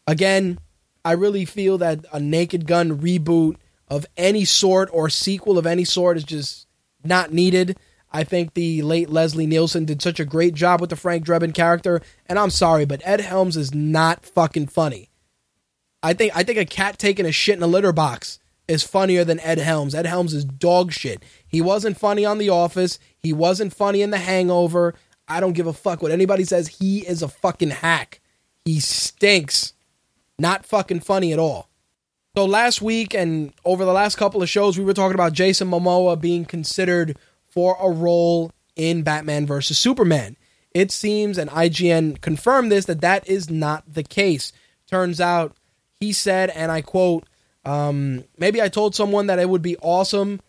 [0.07, 0.59] Again,
[1.03, 3.55] I really feel that a Naked Gun reboot
[3.87, 6.67] of any sort or sequel of any sort is just
[7.03, 7.77] not needed.
[8.11, 11.53] I think the late Leslie Nielsen did such a great job with the Frank Drebin
[11.53, 15.09] character, and I'm sorry, but Ed Helms is not fucking funny.
[16.03, 19.23] I think I think a cat taking a shit in a litter box is funnier
[19.23, 19.93] than Ed Helms.
[19.93, 21.23] Ed Helms is dog shit.
[21.47, 22.99] He wasn't funny on The Office.
[23.17, 24.95] He wasn't funny in The Hangover.
[25.27, 26.79] I don't give a fuck what anybody says.
[26.79, 28.21] He is a fucking hack.
[28.65, 29.73] He stinks.
[30.41, 31.69] Not fucking funny at all.
[32.35, 35.69] So last week and over the last couple of shows, we were talking about Jason
[35.69, 40.37] Momoa being considered for a role in Batman versus Superman.
[40.73, 44.51] It seems, and IGN confirmed this, that that is not the case.
[44.89, 45.55] Turns out,
[45.99, 47.27] he said, and I quote,
[47.63, 50.39] um, maybe I told someone that it would be awesome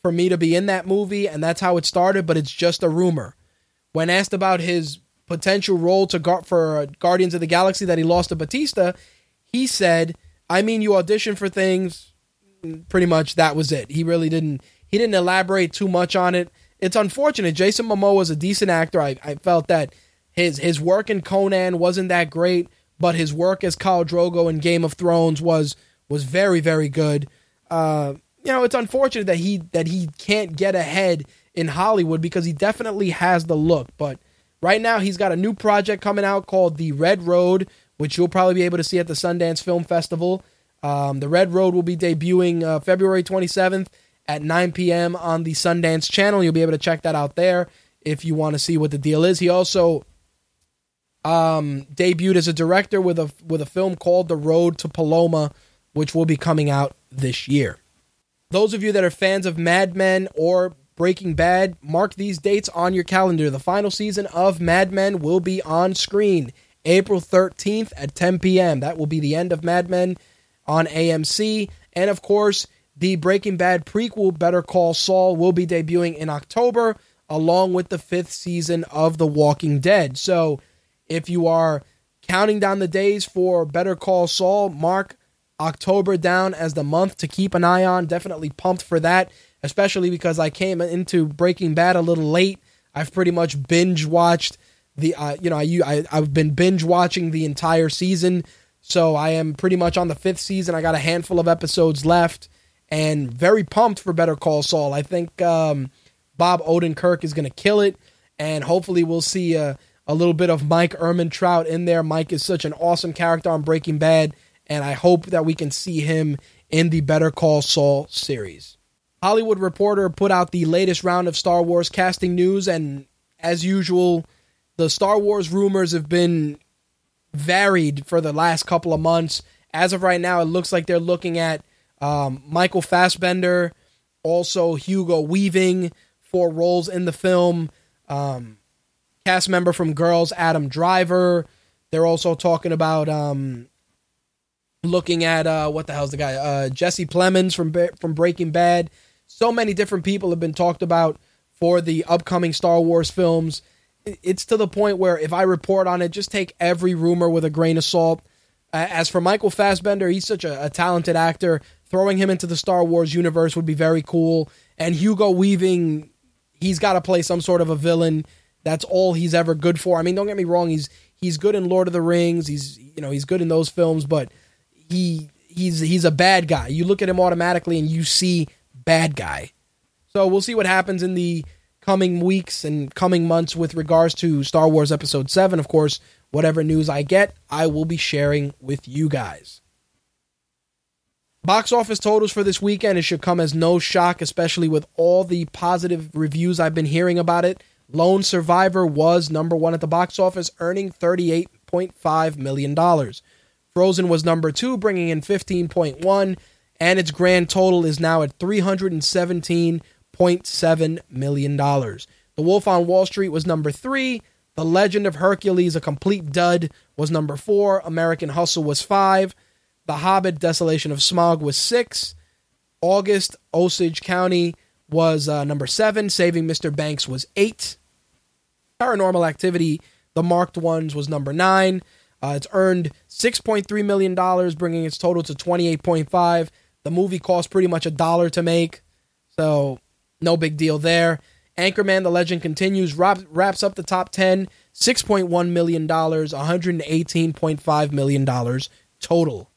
[0.00, 2.82] for me to be in that movie, and that's how it started, but it's just
[2.82, 3.36] a rumor.
[3.92, 8.04] When asked about his potential role to guard for Guardians of the Galaxy that he
[8.04, 8.92] lost to Batista,
[9.54, 10.16] he said,
[10.50, 12.12] "I mean, you audition for things."
[12.88, 13.90] Pretty much, that was it.
[13.90, 14.62] He really didn't.
[14.88, 16.50] He didn't elaborate too much on it.
[16.78, 17.54] It's unfortunate.
[17.54, 19.00] Jason Momoa was a decent actor.
[19.00, 19.94] I, I felt that
[20.32, 22.68] his his work in Conan wasn't that great,
[22.98, 25.76] but his work as Khal Drogo in Game of Thrones was
[26.08, 27.28] was very very good.
[27.70, 31.24] Uh, you know, it's unfortunate that he that he can't get ahead
[31.54, 33.88] in Hollywood because he definitely has the look.
[33.96, 34.18] But
[34.60, 38.28] right now, he's got a new project coming out called The Red Road, which you'll
[38.28, 40.42] probably be able to see at the Sundance Film Festival.
[40.82, 43.86] Um, the Red Road will be debuting uh, February 27th
[44.26, 45.16] at 9 p.m.
[45.16, 46.42] on the Sundance channel.
[46.42, 47.68] You'll be able to check that out there
[48.02, 49.38] if you want to see what the deal is.
[49.38, 50.04] He also
[51.24, 55.52] um, debuted as a director with a with a film called The Road to Paloma,
[55.92, 57.78] which will be coming out this year.
[58.50, 62.68] Those of you that are fans of Mad Men or Breaking Bad, mark these dates
[62.68, 63.50] on your calendar.
[63.50, 66.52] The final season of Mad Men will be on screen
[66.84, 68.80] April 13th at 10 p.m.
[68.80, 70.16] That will be the end of Mad Men
[70.66, 71.70] on AMC.
[71.92, 76.96] And of course, the Breaking Bad prequel, Better Call Saul, will be debuting in October,
[77.28, 80.16] along with the fifth season of The Walking Dead.
[80.16, 80.60] So
[81.06, 81.82] if you are
[82.22, 85.16] counting down the days for Better Call Saul, mark
[85.60, 88.06] October down as the month to keep an eye on.
[88.06, 89.30] Definitely pumped for that,
[89.62, 92.58] especially because I came into Breaking Bad a little late.
[92.94, 94.58] I've pretty much binge watched
[94.96, 98.44] the uh, you know I, I I've been binge watching the entire season,
[98.80, 100.74] so I am pretty much on the fifth season.
[100.74, 102.48] I got a handful of episodes left,
[102.88, 104.92] and very pumped for Better Call Saul.
[104.92, 105.90] I think um,
[106.36, 107.96] Bob Odenkirk is going to kill it,
[108.38, 112.02] and hopefully we'll see a, a little bit of Mike Ehrmantraut in there.
[112.02, 114.34] Mike is such an awesome character on Breaking Bad,
[114.66, 116.38] and I hope that we can see him
[116.70, 118.76] in the Better Call Saul series.
[119.22, 123.06] Hollywood Reporter put out the latest round of Star Wars casting news, and
[123.38, 124.24] as usual,
[124.76, 126.58] the Star Wars rumors have been
[127.32, 129.42] varied for the last couple of months.
[129.72, 131.64] As of right now, it looks like they're looking at
[132.00, 133.72] um, Michael Fassbender,
[134.22, 137.70] also Hugo Weaving for roles in the film.
[138.08, 138.58] Um,
[139.24, 141.46] cast member from Girls, Adam Driver.
[141.90, 143.68] They're also talking about um,
[144.82, 146.34] looking at uh, what the hell's the guy?
[146.34, 148.90] Uh, Jesse Plemons from from Breaking Bad.
[149.26, 151.18] So many different people have been talked about
[151.52, 153.62] for the upcoming Star Wars films.
[154.06, 157.44] It's to the point where if I report on it, just take every rumor with
[157.44, 158.20] a grain of salt.
[158.72, 161.60] As for Michael Fassbender, he's such a, a talented actor.
[161.86, 164.50] Throwing him into the Star Wars universe would be very cool.
[164.76, 166.10] And Hugo Weaving,
[166.60, 168.26] he's got to play some sort of a villain.
[168.64, 169.98] That's all he's ever good for.
[169.98, 172.46] I mean, don't get me wrong, he's he's good in Lord of the Rings.
[172.46, 174.32] He's you know he's good in those films, but
[174.70, 176.68] he he's he's a bad guy.
[176.68, 179.52] You look at him automatically and you see bad guy.
[180.08, 181.44] So we'll see what happens in the
[181.84, 185.58] coming weeks and coming months with regards to Star Wars Episode 7.
[185.58, 189.60] Of course, whatever news I get, I will be sharing with you guys.
[191.42, 195.24] Box office totals for this weekend, it should come as no shock, especially with all
[195.24, 197.62] the positive reviews I've been hearing about it.
[197.92, 202.74] Lone Survivor was number one at the box office, earning $38.5 million.
[203.74, 206.38] Frozen was number two, bringing in 15.1,
[206.80, 208.38] and its grand total is now at
[210.16, 211.56] $317.7 million.
[211.56, 214.22] The Wolf on Wall Street was number three.
[214.56, 217.80] The Legend of Hercules, a complete dud, was number four.
[217.84, 219.34] American Hustle was five.
[219.86, 222.14] The Hobbit, Desolation of Smaug was six.
[222.80, 224.54] August, Osage County
[224.88, 226.08] was uh, number seven.
[226.08, 226.74] Saving Mr.
[226.74, 227.76] Banks was eight.
[228.80, 229.80] Paranormal Activity,
[230.14, 231.82] The Marked Ones, was number nine.
[232.22, 234.14] Uh, it's earned $6.3 million,
[234.56, 236.48] bringing its total to 28.5.
[236.82, 238.82] The movie cost pretty much a dollar to make,
[239.38, 239.78] so
[240.24, 241.20] no big deal there.
[241.56, 248.60] Anchorman: The Legend Continues wrap, wraps up the top 10, $6.1 million, $118.5 million
[249.00, 249.50] total.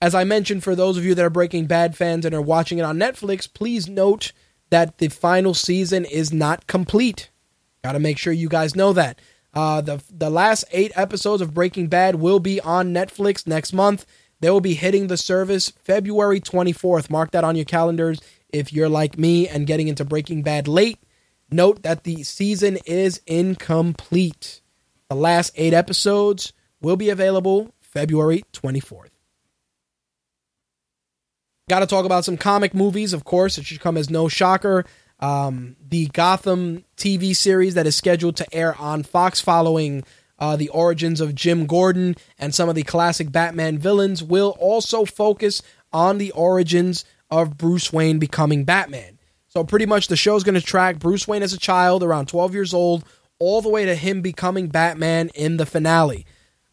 [0.00, 2.78] As I mentioned, for those of you that are Breaking Bad fans and are watching
[2.78, 4.32] it on Netflix, please note
[4.70, 7.30] that the final season is not complete.
[7.82, 9.18] Got to make sure you guys know that.
[9.54, 14.04] Uh, the the last eight episodes of Breaking Bad will be on Netflix next month.
[14.40, 17.08] They will be hitting the service February 24th.
[17.08, 20.98] Mark that on your calendars if you're like me and getting into Breaking Bad late.
[21.50, 24.60] Note that the season is incomplete.
[25.08, 29.10] The last eight episodes will be available February 24th.
[31.68, 33.58] Got to talk about some comic movies, of course.
[33.58, 34.84] It should come as no shocker.
[35.18, 40.04] Um, the Gotham TV series that is scheduled to air on Fox following
[40.38, 45.04] uh, the origins of Jim Gordon and some of the classic Batman villains will also
[45.04, 49.18] focus on the origins of Bruce Wayne becoming Batman.
[49.48, 52.52] So, pretty much the show's going to track Bruce Wayne as a child, around 12
[52.54, 53.04] years old,
[53.38, 56.26] all the way to him becoming Batman in the finale.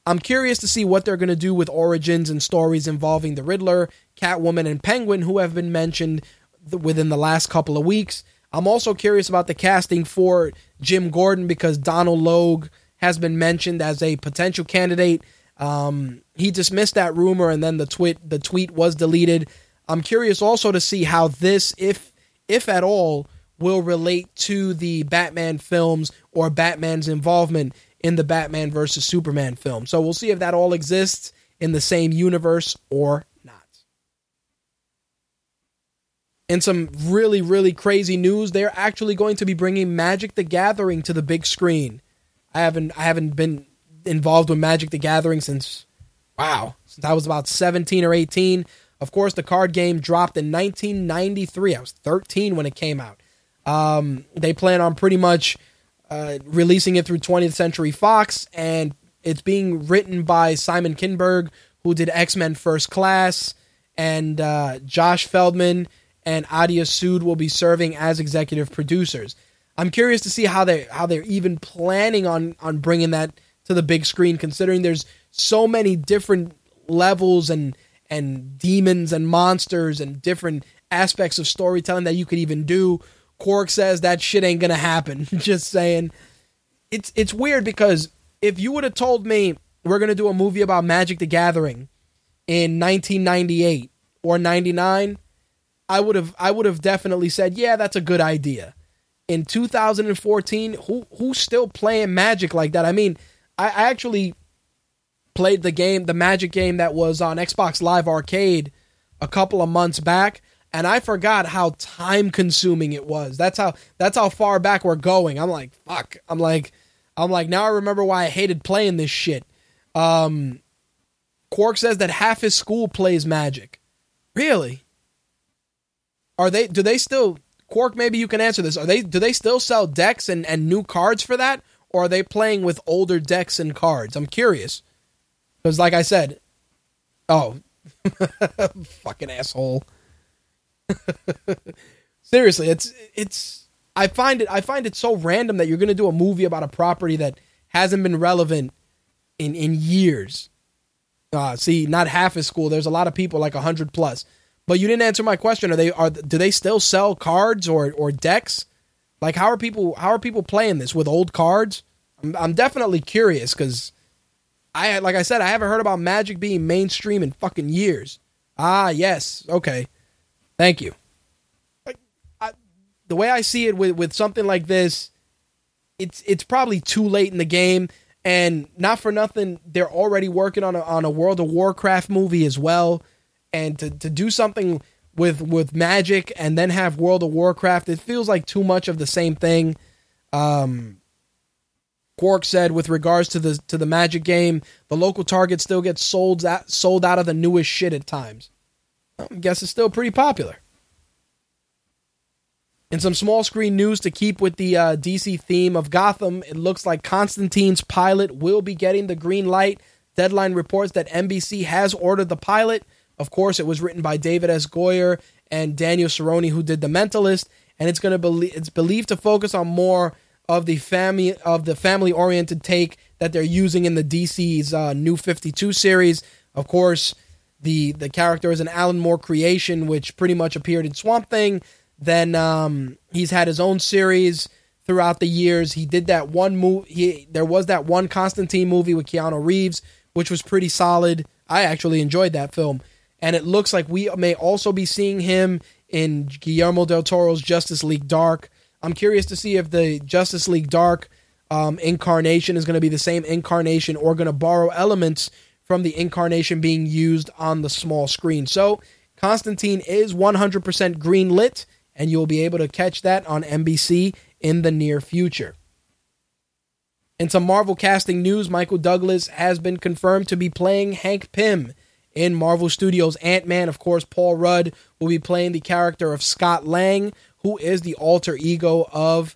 [0.06, 3.44] I'm curious to see what they're going to do with origins and stories involving the
[3.44, 6.24] Riddler, Catwoman, and Penguin, who have been mentioned
[6.72, 8.24] within the last couple of weeks.
[8.52, 10.52] I'm also curious about the casting for
[10.82, 12.68] Jim Gordon because Donal Logue
[12.98, 15.24] has been mentioned as a potential candidate.
[15.58, 19.50] Um, he dismissed that rumor, and then the tweet the tweet was deleted.
[19.88, 22.14] I'm curious also to see how this, if
[22.48, 23.28] if at all,
[23.60, 29.86] will relate to the Batman films or Batman's involvement in the Batman versus Superman film.
[29.86, 33.56] So we'll see if that all exists in the same universe or not.
[36.50, 41.02] In some really, really crazy news, they're actually going to be bringing Magic the Gathering
[41.04, 42.02] to the big screen.
[42.54, 43.66] I haven't I haven't been
[44.06, 45.86] involved with Magic the Gathering since
[46.38, 48.66] wow, since I was about 17 or 18.
[49.04, 51.76] Of course, the card game dropped in 1993.
[51.76, 53.20] I was 13 when it came out.
[53.66, 55.58] Um, they plan on pretty much
[56.10, 61.50] uh, releasing it through 20th Century Fox, and it's being written by Simon Kinberg,
[61.84, 63.56] who did X Men First Class,
[63.98, 65.90] and uh, Josh Feldman
[66.26, 69.36] and Aditya Sood will be serving as executive producers.
[69.78, 73.74] I'm curious to see how they how they're even planning on on bringing that to
[73.74, 76.56] the big screen, considering there's so many different
[76.88, 77.76] levels and
[78.14, 83.00] and demons and monsters and different aspects of storytelling that you could even do.
[83.40, 85.26] Quark says that shit ain't gonna happen.
[85.38, 86.12] Just saying.
[86.92, 88.10] It's it's weird because
[88.42, 91.90] if you would have told me we're gonna do a movie about Magic the Gathering
[92.46, 93.90] in 1998
[94.22, 95.18] or 99,
[95.90, 98.76] I would have I would have definitely said, yeah, that's a good idea.
[99.28, 102.86] In 2014, who who's still playing Magic like that?
[102.86, 103.18] I mean,
[103.58, 104.36] I, I actually
[105.34, 108.72] played the game, the Magic game that was on Xbox Live Arcade
[109.22, 110.42] a couple of months back,
[110.74, 113.38] and I forgot how time consuming it was.
[113.38, 115.40] That's how that's how far back we're going.
[115.40, 116.18] I'm like, fuck.
[116.28, 116.72] I'm like
[117.16, 119.46] I'm like now I remember why I hated playing this shit.
[119.96, 120.60] Um
[121.52, 123.80] Quark says that half his school plays Magic.
[124.36, 124.84] Really?
[126.40, 127.38] Are they do they still
[127.68, 128.76] Quark maybe you can answer this.
[128.76, 132.10] Are they do they still sell decks and and new cards for that or are
[132.10, 134.16] they playing with older decks and cards?
[134.16, 134.82] I'm curious.
[135.64, 136.40] Cuz like I said,
[137.30, 137.58] oh,
[138.86, 139.84] fucking asshole.
[142.22, 146.08] Seriously, it's it's I find it I find it so random that you're to do
[146.08, 148.74] a movie about a property that hasn't been relevant
[149.38, 150.50] in in years.
[151.32, 152.70] Uh, see, not half as school.
[152.70, 154.24] There's a lot of people like 100 plus.
[154.68, 155.72] But you didn't answer my question.
[155.72, 158.66] Are they are do they still sell cards or or decks?
[159.22, 161.84] Like how are people how are people playing this with old cards?
[162.24, 163.92] I'm, I'm definitely curious cuz
[164.76, 168.20] I like I said I haven't heard about Magic being mainstream in fucking years.
[168.58, 169.46] Ah, yes.
[169.50, 169.88] Okay.
[170.58, 170.94] Thank you.
[171.88, 171.94] I,
[172.40, 172.52] I,
[173.08, 175.12] the way I see it with with something like this,
[176.00, 177.90] it's it's probably too late in the game,
[178.26, 182.46] and not for nothing, they're already working on a on a World of Warcraft movie
[182.46, 183.04] as well,
[183.52, 184.82] and to to do something
[185.16, 188.98] with with Magic and then have World of Warcraft, it feels like too much of
[188.98, 189.76] the same thing.
[190.32, 190.98] Um,
[192.18, 196.04] Quark said with regards to the to the Magic game, the local Target still gets
[196.04, 198.50] sold out, sold out of the newest shit at times.
[199.18, 200.58] I guess it's still pretty popular.
[202.92, 206.56] In some small screen news to keep with the uh, DC theme of Gotham, it
[206.56, 209.82] looks like Constantine's pilot will be getting the green light.
[210.16, 212.84] Deadline reports that NBC has ordered the pilot.
[213.18, 214.68] Of course, it was written by David S.
[214.68, 215.20] Goyer
[215.50, 217.48] and Daniel Cerone, who did The Mentalist,
[217.80, 220.14] and it's going to be it's believed to focus on more
[220.50, 224.94] of the family of the family oriented take that they're using in the DC's uh,
[224.94, 226.22] New Fifty Two series.
[226.54, 227.16] Of course,
[227.62, 231.62] the the character is an Alan Moore creation, which pretty much appeared in Swamp Thing.
[231.98, 234.50] Then um, he's had his own series
[234.86, 235.74] throughout the years.
[235.74, 237.28] He did that one movie.
[237.32, 239.82] There was that one Constantine movie with Keanu Reeves,
[240.14, 241.26] which was pretty solid.
[241.48, 242.82] I actually enjoyed that film,
[243.22, 247.84] and it looks like we may also be seeing him in Guillermo del Toro's Justice
[247.84, 248.50] League Dark.
[248.84, 251.10] I'm curious to see if the Justice League Dark
[251.50, 255.32] um, incarnation is going to be the same incarnation or going to borrow elements
[255.64, 258.46] from the incarnation being used on the small screen.
[258.46, 258.82] So
[259.16, 264.64] Constantine is 100% green lit, and you'll be able to catch that on NBC in
[264.64, 265.56] the near future.
[267.20, 271.74] In some Marvel casting news, Michael Douglas has been confirmed to be playing Hank Pym
[272.14, 273.70] in Marvel Studios' Ant Man.
[273.70, 277.14] Of course, Paul Rudd will be playing the character of Scott Lang,
[277.44, 279.36] who is the alter ego of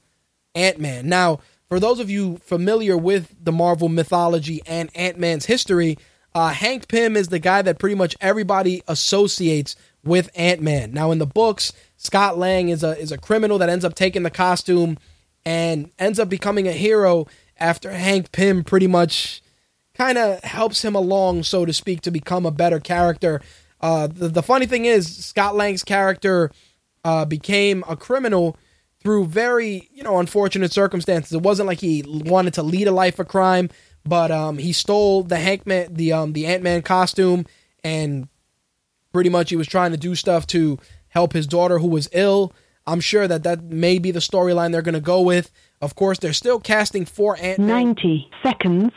[0.55, 1.07] Ant Man.
[1.07, 5.97] Now, for those of you familiar with the Marvel mythology and Ant Man's history,
[6.33, 10.93] uh, Hank Pym is the guy that pretty much everybody associates with Ant Man.
[10.93, 14.23] Now, in the books, Scott Lang is a is a criminal that ends up taking
[14.23, 14.97] the costume
[15.45, 17.27] and ends up becoming a hero
[17.57, 19.41] after Hank Pym pretty much
[19.95, 23.41] kind of helps him along, so to speak, to become a better character.
[23.81, 26.51] Uh, the, the funny thing is, Scott Lang's character
[27.07, 28.57] uh, became a criminal
[28.99, 31.31] through very, you know, unfortunate circumstances.
[31.31, 33.69] It wasn't like he wanted to lead a life of crime,
[34.05, 37.45] but um, he stole the Hank Man, the um, the Ant Man costume,
[37.81, 38.27] and
[39.13, 42.51] pretty much he was trying to do stuff to help his daughter who was ill.
[42.85, 45.49] I'm sure that that may be the storyline they're going to go with.
[45.81, 47.67] Of course, they're still casting for Ant Man.
[47.67, 48.91] 90 seconds.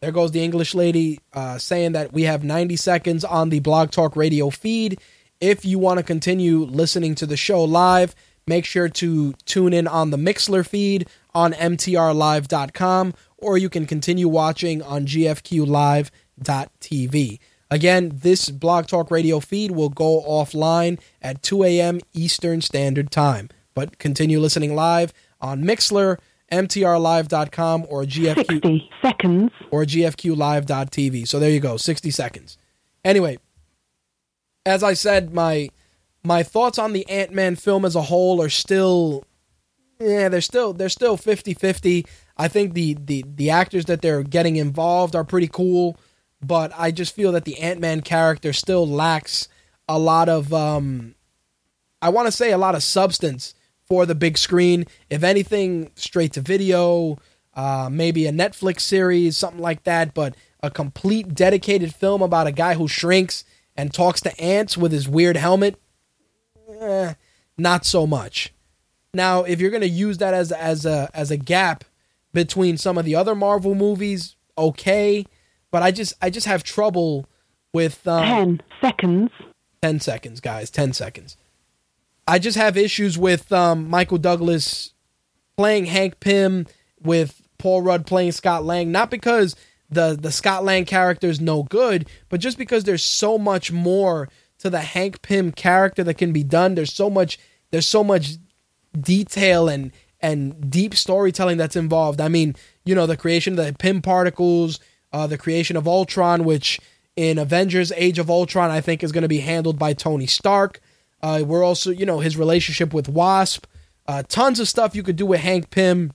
[0.00, 3.92] There goes the English lady uh, saying that we have 90 seconds on the Blog
[3.92, 5.00] Talk Radio feed.
[5.42, 8.14] If you want to continue listening to the show live,
[8.46, 14.28] make sure to tune in on the Mixlr feed on mtrlive.com, or you can continue
[14.28, 16.10] watching on gfqlive.tv.
[17.72, 21.98] Again, this Blog Talk Radio feed will go offline at 2 a.m.
[22.12, 26.18] Eastern Standard Time, but continue listening live on Mixlr,
[26.52, 29.50] mtrlive.com, or GFQ 60 seconds.
[29.72, 31.26] or gfqlive.tv.
[31.26, 32.58] So there you go, 60 seconds.
[33.04, 33.38] Anyway,
[34.64, 35.70] as I said, my
[36.24, 39.24] my thoughts on the Ant-Man film as a whole are still
[40.00, 42.06] yeah, they're still they're still 50-50.
[42.36, 45.98] I think the the the actors that they're getting involved are pretty cool,
[46.40, 49.48] but I just feel that the Ant-Man character still lacks
[49.88, 51.14] a lot of um
[52.00, 54.86] I want to say a lot of substance for the big screen.
[55.08, 57.18] If anything, straight to video,
[57.54, 60.14] uh, maybe a Netflix series, something like that.
[60.14, 63.44] But a complete dedicated film about a guy who shrinks
[63.76, 65.80] and talks to ants with his weird helmet,
[66.80, 67.14] eh,
[67.56, 68.52] not so much.
[69.14, 71.84] Now, if you're gonna use that as as a as a gap
[72.32, 75.26] between some of the other Marvel movies, okay.
[75.70, 77.26] But I just I just have trouble
[77.72, 79.30] with um, 10 seconds.
[79.82, 80.70] 10 seconds, guys.
[80.70, 81.36] 10 seconds.
[82.26, 84.92] I just have issues with um, Michael Douglas
[85.56, 86.66] playing Hank Pym
[87.02, 88.92] with Paul Rudd playing Scott Lang.
[88.92, 89.56] Not because
[89.92, 94.28] the the Scott Lang character is no good, but just because there's so much more
[94.58, 96.74] to the Hank Pym character that can be done.
[96.74, 97.38] There's so much
[97.70, 98.36] there's so much
[98.98, 102.20] detail and and deep storytelling that's involved.
[102.20, 102.54] I mean,
[102.84, 104.78] you know, the creation of the Pym particles,
[105.12, 106.80] uh, the creation of Ultron, which
[107.16, 110.80] in Avengers Age of Ultron, I think is going to be handled by Tony Stark.
[111.20, 113.66] Uh, we're also, you know, his relationship with Wasp.
[114.06, 116.12] Uh, tons of stuff you could do with Hank Pym.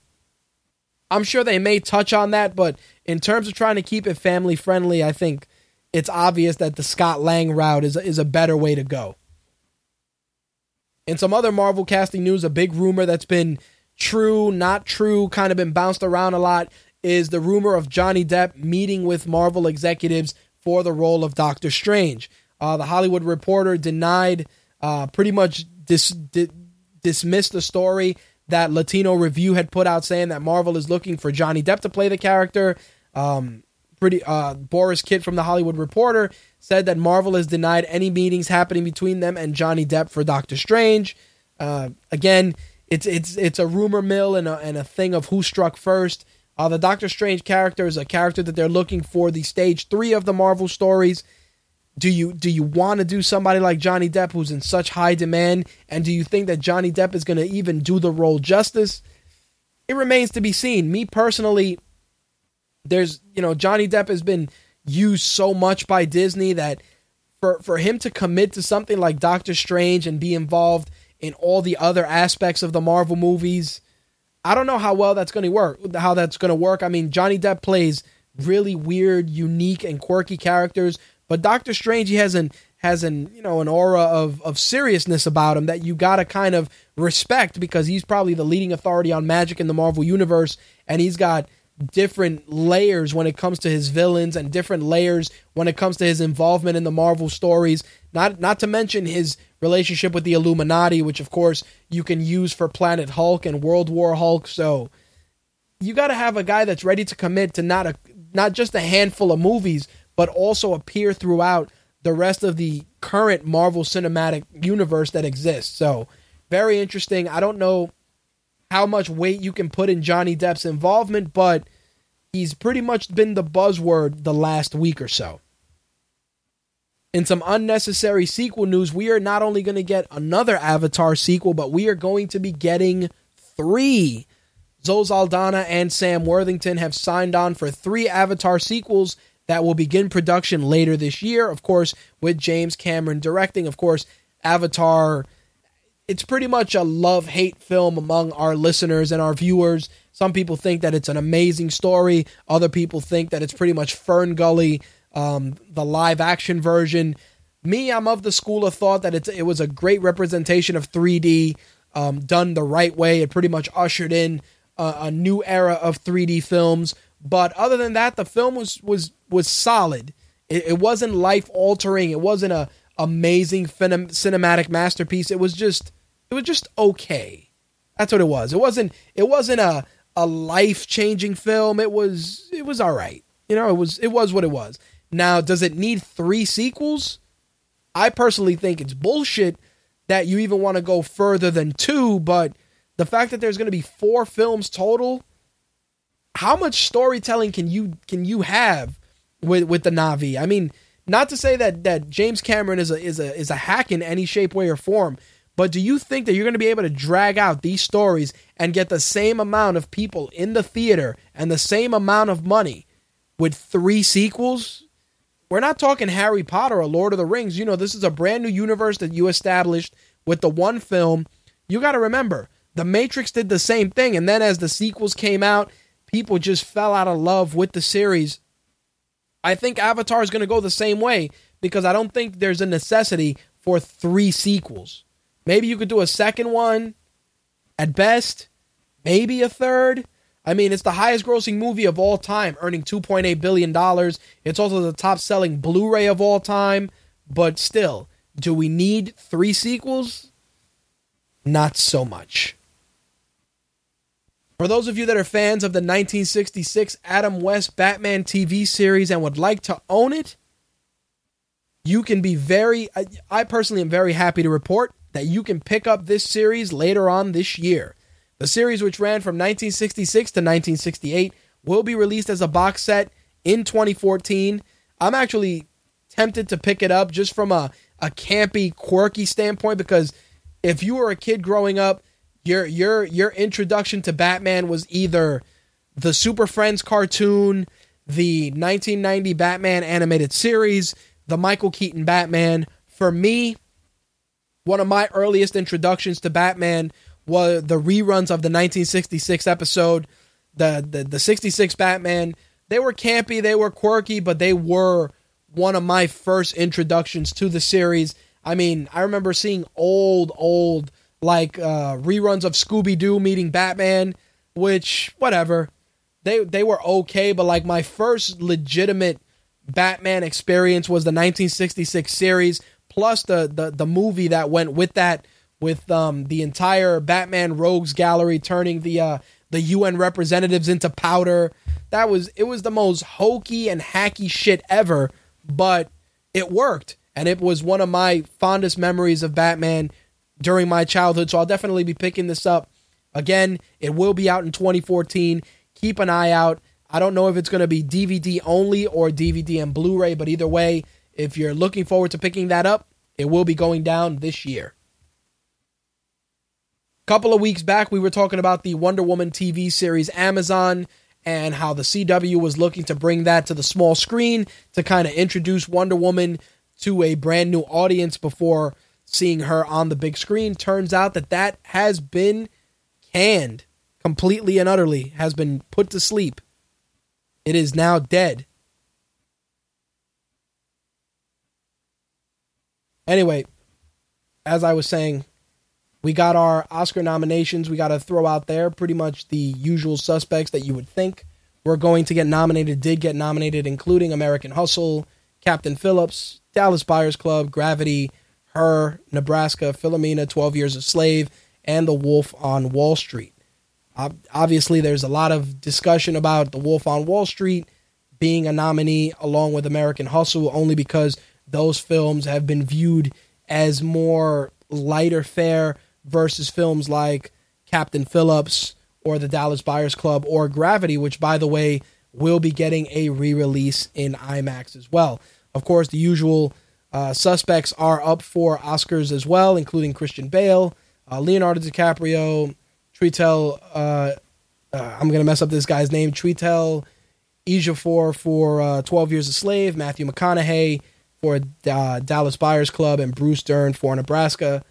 [1.10, 4.18] I'm sure they may touch on that, but in terms of trying to keep it
[4.18, 5.48] family friendly, I think
[5.94, 9.16] it's obvious that the Scott Lang route is is a better way to go.
[11.08, 13.58] In some other Marvel casting news, a big rumor that's been
[13.98, 16.72] true, not true, kind of been bounced around a lot
[17.02, 21.72] is the rumor of Johnny Depp meeting with Marvel executives for the role of Doctor
[21.72, 22.30] Strange.
[22.60, 24.48] Uh, the Hollywood Reporter denied,
[24.82, 26.50] uh, pretty much dis- di-
[27.02, 28.18] dismissed the story
[28.50, 31.90] that Latino Review had put out saying that Marvel is looking for Johnny Depp to
[31.90, 32.76] play the character.
[33.18, 33.64] Um,
[34.00, 36.30] pretty uh, Borys Kit from the Hollywood Reporter
[36.60, 40.56] said that Marvel has denied any meetings happening between them and Johnny Depp for Doctor
[40.56, 41.18] Strange.
[41.60, 42.56] Uh, again,
[42.88, 46.26] it's it's it's a rumor mill and a, and a thing of who struck first.
[46.58, 50.14] Uh, the Doctor Strange character is a character that they're looking for the stage three
[50.14, 51.24] of the Marvel stories.
[51.98, 55.16] Do you do you want to do somebody like Johnny Depp who's in such high
[55.16, 58.38] demand, and do you think that Johnny Depp is going to even do the role
[58.38, 59.02] justice?
[59.88, 60.92] It remains to be seen.
[60.92, 61.80] Me personally,
[62.90, 64.50] there's you know Johnny Depp has been
[64.86, 66.82] used so much by Disney that
[67.42, 71.62] for for him to commit to something like Doctor Strange and be involved in all
[71.62, 73.82] the other aspects of the Marvel movies,
[74.44, 75.96] I don't know how well that's going to work.
[75.96, 76.84] How that's going to work.
[76.84, 78.04] I mean, Johnny Depp plays
[78.38, 83.42] really weird, unique, and quirky characters, but Doctor Strange he has an has an you
[83.42, 87.60] know an aura of of seriousness about him that you got to kind of respect
[87.60, 90.58] because he's probably the leading authority on magic in the Marvel universe,
[90.88, 91.50] and he's got
[91.92, 96.06] different layers when it comes to his villains and different layers when it comes to
[96.06, 97.84] his involvement in the Marvel stories.
[98.14, 102.54] Not not to mention his relationship with the Illuminati, which of course you can use
[102.54, 104.48] for Planet Hulk and World War Hulk.
[104.48, 104.90] So
[105.80, 107.96] you got to have a guy that's ready to commit to not a
[108.34, 111.72] not just a handful of movies, but also appear throughout
[112.04, 115.76] the rest of the current Marvel Cinematic Universe that exists.
[115.76, 116.08] So
[116.50, 117.28] very interesting.
[117.28, 117.92] I don't know
[118.72, 121.68] how much weight you can put in Johnny Depp's involvement, but
[122.34, 125.42] he's pretty much been the buzzword the last week or so.
[127.14, 131.54] In some unnecessary sequel news, we are not only going to get another Avatar sequel,
[131.54, 134.28] but we are going to be getting three.
[134.86, 139.16] Zoe Saldana and Sam Worthington have signed on for three Avatar sequels
[139.48, 141.50] that will begin production later this year.
[141.50, 143.66] Of course, with James Cameron directing.
[143.66, 144.06] Of course,
[144.44, 145.26] Avatar
[146.08, 149.90] it's pretty much a love hate film among our listeners and our viewers.
[150.14, 152.26] Some people think that it's an amazing story.
[152.48, 154.82] Other people think that it's pretty much Fern Gully,
[155.14, 157.16] um, the live action version.
[157.64, 160.90] Me, I'm of the school of thought that it's it was a great representation of
[160.92, 161.58] 3D
[161.94, 163.22] um, done the right way.
[163.22, 164.42] It pretty much ushered in
[164.78, 166.96] a, a new era of 3D films.
[167.20, 170.14] But other than that, the film was was was solid.
[170.48, 172.12] It, it wasn't life altering.
[172.12, 175.30] It wasn't a amazing fin- cinematic masterpiece.
[175.30, 175.92] It was just
[176.30, 177.50] it was just okay.
[177.98, 178.54] That's what it was.
[178.54, 181.80] It wasn't it wasn't a a life changing film.
[181.80, 183.24] It was it was all right.
[183.50, 184.80] You know, it was it was what it was.
[185.12, 187.20] Now, does it need three sequels?
[187.96, 189.58] I personally think it's bullshit
[190.08, 192.56] that you even want to go further than two, but
[192.98, 195.24] the fact that there's going to be four films total,
[196.36, 199.00] how much storytelling can you can you have
[199.42, 200.40] with with the Navi?
[200.40, 200.72] I mean,
[201.08, 204.02] not to say that that James Cameron is a is a is a hack in
[204.02, 205.18] any shape, way, or form,
[205.58, 208.32] but do you think that you're going to be able to drag out these stories
[208.58, 212.46] and get the same amount of people in the theater and the same amount of
[212.46, 212.86] money
[213.40, 214.84] with three sequels?
[215.50, 217.58] We're not talking Harry Potter or Lord of the Rings.
[217.58, 219.96] You know, this is a brand new universe that you established
[220.28, 221.26] with the one film.
[221.68, 224.16] You got to remember, The Matrix did the same thing.
[224.16, 225.72] And then as the sequels came out,
[226.06, 228.42] people just fell out of love with the series.
[229.44, 231.30] I think Avatar is going to go the same way
[231.62, 235.06] because I don't think there's a necessity for three sequels.
[235.48, 236.94] Maybe you could do a second one
[237.80, 238.50] at best,
[239.06, 240.04] maybe a third.
[240.44, 243.72] I mean, it's the highest grossing movie of all time, earning $2.8 billion.
[244.44, 246.92] It's also the top selling Blu ray of all time.
[247.30, 250.34] But still, do we need three sequels?
[251.46, 252.58] Not so much.
[254.58, 259.10] For those of you that are fans of the 1966 Adam West Batman TV series
[259.10, 260.36] and would like to own it,
[261.86, 262.90] you can be very,
[263.32, 267.10] I personally am very happy to report that you can pick up this series later
[267.10, 267.96] on this year.
[268.38, 271.34] The series, which ran from 1966 to 1968,
[271.66, 273.12] will be released as a box set
[273.44, 274.62] in 2014.
[275.02, 275.66] I'm actually
[276.10, 280.14] tempted to pick it up just from a, a campy, quirky standpoint because
[280.62, 282.04] if you were a kid growing up,
[282.46, 285.42] your your your introduction to Batman was either
[285.96, 287.66] the Super Friends cartoon,
[288.06, 290.94] the 1990 Batman animated series,
[291.26, 292.68] the Michael Keaton Batman.
[292.86, 293.56] For me,
[294.68, 296.92] one of my earliest introductions to Batman
[297.26, 300.08] was the reruns of the 1966 episode,
[300.54, 302.36] the the, the 66 Batman.
[302.70, 305.10] They were campy, they were quirky, but they were
[305.54, 308.14] one of my first introductions to the series.
[308.44, 314.16] I mean, I remember seeing old, old like uh, reruns of Scooby Doo meeting Batman,
[314.54, 315.70] which whatever
[316.24, 319.20] they they were okay, but like my first legitimate
[319.70, 322.62] Batman experience was the 1966 series
[322.98, 325.28] plus the the the movie that went with that
[325.62, 329.18] with um the entire Batman Rogues gallery turning the uh
[329.52, 331.52] the UN representatives into powder.
[331.92, 335.12] That was it was the most hokey and hacky shit ever,
[335.46, 335.92] but
[336.34, 339.92] it worked and it was one of my fondest memories of Batman
[340.42, 341.30] during my childhood.
[341.30, 342.72] So I'll definitely be picking this up.
[343.14, 345.42] Again, it will be out in 2014.
[345.76, 346.62] Keep an eye out.
[346.90, 350.14] I don't know if it's going to be DVD only or DVD and Blu ray,
[350.14, 350.84] but either way,
[351.18, 352.88] if you're looking forward to picking that up,
[353.18, 354.74] it will be going down this year.
[357.04, 360.88] A couple of weeks back, we were talking about the Wonder Woman TV series Amazon
[361.26, 365.08] and how the CW was looking to bring that to the small screen to kind
[365.08, 366.40] of introduce Wonder Woman
[366.82, 370.56] to a brand new audience before seeing her on the big screen.
[370.56, 372.50] Turns out that that has been
[373.14, 373.66] canned
[374.02, 376.40] completely and utterly, has been put to sleep.
[377.46, 378.46] It is now dead.
[383.08, 383.46] Anyway,
[384.46, 385.26] as I was saying,
[386.04, 387.70] we got our Oscar nominations.
[387.70, 391.26] We got to throw out there pretty much the usual suspects that you would think
[391.66, 395.08] were going to get nominated, did get nominated, including American Hustle,
[395.42, 398.12] Captain Phillips, Dallas Buyers Club, Gravity,
[398.54, 401.30] Her, Nebraska, Philomena, 12 Years a Slave,
[401.66, 403.34] and The Wolf on Wall Street.
[404.34, 407.68] Obviously, there's a lot of discussion about The Wolf on Wall Street
[408.20, 411.18] being a nominee along with American Hustle only because
[411.48, 413.14] those films have been viewed
[413.48, 417.32] as more lighter fare versus films like
[417.66, 421.82] Captain Phillips or the Dallas Buyers Club or Gravity, which, by the way,
[422.14, 425.22] will be getting a re release in IMAX as well.
[425.54, 426.54] Of course, the usual
[426.92, 430.76] uh, suspects are up for Oscars as well, including Christian Bale,
[431.10, 432.56] uh, Leonardo DiCaprio,
[432.94, 433.60] Tritel.
[433.74, 434.14] Uh,
[434.74, 436.12] uh I'm going to mess up this guy's name.
[436.12, 436.86] Tritel
[437.46, 440.82] Ejiofor for uh, 12 Years a Slave, Matthew McConaughey
[441.22, 441.40] for
[441.70, 444.64] uh, Dallas Buyers Club, and Bruce Dern for Nebraska.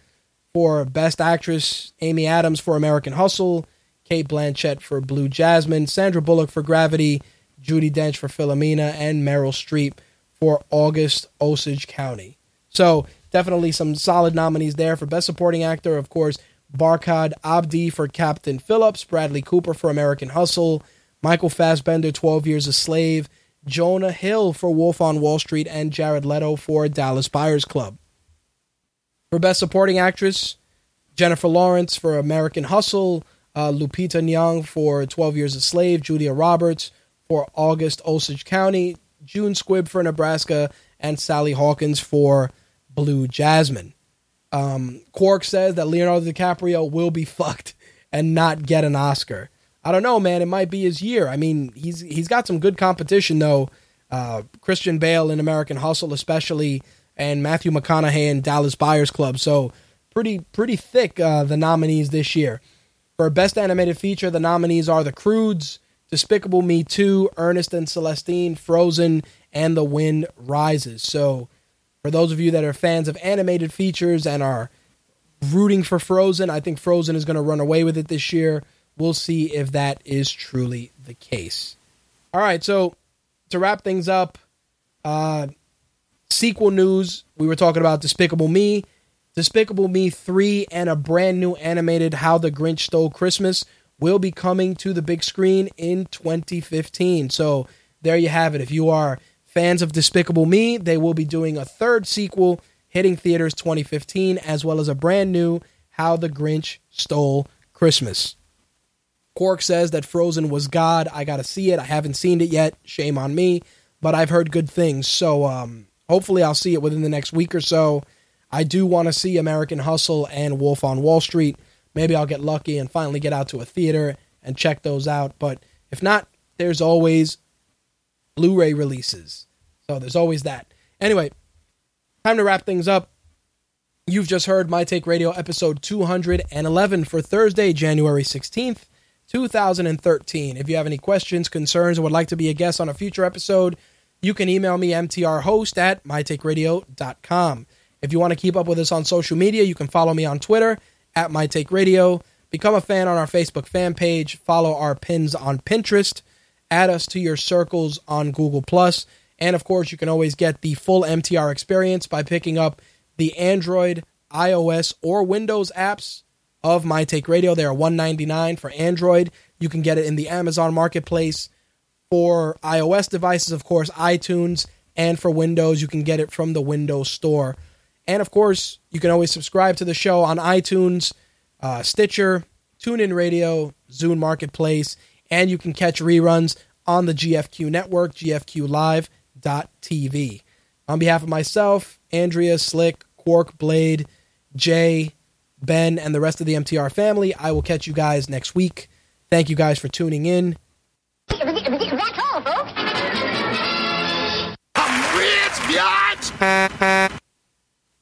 [0.55, 3.67] For Best Actress, Amy Adams for American Hustle,
[4.05, 7.21] Cate Blanchett for Blue Jasmine, Sandra Bullock for Gravity,
[7.61, 9.99] Judi Dench for Philomena, and Meryl Streep
[10.33, 12.39] for August Osage County.
[12.71, 15.99] So definitely some solid nominees there for Best Supporting Actor.
[15.99, 16.39] Of course,
[16.75, 20.83] Barkhad Abdi for Captain Phillips, Bradley Cooper for American Hustle,
[21.23, 23.29] Michael Fassbender, 12 Years a Slave,
[23.67, 27.99] Jonah Hill for Wolf on Wall Street, and Jared Leto for Dallas Buyers Club.
[29.31, 30.57] For Best Supporting Actress,
[31.15, 36.93] Jennifer Lawrence for American Hustle, uh, Lupita Nyong for 12 Years a Slave, Julia Roberts
[37.27, 40.71] for August Osage County, June Squibb for Nebraska,
[41.01, 42.51] and Sally Hawkins for
[42.89, 43.95] Blue Jasmine.
[44.53, 47.75] Um, Quark says that Leonardo DiCaprio will be fucked
[48.13, 49.51] and not get an Oscar.
[49.87, 50.43] I don't know, man.
[50.43, 51.29] It might be his year.
[51.29, 53.69] I mean, he's he's got some good competition though.
[54.11, 56.83] Uh, Christian Bale in American Hustle, especially,
[57.17, 59.39] and Matthew McConaughey in Dallas Buyers Club.
[59.39, 59.73] So
[60.13, 62.61] pretty pretty thick uh, the nominees this year.
[63.17, 65.79] For Best Animated Feature, the nominees are The Croods,
[66.11, 71.05] Despicable Me 2, Ernest and Celestine, Frozen, and The Wind Rises.
[71.05, 71.49] So,
[72.03, 74.69] for those of you that are fans of animated features and are
[75.53, 78.65] rooting for Frozen, I think Frozen is going to run away with it this year.
[78.97, 81.77] We'll see if that is truly the case.
[82.33, 82.95] All right, so
[83.51, 84.39] to wrap things up,
[85.05, 85.49] uh,
[86.31, 87.25] sequel news.
[87.37, 88.85] We were talking about Despicable Me,
[89.35, 93.65] Despicable Me 3, and a brand new animated How the Grinch Stole Christmas
[93.99, 97.31] will be coming to the big screen in 2015.
[97.31, 97.67] So
[98.03, 98.61] there you have it.
[98.61, 103.17] If you are fans of Despicable Me, they will be doing a third sequel hitting
[103.17, 105.61] theaters 2015, as well as a brand new
[105.91, 108.37] How the Grinch Stole Christmas.
[109.37, 111.09] Quark says that Frozen was God.
[111.13, 111.79] I got to see it.
[111.79, 112.75] I haven't seen it yet.
[112.85, 113.63] Shame on me,
[114.01, 115.07] but I've heard good things.
[115.07, 118.03] So um, hopefully I'll see it within the next week or so.
[118.51, 121.59] I do want to see American Hustle and Wolf on Wall Street.
[121.95, 125.35] Maybe I'll get lucky and finally get out to a theater and check those out.
[125.39, 127.39] But if not, there's always
[128.37, 129.47] Blu ray releases.
[129.87, 130.73] So there's always that.
[131.01, 131.31] Anyway,
[132.25, 133.11] time to wrap things up.
[134.07, 138.85] You've just heard My Take Radio episode 211 for Thursday, January 16th,
[139.29, 140.57] 2013.
[140.57, 142.95] If you have any questions, concerns, or would like to be a guest on a
[142.95, 143.77] future episode,
[144.23, 147.67] you can email me mtrhost at mytakeradio.com.
[148.03, 150.25] If you want to keep up with us on social media, you can follow me
[150.25, 150.79] on Twitter
[151.15, 152.23] at mytakeradio.
[152.51, 154.37] Become a fan on our Facebook fan page.
[154.37, 156.23] Follow our pins on Pinterest.
[156.71, 159.07] Add us to your circles on Google Plus,
[159.39, 162.83] and of course, you can always get the full MTR experience by picking up
[163.17, 166.23] the Android, iOS, or Windows apps
[166.67, 167.55] of My Take Radio.
[167.55, 169.31] They are 199 for Android.
[169.61, 171.49] You can get it in the Amazon Marketplace.
[172.11, 176.61] For iOS devices, of course, iTunes, and for Windows, you can get it from the
[176.61, 177.55] Windows Store.
[178.09, 181.13] And of course, you can always subscribe to the show on iTunes,
[181.61, 182.45] uh, Stitcher,
[182.81, 184.97] TuneIn Radio, Zune Marketplace,
[185.31, 189.11] and you can catch reruns on the GFQ network, gfqlive.tv.
[190.89, 194.07] On behalf of myself, Andrea, Slick, Quark, Blade,
[194.55, 195.16] Jay,
[195.61, 198.89] Ben, and the rest of the MTR family, I will catch you guys next week.
[199.31, 200.57] Thank you guys for tuning in.
[201.29, 202.73] That's all, folks.
[204.75, 205.47] I'm rich!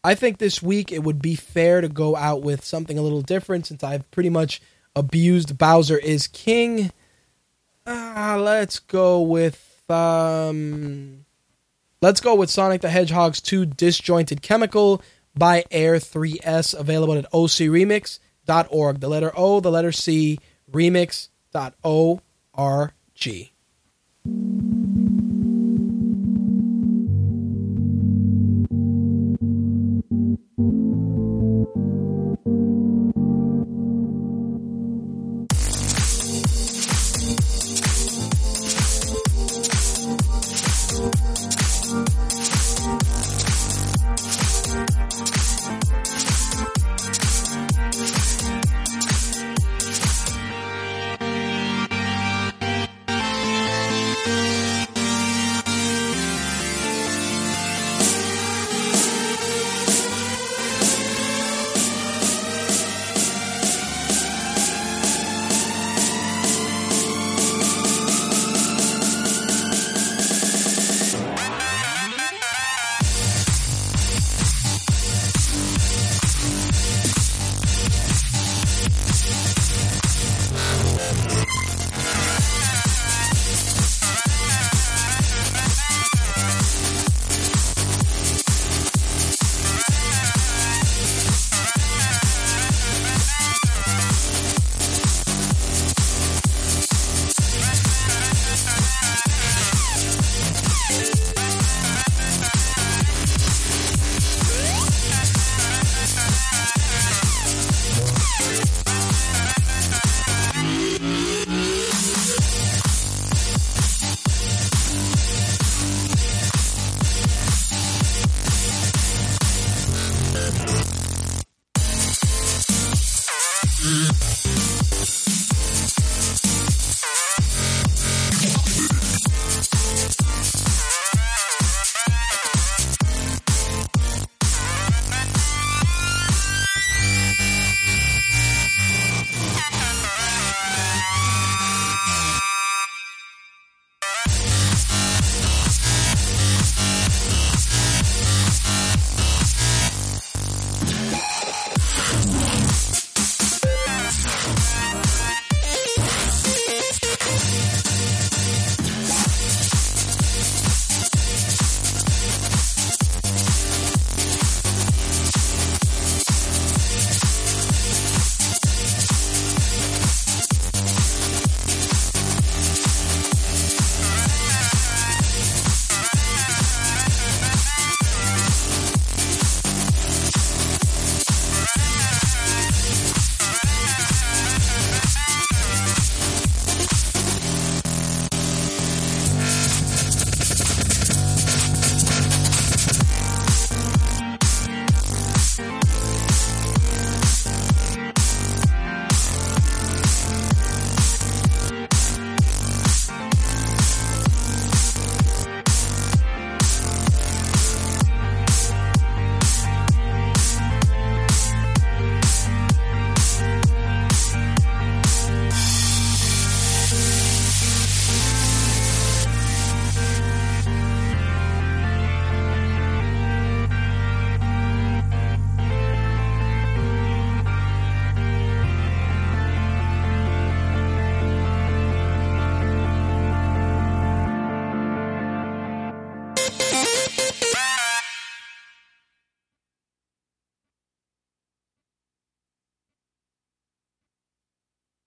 [0.07, 3.23] I think this week it would be fair to go out with something a little
[3.23, 4.61] different since I've pretty much
[4.95, 6.93] abused Bowser is King.
[7.87, 11.25] Uh, let's go with um
[12.03, 15.03] let's go with Sonic the Hedgehog's 2 Disjointed Chemical
[15.37, 19.01] by Air 3S available at ocremix.org.
[19.01, 20.39] The letter O, the letter C,
[20.71, 22.21] remix.org.